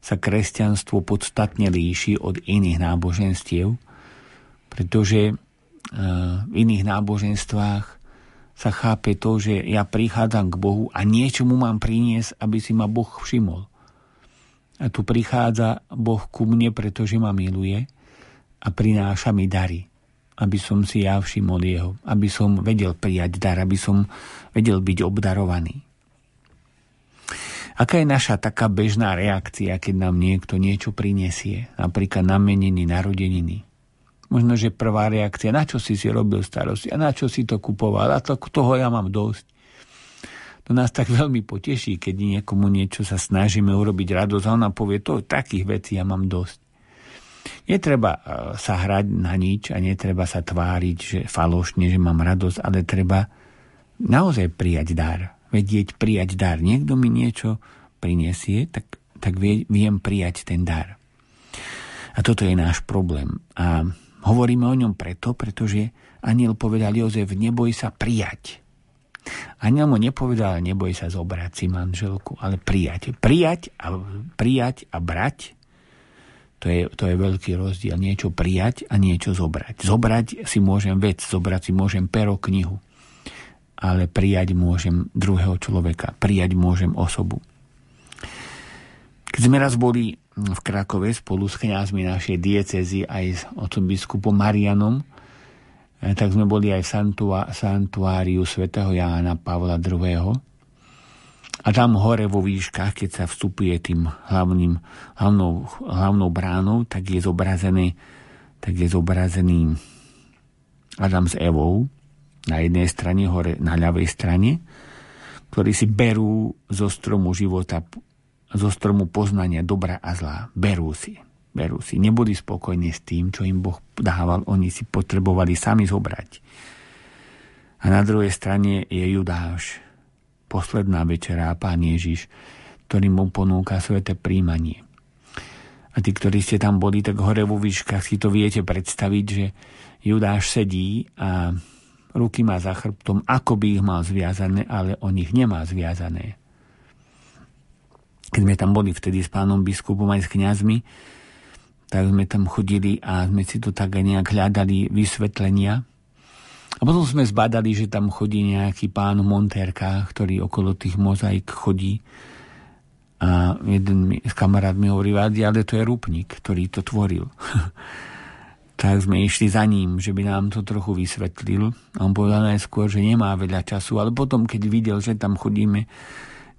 sa 0.05 0.21
kresťanstvo 0.21 1.01
podstatne 1.01 1.73
líši 1.73 2.21
od 2.21 2.37
iných 2.37 2.77
náboženstiev, 2.77 3.73
pretože 4.69 5.33
e, 5.33 5.33
v 6.45 6.53
iných 6.53 6.85
náboženstvách 6.85 7.85
sa 8.53 8.69
chápe 8.69 9.17
to, 9.17 9.41
že 9.41 9.65
ja 9.65 9.81
prichádzam 9.81 10.53
k 10.53 10.61
Bohu 10.61 10.93
a 10.93 11.01
niečo 11.01 11.41
mu 11.41 11.57
mám 11.57 11.81
priniesť, 11.81 12.37
aby 12.37 12.61
si 12.61 12.77
ma 12.77 12.85
Boh 12.85 13.09
všimol. 13.09 13.65
A 14.77 14.85
tu 14.93 15.01
prichádza 15.01 15.81
Boh 15.89 16.21
ku 16.29 16.45
mne, 16.45 16.69
pretože 16.69 17.17
ma 17.17 17.33
miluje 17.33 17.89
a 18.61 18.67
prináša 18.69 19.33
mi 19.33 19.49
dary, 19.49 19.89
aby 20.37 20.57
som 20.61 20.85
si 20.85 21.01
ja 21.01 21.17
všimol 21.17 21.61
jeho, 21.65 21.91
aby 22.05 22.29
som 22.29 22.61
vedel 22.61 22.93
prijať 22.93 23.41
dar, 23.41 23.57
aby 23.57 23.75
som 23.75 24.05
vedel 24.53 24.85
byť 24.85 25.01
obdarovaný. 25.01 25.81
Aká 27.75 27.99
je 27.99 28.07
naša 28.07 28.39
taká 28.39 28.71
bežná 28.71 29.19
reakcia, 29.19 29.75
keď 29.83 30.07
nám 30.07 30.15
niekto 30.15 30.55
niečo 30.55 30.95
prinesie, 30.95 31.67
napríklad 31.75 32.23
na 32.23 32.39
meniny, 32.39 32.87
narodeniny? 32.87 33.67
Možno, 34.31 34.55
že 34.55 34.71
prvá 34.71 35.11
reakcia, 35.11 35.51
na 35.51 35.67
čo 35.67 35.75
si 35.75 35.99
si 35.99 36.07
robil 36.07 36.39
starosti 36.39 36.87
a 36.87 36.95
na 36.95 37.11
čo 37.11 37.27
si 37.27 37.43
to 37.43 37.59
kupoval 37.59 38.07
a 38.15 38.23
to, 38.23 38.39
toho 38.39 38.79
ja 38.79 38.87
mám 38.87 39.11
dosť. 39.11 39.45
To 40.65 40.71
nás 40.71 40.95
tak 40.95 41.11
veľmi 41.19 41.43
poteší, 41.43 41.99
keď 41.99 42.15
niekomu 42.39 42.71
niečo 42.71 43.03
sa 43.03 43.19
snažíme 43.19 43.75
urobiť 43.75 44.23
radosť 44.23 44.45
a 44.47 44.55
ona 44.55 44.69
povie, 44.71 45.03
to 45.03 45.27
takých 45.27 45.67
vecí 45.67 45.99
ja 45.99 46.07
mám 46.07 46.31
dosť. 46.31 46.63
Netreba 47.67 48.11
e, 48.15 48.19
sa 48.55 48.87
hrať 48.87 49.05
na 49.11 49.35
nič 49.35 49.75
a 49.75 49.83
netreba 49.83 50.23
sa 50.23 50.41
tváriť, 50.41 50.97
že 50.97 51.19
falošne, 51.27 51.91
že 51.91 51.99
mám 51.99 52.23
radosť, 52.23 52.57
ale 52.63 52.87
treba 52.87 53.27
naozaj 53.99 54.47
prijať 54.55 54.95
dar 54.95 55.34
vedieť 55.55 55.95
prijať 55.95 56.35
dar. 56.35 56.59
Niekto 56.59 56.99
mi 56.99 57.07
niečo 57.07 57.63
prinesie, 58.03 58.67
tak, 58.67 58.99
tak 59.23 59.39
vie, 59.39 59.63
viem 59.71 60.03
prijať 60.03 60.43
ten 60.43 60.67
dar. 60.67 60.99
A 62.15 62.19
toto 62.19 62.43
je 62.43 62.55
náš 62.55 62.83
problém. 62.83 63.39
A 63.55 63.87
hovoríme 64.27 64.67
o 64.67 64.75
ňom 64.75 64.99
preto, 64.99 65.31
pretože 65.31 65.95
aniel 66.19 66.59
povedal 66.59 66.91
Jozef, 66.91 67.31
neboj 67.31 67.71
sa 67.71 67.91
prijať. 67.95 68.59
Aniel 69.63 69.89
mu 69.89 69.97
nepovedal, 69.97 70.61
neboj 70.61 70.93
sa 70.93 71.09
zobrať 71.09 71.51
si 71.55 71.65
manželku, 71.65 72.37
ale 72.37 72.61
prijať. 72.61 73.17
Prijať 73.17 73.73
a, 73.81 73.97
prijať 74.37 74.85
a 74.93 75.01
brať, 75.01 75.57
to 76.61 76.71
je, 76.71 76.87
to 76.93 77.09
je 77.09 77.15
veľký 77.17 77.51
rozdiel. 77.57 77.97
Niečo 77.97 78.31
prijať 78.31 78.85
a 78.87 78.95
niečo 79.01 79.33
zobrať. 79.33 79.85
Zobrať 79.85 80.45
si 80.45 80.61
môžem 80.61 81.01
vec, 81.01 81.19
zobrať 81.25 81.69
si 81.69 81.71
môžem 81.73 82.05
pero, 82.05 82.37
knihu 82.37 82.79
ale 83.75 84.07
prijať 84.07 84.55
môžem 84.55 85.11
druhého 85.11 85.59
človeka, 85.59 86.15
prijať 86.15 86.55
môžem 86.55 86.95
osobu. 86.95 87.43
Keď 89.35 89.41
sme 89.43 89.59
raz 89.59 89.75
boli 89.75 90.15
v 90.35 90.59
Krakove 90.63 91.11
spolu 91.11 91.47
s 91.47 91.59
kňazmi 91.59 92.07
našej 92.07 92.37
diecezy 92.39 93.03
aj 93.03 93.25
s 93.27 93.41
otcom 93.55 93.83
biskupom 93.87 94.35
Marianom, 94.35 95.03
eh, 95.99 96.15
tak 96.15 96.31
sme 96.31 96.47
boli 96.47 96.71
aj 96.71 96.83
v 96.83 96.91
santuáriu 97.51 98.43
svätého 98.47 98.95
Jána 98.95 99.35
Pavla 99.35 99.79
II. 99.79 100.35
A 101.65 101.73
tam 101.73 101.97
hore 101.97 102.27
vo 102.27 102.43
výškach, 102.43 102.93
keď 102.93 103.09
sa 103.09 103.23
vstupuje 103.25 103.73
tým 103.79 104.05
hlavným, 104.05 104.77
hlavnou, 105.17 105.65
hlavnou 105.87 106.29
bránou, 106.29 106.85
tak 106.85 107.09
je 107.09 107.23
zobrazený, 107.23 107.95
tak 108.59 108.75
je 108.75 108.87
zobrazený 108.91 109.73
Adam 110.99 111.25
s 111.25 111.35
Evou, 111.39 111.89
na 112.45 112.61
jednej 112.61 112.87
strane, 112.89 113.25
hore 113.25 113.57
na 113.57 113.73
ľavej 113.77 114.07
strane, 114.09 114.61
ktorí 115.49 115.71
si 115.71 115.87
berú 115.87 116.51
zo 116.67 116.87
stromu 116.91 117.31
života, 117.31 117.81
zo 118.51 118.69
stromu 118.69 119.07
poznania 119.09 119.65
dobra 119.65 119.97
a 119.99 120.11
zla. 120.13 120.51
Berú 120.53 120.91
si. 120.91 121.17
Berú 121.55 121.79
si. 121.79 121.95
Neboli 121.97 122.35
spokojní 122.35 122.91
s 122.91 123.01
tým, 123.07 123.31
čo 123.31 123.47
im 123.47 123.63
Boh 123.63 123.79
dával. 123.95 124.43
Oni 124.51 124.67
si 124.67 124.83
potrebovali 124.83 125.55
sami 125.55 125.87
zobrať. 125.87 126.29
A 127.85 127.91
na 127.91 128.01
druhej 128.03 128.33
strane 128.33 128.83
je 128.89 129.05
Judáš, 129.07 129.79
posledná 130.51 131.05
večera 131.07 131.53
a 131.53 131.59
pán 131.59 131.79
Ježiš, 131.79 132.27
ktorý 132.89 133.07
mu 133.09 133.29
ponúka 133.31 133.79
sveté 133.81 134.13
príjmanie. 134.13 134.85
A 135.95 136.03
tí, 136.03 136.11
ktorí 136.11 136.43
ste 136.43 136.59
tam 136.59 136.75
boli, 136.75 136.99
tak 136.99 137.15
hore 137.23 137.47
vo 137.47 137.55
výškach 137.55 138.03
si 138.03 138.19
to 138.19 138.27
viete 138.27 138.67
predstaviť, 138.67 139.25
že 139.25 139.45
Judáš 140.03 140.51
sedí 140.51 141.07
a 141.15 141.55
ruky 142.15 142.47
má 142.47 142.57
za 142.63 142.71
chrbtom, 142.71 143.27
ako 143.27 143.59
by 143.59 143.67
ich 143.75 143.83
mal 143.83 144.01
zviazané, 144.01 144.63
ale 144.65 144.95
on 145.03 145.13
ich 145.19 145.35
nemá 145.35 145.67
zviazané. 145.67 146.39
Keď 148.31 148.41
sme 148.41 148.55
tam 148.55 148.71
boli 148.71 148.95
vtedy 148.95 149.21
s 149.21 149.29
pánom 149.29 149.61
biskupom 149.61 150.07
aj 150.09 150.25
s 150.25 150.31
kňazmi, 150.31 150.77
tak 151.91 152.09
sme 152.09 152.25
tam 152.25 152.49
chodili 152.49 152.97
a 153.03 153.29
sme 153.29 153.45
si 153.45 153.61
to 153.61 153.69
tak 153.75 153.93
nejak 153.99 154.31
hľadali 154.31 154.89
vysvetlenia. 154.89 155.85
A 156.75 156.81
potom 156.83 157.07
sme 157.07 157.23
zbadali, 157.23 157.71
že 157.71 157.87
tam 157.87 158.11
chodí 158.11 158.43
nejaký 158.43 158.91
pán 158.91 159.23
v 159.23 159.27
ktorý 160.11 160.43
okolo 160.43 160.75
tých 160.75 160.99
mozaik 160.99 161.47
chodí. 161.47 162.03
A 163.23 163.55
jeden 163.63 164.19
z 164.19 164.33
kamarát 164.35 164.75
mi 164.75 164.91
hovorí, 164.91 165.15
ale 165.15 165.63
to 165.63 165.79
je 165.79 165.87
rúpnik, 165.87 166.27
ktorý 166.43 166.67
to 166.67 166.83
tvoril. 166.83 167.31
tak 168.75 168.99
sme 168.99 169.23
išli 169.23 169.47
za 169.47 169.63
ním, 169.63 170.03
že 170.03 170.11
by 170.11 170.27
nám 170.27 170.51
to 170.51 170.59
trochu 170.59 170.91
vysvetlil. 170.91 171.71
On 171.95 172.11
povedal 172.11 172.43
najskôr, 172.43 172.91
že 172.91 172.99
nemá 172.99 173.31
veľa 173.39 173.63
času, 173.63 174.03
ale 174.03 174.11
potom, 174.11 174.43
keď 174.43 174.61
videl, 174.67 174.97
že 174.99 175.15
tam 175.15 175.39
chodíme, 175.39 175.87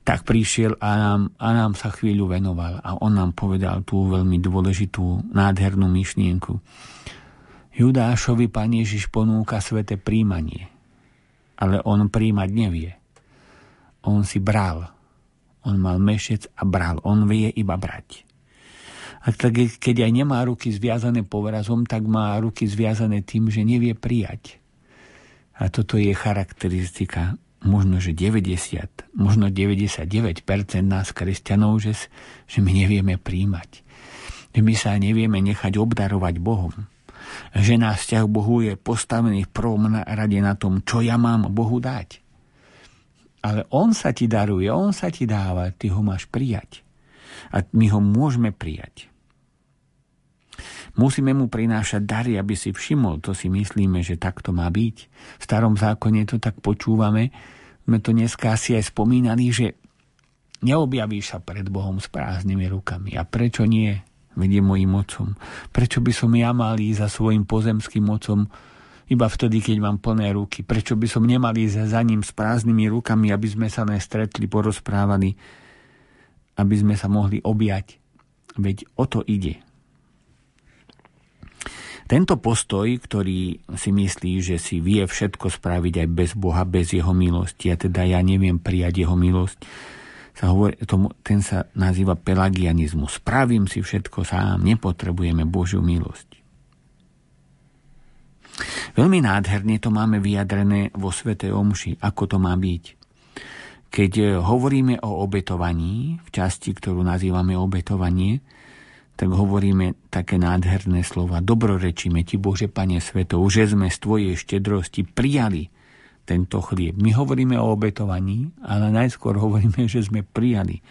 tak 0.06 0.24
prišiel 0.24 0.80
a 0.80 0.90
nám, 0.96 1.20
a 1.36 1.48
nám 1.52 1.76
sa 1.76 1.92
chvíľu 1.92 2.32
venoval. 2.32 2.80
A 2.80 2.96
on 2.98 3.14
nám 3.14 3.36
povedal 3.36 3.84
tú 3.84 4.08
veľmi 4.08 4.40
dôležitú, 4.40 5.28
nádhernú 5.34 5.86
myšlienku. 5.92 6.56
Judášovi 7.76 8.48
pán 8.48 8.72
Ježiš 8.72 9.12
ponúka 9.12 9.60
svete 9.60 10.00
príjmanie, 10.00 10.72
ale 11.60 11.84
on 11.84 12.08
príjmať 12.08 12.48
nevie. 12.48 12.90
On 14.06 14.24
si 14.24 14.40
bral. 14.40 14.88
On 15.66 15.76
mal 15.76 15.98
mešec 15.98 16.48
a 16.56 16.62
bral. 16.64 17.02
On 17.02 17.26
vie 17.26 17.50
iba 17.52 17.74
brať. 17.74 18.25
A 19.26 19.34
tak, 19.34 19.58
keď 19.58 20.06
aj 20.06 20.12
nemá 20.14 20.46
ruky 20.46 20.70
zviazané 20.70 21.26
povrazom, 21.26 21.82
tak 21.82 22.06
má 22.06 22.38
ruky 22.38 22.70
zviazané 22.70 23.26
tým, 23.26 23.50
že 23.50 23.66
nevie 23.66 23.98
prijať. 23.98 24.62
A 25.58 25.66
toto 25.66 25.98
je 25.98 26.14
charakteristika 26.14 27.34
možno, 27.66 27.98
že 27.98 28.14
90, 28.14 29.18
možno 29.18 29.50
99% 29.50 30.46
nás 30.86 31.10
kresťanov, 31.10 31.82
že, 31.82 31.98
že 32.46 32.58
my 32.62 32.70
nevieme 32.70 33.18
príjmať. 33.18 33.82
Že 34.54 34.60
my 34.62 34.74
sa 34.78 34.94
nevieme 34.94 35.42
nechať 35.42 35.74
obdarovať 35.74 36.38
Bohom. 36.38 36.86
Že 37.50 37.82
náš 37.82 38.06
vzťah 38.06 38.24
Bohu 38.30 38.62
je 38.62 38.78
postavený 38.78 39.50
v 39.50 39.52
prvom 39.52 39.90
rade 39.90 40.38
na 40.38 40.54
tom, 40.54 40.86
čo 40.86 41.02
ja 41.02 41.18
mám 41.18 41.50
Bohu 41.50 41.82
dať. 41.82 42.22
Ale 43.42 43.66
On 43.74 43.90
sa 43.90 44.14
ti 44.14 44.30
daruje, 44.30 44.70
On 44.70 44.94
sa 44.94 45.10
ti 45.10 45.26
dáva, 45.26 45.74
ty 45.74 45.90
ho 45.90 45.98
máš 45.98 46.30
prijať. 46.30 46.86
A 47.50 47.66
my 47.74 47.86
ho 47.90 47.98
môžeme 47.98 48.54
prijať. 48.54 49.10
Musíme 50.96 51.36
mu 51.36 51.52
prinášať 51.52 52.02
dary, 52.08 52.32
aby 52.40 52.56
si 52.56 52.72
všimol. 52.72 53.20
To 53.20 53.36
si 53.36 53.52
myslíme, 53.52 54.00
že 54.00 54.16
takto 54.16 54.56
má 54.56 54.64
byť. 54.72 54.96
V 55.40 55.42
starom 55.44 55.76
zákone 55.76 56.24
to 56.24 56.40
tak 56.40 56.56
počúvame. 56.64 57.28
Sme 57.84 58.00
to 58.00 58.16
dneska 58.16 58.56
asi 58.56 58.80
aj 58.80 58.96
spomínali, 58.96 59.52
že 59.52 59.76
neobjavíš 60.64 61.36
sa 61.36 61.38
pred 61.44 61.68
Bohom 61.68 62.00
s 62.00 62.08
prázdnymi 62.08 62.66
rukami. 62.72 63.12
A 63.20 63.28
prečo 63.28 63.68
nie? 63.68 63.92
Vedie 64.36 64.64
mojim 64.64 64.88
mocom. 64.88 65.36
Prečo 65.72 66.00
by 66.00 66.12
som 66.12 66.32
ja 66.32 66.56
mal 66.56 66.80
ísť 66.80 67.04
za 67.04 67.08
svojim 67.12 67.44
pozemským 67.44 68.04
mocom 68.04 68.48
iba 69.06 69.26
vtedy, 69.28 69.60
keď 69.60 69.76
mám 69.80 69.96
plné 70.00 70.32
ruky? 70.32 70.64
Prečo 70.64 70.96
by 70.96 71.06
som 71.08 71.28
nemal 71.28 71.52
ísť 71.54 71.92
za 71.92 72.00
ním 72.02 72.24
s 72.24 72.32
prázdnymi 72.32 72.88
rukami, 72.88 73.30
aby 73.30 73.48
sme 73.48 73.68
sa 73.68 73.84
nestretli, 73.84 74.48
porozprávali, 74.48 75.36
aby 76.56 76.74
sme 76.76 76.96
sa 76.96 77.06
mohli 77.06 77.40
objať? 77.44 78.00
Veď 78.56 78.88
o 78.96 79.04
to 79.04 79.20
ide. 79.28 79.65
Tento 82.06 82.38
postoj, 82.38 82.86
ktorý 82.86 83.58
si 83.74 83.90
myslí, 83.90 84.32
že 84.38 84.56
si 84.62 84.78
vie 84.78 85.02
všetko 85.02 85.50
spraviť 85.50 86.06
aj 86.06 86.08
bez 86.14 86.30
Boha, 86.38 86.62
bez 86.62 86.94
jeho 86.94 87.10
milosti, 87.10 87.74
a 87.74 87.76
teda 87.76 88.06
ja 88.06 88.22
neviem 88.22 88.62
prijať 88.62 89.02
jeho 89.02 89.18
milosť, 89.18 89.58
sa 90.36 90.54
hovorí, 90.54 90.78
tomu, 90.86 91.10
ten 91.26 91.42
sa 91.42 91.66
nazýva 91.74 92.14
pelagianizmus. 92.14 93.18
Spravím 93.18 93.66
si 93.66 93.82
všetko 93.82 94.22
sám, 94.22 94.62
nepotrebujeme 94.62 95.48
Božiu 95.48 95.82
milosť. 95.82 96.28
Veľmi 98.94 99.24
nádherne 99.24 99.76
to 99.82 99.90
máme 99.90 100.22
vyjadrené 100.22 100.94
vo 100.94 101.10
Svete 101.10 101.50
Omši, 101.50 101.98
ako 102.04 102.22
to 102.30 102.36
má 102.38 102.54
byť. 102.54 102.84
Keď 103.90 104.12
hovoríme 104.44 105.00
o 105.02 105.24
obetovaní, 105.24 106.20
v 106.20 106.28
časti, 106.28 106.70
ktorú 106.76 107.00
nazývame 107.00 107.56
obetovanie, 107.56 108.44
tak 109.16 109.32
hovoríme 109.32 109.96
také 110.12 110.36
nádherné 110.36 111.00
slova. 111.00 111.40
Dobrorečíme 111.40 112.20
ti, 112.22 112.36
Bože, 112.36 112.68
Pane 112.68 113.00
Sveto, 113.00 113.40
že 113.48 113.64
sme 113.64 113.88
z 113.88 113.96
Tvojej 113.96 114.34
štedrosti 114.36 115.08
prijali 115.08 115.72
tento 116.28 116.60
chlieb. 116.60 117.00
My 117.00 117.16
hovoríme 117.16 117.56
o 117.56 117.72
obetovaní, 117.72 118.52
ale 118.60 118.92
najskôr 118.92 119.40
hovoríme, 119.40 119.88
že 119.88 120.04
sme 120.04 120.20
prijali. 120.20 120.84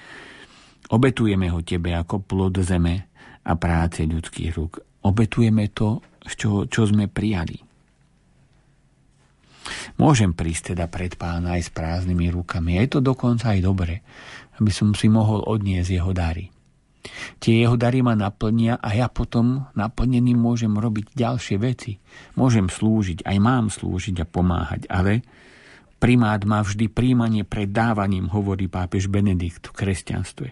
Obetujeme 0.90 1.54
ho 1.54 1.62
Tebe 1.62 1.94
ako 1.94 2.26
plod 2.26 2.66
zeme 2.66 3.14
a 3.45 3.54
práce 3.54 4.02
ľudských 4.02 4.52
rúk. 4.58 4.82
Obetujeme 5.06 5.70
to, 5.70 6.02
čo, 6.26 6.66
čo 6.66 6.82
sme 6.90 7.06
prijali. 7.06 7.62
Môžem 10.02 10.34
prísť 10.34 10.74
teda 10.74 10.90
pred 10.90 11.14
pána 11.18 11.58
aj 11.58 11.70
s 11.70 11.72
prázdnymi 11.74 12.34
rukami. 12.34 12.82
Je 12.82 12.98
to 12.98 13.00
dokonca 13.02 13.54
aj 13.54 13.60
dobre, 13.62 14.02
aby 14.58 14.72
som 14.74 14.94
si 14.98 15.10
mohol 15.10 15.45
odniesť 15.45 15.90
jeho 15.90 16.12
dary. 16.14 16.55
Tie 17.40 17.61
jeho 17.61 17.77
dary 17.77 18.01
ma 18.01 18.17
naplnia 18.17 18.82
a 18.82 18.93
ja 18.93 19.08
potom 19.09 19.69
naplnený 19.77 20.34
môžem 20.34 20.74
robiť 20.74 21.14
ďalšie 21.14 21.58
veci. 21.61 21.98
Môžem 22.38 22.69
slúžiť, 22.72 23.25
aj 23.25 23.38
mám 23.42 23.69
slúžiť 23.69 24.22
a 24.22 24.25
pomáhať, 24.25 24.88
ale 24.90 25.25
primát 25.98 26.42
má 26.45 26.61
vždy 26.61 26.90
príjmanie 26.90 27.43
pred 27.43 27.69
dávaním, 27.69 28.30
hovorí 28.30 28.69
pápež 28.69 29.09
Benedikt 29.09 29.69
v 29.69 29.75
kresťanstve. 29.77 30.48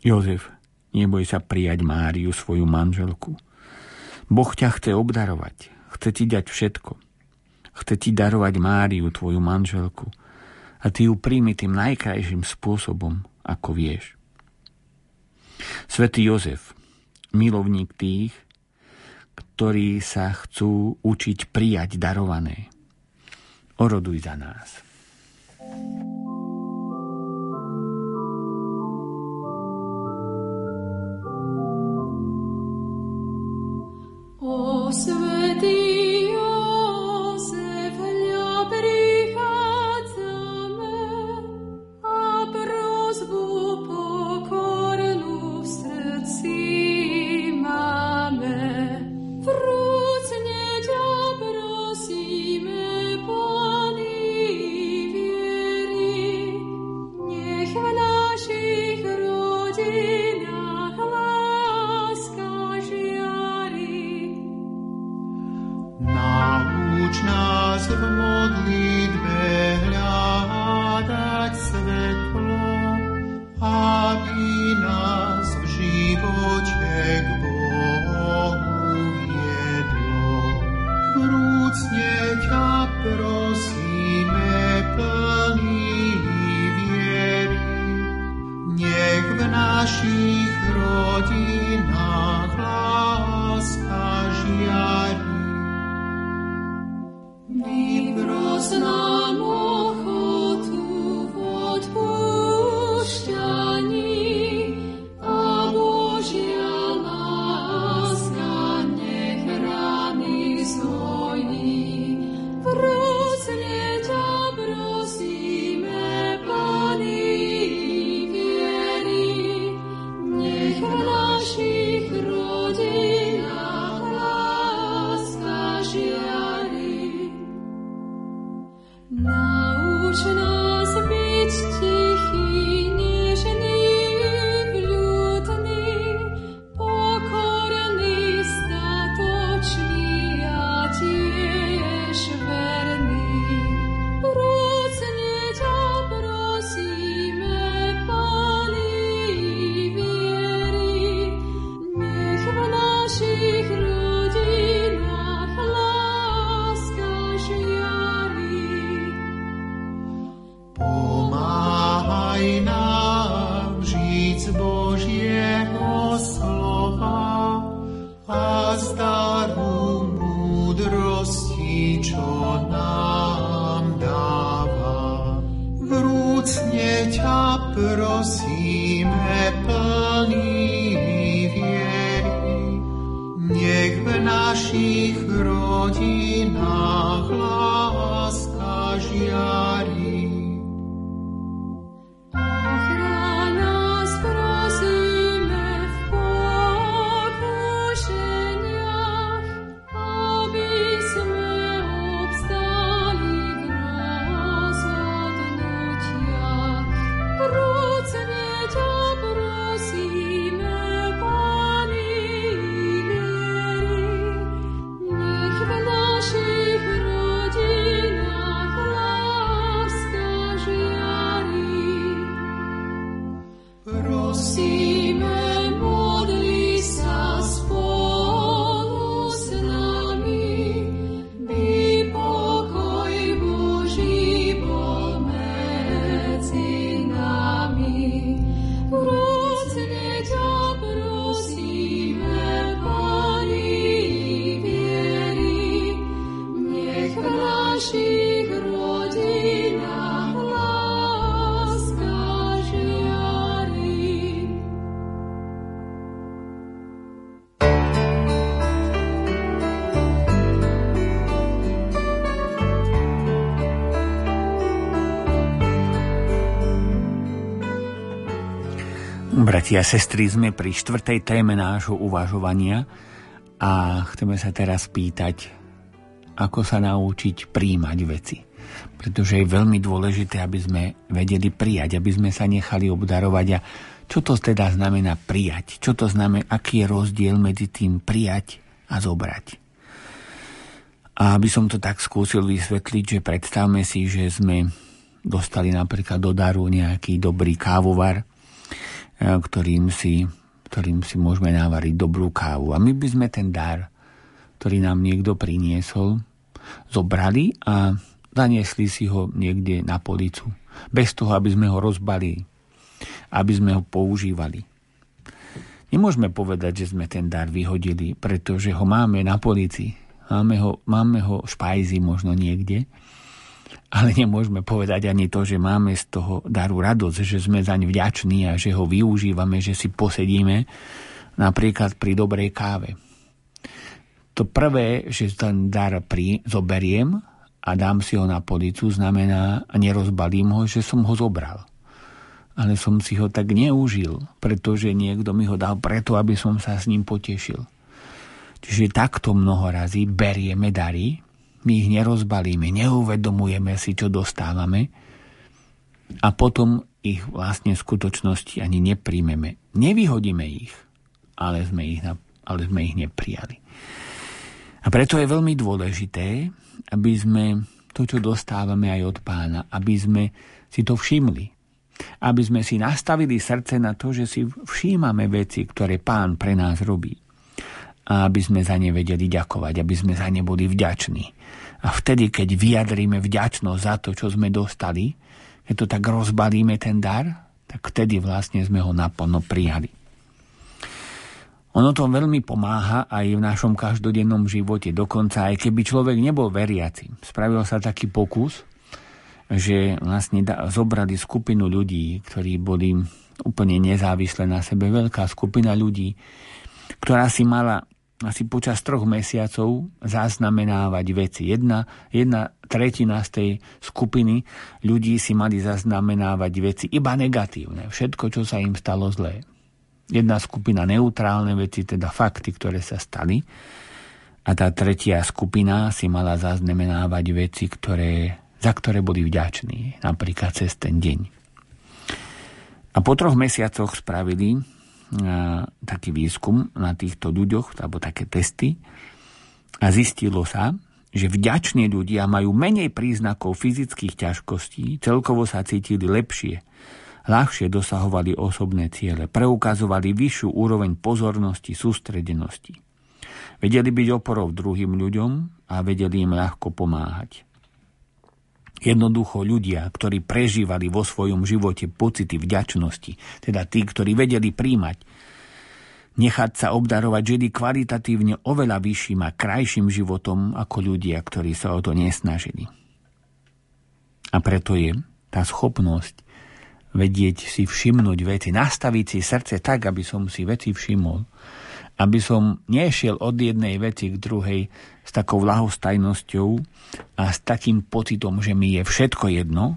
Jozef, 0.00 0.48
neboj 0.96 1.24
sa 1.28 1.44
prijať 1.44 1.84
Máriu, 1.84 2.32
svoju 2.32 2.64
manželku. 2.64 3.36
Boh 4.30 4.50
ťa 4.54 4.78
chce 4.78 4.90
obdarovať, 4.94 5.68
chce 5.96 6.08
ti 6.14 6.24
dať 6.24 6.46
všetko. 6.48 6.92
Chce 7.80 7.94
ti 7.96 8.10
darovať 8.12 8.54
Máriu, 8.60 9.08
tvoju 9.08 9.40
manželku. 9.40 10.12
A 10.80 10.88
ty 10.88 11.08
ju 11.08 11.16
príjmi 11.16 11.52
tým 11.56 11.76
najkrajším 11.76 12.44
spôsobom, 12.44 13.24
ako 13.44 13.72
vieš. 13.72 14.19
Svetý 15.88 16.28
Jozef, 16.28 16.72
milovník 17.32 17.94
tých, 17.96 18.34
ktorí 19.34 20.00
sa 20.00 20.32
chcú 20.32 20.96
učiť 21.00 21.52
prijať 21.52 21.96
darované. 22.00 22.72
Oroduj 23.80 24.24
za 24.24 24.36
nás. 24.36 24.84
O 34.40 34.88
svetý 34.92 35.39
Bratia 269.70 269.86
a 269.86 269.94
sestry, 269.94 270.26
sme 270.26 270.50
pri 270.50 270.74
štvrtej 270.74 271.22
téme 271.22 271.54
nášho 271.54 271.94
uvažovania 271.94 272.90
a 273.62 274.02
chceme 274.02 274.34
sa 274.34 274.50
teraz 274.50 274.90
pýtať, 274.90 275.46
ako 276.34 276.66
sa 276.66 276.82
naučiť 276.82 277.54
príjmať 277.54 277.98
veci. 278.02 278.42
Pretože 278.98 279.38
je 279.38 279.46
veľmi 279.46 279.78
dôležité, 279.78 280.42
aby 280.42 280.58
sme 280.58 280.82
vedeli 281.06 281.54
prijať, 281.54 282.02
aby 282.02 282.10
sme 282.10 282.34
sa 282.34 282.50
nechali 282.50 282.90
obdarovať 282.90 283.46
a 283.54 283.58
čo 284.10 284.18
to 284.26 284.34
teda 284.34 284.74
znamená 284.74 285.14
prijať? 285.14 285.78
Čo 285.78 285.94
to 285.94 286.10
znamená, 286.10 286.50
aký 286.50 286.82
je 286.82 286.90
rozdiel 286.90 287.38
medzi 287.38 287.70
tým 287.70 288.02
prijať 288.02 288.58
a 288.90 288.98
zobrať? 288.98 289.54
A 291.14 291.38
aby 291.38 291.46
som 291.46 291.70
to 291.70 291.78
tak 291.78 292.02
skúsil 292.02 292.42
vysvetliť, 292.42 293.04
že 293.06 293.18
predstavme 293.22 293.86
si, 293.86 294.10
že 294.10 294.34
sme 294.34 294.66
dostali 295.22 295.70
napríklad 295.70 296.18
do 296.18 296.34
daru 296.34 296.66
nejaký 296.66 297.22
dobrý 297.22 297.54
kávovar, 297.54 298.26
ktorým 299.20 299.92
si, 299.92 300.24
ktorým 300.72 301.04
si 301.04 301.20
môžeme 301.20 301.52
navariť 301.52 301.94
dobrú 301.94 302.32
kávu. 302.32 302.72
A 302.72 302.80
my 302.80 302.96
by 302.96 303.06
sme 303.06 303.26
ten 303.28 303.52
dar, 303.52 303.92
ktorý 304.56 304.80
nám 304.80 305.04
niekto 305.04 305.36
priniesol, 305.36 306.24
zobrali 306.88 307.52
a 307.68 307.94
zaniesli 308.32 308.88
si 308.88 309.04
ho 309.12 309.28
niekde 309.32 309.84
na 309.84 310.00
policu. 310.00 310.48
Bez 310.88 311.12
toho, 311.12 311.36
aby 311.36 311.52
sme 311.52 311.68
ho 311.68 311.76
rozbali, 311.82 312.40
aby 313.36 313.52
sme 313.52 313.76
ho 313.76 313.82
používali. 313.84 314.64
Nemôžeme 315.90 316.30
povedať, 316.30 316.86
že 316.86 316.94
sme 316.94 317.10
ten 317.10 317.26
dar 317.26 317.50
vyhodili, 317.50 318.14
pretože 318.14 318.70
ho 318.70 318.86
máme 318.86 319.26
na 319.26 319.42
polici. 319.42 319.98
Máme 320.30 320.62
ho, 320.62 320.78
máme 320.86 321.18
ho 321.26 321.42
špajzi 321.42 321.98
možno 321.98 322.30
niekde 322.38 322.86
ale 323.90 324.14
nemôžeme 324.14 324.62
povedať 324.62 325.10
ani 325.10 325.26
to, 325.26 325.42
že 325.42 325.58
máme 325.58 325.98
z 325.98 326.14
toho 326.14 326.46
daru 326.46 326.78
radosť, 326.78 327.26
že 327.26 327.38
sme 327.42 327.58
zaň 327.58 327.90
vďační 327.90 328.46
a 328.46 328.54
že 328.54 328.70
ho 328.70 328.86
využívame, 328.86 329.58
že 329.58 329.74
si 329.74 329.90
posedíme 329.90 330.62
napríklad 331.34 331.98
pri 331.98 332.14
dobrej 332.14 332.54
káve. 332.54 332.94
To 334.38 334.46
prvé, 334.46 335.10
že 335.10 335.34
ten 335.34 335.68
dar 335.68 335.98
pri, 336.06 336.38
zoberiem 336.46 337.18
a 337.60 337.70
dám 337.74 337.98
si 337.98 338.14
ho 338.14 338.24
na 338.30 338.38
policu, 338.38 338.88
znamená, 338.88 339.66
a 339.66 339.74
nerozbalím 339.74 340.54
ho, 340.54 340.62
že 340.70 340.86
som 340.86 341.02
ho 341.02 341.14
zobral. 341.18 341.66
Ale 342.54 342.78
som 342.78 343.02
si 343.02 343.18
ho 343.18 343.26
tak 343.26 343.50
neužil, 343.50 344.22
pretože 344.38 344.94
niekto 344.94 345.34
mi 345.34 345.50
ho 345.50 345.58
dal 345.58 345.82
preto, 345.82 346.14
aby 346.14 346.38
som 346.38 346.62
sa 346.62 346.78
s 346.78 346.86
ním 346.86 347.02
potešil. 347.02 347.58
Čiže 348.60 348.92
takto 348.92 349.34
mnoho 349.34 349.72
razy 349.72 350.06
berieme 350.06 350.70
dary, 350.70 351.18
my 351.64 351.72
ich 351.76 351.88
nerozbalíme, 351.92 352.72
neuvedomujeme 352.72 353.76
si, 353.76 353.92
čo 353.92 354.08
dostávame 354.08 354.88
a 356.24 356.28
potom 356.32 356.82
ich 357.00 357.24
vlastne 357.28 357.72
v 357.72 357.82
skutočnosti 357.84 358.60
ani 358.60 358.80
nepríjmeme. 358.80 359.72
Nevyhodíme 359.76 360.44
ich, 360.44 360.72
ale 361.36 361.64
sme 361.64 361.86
ich, 361.88 362.00
ale 362.44 362.60
sme 362.68 362.80
ich 362.84 362.94
neprijali. 362.96 363.56
A 364.80 364.86
preto 364.88 365.20
je 365.20 365.28
veľmi 365.28 365.52
dôležité, 365.56 366.48
aby 366.92 367.12
sme 367.16 367.44
to, 367.92 368.08
čo 368.08 368.18
dostávame 368.20 368.88
aj 368.88 369.02
od 369.04 369.18
pána, 369.20 369.60
aby 369.68 369.94
sme 369.96 370.22
si 370.72 370.80
to 370.80 370.96
všimli. 370.96 371.52
Aby 372.24 372.40
sme 372.40 372.60
si 372.64 372.80
nastavili 372.80 373.36
srdce 373.36 373.76
na 373.76 373.92
to, 373.92 374.16
že 374.16 374.24
si 374.24 374.40
všímame 374.48 375.28
veci, 375.28 375.68
ktoré 375.68 376.00
pán 376.00 376.40
pre 376.40 376.56
nás 376.56 376.80
robí. 376.80 377.12
A 378.10 378.26
aby 378.26 378.42
sme 378.42 378.66
za 378.66 378.74
ne 378.74 378.90
vedeli 378.90 379.30
ďakovať, 379.30 379.74
aby 379.78 379.94
sme 379.94 380.12
za 380.18 380.26
ne 380.26 380.42
boli 380.42 380.66
vďační 380.66 381.24
a 381.80 381.88
vtedy, 381.88 382.28
keď 382.28 382.48
vyjadríme 382.60 383.18
vďačnosť 383.24 383.80
za 383.80 383.94
to, 383.96 384.12
čo 384.12 384.28
sme 384.28 384.52
dostali, 384.52 385.16
keď 385.64 385.74
to 385.76 385.86
tak 385.88 386.02
rozbalíme 386.04 386.76
ten 386.76 387.00
dar, 387.00 387.48
tak 387.64 387.80
vtedy 387.88 388.20
vlastne 388.20 388.60
sme 388.60 388.84
ho 388.84 388.92
naplno 388.92 389.40
prijali. 389.40 389.88
Ono 391.70 391.94
to 391.94 392.10
veľmi 392.10 392.42
pomáha 392.42 393.06
aj 393.06 393.26
v 393.30 393.40
našom 393.40 393.78
každodennom 393.78 394.50
živote. 394.50 394.90
Dokonca 394.90 395.54
aj 395.54 395.56
keby 395.56 395.80
človek 395.86 396.18
nebol 396.18 396.50
veriaci. 396.50 397.22
Spravil 397.22 397.62
sa 397.62 397.78
taký 397.78 398.10
pokus, 398.10 398.66
že 399.46 399.94
vlastne 400.02 400.42
zobrali 400.66 401.14
skupinu 401.14 401.70
ľudí, 401.70 402.26
ktorí 402.26 402.58
boli 402.58 402.98
úplne 403.46 403.78
nezávislé 403.78 404.50
na 404.50 404.66
sebe. 404.66 404.90
Veľká 404.90 405.30
skupina 405.30 405.72
ľudí, 405.78 406.18
ktorá 406.98 407.30
si 407.30 407.46
mala 407.46 407.86
asi 408.20 408.44
počas 408.44 408.84
troch 408.84 409.08
mesiacov 409.08 409.88
zaznamenávať 410.04 411.06
veci. 411.16 411.42
Jedna, 411.48 411.88
jedna 412.12 412.52
tretina 412.68 413.24
z 413.24 413.28
tej 413.32 413.50
skupiny 413.80 414.44
ľudí 414.84 415.16
si 415.16 415.32
mali 415.32 415.56
zaznamenávať 415.56 416.52
veci 416.60 416.86
iba 416.92 417.16
negatívne. 417.16 417.88
Všetko, 417.88 418.28
čo 418.28 418.44
sa 418.44 418.60
im 418.60 418.76
stalo 418.76 419.08
zlé. 419.08 419.40
Jedna 420.10 420.36
skupina 420.36 420.84
neutrálne 420.84 421.56
veci, 421.56 421.88
teda 421.88 422.12
fakty, 422.12 422.52
ktoré 422.52 422.84
sa 422.84 423.00
stali. 423.00 423.40
A 424.44 424.50
tá 424.52 424.68
tretia 424.74 425.24
skupina 425.24 425.88
si 425.88 426.10
mala 426.10 426.36
zaznamenávať 426.36 427.24
veci, 427.32 427.72
ktoré, 427.72 428.36
za 428.60 428.72
ktoré 428.76 429.00
boli 429.00 429.24
vďační. 429.24 430.04
Napríklad 430.04 430.52
cez 430.52 430.76
ten 430.76 431.00
deň. 431.00 431.40
A 432.90 432.98
po 433.00 433.14
troch 433.14 433.38
mesiacoch 433.38 433.94
spravili 433.96 434.58
taký 435.82 436.14
výskum 436.14 436.70
na 436.78 436.94
týchto 436.94 437.34
ľuďoch, 437.34 437.74
alebo 437.82 437.98
také 437.98 438.30
testy 438.30 438.78
a 439.82 439.90
zistilo 439.90 440.46
sa, 440.46 440.70
že 441.10 441.26
vďační 441.26 441.90
ľudia 441.90 442.30
majú 442.30 442.54
menej 442.54 442.94
príznakov 442.94 443.58
fyzických 443.58 444.14
ťažkostí, 444.14 445.02
celkovo 445.02 445.42
sa 445.42 445.66
cítili 445.66 446.06
lepšie, 446.06 446.62
ľahšie 447.26 447.66
dosahovali 447.66 448.38
osobné 448.38 448.86
ciele, 448.94 449.26
preukazovali 449.26 450.14
vyššiu 450.14 450.54
úroveň 450.54 450.94
pozornosti, 450.94 451.74
sústredenosti. 451.74 452.78
Vedeli 453.58 453.90
byť 453.90 454.08
oporou 454.14 454.54
druhým 454.54 454.94
ľuďom 454.94 455.30
a 455.68 455.82
vedeli 455.82 456.22
im 456.22 456.32
ľahko 456.32 456.70
pomáhať. 456.70 457.49
Jednoducho 458.80 459.44
ľudia, 459.44 459.84
ktorí 459.92 460.24
prežívali 460.24 460.88
vo 460.88 461.04
svojom 461.04 461.44
živote 461.44 461.84
pocity 461.86 462.40
vďačnosti, 462.40 463.44
teda 463.44 463.68
tí, 463.68 463.84
ktorí 463.84 464.16
vedeli 464.16 464.56
príjmať, 464.56 464.98
nechať 466.16 466.50
sa 466.56 466.68
obdarovať 466.72 467.22
žili 467.22 467.46
kvalitatívne 467.52 468.40
oveľa 468.44 468.80
vyšším 468.80 469.20
a 469.20 469.36
krajším 469.36 469.92
životom 469.92 470.56
ako 470.56 470.96
ľudia, 470.96 471.20
ktorí 471.20 471.52
sa 471.52 471.76
o 471.76 471.80
to 471.84 471.92
nesnažili. 471.92 472.66
A 474.32 474.38
preto 474.40 474.74
je 474.76 474.96
tá 475.28 475.44
schopnosť 475.44 476.24
vedieť 476.90 477.46
si 477.46 477.62
všimnúť 477.68 478.18
veci, 478.26 478.48
nastaviť 478.50 479.06
si 479.06 479.18
srdce 479.22 479.62
tak, 479.62 479.86
aby 479.86 480.02
som 480.02 480.26
si 480.26 480.42
veci 480.42 480.74
všimol, 480.74 481.29
aby 482.00 482.16
som 482.16 482.64
nešiel 482.64 483.20
od 483.20 483.36
jednej 483.36 483.76
veci 483.76 484.08
k 484.08 484.16
druhej 484.16 484.72
s 485.04 485.10
takou 485.12 485.44
lahostajnosťou 485.44 486.48
a 487.20 487.28
s 487.28 487.44
takým 487.44 487.84
pocitom, 487.84 488.40
že 488.40 488.56
mi 488.56 488.80
je 488.80 488.82
všetko 488.88 489.28
jedno, 489.28 489.76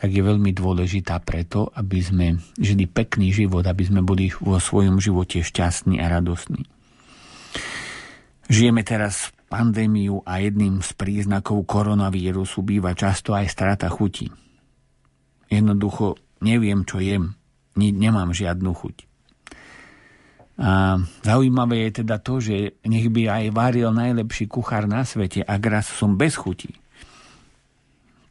tak 0.00 0.12
je 0.12 0.20
veľmi 0.24 0.52
dôležitá 0.52 1.20
preto, 1.24 1.68
aby 1.76 2.00
sme 2.00 2.26
žili 2.56 2.84
pekný 2.88 3.32
život, 3.32 3.64
aby 3.64 3.84
sme 3.84 4.00
boli 4.04 4.32
vo 4.36 4.60
svojom 4.60 5.00
živote 5.00 5.40
šťastní 5.44 6.00
a 6.00 6.08
radosní. 6.08 6.64
Žijeme 8.48 8.84
teraz 8.84 9.32
pandémiu 9.48 10.20
a 10.28 10.44
jedným 10.44 10.84
z 10.84 10.92
príznakov 10.92 11.64
koronavírusu 11.64 12.60
býva 12.60 12.92
často 12.92 13.32
aj 13.32 13.48
strata 13.48 13.88
chuti. 13.88 14.28
Jednoducho 15.48 16.20
neviem, 16.44 16.84
čo 16.84 17.00
jem. 17.00 17.32
Nemám 17.76 18.36
žiadnu 18.36 18.70
chuť. 18.76 19.13
A 20.54 21.02
zaujímavé 21.26 21.90
je 21.90 22.04
teda 22.04 22.22
to, 22.22 22.38
že 22.38 22.78
nech 22.86 23.10
by 23.10 23.26
aj 23.26 23.44
varil 23.50 23.90
najlepší 23.90 24.46
kuchár 24.46 24.86
na 24.86 25.02
svete, 25.02 25.42
ak 25.42 25.62
raz 25.66 25.90
som 25.90 26.14
bez 26.14 26.38
chuti, 26.38 26.70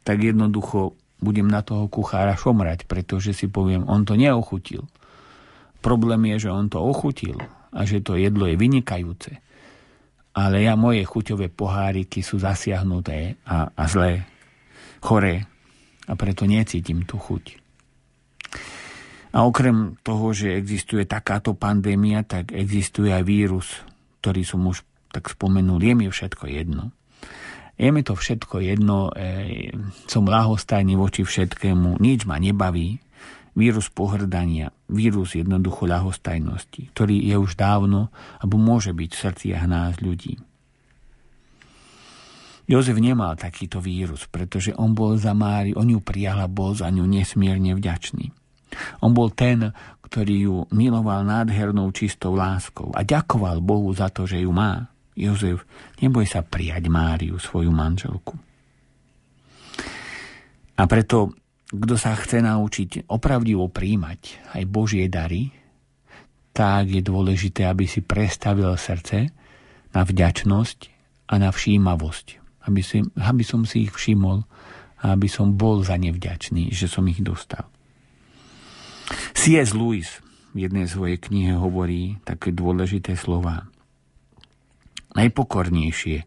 tak 0.08 0.24
jednoducho 0.24 0.96
budem 1.20 1.48
na 1.48 1.60
toho 1.60 1.88
kuchára 1.88 2.36
šomrať, 2.36 2.88
pretože 2.88 3.36
si 3.36 3.48
poviem, 3.48 3.84
on 3.88 4.08
to 4.08 4.16
neochutil. 4.16 4.88
Problém 5.84 6.32
je, 6.36 6.48
že 6.48 6.50
on 6.52 6.68
to 6.72 6.80
ochutil 6.80 7.36
a 7.72 7.84
že 7.84 8.00
to 8.00 8.16
jedlo 8.16 8.48
je 8.48 8.56
vynikajúce. 8.56 9.32
Ale 10.34 10.64
ja 10.64 10.74
moje 10.80 11.04
chuťové 11.04 11.52
poháriky 11.52 12.24
sú 12.24 12.40
zasiahnuté 12.40 13.36
a, 13.44 13.68
a 13.68 13.84
zlé, 13.84 14.24
choré 15.04 15.44
a 16.08 16.12
preto 16.16 16.48
necítim 16.48 17.04
tú 17.04 17.20
chuť. 17.20 17.63
A 19.34 19.42
okrem 19.42 19.98
toho, 20.06 20.30
že 20.30 20.54
existuje 20.54 21.02
takáto 21.10 21.58
pandémia, 21.58 22.22
tak 22.22 22.54
existuje 22.54 23.10
aj 23.10 23.24
vírus, 23.26 23.66
ktorý 24.22 24.46
som 24.46 24.62
už 24.62 24.86
tak 25.10 25.26
spomenul. 25.26 25.82
Je 25.82 25.92
mi 25.98 26.06
všetko 26.06 26.46
jedno. 26.46 26.94
Je 27.74 27.90
mi 27.90 28.06
to 28.06 28.14
všetko 28.14 28.62
jedno, 28.62 29.10
e, 29.10 29.74
som 30.06 30.22
ľahostajný 30.22 30.94
voči 30.94 31.26
všetkému, 31.26 31.98
nič 31.98 32.22
ma 32.30 32.38
nebaví. 32.38 33.02
Vírus 33.58 33.90
pohrdania, 33.90 34.70
vírus 34.86 35.34
jednoducho 35.34 35.86
ľahostajnosti, 35.86 36.94
ktorý 36.94 37.22
je 37.26 37.34
už 37.38 37.58
dávno, 37.58 38.14
alebo 38.38 38.58
môže 38.58 38.94
byť 38.94 39.10
v 39.10 39.22
srdciach 39.22 39.64
nás 39.66 39.98
ľudí. 39.98 40.38
Jozef 42.70 42.98
nemal 42.98 43.34
takýto 43.34 43.82
vírus, 43.82 44.26
pretože 44.30 44.74
on 44.74 44.94
bol 44.94 45.18
za 45.18 45.34
Mári, 45.34 45.74
on 45.74 45.90
ju 45.90 45.98
prijal 45.98 46.46
bol 46.50 46.74
za 46.74 46.90
ňu 46.90 47.06
nesmierne 47.06 47.74
vďačný. 47.74 48.43
On 49.02 49.10
bol 49.10 49.32
ten, 49.32 49.72
ktorý 50.04 50.36
ju 50.46 50.56
miloval 50.70 51.26
nádhernou 51.26 51.90
čistou 51.90 52.38
láskou 52.38 52.94
a 52.94 53.02
ďakoval 53.02 53.58
Bohu 53.58 53.90
za 53.90 54.12
to, 54.12 54.28
že 54.28 54.44
ju 54.44 54.54
má. 54.54 54.94
Jozef, 55.14 55.66
neboj 56.02 56.26
sa 56.26 56.42
prijať 56.42 56.90
Máriu, 56.90 57.38
svoju 57.38 57.70
manželku. 57.70 58.34
A 60.74 60.82
preto, 60.90 61.34
kto 61.70 61.94
sa 61.94 62.18
chce 62.18 62.42
naučiť 62.42 63.06
opravdivo 63.10 63.70
príjmať 63.70 64.54
aj 64.58 64.62
Božie 64.66 65.06
dary, 65.06 65.54
tak 66.54 66.90
je 66.90 67.02
dôležité, 67.02 67.66
aby 67.66 67.86
si 67.90 68.02
prestavil 68.02 68.70
srdce 68.78 69.34
na 69.90 70.02
vďačnosť 70.06 70.78
a 71.30 71.34
na 71.42 71.50
všímavosť. 71.50 72.26
Aby, 72.70 72.80
si, 72.80 73.02
aby 73.18 73.42
som 73.42 73.66
si 73.66 73.90
ich 73.90 73.92
všimol 73.92 74.46
a 75.02 75.18
aby 75.18 75.26
som 75.26 75.58
bol 75.58 75.82
za 75.82 75.98
nevďačný, 75.98 76.70
že 76.70 76.86
som 76.86 77.04
ich 77.10 77.18
dostal. 77.20 77.73
C.S. 79.36 79.76
Lewis 79.76 80.24
v 80.56 80.68
jednej 80.68 80.88
svojej 80.88 81.18
knihe 81.20 81.58
hovorí 81.58 82.22
také 82.24 82.54
dôležité 82.54 83.18
slova 83.18 83.68
najpokornejšie 85.14 86.18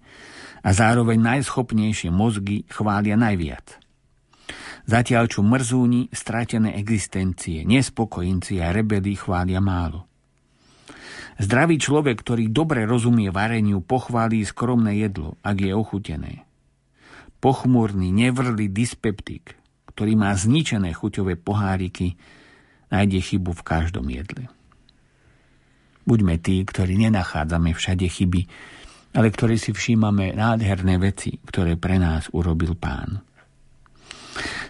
a 0.63 0.69
zároveň 0.71 1.19
najschopnejšie 1.19 2.09
mozgy 2.09 2.63
chvália 2.71 3.19
najviac. 3.19 3.83
Zatiaľ 4.87 5.27
čo 5.27 5.43
mrzúni 5.43 6.07
stratené 6.15 6.79
existencie, 6.79 7.67
nespokojinci 7.67 8.63
a 8.63 8.71
rebeli 8.71 9.19
chvália 9.19 9.59
málo. 9.59 10.07
Zdravý 11.37 11.77
človek, 11.77 12.23
ktorý 12.23 12.49
dobre 12.49 12.87
rozumie 12.87 13.29
vareniu, 13.29 13.83
pochválí 13.83 14.41
skromné 14.47 14.97
jedlo, 14.97 15.37
ak 15.43 15.57
je 15.59 15.71
ochutené. 15.75 16.33
Pochmúrny, 17.37 18.09
nevrlý 18.09 18.71
dyspeptik, 18.71 19.53
ktorý 19.93 20.17
má 20.17 20.33
zničené 20.33 20.95
chuťové 20.97 21.37
poháriky, 21.37 22.17
nájde 22.91 23.19
chybu 23.19 23.51
v 23.55 23.65
každom 23.65 24.07
jedle. 24.07 24.47
Buďme 26.07 26.39
tí, 26.39 26.63
ktorí 26.63 26.95
nenachádzame 27.03 27.75
všade 27.75 28.07
chyby, 28.07 28.47
ale 29.11 29.27
ktorí 29.27 29.59
si 29.59 29.75
všímame 29.75 30.31
nádherné 30.35 30.95
veci, 31.01 31.35
ktoré 31.43 31.75
pre 31.75 31.99
nás 31.99 32.31
urobil 32.31 32.79
Pán. 32.79 33.19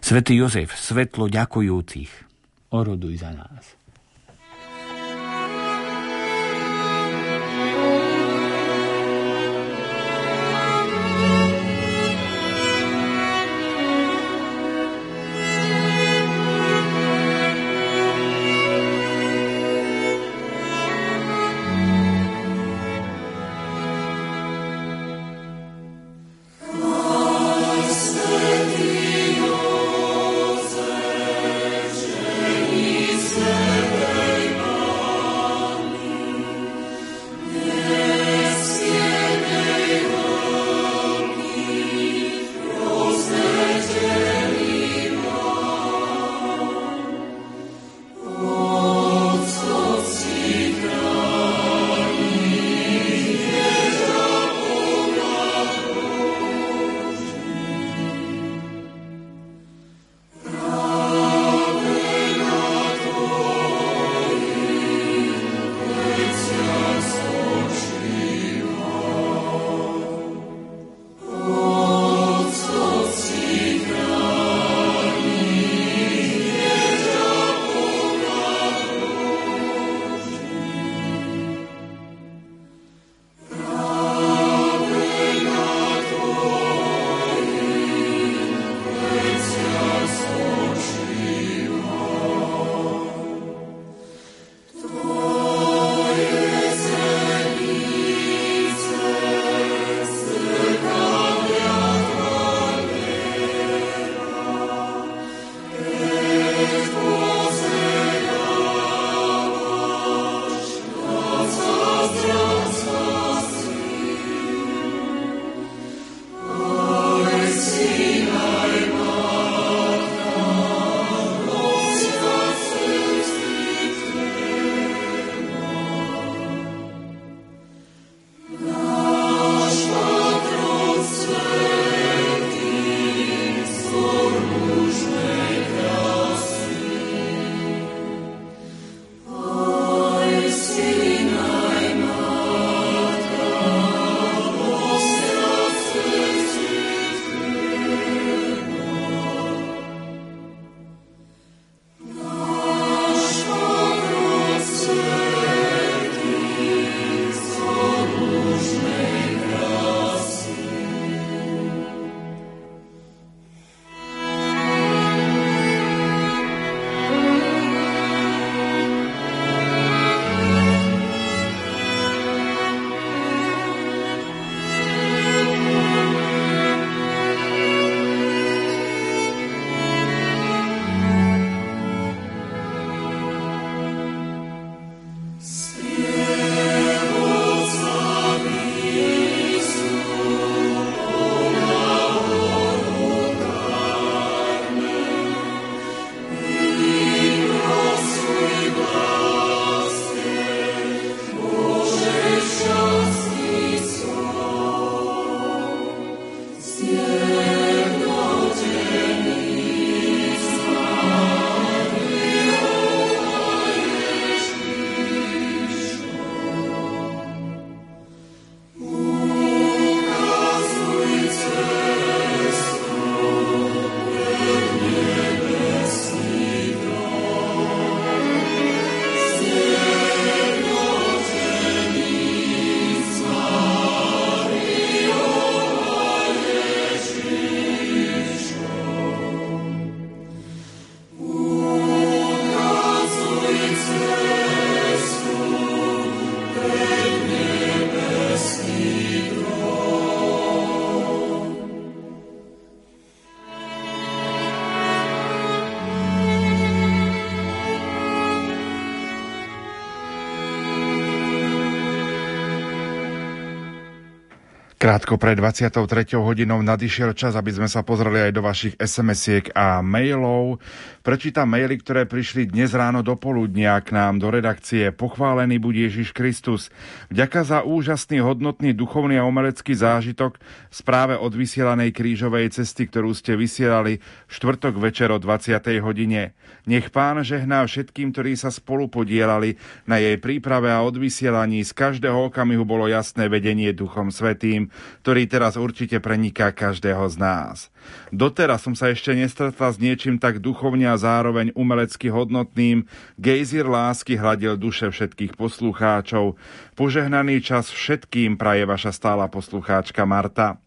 Svetý 0.01 0.39
Jozef, 0.39 0.73
svetlo 0.73 1.27
ďakujúcich, 1.27 2.11
oroduj 2.73 3.21
za 3.21 3.35
nás. 3.35 3.77
Krátko 264.87 265.19
pred 265.19 265.35
23. 265.35 266.15
hodinou 266.15 266.63
nadišiel 266.63 267.11
čas, 267.11 267.35
aby 267.35 267.51
sme 267.51 267.67
sa 267.67 267.83
pozreli 267.83 268.23
aj 268.23 268.31
do 268.31 268.39
vašich 268.39 268.79
SMS-iek 268.79 269.51
a 269.51 269.83
mailov. 269.83 270.63
Prečítam 271.07 271.47
maily, 271.47 271.79
ktoré 271.79 272.03
prišli 272.03 272.51
dnes 272.51 272.75
ráno 272.75 272.99
do 272.99 273.15
poludnia 273.15 273.79
k 273.79 273.95
nám 273.95 274.19
do 274.19 274.27
redakcie. 274.27 274.91
Pochválený 274.91 275.55
buď 275.55 275.87
Ježiš 275.87 276.11
Kristus. 276.11 276.67
Vďaka 277.07 277.47
za 277.47 277.59
úžasný, 277.63 278.19
hodnotný, 278.19 278.75
duchovný 278.75 279.15
a 279.15 279.23
umelecký 279.23 279.71
zážitok 279.71 280.35
správe 280.67 281.15
od 281.15 281.31
vysielanej 281.31 281.95
krížovej 281.95 282.59
cesty, 282.59 282.91
ktorú 282.91 283.15
ste 283.15 283.39
vysielali 283.39 284.03
štvrtok 284.27 284.75
večer 284.75 285.07
o 285.15 285.15
20. 285.15 285.55
hodine. 285.79 286.35
Nech 286.67 286.91
pán 286.91 287.23
žehná 287.23 287.63
všetkým, 287.63 288.11
ktorí 288.11 288.35
sa 288.35 288.51
spolu 288.51 288.91
podielali 288.91 289.55
na 289.87 290.03
jej 290.03 290.19
príprave 290.19 290.67
a 290.75 290.83
odvysielaní. 290.83 291.63
Z 291.63 291.71
každého 291.71 292.27
okamihu 292.35 292.67
bolo 292.67 292.83
jasné 292.91 293.31
vedenie 293.31 293.71
Duchom 293.71 294.11
Svetým 294.11 294.67
ktorý 295.07 295.23
teraz 295.23 295.55
určite 295.55 296.03
preniká 296.03 296.51
každého 296.51 297.07
z 297.07 297.15
nás. 297.15 297.71
Doteraz 298.11 298.67
som 298.67 298.75
sa 298.75 298.91
ešte 298.91 299.15
nestretla 299.15 299.71
s 299.71 299.79
niečím 299.79 300.19
tak 300.19 300.43
duchovne 300.43 300.91
a 300.91 300.96
zároveň 300.97 301.53
umelecky 301.53 302.09
hodnotným. 302.09 302.89
Gejzír 303.15 303.69
lásky 303.69 304.17
hladil 304.17 304.57
duše 304.57 304.91
všetkých 304.91 305.37
poslucháčov. 305.37 306.35
Požehnaný 306.73 307.45
čas 307.45 307.69
všetkým 307.69 308.35
praje 308.35 308.65
vaša 308.65 308.91
stála 308.91 309.29
poslucháčka 309.31 310.03
Marta. 310.03 310.59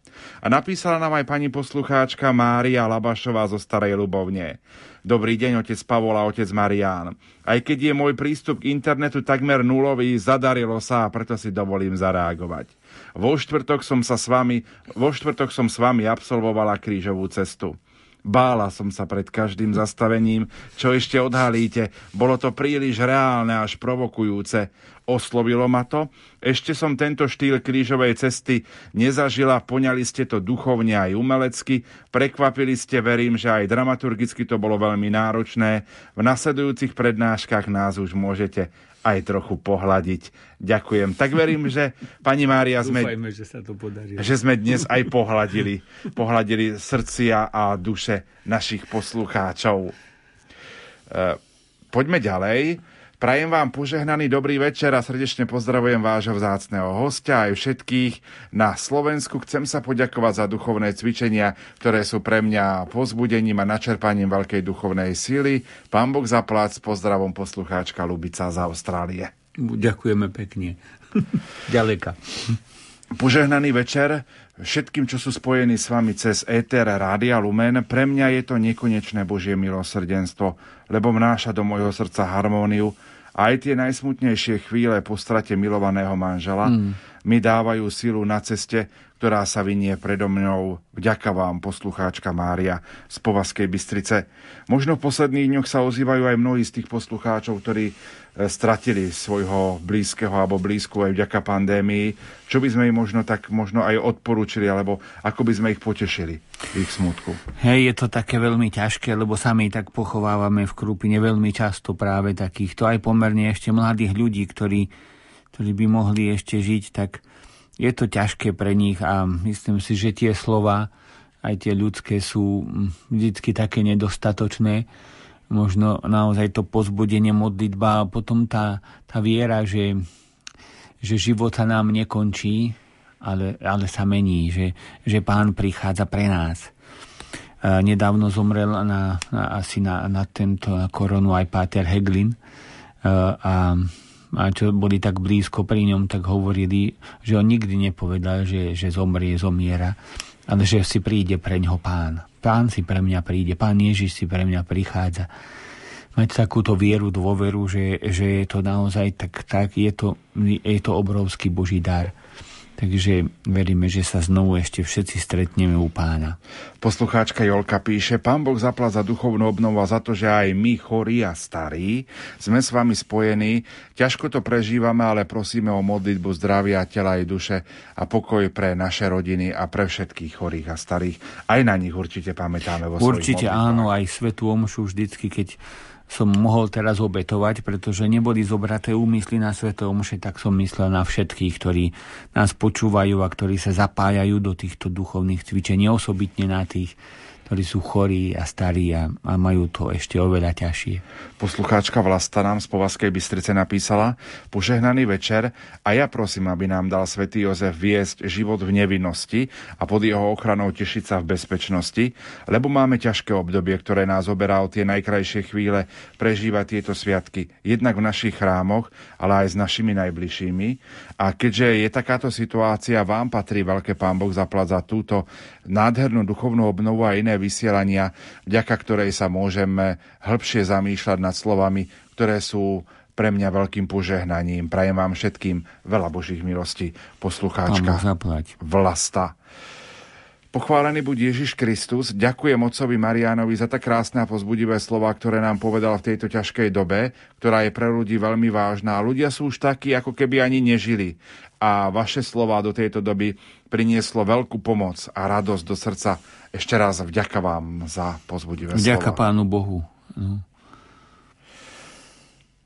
A 0.43 0.47
napísala 0.51 0.99
nám 0.99 1.17
aj 1.21 1.25
pani 1.27 1.47
poslucháčka 1.47 2.29
Mária 2.35 2.85
Labašová 2.85 3.47
zo 3.47 3.57
Starej 3.57 3.95
Lubovne. 3.95 4.59
Dobrý 5.01 5.33
deň, 5.33 5.65
otec 5.65 5.81
Pavol 5.81 6.13
a 6.13 6.29
otec 6.29 6.45
Marián. 6.53 7.17
Aj 7.41 7.57
keď 7.57 7.89
je 7.89 7.93
môj 7.97 8.13
prístup 8.13 8.61
k 8.61 8.69
internetu 8.69 9.25
takmer 9.25 9.65
nulový, 9.65 10.13
zadarilo 10.21 10.77
sa 10.77 11.09
a 11.09 11.11
preto 11.11 11.33
si 11.41 11.49
dovolím 11.49 11.97
zareagovať. 11.97 12.69
Vo 13.17 13.33
štvrtok 13.33 13.81
som 13.81 14.05
sa 14.05 14.13
s 14.13 14.29
vami, 14.29 14.61
vo 14.93 15.09
štvrtok 15.09 15.49
som 15.49 15.65
s 15.65 15.81
vami 15.81 16.05
absolvovala 16.05 16.77
krížovú 16.77 17.25
cestu. 17.33 17.73
Bála 18.21 18.69
som 18.69 18.93
sa 18.93 19.09
pred 19.09 19.25
každým 19.25 19.73
zastavením, 19.73 20.45
čo 20.77 20.93
ešte 20.93 21.17
odhalíte. 21.17 21.89
Bolo 22.13 22.37
to 22.37 22.53
príliš 22.53 23.01
reálne 23.01 23.57
až 23.57 23.81
provokujúce. 23.81 24.69
Oslovilo 25.09 25.65
ma 25.65 25.81
to. 25.81 26.05
Ešte 26.37 26.77
som 26.77 26.93
tento 26.93 27.25
štýl 27.25 27.57
krížovej 27.65 28.21
cesty 28.21 28.61
nezažila, 28.93 29.57
poňali 29.65 30.05
ste 30.05 30.29
to 30.29 30.37
duchovne 30.37 30.93
aj 30.93 31.17
umelecky. 31.17 31.81
Prekvapili 32.13 32.77
ste, 32.77 33.01
verím, 33.01 33.41
že 33.41 33.49
aj 33.49 33.65
dramaturgicky 33.65 34.45
to 34.45 34.61
bolo 34.61 34.77
veľmi 34.77 35.09
náročné. 35.09 35.89
V 36.13 36.21
nasledujúcich 36.21 36.93
prednáškach 36.93 37.65
nás 37.65 37.97
už 37.97 38.13
môžete 38.13 38.69
aj 39.01 39.17
trochu 39.25 39.57
pohľadiť. 39.57 40.21
Ďakujem. 40.61 41.17
Tak 41.17 41.33
verím, 41.33 41.65
že 41.73 41.97
pani 42.21 42.45
Mária 42.45 42.85
sme, 42.85 43.01
Dúfajme, 43.01 43.29
že, 43.33 43.45
sa 43.49 43.59
to 43.65 43.73
že 44.21 44.35
sme 44.37 44.53
dnes 44.57 44.85
aj 44.85 45.01
pohľadili, 45.09 45.81
pohľadili 46.13 46.77
srdcia 46.77 47.49
a 47.49 47.73
duše 47.77 48.45
našich 48.45 48.85
poslucháčov. 48.85 49.89
E, 49.89 49.93
poďme 51.89 52.21
ďalej. 52.21 52.90
Prajem 53.21 53.53
vám 53.53 53.69
požehnaný 53.69 54.33
dobrý 54.33 54.57
večer 54.57 54.97
a 54.97 55.05
srdečne 55.05 55.45
pozdravujem 55.45 56.01
vášho 56.01 56.33
vzácného 56.33 57.05
hostia 57.05 57.45
aj 57.45 57.53
všetkých 57.53 58.13
na 58.49 58.73
Slovensku. 58.73 59.37
Chcem 59.45 59.69
sa 59.69 59.77
poďakovať 59.77 60.41
za 60.41 60.45
duchovné 60.49 60.89
cvičenia, 60.97 61.53
ktoré 61.77 62.01
sú 62.01 62.25
pre 62.25 62.41
mňa 62.41 62.89
pozbudením 62.89 63.61
a 63.61 63.69
načerpaním 63.69 64.25
veľkej 64.25 64.65
duchovnej 64.65 65.13
síly. 65.13 65.61
Pán 65.93 66.09
Boh 66.09 66.25
zaplác, 66.25 66.73
pozdravom 66.81 67.29
poslucháčka 67.29 68.01
Lubica 68.09 68.49
z 68.49 68.57
Austrálie. 68.57 69.29
Ďakujeme 69.53 70.33
pekne. 70.33 70.81
Ďaleka. 71.77 72.17
Požehnaný 73.21 73.69
večer 73.69 74.25
všetkým, 74.57 75.05
čo 75.05 75.21
sú 75.21 75.29
spojení 75.29 75.77
s 75.77 75.93
vami 75.93 76.17
cez 76.17 76.41
ETR 76.49 76.97
Rádia 76.97 77.37
Lumen. 77.37 77.85
Pre 77.85 78.01
mňa 78.01 78.33
je 78.39 78.41
to 78.49 78.55
nekonečné 78.57 79.29
Božie 79.29 79.53
milosrdenstvo, 79.53 80.57
lebo 80.89 81.13
vnáša 81.13 81.53
do 81.53 81.61
môjho 81.61 81.93
srdca 81.93 82.25
harmóniu, 82.25 82.97
aj 83.35 83.67
tie 83.67 83.73
najsmutnejšie 83.79 84.67
chvíle 84.67 84.99
po 84.99 85.15
strate 85.15 85.55
milovaného 85.55 86.13
manžela 86.19 86.67
mm. 86.67 87.23
mi 87.23 87.37
dávajú 87.39 87.87
silu 87.87 88.21
na 88.27 88.43
ceste, 88.43 88.91
ktorá 89.21 89.45
sa 89.45 89.61
vynie 89.61 89.93
predo 90.01 90.25
mňou. 90.25 90.81
Vďaka 90.97 91.29
vám, 91.29 91.61
poslucháčka 91.61 92.33
Mária 92.33 92.81
z 93.05 93.21
Povaskej 93.21 93.69
Bystrice. 93.69 94.25
Možno 94.65 94.97
v 94.97 95.05
posledných 95.05 95.45
dňoch 95.45 95.69
sa 95.69 95.85
ozývajú 95.85 96.25
aj 96.25 96.41
mnohí 96.41 96.65
z 96.65 96.81
tých 96.81 96.89
poslucháčov, 96.89 97.61
ktorí 97.61 97.93
e, 97.93 97.95
stratili 98.49 99.13
svojho 99.13 99.77
blízkeho 99.77 100.33
alebo 100.33 100.57
blízku 100.57 101.05
aj 101.05 101.13
vďaka 101.13 101.37
pandémii. 101.45 102.17
Čo 102.49 102.65
by 102.65 102.73
sme 102.73 102.89
im 102.89 102.97
možno 102.97 103.21
tak 103.21 103.53
možno 103.53 103.85
aj 103.85 104.01
odporúčili, 104.01 104.65
alebo 104.65 104.97
ako 105.21 105.45
by 105.45 105.53
sme 105.53 105.67
ich 105.77 105.81
potešili 105.85 106.41
v 106.73 106.81
ich 106.81 106.89
smutku? 106.89 107.37
Hej, 107.61 107.93
je 107.93 107.95
to 108.01 108.09
také 108.09 108.41
veľmi 108.41 108.73
ťažké, 108.73 109.13
lebo 109.13 109.37
sami 109.37 109.69
tak 109.69 109.93
pochovávame 109.93 110.65
v 110.65 110.73
Krupine 110.73 111.21
veľmi 111.21 111.53
často 111.53 111.93
práve 111.93 112.33
takýchto 112.33 112.89
aj 112.89 112.97
pomerne 113.05 113.53
ešte 113.53 113.69
mladých 113.69 114.17
ľudí, 114.17 114.49
ktorí, 114.49 114.89
ktorí 115.53 115.71
by 115.77 115.85
mohli 115.85 116.33
ešte 116.33 116.57
žiť, 116.57 116.83
tak 116.89 117.21
je 117.81 117.91
to 117.97 118.05
ťažké 118.05 118.53
pre 118.53 118.77
nich 118.77 119.01
a 119.01 119.25
myslím 119.25 119.81
si, 119.81 119.97
že 119.97 120.13
tie 120.13 120.37
slova, 120.37 120.93
aj 121.41 121.65
tie 121.65 121.73
ľudské, 121.73 122.21
sú 122.21 122.61
vždy 123.09 123.57
také 123.57 123.81
nedostatočné. 123.81 124.85
Možno 125.49 125.97
naozaj 126.05 126.53
to 126.53 126.61
pozbudenie, 126.61 127.33
modlitba 127.33 128.05
a 128.05 128.07
potom 128.07 128.45
tá, 128.45 128.85
tá 129.09 129.17
viera, 129.17 129.65
že, 129.65 129.97
že 131.01 131.17
život 131.17 131.57
sa 131.57 131.65
nám 131.65 131.89
nekončí, 131.89 132.77
ale, 133.17 133.57
ale 133.57 133.89
sa 133.89 134.05
mení, 134.05 134.53
že, 134.53 134.77
že 135.01 135.25
pán 135.25 135.57
prichádza 135.57 136.05
pre 136.05 136.29
nás. 136.29 136.69
Nedávno 137.61 138.29
zomrel 138.29 138.69
na, 138.69 139.17
na, 139.17 139.43
asi 139.57 139.81
na, 139.81 140.05
na 140.05 140.25
tento 140.29 140.73
koronu 140.93 141.33
aj 141.33 141.45
Páter 141.49 141.85
Heglin 141.85 142.33
a 143.05 143.73
a 144.31 144.47
čo 144.51 144.71
boli 144.71 144.99
tak 145.03 145.19
blízko 145.19 145.67
pri 145.67 145.91
ňom, 145.91 146.07
tak 146.07 146.23
hovorili, 146.27 146.95
že 147.19 147.35
on 147.35 147.47
nikdy 147.51 147.91
nepovedal, 147.91 148.47
že, 148.47 148.71
že 148.71 148.87
zomrie, 148.87 149.35
zomiera, 149.35 149.91
ale 150.47 150.63
že 150.63 150.83
si 150.87 151.03
príde 151.03 151.35
pre 151.35 151.59
ňo 151.59 151.75
pán. 151.79 152.23
Pán 152.39 152.71
si 152.71 152.81
pre 152.81 153.03
mňa 153.03 153.21
príde, 153.21 153.59
pán 153.59 153.77
Ježiš 153.77 154.17
si 154.17 154.25
pre 154.25 154.47
mňa 154.47 154.63
prichádza. 154.63 155.27
Mať 156.15 156.43
takúto 156.43 156.75
vieru, 156.75 157.11
dôveru, 157.11 157.67
že, 157.71 157.99
že 158.11 158.43
je 158.43 158.45
to 158.47 158.59
naozaj 158.59 159.15
tak, 159.15 159.33
tak 159.47 159.79
je, 159.79 159.91
to, 159.95 160.19
je 160.39 160.79
to 160.79 160.91
obrovský 160.91 161.47
Boží 161.47 161.79
dar. 161.79 162.11
Takže 162.81 163.29
veríme, 163.45 163.85
že 163.85 164.01
sa 164.01 164.25
znovu 164.25 164.57
ešte 164.57 164.81
všetci 164.81 165.21
stretneme 165.21 165.77
u 165.77 165.85
pána. 165.85 166.41
Poslucháčka 166.81 167.45
Jolka 167.45 167.77
píše, 167.77 168.17
Pán 168.17 168.41
Boh 168.41 168.57
zapla 168.57 168.89
za 168.89 169.05
duchovnú 169.05 169.45
obnovu 169.53 169.77
a 169.77 169.85
za 169.85 170.01
to, 170.01 170.17
že 170.17 170.25
aj 170.25 170.57
my, 170.57 170.81
chorí 170.81 171.21
a 171.21 171.37
starí, 171.37 172.09
sme 172.41 172.57
s 172.57 172.73
vami 172.73 172.97
spojení. 172.97 173.61
Ťažko 173.93 174.33
to 174.33 174.41
prežívame, 174.41 175.05
ale 175.05 175.29
prosíme 175.29 175.69
o 175.69 175.85
modlitbu 175.85 176.33
zdravia 176.33 176.81
tela 176.89 177.21
i 177.21 177.29
duše 177.29 177.61
a 177.93 178.09
pokoj 178.09 178.49
pre 178.49 178.73
naše 178.73 179.05
rodiny 179.05 179.53
a 179.53 179.69
pre 179.69 179.85
všetkých 179.85 180.41
chorých 180.41 180.73
a 180.73 180.75
starých. 180.75 181.21
Aj 181.53 181.61
na 181.61 181.77
nich 181.77 181.93
určite 181.93 182.33
pamätáme 182.33 182.89
vo 182.89 182.97
Určite 182.97 183.45
áno, 183.45 183.93
aj 183.93 184.09
Svetú 184.09 184.49
Omšu 184.49 184.89
vždycky, 184.89 185.29
keď 185.29 185.53
som 186.11 186.27
mohol 186.27 186.67
teraz 186.67 186.99
obetovať, 186.99 187.63
pretože 187.63 188.03
neboli 188.03 188.43
zobraté 188.43 188.91
úmysly 188.91 189.39
na 189.39 189.55
Sveté 189.55 189.87
Omše, 189.87 190.19
tak 190.19 190.43
som 190.43 190.51
myslel 190.59 190.91
na 190.91 191.07
všetkých, 191.07 191.53
ktorí 191.55 191.95
nás 192.35 192.51
počúvajú 192.51 193.23
a 193.23 193.31
ktorí 193.31 193.55
sa 193.55 193.71
zapájajú 193.71 194.43
do 194.43 194.51
týchto 194.51 194.91
duchovných 194.91 195.47
cvičení, 195.47 195.87
osobitne 195.87 196.51
na 196.51 196.67
tých, 196.67 196.99
ktorí 197.51 197.67
sú 197.67 197.83
chorí 197.83 198.31
a 198.31 198.47
starí 198.47 198.95
a, 198.95 199.11
a 199.11 199.35
majú 199.35 199.67
to 199.67 199.91
ešte 199.91 200.15
oveľa 200.15 200.55
ťažšie. 200.55 201.03
Poslucháčka 201.35 201.99
Vlasta 201.99 202.39
nám 202.47 202.63
z 202.63 202.71
Povazkej 202.71 203.11
Bystrice 203.11 203.51
napísala 203.51 204.15
Požehnaný 204.47 205.03
večer 205.03 205.51
a 205.83 205.89
ja 205.91 206.07
prosím, 206.07 206.47
aby 206.47 206.71
nám 206.71 206.87
dal 206.87 207.03
svätý 207.03 207.43
Jozef 207.43 207.75
viesť 207.75 208.23
život 208.23 208.63
v 208.63 208.71
nevinnosti 208.71 209.51
a 209.75 209.83
pod 209.83 209.99
jeho 209.99 210.31
ochranou 210.31 210.71
tešiť 210.71 211.03
sa 211.03 211.19
v 211.19 211.35
bezpečnosti, 211.35 212.15
lebo 212.47 212.71
máme 212.71 212.95
ťažké 212.95 213.35
obdobie, 213.35 213.75
ktoré 213.83 214.07
nás 214.07 214.31
oberá 214.31 214.63
o 214.63 214.71
tie 214.71 214.87
najkrajšie 214.87 215.51
chvíle 215.51 215.91
prežívať 216.15 216.79
tieto 216.79 216.95
sviatky, 216.95 217.51
jednak 217.67 217.99
v 217.99 218.07
našich 218.07 218.39
chrámoch, 218.39 218.87
ale 219.19 219.43
aj 219.43 219.51
s 219.51 219.55
našimi 219.59 219.91
najbližšími. 219.91 220.67
A 221.21 221.37
keďže 221.37 221.85
je 221.85 221.89
takáto 221.93 222.33
situácia, 222.33 223.05
vám 223.05 223.29
patrí 223.29 223.61
veľké 223.61 223.93
Pán 223.93 224.17
Boh 224.17 224.33
zaplať 224.33 224.67
za 224.73 224.81
túto 224.81 225.29
nádhernú 225.69 226.25
duchovnú 226.25 226.65
obnovu 226.65 227.05
a 227.05 227.13
iné 227.13 227.37
vysielania, 227.37 228.09
vďaka 228.49 228.73
ktorej 228.81 229.13
sa 229.13 229.29
môžeme 229.29 230.01
hĺbšie 230.25 230.65
zamýšľať 230.65 231.17
nad 231.21 231.37
slovami, 231.37 231.85
ktoré 232.17 232.41
sú 232.41 232.81
pre 233.13 233.29
mňa 233.29 233.53
veľkým 233.53 233.85
požehnaním. 233.85 234.65
Prajem 234.65 234.97
vám 234.97 235.13
všetkým 235.13 235.61
veľa 235.85 236.09
Božích 236.09 236.41
milostí, 236.41 236.89
poslucháčka 237.21 238.01
Vlasta. 238.65 239.37
Pochválený 240.51 240.99
buď 240.99 241.31
Ježiš 241.31 241.55
Kristus. 241.55 242.11
Ďakujem 242.11 242.59
otcovi 242.59 242.99
Marianovi 242.99 243.55
za 243.55 243.71
tak 243.71 243.87
krásne 243.87 244.19
a 244.19 244.27
pozbudivé 244.27 244.83
slova, 244.83 245.07
ktoré 245.15 245.39
nám 245.39 245.63
povedal 245.63 245.95
v 245.95 246.11
tejto 246.11 246.27
ťažkej 246.27 246.75
dobe, 246.75 247.15
ktorá 247.39 247.63
je 247.63 247.71
pre 247.71 247.87
ľudí 247.87 248.19
veľmi 248.19 248.51
vážna. 248.51 248.99
Ľudia 248.99 249.31
sú 249.31 249.47
už 249.47 249.63
takí, 249.63 249.95
ako 249.95 250.11
keby 250.11 250.43
ani 250.43 250.59
nežili. 250.59 251.15
A 251.55 251.87
vaše 251.87 252.19
slova 252.19 252.59
do 252.59 252.75
tejto 252.75 252.99
doby 252.99 253.39
prinieslo 253.71 254.27
veľkú 254.27 254.59
pomoc 254.59 255.07
a 255.15 255.23
radosť 255.39 255.63
do 255.63 255.75
srdca. 255.79 256.19
Ešte 256.51 256.75
raz 256.75 256.99
vďaka 256.99 257.39
vám 257.39 257.87
za 257.87 258.19
pozbudivé 258.27 258.75
slova. 258.75 258.83
Vďaka 258.83 259.11
Pánu 259.15 259.47
Bohu. 259.47 259.87
No. 260.19 260.43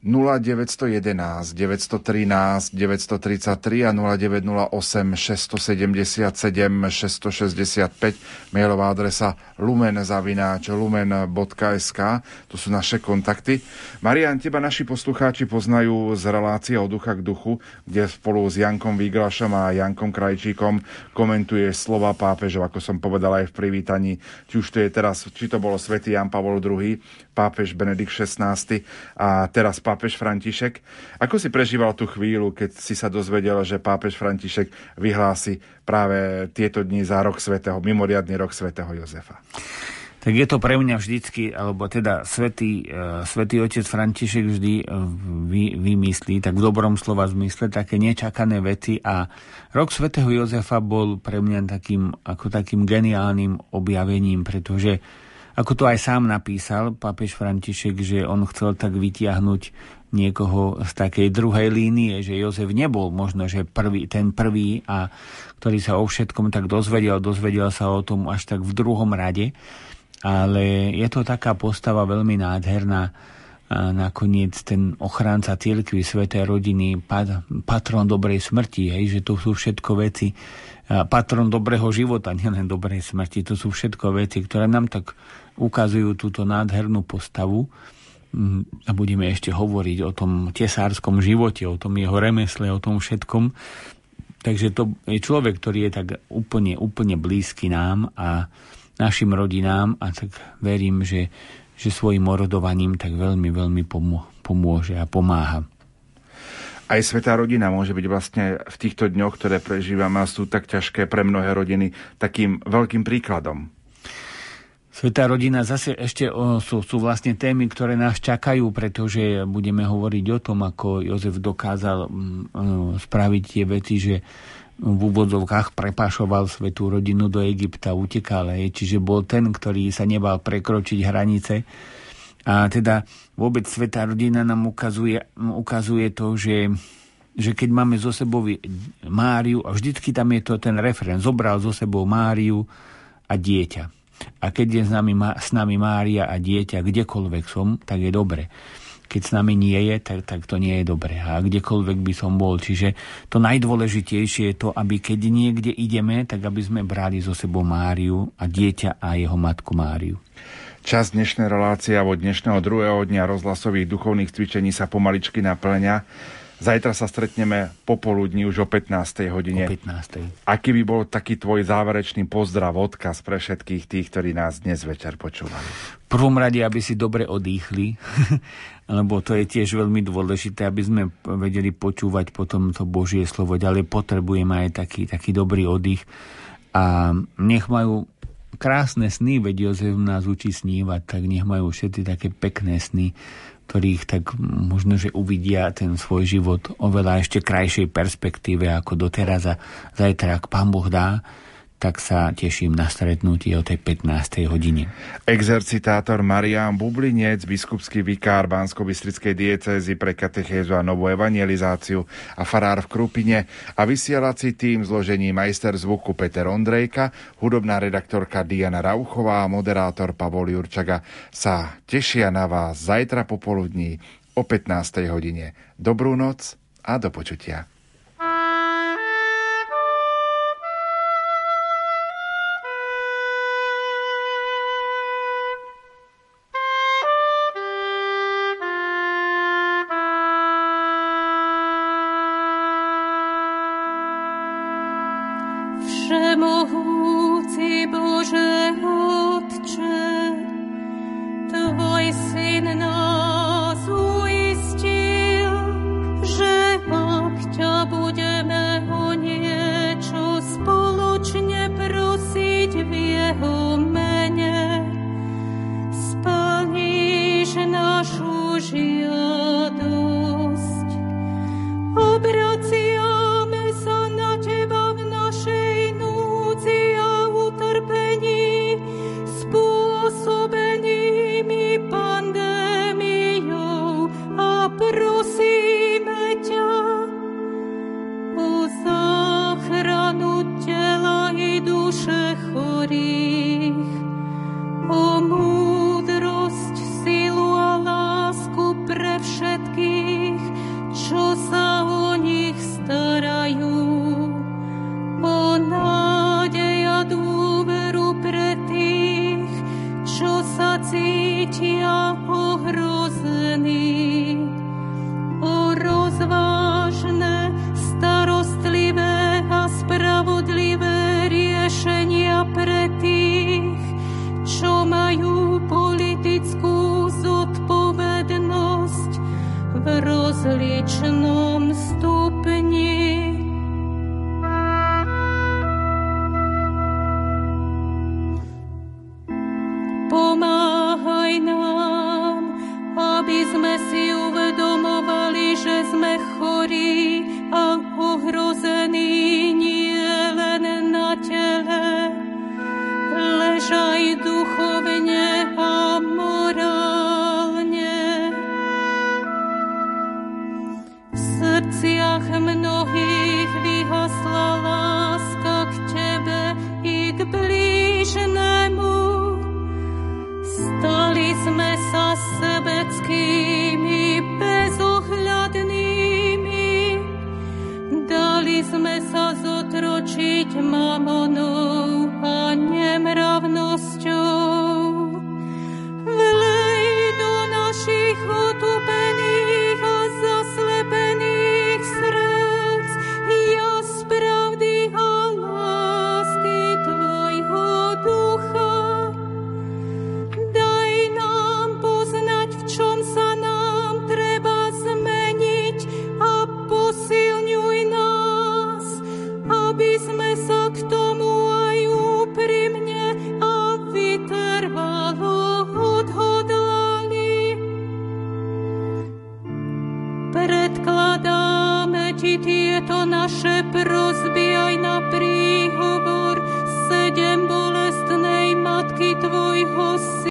0911 0.05 1.57
913 1.57 2.77
933 2.77 3.85
a 3.85 3.91
0908 3.91 5.15
677 5.17 6.89
665 6.93 8.53
mailová 8.53 8.93
adresa 8.93 9.33
lumenzavináč 9.57 10.69
lumen.sk 10.69 12.21
to 12.45 12.53
sú 12.53 12.69
naše 12.69 13.01
kontakty. 13.01 13.65
Marian, 14.05 14.37
teba 14.37 14.61
naši 14.61 14.85
poslucháči 14.85 15.49
poznajú 15.49 16.13
z 16.13 16.23
relácie 16.29 16.77
od 16.77 16.93
ducha 16.93 17.17
k 17.17 17.25
duchu, 17.25 17.57
kde 17.89 18.05
spolu 18.05 18.45
s 18.45 18.61
Jankom 18.61 19.01
Výglašom 19.01 19.49
a 19.57 19.73
Jankom 19.73 20.13
Krajčíkom 20.13 20.85
komentuje 21.17 21.73
slova 21.73 22.13
pápežov, 22.13 22.69
ako 22.69 22.77
som 22.77 23.01
povedal 23.01 23.41
aj 23.41 23.49
v 23.49 23.57
privítaní, 23.57 24.11
či 24.45 24.61
už 24.61 24.69
to 24.69 24.77
je 24.85 24.93
teraz, 24.93 25.25
či 25.33 25.49
to 25.49 25.57
bolo 25.57 25.81
svätý 25.81 26.13
Jan 26.13 26.29
Pavol 26.29 26.61
II, 26.61 27.01
pápež 27.35 27.75
Benedikt 27.75 28.15
XVI 28.15 28.55
a 29.19 29.51
teraz 29.51 29.83
pápež 29.83 30.15
František. 30.15 30.79
Ako 31.19 31.35
si 31.35 31.51
prežíval 31.51 31.91
tú 31.91 32.07
chvíľu, 32.07 32.55
keď 32.55 32.79
si 32.79 32.95
sa 32.95 33.11
dozvedel, 33.11 33.59
že 33.67 33.83
pápež 33.83 34.15
František 34.15 34.95
vyhlási 34.95 35.59
práve 35.83 36.47
tieto 36.55 36.87
dni 36.87 37.03
za 37.03 37.19
rok 37.19 37.43
svätého, 37.43 37.83
mimoriadný 37.83 38.39
rok 38.39 38.55
svätého 38.55 38.95
Jozefa? 38.95 39.43
Tak 40.25 40.33
je 40.33 40.49
to 40.49 40.57
pre 40.57 40.73
mňa 40.73 40.97
vždycky, 40.97 41.53
alebo 41.53 41.85
teda 41.85 42.25
svätý, 42.25 42.89
uh, 42.89 43.21
svätý 43.29 43.61
otec 43.61 43.85
František 43.85 44.57
vždy 44.57 44.73
uh, 44.81 45.05
vy, 45.45 45.77
vymyslí, 45.77 46.41
tak 46.41 46.57
v 46.57 46.65
dobrom 46.65 46.97
slova 46.97 47.29
zmysle, 47.29 47.69
také 47.69 48.01
nečakané 48.01 48.57
veci 48.57 48.97
a 49.05 49.29
rok 49.69 49.93
svätého 49.93 50.25
Jozefa 50.33 50.81
bol 50.81 51.21
pre 51.21 51.45
mňa 51.45 51.69
takým, 51.69 52.09
ako 52.25 52.49
takým 52.49 52.89
geniálnym 52.89 53.69
objavením, 53.69 54.41
pretože 54.41 54.97
ako 55.55 55.71
to 55.73 55.83
aj 55.87 55.97
sám 55.99 56.27
napísal 56.27 56.91
pápež 56.91 57.39
František, 57.39 57.95
že 58.03 58.19
on 58.27 58.43
chcel 58.43 58.75
tak 58.75 58.91
vytiahnuť 58.95 59.61
niekoho 60.15 60.79
z 60.83 60.91
takej 60.95 61.27
druhej 61.31 61.67
línie, 61.71 62.23
že 62.23 62.39
Jozef 62.39 62.71
nebol 62.71 63.11
možno, 63.11 63.47
že 63.47 63.67
prvý, 63.67 64.07
ten 64.07 64.31
prvý, 64.31 64.83
a 64.87 65.11
ktorý 65.59 65.77
sa 65.79 65.99
o 65.99 66.07
všetkom 66.07 66.51
tak 66.51 66.71
dozvedel, 66.71 67.19
dozvedel 67.19 67.71
sa 67.71 67.91
o 67.91 67.99
tom 68.03 68.31
až 68.31 68.47
tak 68.47 68.63
v 68.63 68.71
druhom 68.71 69.11
rade, 69.11 69.51
ale 70.23 70.95
je 70.95 71.07
to 71.11 71.27
taká 71.27 71.55
postava 71.55 72.07
veľmi 72.07 72.39
nádherná, 72.39 73.11
a 73.65 73.89
nakoniec 73.89 74.61
ten 74.61 74.93
ochránca 75.01 75.57
cirkvi, 75.57 76.05
sveté 76.05 76.45
rodiny, 76.45 77.01
pat, 77.01 77.41
patron 77.65 78.05
dobrej 78.05 78.37
smrti, 78.37 78.93
hej, 78.93 79.17
že 79.17 79.19
to 79.25 79.41
sú 79.41 79.57
všetko 79.57 79.91
veci, 79.97 80.29
patron 80.85 81.49
dobrého 81.49 81.89
života, 81.89 82.29
nielen 82.37 82.69
dobrej 82.69 83.01
smrti, 83.01 83.41
to 83.41 83.57
sú 83.57 83.73
všetko 83.73 84.13
veci, 84.13 84.45
ktoré 84.45 84.69
nám 84.69 84.85
tak 84.85 85.17
ukazujú 85.55 86.15
túto 86.19 86.43
nádhernú 86.43 87.03
postavu 87.03 87.67
mm, 88.31 88.87
a 88.87 88.91
budeme 88.91 89.31
ešte 89.31 89.51
hovoriť 89.51 89.97
o 90.03 90.11
tom 90.11 90.51
tesárskom 90.51 91.23
živote, 91.23 91.63
o 91.67 91.79
tom 91.79 91.95
jeho 91.95 92.15
remesle, 92.19 92.71
o 92.71 92.79
tom 92.79 92.99
všetkom. 92.99 93.55
Takže 94.45 94.77
to 94.77 94.93
je 95.09 95.17
človek, 95.17 95.57
ktorý 95.57 95.89
je 95.89 95.91
tak 95.91 96.07
úplne, 96.29 96.77
úplne 96.77 97.17
blízky 97.17 97.65
nám 97.71 98.13
a 98.13 98.45
našim 99.01 99.33
rodinám 99.33 99.97
a 99.97 100.13
tak 100.13 100.31
verím, 100.61 101.01
že, 101.01 101.33
že 101.73 101.89
svojim 101.89 102.23
orodovaním 102.29 102.95
tak 102.95 103.17
veľmi, 103.17 103.49
veľmi 103.49 103.83
pomôže 104.45 104.95
a 104.95 105.09
pomáha. 105.09 105.65
Aj 106.85 107.01
svetá 107.01 107.33
rodina 107.33 107.73
môže 107.73 107.97
byť 107.97 108.05
vlastne 108.05 108.45
v 108.61 108.75
týchto 108.77 109.09
dňoch, 109.09 109.33
ktoré 109.41 109.57
prežívame 109.57 110.21
a 110.21 110.29
sú 110.29 110.45
tak 110.45 110.69
ťažké 110.69 111.09
pre 111.09 111.25
mnohé 111.25 111.57
rodiny, 111.57 111.89
takým 112.21 112.61
veľkým 112.61 113.01
príkladom. 113.01 113.73
Svetá 114.95 115.27
rodina 115.27 115.67
zase 115.67 115.91
ešte 115.91 116.31
sú, 116.63 116.79
sú 116.79 116.95
vlastne 117.03 117.35
témy, 117.35 117.67
ktoré 117.67 117.99
nás 117.99 118.15
čakajú, 118.23 118.71
pretože 118.71 119.43
budeme 119.43 119.83
hovoriť 119.83 120.25
o 120.31 120.39
tom, 120.39 120.63
ako 120.63 121.03
Jozef 121.03 121.35
dokázal 121.43 122.07
m, 122.07 122.47
spraviť 122.95 123.43
tie 123.43 123.63
veci, 123.67 123.99
že 123.99 124.23
v 124.79 124.99
úvodzovkách 125.11 125.75
prepášoval 125.75 126.47
svetú 126.47 126.95
rodinu 126.95 127.27
do 127.27 127.43
Egypta, 127.43 127.91
utekal, 127.91 128.55
hej, 128.55 128.71
čiže 128.71 129.03
bol 129.03 129.27
ten, 129.27 129.51
ktorý 129.51 129.91
sa 129.91 130.07
nebal 130.07 130.39
prekročiť 130.39 130.99
hranice. 131.03 131.67
A 132.47 132.71
teda 132.71 133.03
vôbec 133.35 133.67
svetá 133.67 134.07
rodina 134.07 134.47
nám 134.47 134.63
ukazuje, 134.71 135.19
ukazuje 135.35 136.07
to, 136.15 136.39
že 136.39 136.71
že 137.35 137.51
keď 137.51 137.67
máme 137.67 137.99
zo 137.99 138.15
sebou 138.15 138.47
Máriu, 139.03 139.59
a 139.67 139.75
vždycky 139.75 140.15
tam 140.15 140.31
je 140.31 140.39
to 140.39 140.55
ten 140.55 140.79
referent, 140.79 141.19
zobral 141.19 141.59
zo 141.59 141.75
sebou 141.75 142.07
Máriu 142.07 142.63
a 143.27 143.35
dieťa. 143.35 144.04
A 144.39 144.51
keď 144.53 144.67
je 144.79 144.83
s 144.87 144.91
nami, 144.91 145.13
s 145.35 145.49
nami 145.51 145.75
Mária 145.75 146.29
a 146.29 146.39
dieťa, 146.39 146.85
kdekoľvek 146.85 147.45
som, 147.47 147.79
tak 147.81 147.99
je 148.03 148.11
dobre. 148.13 148.47
Keď 149.05 149.21
s 149.21 149.31
nami 149.37 149.53
nie 149.53 149.77
je, 149.77 150.01
tak, 150.01 150.25
tak 150.25 150.49
to 150.49 150.57
nie 150.57 150.81
je 150.81 150.85
dobre. 150.89 151.21
A 151.21 151.37
kdekoľvek 151.37 152.01
by 152.01 152.13
som 152.17 152.41
bol. 152.41 152.57
Čiže 152.57 152.97
to 153.29 153.37
najdôležitejšie 153.37 154.43
je 154.51 154.55
to, 154.57 154.69
aby 154.73 154.97
keď 154.97 155.19
niekde 155.29 155.71
ideme, 155.71 156.25
tak 156.25 156.41
aby 156.41 156.61
sme 156.65 156.81
brali 156.81 157.21
zo 157.21 157.37
sebou 157.37 157.61
Máriu 157.61 158.33
a 158.35 158.49
dieťa 158.49 158.97
a 158.97 159.13
jeho 159.13 159.37
matku 159.37 159.77
Máriu. 159.77 160.17
Čas 160.85 161.17
dnešnej 161.17 161.49
relácie 161.49 161.97
alebo 161.97 162.13
dnešného 162.13 162.61
druhého 162.61 163.09
dňa 163.09 163.25
rozhlasových 163.25 163.89
duchovných 163.89 164.29
cvičení 164.29 164.69
sa 164.69 164.85
pomaličky 164.85 165.41
naplňa. 165.41 166.05
Zajtra 166.65 166.97
sa 166.97 167.05
stretneme 167.05 167.69
popoludní 167.85 168.49
už 168.49 168.65
o 168.65 168.67
15. 168.67 169.29
hodine. 169.29 169.69
O 169.69 169.77
15. 169.77 170.49
Aký 170.49 170.73
by 170.73 170.81
bol 170.81 171.05
taký 171.05 171.37
tvoj 171.37 171.61
záverečný 171.61 172.25
pozdrav, 172.25 172.73
odkaz 172.73 173.21
pre 173.21 173.37
všetkých 173.37 173.85
tých, 173.85 174.09
ktorí 174.09 174.33
nás 174.33 174.65
dnes 174.65 174.81
večer 174.81 175.13
počúvali? 175.13 175.61
V 175.61 176.07
prvom 176.09 176.33
rade, 176.33 176.57
aby 176.65 176.81
si 176.81 176.97
dobre 176.97 177.29
odýchli, 177.29 177.93
lebo 178.97 179.21
to 179.21 179.37
je 179.37 179.45
tiež 179.45 179.77
veľmi 179.77 180.01
dôležité, 180.01 180.65
aby 180.65 180.81
sme 180.81 181.01
vedeli 181.21 181.69
počúvať 181.69 182.33
potom 182.33 182.73
to 182.73 182.81
Božie 182.81 183.29
slovo. 183.29 183.61
Ďalej 183.61 183.85
potrebujeme 183.85 184.65
aj 184.65 184.81
taký, 184.81 185.05
taký 185.05 185.37
dobrý 185.37 185.69
oddych. 185.69 186.01
A 186.73 187.13
nech 187.37 187.69
majú 187.69 188.09
krásne 188.57 189.13
sny, 189.13 189.37
veď 189.37 189.69
Jozef 189.69 189.93
nás 190.01 190.25
učí 190.25 190.49
snívať, 190.49 191.01
tak 191.05 191.21
nech 191.29 191.45
majú 191.45 191.69
všetci 191.69 192.01
také 192.01 192.33
pekné 192.33 192.81
sny, 192.81 193.13
ktorých 193.65 194.05
tak 194.05 194.23
možno, 194.41 194.95
že 194.95 195.09
uvidia 195.11 195.73
ten 195.73 195.97
svoj 195.97 196.23
život 196.29 196.61
oveľa 196.77 197.25
ešte 197.25 197.41
krajšej 197.41 197.89
perspektíve 197.89 198.69
ako 198.69 199.09
doteraz 199.09 199.43
a 199.49 199.59
zajtra, 199.97 200.37
ak 200.37 200.47
pán 200.47 200.69
Boh 200.69 200.85
dá, 200.85 201.25
tak 201.85 202.01
sa 202.01 202.33
teším 202.33 202.73
na 202.73 202.89
stretnutie 202.89 203.53
o 203.53 203.61
tej 203.61 203.77
15. 203.77 204.49
hodine. 204.49 204.89
Exercitátor 205.29 206.25
Marián 206.25 206.81
Bublinec, 206.81 207.45
biskupský 207.45 208.01
vikár 208.01 208.49
bansko 208.49 208.81
diecézy 209.37 209.93
pre 209.93 210.17
katechézu 210.17 210.73
a 210.73 210.81
novú 210.81 211.05
evangelizáciu 211.13 212.01
a 212.33 212.41
farár 212.41 212.81
v 212.81 212.89
Krupine 212.89 213.45
a 213.77 213.85
vysielací 213.85 214.57
tým 214.57 214.81
zložení 214.81 215.29
majster 215.29 215.77
zvuku 215.77 216.17
Peter 216.17 216.49
Ondrejka, 216.49 217.13
hudobná 217.37 217.77
redaktorka 217.77 218.41
Diana 218.41 218.81
Rauchová 218.81 219.45
a 219.45 219.51
moderátor 219.51 220.17
Pavol 220.17 220.57
Jurčaga 220.57 221.05
sa 221.29 221.77
tešia 221.85 222.33
na 222.33 222.49
vás 222.49 222.81
zajtra 222.81 223.29
popoludní 223.29 224.01
o 224.33 224.41
15. 224.41 225.05
hodine. 225.13 225.53
Dobrú 225.77 226.17
noc 226.17 226.57
a 226.81 226.97
do 226.97 227.13
počutia. 227.13 227.74